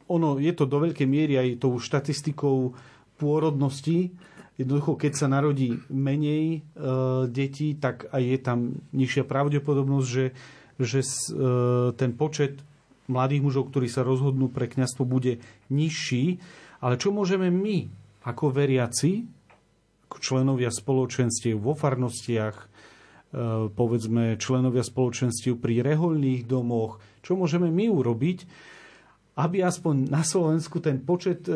ono 0.08 0.40
je 0.40 0.52
to 0.56 0.64
do 0.64 0.80
veľkej 0.80 1.04
miery 1.04 1.36
aj 1.36 1.62
tou 1.62 1.76
štatistikou 1.76 2.72
pôrodnosti. 3.20 4.16
Jednoducho, 4.58 4.98
keď 4.98 5.12
sa 5.14 5.30
narodí 5.30 5.78
menej 5.86 6.44
e, 6.50 6.60
detí, 7.30 7.78
tak 7.78 8.10
aj 8.10 8.22
je 8.24 8.38
tam 8.42 8.58
nižšia 8.90 9.22
pravdepodobnosť, 9.22 10.08
že, 10.08 10.26
že 10.82 11.00
e, 11.04 11.08
ten 11.94 12.10
počet 12.16 12.58
mladých 13.06 13.44
mužov, 13.44 13.70
ktorí 13.70 13.86
sa 13.86 14.02
rozhodnú 14.02 14.50
pre 14.50 14.66
kňazstvo, 14.66 15.06
bude 15.06 15.38
nižší. 15.70 16.42
Ale 16.82 16.98
čo 16.98 17.14
môžeme 17.14 17.54
my, 17.54 17.86
ako 18.26 18.50
veriaci, 18.50 19.30
ako 20.10 20.16
členovia 20.18 20.74
spoločenstiev 20.74 21.54
vo 21.54 21.78
farnostiach, 21.78 22.56
e, 22.58 22.66
povedzme 23.70 24.40
členovia 24.42 24.82
spoločenstiev 24.82 25.60
pri 25.60 25.86
rehoľných 25.86 26.48
domoch, 26.50 26.98
čo 27.22 27.38
môžeme 27.38 27.70
my 27.70 27.92
urobiť, 27.92 28.38
aby 29.38 29.62
aspoň 29.62 30.10
na 30.10 30.26
Slovensku 30.26 30.82
ten 30.82 30.98
počet 30.98 31.46
e, 31.46 31.54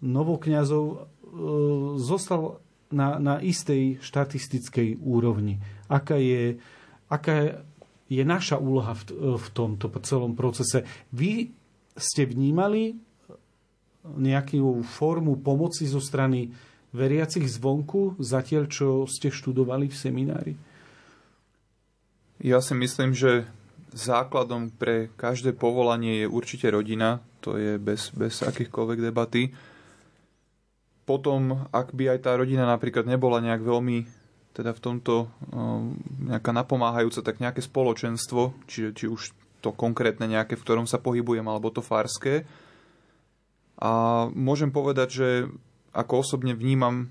novokňazov 0.00 0.84
e, 0.88 0.96
zostal 2.00 2.64
na, 2.88 3.20
na 3.20 3.36
istej 3.36 4.00
štatistickej 4.00 4.96
úrovni. 5.04 5.60
Aká 5.92 6.16
je, 6.16 6.56
aká 7.12 7.60
je 8.08 8.22
naša 8.24 8.56
úloha 8.56 8.96
v, 8.96 9.36
v 9.36 9.46
tomto 9.52 9.92
celom 10.00 10.32
procese? 10.32 10.88
Vy 11.12 11.52
ste 11.92 12.24
vnímali 12.24 12.96
nejakú 14.02 14.80
formu 14.82 15.36
pomoci 15.36 15.84
zo 15.84 16.00
strany 16.00 16.48
veriacich 16.92 17.44
zvonku, 17.48 18.20
zatiaľ 18.20 18.68
čo 18.68 18.88
ste 19.08 19.32
študovali 19.32 19.88
v 19.88 19.96
seminári? 19.96 20.54
Ja 22.42 22.58
si 22.58 22.74
myslím, 22.74 23.14
že 23.14 23.46
základom 23.92 24.72
pre 24.74 25.12
každé 25.14 25.52
povolanie 25.56 26.24
je 26.24 26.26
určite 26.28 26.66
rodina, 26.68 27.20
to 27.44 27.60
je 27.60 27.76
bez, 27.76 28.10
bez 28.16 28.40
akýchkoľvek 28.42 28.98
debaty. 28.98 29.52
Potom, 31.02 31.68
ak 31.74 31.92
by 31.92 32.16
aj 32.16 32.18
tá 32.24 32.32
rodina 32.38 32.64
napríklad 32.64 33.04
nebola 33.04 33.42
nejak 33.42 33.62
veľmi 33.62 34.22
teda 34.52 34.76
v 34.76 34.80
tomto 34.84 35.32
um, 35.48 35.96
nejaká 36.28 36.52
napomáhajúca, 36.52 37.24
tak 37.24 37.40
nejaké 37.40 37.64
spoločenstvo, 37.64 38.52
či, 38.68 38.92
či 38.92 39.08
už 39.08 39.32
to 39.64 39.72
konkrétne 39.72 40.28
nejaké, 40.28 40.60
v 40.60 40.64
ktorom 40.64 40.84
sa 40.84 41.00
pohybujem, 41.00 41.44
alebo 41.48 41.72
to 41.72 41.80
farské. 41.80 42.44
A 43.80 44.26
môžem 44.36 44.68
povedať, 44.68 45.08
že 45.08 45.28
ako 45.96 46.20
osobne 46.20 46.52
vnímam 46.52 47.08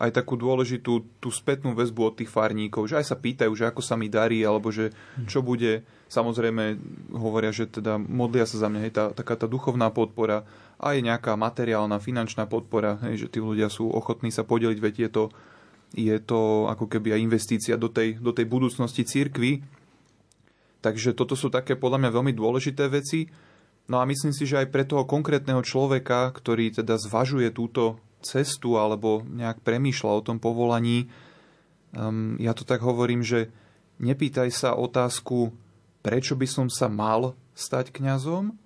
aj 0.00 0.16
takú 0.16 0.40
dôležitú 0.40 1.20
tú 1.20 1.28
spätnú 1.28 1.76
väzbu 1.76 2.00
od 2.08 2.14
tých 2.16 2.32
farníkov, 2.32 2.88
že 2.88 2.96
aj 2.96 3.12
sa 3.12 3.20
pýtajú, 3.20 3.52
že 3.52 3.68
ako 3.68 3.84
sa 3.84 4.00
mi 4.00 4.08
darí, 4.08 4.40
alebo 4.40 4.72
že 4.72 4.96
čo 5.28 5.44
bude. 5.44 5.84
Samozrejme 6.08 6.80
hovoria, 7.12 7.52
že 7.52 7.68
teda 7.68 8.00
modlia 8.00 8.48
sa 8.48 8.56
za 8.56 8.72
mňa, 8.72 8.80
hej, 8.80 8.92
tá, 8.96 9.04
taká 9.12 9.36
tá 9.36 9.44
duchovná 9.44 9.92
podpora, 9.92 10.48
aj 10.80 10.96
nejaká 11.04 11.36
materiálna, 11.36 12.00
finančná 12.00 12.48
podpora, 12.48 12.96
hej, 13.04 13.28
že 13.28 13.36
tí 13.36 13.44
ľudia 13.44 13.68
sú 13.68 13.92
ochotní 13.92 14.32
sa 14.32 14.40
podeliť, 14.40 14.78
veď 14.80 14.94
je 14.96 15.10
to, 15.12 15.24
je 15.92 16.16
to 16.24 16.64
ako 16.72 16.88
keby 16.88 17.12
aj 17.12 17.20
investícia 17.20 17.76
do 17.76 17.92
tej, 17.92 18.16
do 18.16 18.32
tej 18.32 18.48
budúcnosti 18.48 19.04
církvy. 19.04 19.60
Takže 20.80 21.12
toto 21.12 21.36
sú 21.36 21.52
také 21.52 21.76
podľa 21.76 22.08
mňa 22.08 22.10
veľmi 22.16 22.32
dôležité 22.32 22.88
veci. 22.88 23.28
No 23.84 24.00
a 24.00 24.08
myslím 24.08 24.32
si, 24.32 24.48
že 24.48 24.64
aj 24.64 24.72
pre 24.72 24.88
toho 24.88 25.04
konkrétneho 25.04 25.60
človeka, 25.60 26.32
ktorý 26.32 26.72
teda 26.72 26.96
zvažuje 26.96 27.52
túto 27.52 28.00
cestu 28.20 28.76
alebo 28.76 29.24
nejak 29.24 29.64
premýšľa 29.64 30.10
o 30.10 30.24
tom 30.24 30.38
povolaní, 30.38 31.08
um, 31.96 32.36
ja 32.40 32.52
to 32.52 32.64
tak 32.64 32.84
hovorím, 32.84 33.24
že 33.24 33.50
nepýtaj 34.00 34.48
sa 34.52 34.76
otázku, 34.76 35.52
prečo 36.00 36.36
by 36.36 36.46
som 36.48 36.66
sa 36.72 36.88
mal 36.88 37.36
stať 37.52 37.92
kňazom, 37.92 38.56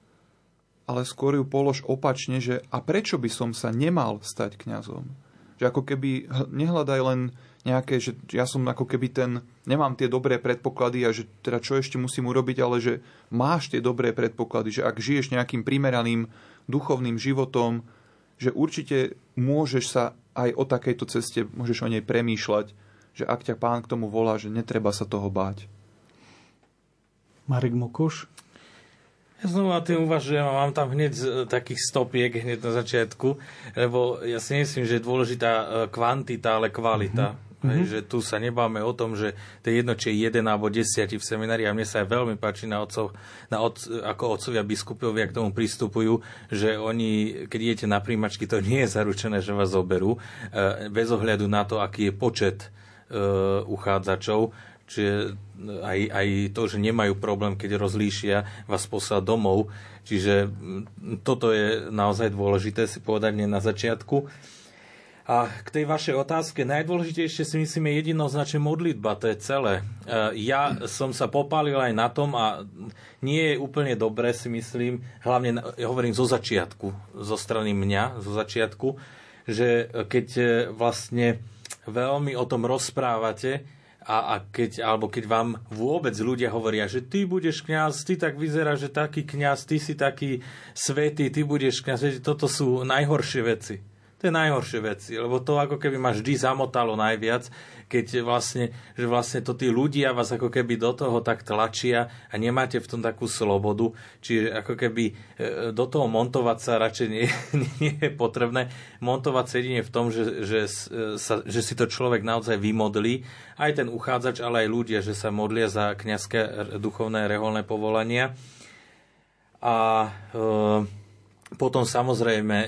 ale 0.85 1.03
skôr 1.09 1.41
ju 1.41 1.45
polož 1.49 1.81
opačne, 1.89 2.39
že 2.39 2.61
a 2.69 2.79
prečo 2.85 3.17
by 3.17 3.31
som 3.33 3.51
sa 3.57 3.73
nemal 3.73 4.21
stať 4.21 4.61
kňazom. 4.61 5.09
Že 5.57 5.65
ako 5.71 5.83
keby 5.87 6.11
nehľadaj 6.53 7.01
len 7.01 7.21
nejaké, 7.65 7.97
že 7.97 8.13
ja 8.37 8.45
som 8.45 8.61
ako 8.69 8.85
keby 8.85 9.09
ten, 9.09 9.31
nemám 9.65 9.97
tie 9.97 10.05
dobré 10.05 10.37
predpoklady 10.37 11.09
a 11.09 11.11
že 11.17 11.25
teda 11.41 11.65
čo 11.65 11.81
ešte 11.81 11.97
musím 11.97 12.29
urobiť, 12.29 12.61
ale 12.61 12.77
že 12.79 13.01
máš 13.33 13.73
tie 13.73 13.81
dobré 13.81 14.13
predpoklady, 14.13 14.81
že 14.81 14.83
ak 14.85 15.01
žiješ 15.01 15.33
nejakým 15.33 15.65
primeraným 15.65 16.29
duchovným 16.69 17.17
životom, 17.17 17.81
že 18.45 18.51
určite 18.53 19.16
môžeš 19.41 19.85
sa 19.89 20.05
aj 20.37 20.51
o 20.53 20.65
takejto 20.69 21.05
ceste, 21.09 21.41
môžeš 21.57 21.87
o 21.87 21.89
nej 21.89 22.05
premýšľať, 22.05 22.77
že 23.15 23.25
ak 23.25 23.47
ťa 23.47 23.57
pán 23.57 23.81
k 23.81 23.91
tomu 23.95 24.11
volá, 24.11 24.37
že 24.37 24.51
netreba 24.51 24.91
sa 24.91 25.07
toho 25.07 25.31
báť. 25.31 25.71
Marek 27.47 27.77
Mokoš? 27.77 28.27
Ja 29.45 29.53
znova 29.53 29.85
tým 29.85 30.09
uvažujem 30.09 30.41
a 30.41 30.57
mám 30.65 30.73
tam 30.73 30.89
hneď 30.97 31.45
takých 31.53 31.77
stopiek 31.77 32.33
hneď 32.33 32.65
na 32.65 32.73
začiatku, 32.81 33.37
lebo 33.77 34.25
ja 34.25 34.41
si 34.41 34.57
myslím, 34.57 34.89
že 34.89 34.97
je 34.97 35.05
dôležitá 35.05 35.53
e, 35.53 35.66
kvantita, 35.93 36.57
ale 36.57 36.73
kvalita. 36.73 37.37
Mm-hmm. 37.37 37.54
Mm-hmm. 37.65 37.89
Že 37.89 37.99
tu 38.05 38.20
sa 38.20 38.36
nebáme 38.36 38.85
o 38.85 38.93
tom, 38.93 39.16
že 39.16 39.32
to 39.65 39.73
je 39.73 39.81
jedno, 39.81 39.97
či 39.97 40.12
je 40.12 40.28
jeden 40.28 40.45
alebo 40.45 40.69
desiatí 40.69 41.16
v 41.16 41.24
seminári 41.24 41.65
a 41.65 41.73
mne 41.73 41.89
sa 41.89 42.05
aj 42.05 42.12
veľmi 42.12 42.36
páči 42.36 42.69
na 42.69 42.85
otcov, 42.85 43.16
na 43.49 43.65
otc, 43.65 44.05
ako 44.05 44.36
otcovia 44.36 44.61
biskupovia 44.61 45.24
k 45.32 45.36
tomu 45.41 45.57
pristupujú, 45.57 46.20
že 46.53 46.77
oni, 46.77 47.45
keď 47.49 47.61
idete 47.65 47.86
na 47.89 48.05
príjmačky, 48.05 48.45
to 48.45 48.61
nie 48.61 48.85
je 48.85 48.93
zaručené, 48.93 49.41
že 49.41 49.57
vás 49.57 49.73
zoberú, 49.73 50.20
e, 50.20 50.93
bez 50.93 51.09
ohľadu 51.09 51.49
na 51.49 51.65
to, 51.65 51.81
aký 51.81 52.12
je 52.12 52.15
počet 52.15 52.59
uh, 53.11 53.65
uchádzačov, 53.65 54.53
čiže 54.85 55.39
aj, 55.65 55.99
aj 56.12 56.27
to, 56.53 56.62
že 56.69 56.82
nemajú 56.82 57.16
problém, 57.16 57.57
keď 57.57 57.81
rozlíšia, 57.81 58.45
vás 58.69 58.85
poslať 58.85 59.23
domov. 59.24 59.73
Čiže 60.05 60.53
toto 61.24 61.49
je 61.49 61.89
naozaj 61.89 62.36
dôležité 62.36 62.85
si 62.85 63.01
povedať 63.01 63.49
na 63.49 63.61
začiatku. 63.65 64.28
A 65.25 65.49
k 65.49 65.81
tej 65.81 65.85
vašej 65.89 66.21
otázke, 66.21 66.69
najdôležitejšie 66.69 67.49
si 67.49 67.57
myslíme 67.57 67.97
jednoznačne 67.97 68.61
modlitba, 68.61 69.17
to 69.17 69.33
je 69.33 69.41
celé. 69.41 69.81
E, 69.81 70.37
ja 70.45 70.77
som 70.85 71.17
sa 71.17 71.33
popálil 71.33 71.81
aj 71.81 71.93
na 71.97 72.13
tom 72.13 72.37
a 72.37 72.69
nie 73.25 73.57
je 73.57 73.57
úplne 73.57 73.97
dobré 73.97 74.37
si 74.37 74.53
myslím, 74.53 75.01
hlavne 75.25 75.65
ja 75.81 75.89
hovorím 75.89 76.13
zo 76.13 76.29
začiatku, 76.29 77.17
zo 77.17 77.37
strany 77.41 77.73
mňa, 77.73 78.21
zo 78.21 78.37
začiatku, 78.37 79.01
že 79.49 79.89
keď 80.13 80.27
e, 80.37 80.45
vlastne 80.77 81.41
veľmi 81.89 82.37
o 82.37 82.45
tom 82.45 82.69
rozprávate, 82.69 83.65
a, 84.05 84.37
a 84.37 84.45
keď, 84.45 84.85
alebo 84.85 85.09
keď 85.09 85.25
vám 85.25 85.57
vôbec 85.73 86.13
ľudia 86.21 86.53
hovoria, 86.53 86.85
že 86.85 87.01
ty 87.01 87.25
budeš 87.25 87.65
kňaz, 87.65 88.05
ty 88.05 88.21
tak 88.21 88.37
vyzerá, 88.37 88.77
že 88.77 88.93
taký 88.93 89.25
kňaz, 89.25 89.65
ty 89.65 89.81
si 89.81 89.97
taký 89.97 90.45
svetý, 90.77 91.33
ty 91.33 91.41
budeš 91.41 91.81
kňaz, 91.81 92.21
toto 92.21 92.45
sú 92.45 92.85
najhoršie 92.85 93.41
veci 93.41 93.94
to 94.25 94.33
je 94.33 94.41
najhoršie 94.41 94.81
veci, 94.81 95.13
lebo 95.21 95.37
to 95.37 95.61
ako 95.61 95.77
keby 95.77 96.01
ma 96.01 96.17
vždy 96.17 96.33
zamotalo 96.33 96.97
najviac, 96.97 97.53
keď 97.93 98.25
vlastne, 98.25 98.73
že 98.97 99.05
vlastne 99.05 99.45
to 99.45 99.53
tí 99.53 99.69
ľudia 99.69 100.17
vás 100.17 100.33
ako 100.33 100.49
keby 100.49 100.81
do 100.81 100.97
toho 100.97 101.21
tak 101.21 101.45
tlačia 101.45 102.09
a 102.33 102.35
nemáte 102.41 102.81
v 102.81 102.89
tom 102.89 103.05
takú 103.05 103.29
slobodu, 103.29 103.93
čiže 104.25 104.65
ako 104.65 104.81
keby 104.81 105.05
e, 105.13 105.13
do 105.77 105.85
toho 105.85 106.09
montovať 106.09 106.57
sa 106.57 106.81
radšej 106.81 107.09
nie, 107.13 107.29
nie 107.85 108.01
je 108.01 108.09
potrebné. 108.17 108.73
Montovať 109.05 109.45
sa 109.45 109.55
jedine 109.61 109.85
v 109.85 109.93
tom, 109.93 110.09
že, 110.09 110.41
že, 110.41 110.73
e, 110.73 111.21
sa, 111.21 111.45
že 111.45 111.61
si 111.61 111.77
to 111.77 111.85
človek 111.85 112.25
naozaj 112.25 112.57
vymodlí, 112.57 113.29
aj 113.61 113.77
ten 113.77 113.93
uchádzač, 113.93 114.41
ale 114.41 114.65
aj 114.65 114.73
ľudia, 114.73 115.05
že 115.05 115.13
sa 115.13 115.29
modlia 115.29 115.69
za 115.69 115.93
kňazské 115.93 116.81
duchovné 116.81 117.29
reholné 117.29 117.61
povolania. 117.61 118.33
A 119.61 120.09
e, 120.33 121.04
potom 121.57 121.87
samozrejme 121.89 122.59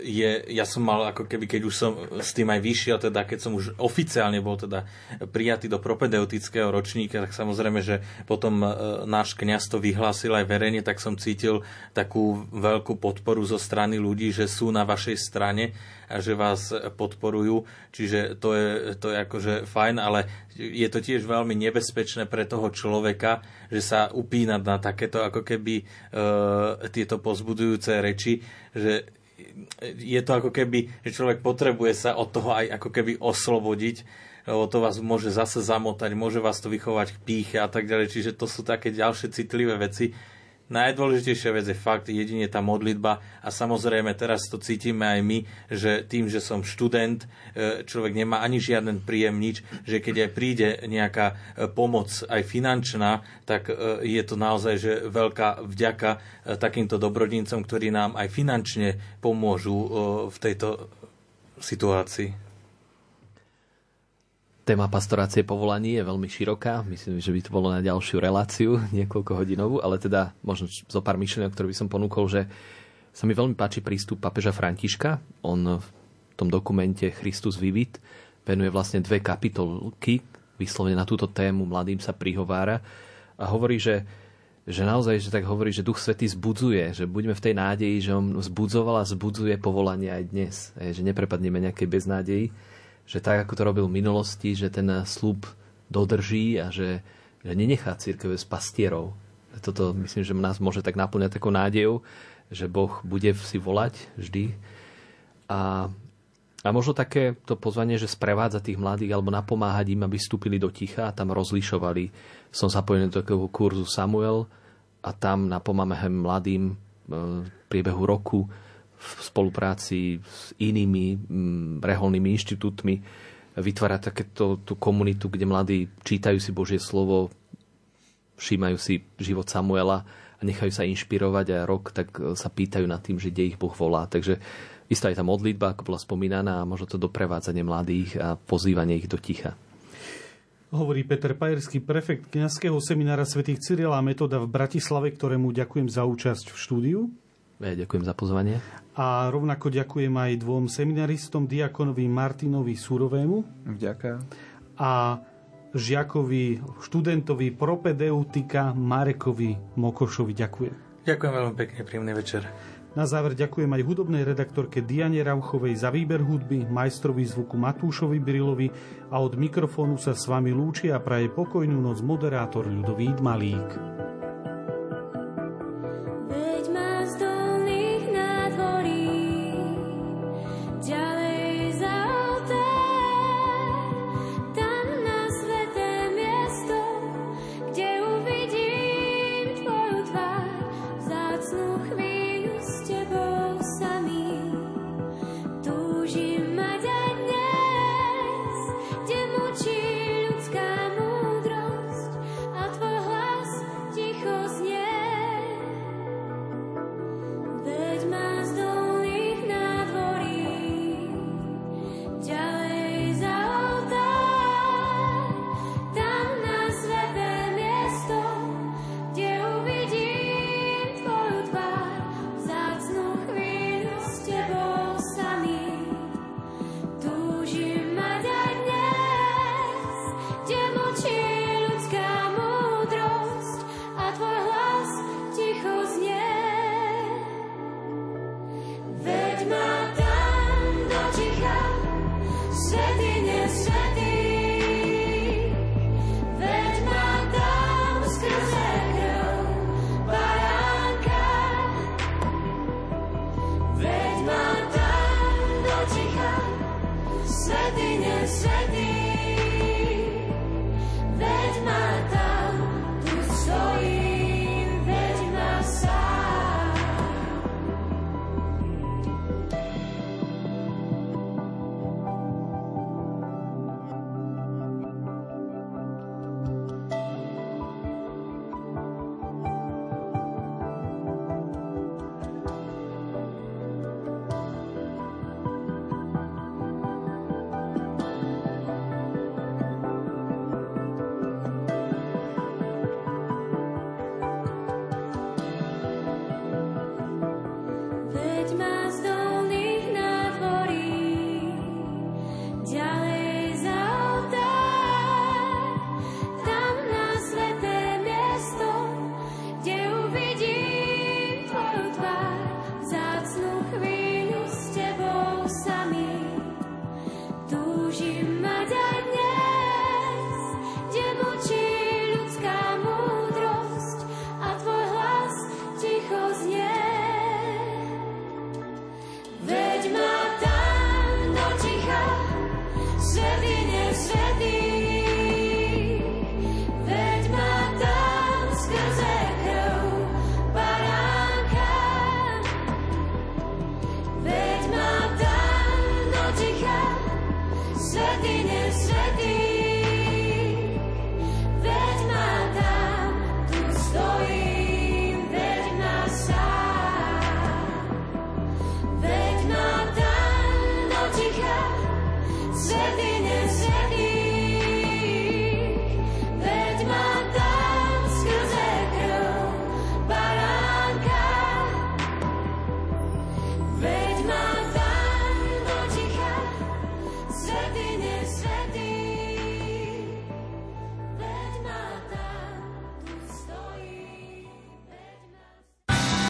je, 0.00 0.30
ja 0.48 0.64
som 0.64 0.80
mal 0.80 1.12
ako 1.12 1.28
keby, 1.28 1.44
keď 1.44 1.62
už 1.68 1.74
som 1.74 1.92
s 2.16 2.32
tým 2.32 2.48
aj 2.48 2.60
vyšiel, 2.60 2.96
teda 2.96 3.28
keď 3.28 3.38
som 3.40 3.52
už 3.52 3.76
oficiálne 3.76 4.40
bol 4.40 4.56
teda 4.56 4.88
prijatý 5.28 5.68
do 5.68 5.76
propedeutického 5.76 6.72
ročníka, 6.72 7.20
tak 7.20 7.36
samozrejme, 7.36 7.84
že 7.84 8.00
potom 8.24 8.64
e, 8.64 8.68
náš 9.04 9.36
kňaz 9.36 9.68
to 9.68 9.76
vyhlásil 9.76 10.32
aj 10.32 10.48
verejne, 10.48 10.80
tak 10.80 11.04
som 11.04 11.20
cítil 11.20 11.60
takú 11.92 12.48
veľkú 12.48 12.96
podporu 12.96 13.44
zo 13.44 13.60
strany 13.60 14.00
ľudí, 14.00 14.32
že 14.32 14.48
sú 14.48 14.72
na 14.72 14.88
vašej 14.88 15.16
strane 15.20 15.76
a 16.08 16.20
že 16.20 16.36
vás 16.36 16.72
podporujú. 16.96 17.64
Čiže 17.92 18.36
to 18.40 18.52
je, 18.56 18.68
to 18.96 19.12
je 19.12 19.16
akože 19.24 19.54
fajn, 19.68 19.96
ale 20.00 20.43
je 20.54 20.88
to 20.90 20.98
tiež 21.02 21.26
veľmi 21.26 21.58
nebezpečné 21.58 22.30
pre 22.30 22.46
toho 22.46 22.70
človeka, 22.70 23.42
že 23.68 23.82
sa 23.82 24.00
upínať 24.10 24.60
na 24.62 24.78
takéto 24.78 25.22
ako 25.22 25.42
keby 25.42 25.82
e, 25.82 25.84
tieto 26.94 27.18
pozbudujúce 27.18 27.98
reči, 27.98 28.38
že 28.70 29.06
je 29.98 30.20
to 30.22 30.32
ako 30.38 30.50
keby, 30.54 31.02
že 31.02 31.10
človek 31.14 31.42
potrebuje 31.42 31.92
sa 31.94 32.10
od 32.14 32.30
toho 32.30 32.54
aj 32.54 32.78
ako 32.78 32.88
keby 32.94 33.12
oslobodiť, 33.18 33.96
lebo 34.46 34.68
to 34.68 34.78
vás 34.78 35.00
môže 35.00 35.32
zase 35.32 35.64
zamotať, 35.64 36.14
môže 36.14 36.38
vás 36.38 36.60
to 36.60 36.68
vychovať 36.70 37.16
k 37.16 37.22
píche 37.24 37.58
a 37.58 37.66
tak 37.66 37.88
ďalej. 37.88 38.12
Čiže 38.12 38.36
to 38.36 38.46
sú 38.46 38.62
také 38.62 38.92
ďalšie 38.92 39.32
citlivé 39.32 39.74
veci, 39.80 40.12
Najdôležitejšia 40.64 41.52
vec 41.52 41.68
je 41.68 41.76
fakt 41.76 42.08
jedine 42.08 42.48
tá 42.48 42.64
modlitba 42.64 43.20
a 43.44 43.52
samozrejme 43.52 44.16
teraz 44.16 44.48
to 44.48 44.56
cítime 44.56 45.04
aj 45.04 45.20
my, 45.20 45.38
že 45.68 46.08
tým, 46.08 46.32
že 46.32 46.40
som 46.40 46.64
študent, 46.64 47.28
e, 47.52 47.84
človek 47.84 48.16
nemá 48.16 48.40
ani 48.40 48.56
žiaden 48.56 49.04
príjem, 49.04 49.36
nič, 49.36 49.60
že 49.84 50.00
keď 50.00 50.24
aj 50.24 50.30
príde 50.32 50.68
nejaká 50.88 51.26
e, 51.30 51.68
pomoc 51.68 52.08
aj 52.24 52.42
finančná, 52.48 53.20
tak 53.44 53.68
e, 53.68 54.08
je 54.08 54.22
to 54.24 54.40
naozaj 54.40 54.74
že 54.80 54.92
veľká 55.04 55.68
vďaka 55.68 56.10
takýmto 56.56 56.96
dobrodincom, 56.96 57.60
ktorí 57.60 57.92
nám 57.92 58.16
aj 58.16 58.28
finančne 58.32 58.96
pomôžu 59.20 59.76
v 60.28 60.36
tejto 60.40 60.88
situácii. 61.60 62.43
Téma 64.64 64.88
pastorácie 64.88 65.44
povolaní 65.44 66.00
je 66.00 66.08
veľmi 66.08 66.24
široká. 66.24 66.88
Myslím, 66.88 67.20
že 67.20 67.36
by 67.36 67.40
to 67.44 67.52
bolo 67.52 67.68
na 67.68 67.84
ďalšiu 67.84 68.16
reláciu, 68.16 68.80
niekoľko 68.96 69.36
hodinovú, 69.36 69.76
ale 69.84 70.00
teda 70.00 70.32
možno 70.40 70.72
zo 70.72 71.04
pár 71.04 71.20
myšlienok, 71.20 71.52
ktoré 71.52 71.68
by 71.68 71.76
som 71.76 71.92
ponúkol, 71.92 72.24
že 72.32 72.48
sa 73.12 73.28
mi 73.28 73.36
veľmi 73.36 73.52
páči 73.52 73.84
prístup 73.84 74.24
papeža 74.24 74.56
Františka. 74.56 75.20
On 75.44 75.76
v 75.76 75.86
tom 76.32 76.48
dokumente 76.48 77.12
Christus 77.12 77.60
Vivit 77.60 78.00
venuje 78.48 78.72
vlastne 78.72 79.04
dve 79.04 79.20
kapitolky 79.20 80.24
vyslovene 80.56 80.96
na 80.96 81.04
túto 81.04 81.28
tému 81.28 81.68
Mladým 81.68 82.00
sa 82.00 82.16
prihovára 82.16 82.80
a 83.36 83.44
hovorí, 83.52 83.76
že, 83.76 84.00
že 84.64 84.80
naozaj, 84.80 85.20
že 85.20 85.28
tak 85.28 85.44
hovorí, 85.44 85.76
že 85.76 85.84
Duch 85.84 86.00
Svetý 86.00 86.24
zbudzuje, 86.24 86.96
že 86.96 87.04
buďme 87.04 87.36
v 87.36 87.44
tej 87.44 87.54
nádeji, 87.54 87.96
že 88.00 88.16
on 88.16 88.40
vzbudzoval 88.40 89.02
a 89.02 89.04
zbudzuje 89.04 89.60
povolanie 89.60 90.08
aj 90.08 90.24
dnes, 90.32 90.54
že 90.78 91.04
neprepadneme 91.04 91.60
nejakej 91.68 91.88
beznádeji 91.90 92.48
že 93.04 93.20
tak, 93.20 93.44
ako 93.44 93.52
to 93.54 93.62
robil 93.68 93.86
v 93.88 94.00
minulosti, 94.00 94.56
že 94.56 94.72
ten 94.72 94.88
slúb 95.04 95.44
dodrží 95.92 96.56
a 96.60 96.72
že, 96.72 97.04
že 97.44 97.52
nenechá 97.52 97.94
církev 97.94 98.32
bez 98.32 98.44
pastierov. 98.48 99.12
Toto 99.60 99.94
myslím, 99.94 100.24
že 100.26 100.34
nás 100.34 100.58
môže 100.58 100.82
tak 100.82 100.98
naplňať 100.98 101.38
takou 101.38 101.54
nádejou, 101.54 102.02
že 102.50 102.66
Boh 102.66 102.98
bude 103.06 103.30
si 103.38 103.60
volať 103.60 103.94
vždy. 104.18 104.56
A, 105.46 105.92
a 106.64 106.68
možno 106.72 106.96
také 106.96 107.38
to 107.44 107.54
pozvanie, 107.54 108.00
že 108.00 108.10
sprevádza 108.10 108.64
tých 108.64 108.80
mladých 108.80 109.14
alebo 109.14 109.30
napomáhať 109.30 109.94
im, 109.94 110.02
aby 110.02 110.16
vstúpili 110.18 110.56
do 110.58 110.72
ticha 110.72 111.06
a 111.06 111.14
tam 111.14 111.30
rozlišovali. 111.30 112.10
Som 112.50 112.72
zapojený 112.72 113.12
do 113.12 113.22
takého 113.22 113.46
kurzu 113.52 113.86
Samuel 113.86 114.48
a 115.04 115.12
tam 115.12 115.46
napomáhame 115.46 116.24
mladým 116.24 116.72
e, 116.72 116.74
v 117.44 117.48
priebehu 117.68 118.02
roku 118.08 118.48
v 119.04 119.20
spolupráci 119.20 120.24
s 120.24 120.56
inými 120.56 121.20
mm, 121.20 121.84
reholnými 121.84 122.32
inštitútmi 122.32 122.94
vytvárať 123.54 124.00
takéto 124.10 124.58
tú 124.64 124.74
komunitu, 124.74 125.28
kde 125.30 125.46
mladí 125.46 125.78
čítajú 126.02 126.40
si 126.42 126.50
Božie 126.50 126.80
slovo, 126.82 127.30
všímajú 128.40 128.76
si 128.80 129.04
život 129.20 129.46
Samuela 129.46 130.02
a 130.34 130.42
nechajú 130.42 130.72
sa 130.74 130.88
inšpirovať 130.88 131.46
a 131.54 131.68
rok 131.68 131.94
tak 131.94 132.10
e, 132.18 132.34
sa 132.34 132.50
pýtajú 132.50 132.88
nad 132.88 132.98
tým, 132.98 133.22
že 133.22 133.30
kde 133.30 133.54
ich 133.54 133.60
Boh 133.60 133.70
volá. 133.70 134.10
Takže 134.10 134.42
istá 134.90 135.12
je 135.12 135.18
tá 135.20 135.22
modlitba, 135.22 135.76
ako 135.76 135.86
bola 135.86 136.00
spomínaná, 136.02 136.64
a 136.64 136.68
možno 136.68 136.90
to 136.90 136.98
doprevádzanie 136.98 137.62
mladých 137.62 138.18
a 138.18 138.34
pozývanie 138.34 138.98
ich 138.98 139.06
do 139.06 139.20
ticha. 139.20 139.54
Hovorí 140.74 141.06
Peter 141.06 141.38
Pajerský, 141.38 141.78
prefekt 141.78 142.34
kňazského 142.34 142.74
seminára 142.82 143.22
svätých 143.22 143.62
Cyrila 143.62 143.94
a 143.94 144.02
Metoda 144.02 144.42
v 144.42 144.50
Bratislave, 144.50 145.14
ktorému 145.14 145.54
ďakujem 145.54 145.86
za 145.86 146.02
účasť 146.02 146.50
v 146.50 146.56
štúdiu. 146.58 147.00
Ja 147.62 147.78
ďakujem 147.78 148.02
za 148.02 148.10
pozvanie. 148.18 148.58
A 148.94 149.26
rovnako 149.26 149.74
ďakujem 149.74 150.14
aj 150.14 150.38
dvom 150.38 150.70
seminaristom, 150.70 151.50
diakonovi 151.50 152.06
Martinovi 152.06 152.78
Surovému. 152.78 153.66
Ďakujem. 153.74 154.18
A 154.78 155.18
žiakovi, 155.74 156.62
študentovi 156.78 157.50
propedeutika 157.50 158.70
Marekovi 158.70 159.74
Mokošovi. 159.74 160.32
Ďakujem. 160.38 160.74
Ďakujem 161.04 161.32
veľmi 161.34 161.54
pekne, 161.58 161.80
príjemný 161.82 162.14
večer. 162.14 162.46
Na 162.94 163.10
záver 163.10 163.34
ďakujem 163.34 163.66
aj 163.74 163.82
hudobnej 163.82 164.22
redaktorke 164.22 164.78
Diane 164.78 165.18
Rauchovej 165.18 165.74
za 165.74 165.90
výber 165.90 166.22
hudby, 166.22 166.62
majstrovi 166.70 167.26
zvuku 167.26 167.58
Matúšovi 167.58 168.22
Brilovi 168.22 168.70
a 169.10 169.18
od 169.18 169.34
mikrofónu 169.34 169.98
sa 169.98 170.14
s 170.14 170.30
vami 170.30 170.54
lúči 170.54 170.94
a 170.94 171.02
praje 171.02 171.26
pokojnú 171.26 171.74
noc 171.82 171.98
moderátor 172.06 172.70
Ľudovít 172.70 173.18
Malík. 173.18 173.68